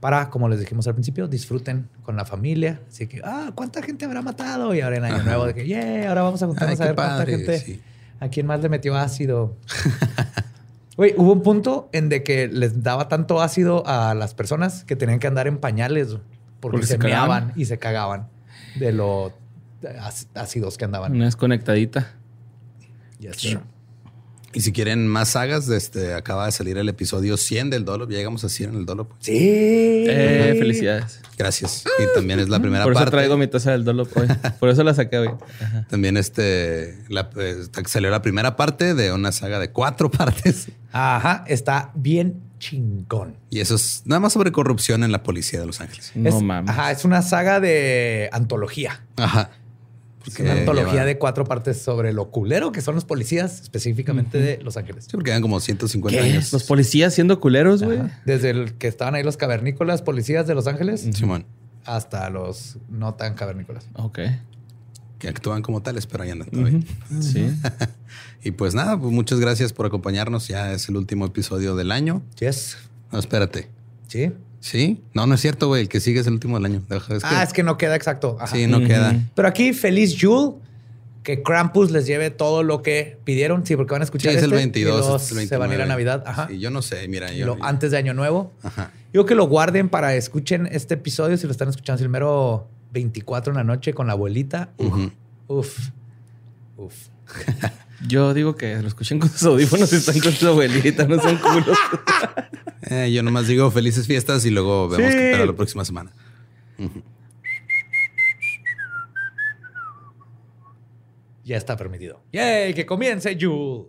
Para, 0.00 0.30
como 0.30 0.48
les 0.48 0.58
dijimos 0.60 0.86
al 0.86 0.94
principio, 0.94 1.28
disfruten 1.28 1.88
con 2.02 2.16
la 2.16 2.24
familia. 2.24 2.80
Así 2.88 3.06
que, 3.06 3.20
ah, 3.22 3.52
¿cuánta 3.54 3.82
gente 3.82 4.06
habrá 4.06 4.22
matado? 4.22 4.74
Y 4.74 4.80
ahora 4.80 4.96
en 4.96 5.04
Año 5.04 5.16
Ajá. 5.16 5.24
Nuevo, 5.24 5.46
de 5.46 5.54
que, 5.54 5.66
yeah, 5.66 6.08
ahora 6.08 6.22
vamos 6.22 6.42
a 6.42 6.46
juntarnos 6.46 6.80
Ay, 6.80 6.84
a 6.84 6.86
ver 6.88 6.94
cuánta 6.96 7.16
padre, 7.18 7.36
gente. 7.36 7.58
sí. 7.58 7.80
¿A 8.18 8.28
quién 8.28 8.46
más 8.46 8.60
le 8.60 8.68
metió 8.68 8.96
ácido? 8.96 9.56
Güey, 10.96 11.14
hubo 11.16 11.32
un 11.32 11.42
punto 11.42 11.88
en 11.92 12.10
de 12.10 12.22
que 12.22 12.46
les 12.48 12.82
daba 12.82 13.08
tanto 13.08 13.40
ácido 13.40 13.86
a 13.86 14.12
las 14.12 14.34
personas 14.34 14.84
que 14.84 14.96
tenían 14.96 15.18
que 15.18 15.26
andar 15.26 15.46
en 15.46 15.56
pañales 15.56 16.08
porque, 16.08 16.26
Porque 16.60 16.86
se, 16.86 16.92
se 16.92 16.98
meaban 16.98 17.54
y 17.56 17.64
se 17.64 17.78
cagaban 17.78 18.28
de 18.78 18.92
lo 18.92 19.32
ácidos 20.34 20.76
que 20.76 20.84
andaban. 20.84 21.12
Una 21.12 21.24
desconectadita. 21.24 22.12
Yes, 23.18 23.36
sir. 23.36 23.60
Y 24.52 24.62
si 24.62 24.72
quieren 24.72 25.06
más 25.06 25.28
sagas, 25.30 25.68
este, 25.68 26.12
acaba 26.14 26.46
de 26.46 26.52
salir 26.52 26.76
el 26.76 26.88
episodio 26.88 27.36
100 27.36 27.70
del 27.70 27.84
Dolop. 27.84 28.10
Ya 28.10 28.16
llegamos 28.18 28.42
a 28.44 28.48
100 28.48 28.70
en 28.70 28.76
el 28.76 28.86
Dolop. 28.86 29.10
Sí. 29.20 29.32
Eh, 29.36 30.56
felicidades. 30.58 31.20
Gracias. 31.38 31.84
Y 31.98 32.14
también 32.14 32.40
es 32.40 32.48
la 32.48 32.58
primera 32.60 32.82
Por 32.84 32.92
eso 32.92 33.00
parte. 33.00 33.16
traigo 33.16 33.36
mi 33.36 33.46
taza 33.46 33.70
del 33.72 33.84
Dolop 33.84 34.14
hoy. 34.16 34.26
Por 34.58 34.68
eso 34.68 34.82
la 34.82 34.92
saqué 34.94 35.18
hoy. 35.18 35.30
Ajá. 35.60 35.86
También 35.88 36.16
este, 36.16 36.98
la, 37.08 37.30
eh, 37.36 37.56
salió 37.86 38.10
la 38.10 38.22
primera 38.22 38.56
parte 38.56 38.94
de 38.94 39.12
una 39.12 39.30
saga 39.32 39.58
de 39.60 39.70
cuatro 39.70 40.10
partes. 40.10 40.68
Ajá, 40.92 41.44
está 41.46 41.92
bien 41.94 42.42
chingón. 42.58 43.36
Y 43.50 43.60
eso 43.60 43.76
es 43.76 44.02
nada 44.04 44.20
más 44.20 44.32
sobre 44.34 44.52
corrupción 44.52 45.02
en 45.04 45.12
la 45.12 45.22
policía 45.22 45.60
de 45.60 45.66
Los 45.66 45.80
Ángeles. 45.80 46.12
No 46.14 46.28
Es- 46.28 46.42
mames. 46.42 46.68
Ajá, 46.70 46.90
es 46.90 47.04
una 47.04 47.22
saga 47.22 47.60
de 47.60 48.28
antología. 48.32 49.00
Ajá. 49.16 49.50
Es 50.26 50.38
una 50.38 50.52
antología 50.52 50.92
lleva- 50.92 51.04
de 51.06 51.18
cuatro 51.18 51.44
partes 51.44 51.80
sobre 51.80 52.12
lo 52.12 52.30
culero 52.30 52.72
que 52.72 52.80
son 52.82 52.94
los 52.94 53.04
policías, 53.04 53.60
específicamente 53.62 54.38
de 54.38 54.58
Los 54.62 54.76
Ángeles. 54.76 55.04
Sí, 55.04 55.10
porque 55.12 55.30
eran 55.30 55.40
como 55.42 55.58
150 55.60 56.20
¿Qué? 56.20 56.30
años. 56.30 56.52
Los 56.52 56.64
policías 56.64 57.14
siendo 57.14 57.40
culeros, 57.40 57.82
güey. 57.82 58.00
Desde 58.26 58.50
el 58.50 58.74
que 58.74 58.86
estaban 58.88 59.14
ahí 59.14 59.22
los 59.22 59.36
cavernícolas 59.36 60.02
policías 60.02 60.46
de 60.46 60.54
Los 60.54 60.66
Ángeles 60.66 61.08
Simón. 61.14 61.46
hasta 61.84 62.28
los 62.30 62.76
no 62.90 63.14
tan 63.14 63.34
cavernícolas. 63.34 63.86
Ok. 63.94 64.18
Que 65.18 65.28
actúan 65.28 65.60
como 65.62 65.82
tales, 65.82 66.06
pero 66.06 66.24
ahí 66.24 66.30
andan 66.30 66.48
todavía. 66.50 66.80
Sí. 67.20 67.46
Y 68.42 68.52
pues 68.52 68.74
nada, 68.74 68.98
pues 68.98 69.12
muchas 69.12 69.38
gracias 69.38 69.74
por 69.74 69.84
acompañarnos. 69.84 70.48
Ya 70.48 70.72
es 70.72 70.88
el 70.88 70.96
último 70.96 71.26
episodio 71.26 71.76
del 71.76 71.92
año. 71.92 72.22
Yes. 72.38 72.78
No, 73.12 73.18
espérate. 73.18 73.68
Sí. 74.08 74.32
¿Sí? 74.60 75.00
No, 75.14 75.26
no 75.26 75.34
es 75.34 75.40
cierto, 75.40 75.68
güey. 75.68 75.82
El 75.82 75.88
que 75.88 76.00
sigue 76.00 76.20
es 76.20 76.26
el 76.26 76.34
último 76.34 76.56
del 76.58 76.66
año. 76.66 76.82
Deja- 76.88 77.16
es 77.16 77.22
que- 77.22 77.28
ah, 77.30 77.42
es 77.42 77.52
que 77.52 77.62
no 77.62 77.76
queda 77.78 77.96
exacto. 77.96 78.36
Ajá. 78.38 78.54
Sí, 78.54 78.66
no 78.66 78.80
queda. 78.80 79.14
Pero 79.34 79.48
aquí, 79.48 79.72
feliz 79.72 80.12
Yule. 80.14 80.54
Que 81.22 81.42
Krampus 81.42 81.90
les 81.90 82.06
lleve 82.06 82.30
todo 82.30 82.62
lo 82.62 82.80
que 82.80 83.18
pidieron. 83.24 83.66
Sí, 83.66 83.76
porque 83.76 83.92
van 83.92 84.00
a 84.00 84.04
Sí, 84.06 84.06
escuchar 84.06 84.32
es 84.32 84.38
el 84.38 84.44
este, 84.44 84.56
22, 84.56 84.94
y 84.94 84.98
luego 85.00 85.16
es 85.16 85.30
el 85.30 85.36
29. 85.36 85.48
Se 85.48 85.56
van 85.58 85.70
a 85.70 85.74
ir 85.74 85.82
a 85.82 85.86
Navidad. 85.86 86.24
Ajá. 86.26 86.48
Sí, 86.48 86.58
yo 86.58 86.70
no 86.70 86.80
sé, 86.80 87.06
mira. 87.08 87.30
Yo, 87.30 87.44
lo- 87.44 87.58
antes 87.62 87.90
de 87.90 87.98
Año 87.98 88.14
Nuevo. 88.14 88.52
Ajá. 88.62 88.90
Yo 89.12 89.26
que 89.26 89.34
lo 89.34 89.46
guarden 89.46 89.90
para 89.90 90.14
escuchen 90.14 90.66
este 90.72 90.94
episodio. 90.94 91.36
Si 91.36 91.44
lo 91.44 91.52
están 91.52 91.68
escuchando, 91.68 91.96
es 92.00 92.02
el 92.04 92.08
mero 92.08 92.68
24 92.92 93.52
en 93.52 93.58
la 93.58 93.64
noche 93.64 93.92
con 93.92 94.06
la 94.06 94.14
abuelita. 94.14 94.70
Uf. 94.78 94.86
Ujú. 94.88 95.10
Uf. 95.48 95.78
Uf. 96.78 96.94
Yo 98.06 98.32
digo 98.34 98.56
que 98.56 98.80
lo 98.80 98.88
escuchen 98.88 99.18
con 99.18 99.28
sus 99.28 99.42
audífonos 99.44 99.92
y 99.92 99.96
están 99.96 100.18
con 100.20 100.32
su 100.32 100.48
abuelita, 100.48 101.04
no 101.06 101.20
son 101.20 101.36
culos. 101.36 101.78
Eh, 102.82 103.12
yo 103.12 103.22
nomás 103.22 103.46
digo 103.46 103.70
felices 103.70 104.06
fiestas 104.06 104.44
y 104.46 104.50
luego 104.50 104.88
vemos 104.88 105.12
Sí. 105.12 105.16
qué 105.18 105.30
espera 105.30 105.44
la 105.46 105.52
próxima 105.52 105.84
semana. 105.84 106.12
Ya 111.44 111.56
está 111.56 111.76
permitido. 111.76 112.22
¡Yay! 112.32 112.74
¡Que 112.74 112.86
comience 112.86 113.36
Yule! 113.36 113.88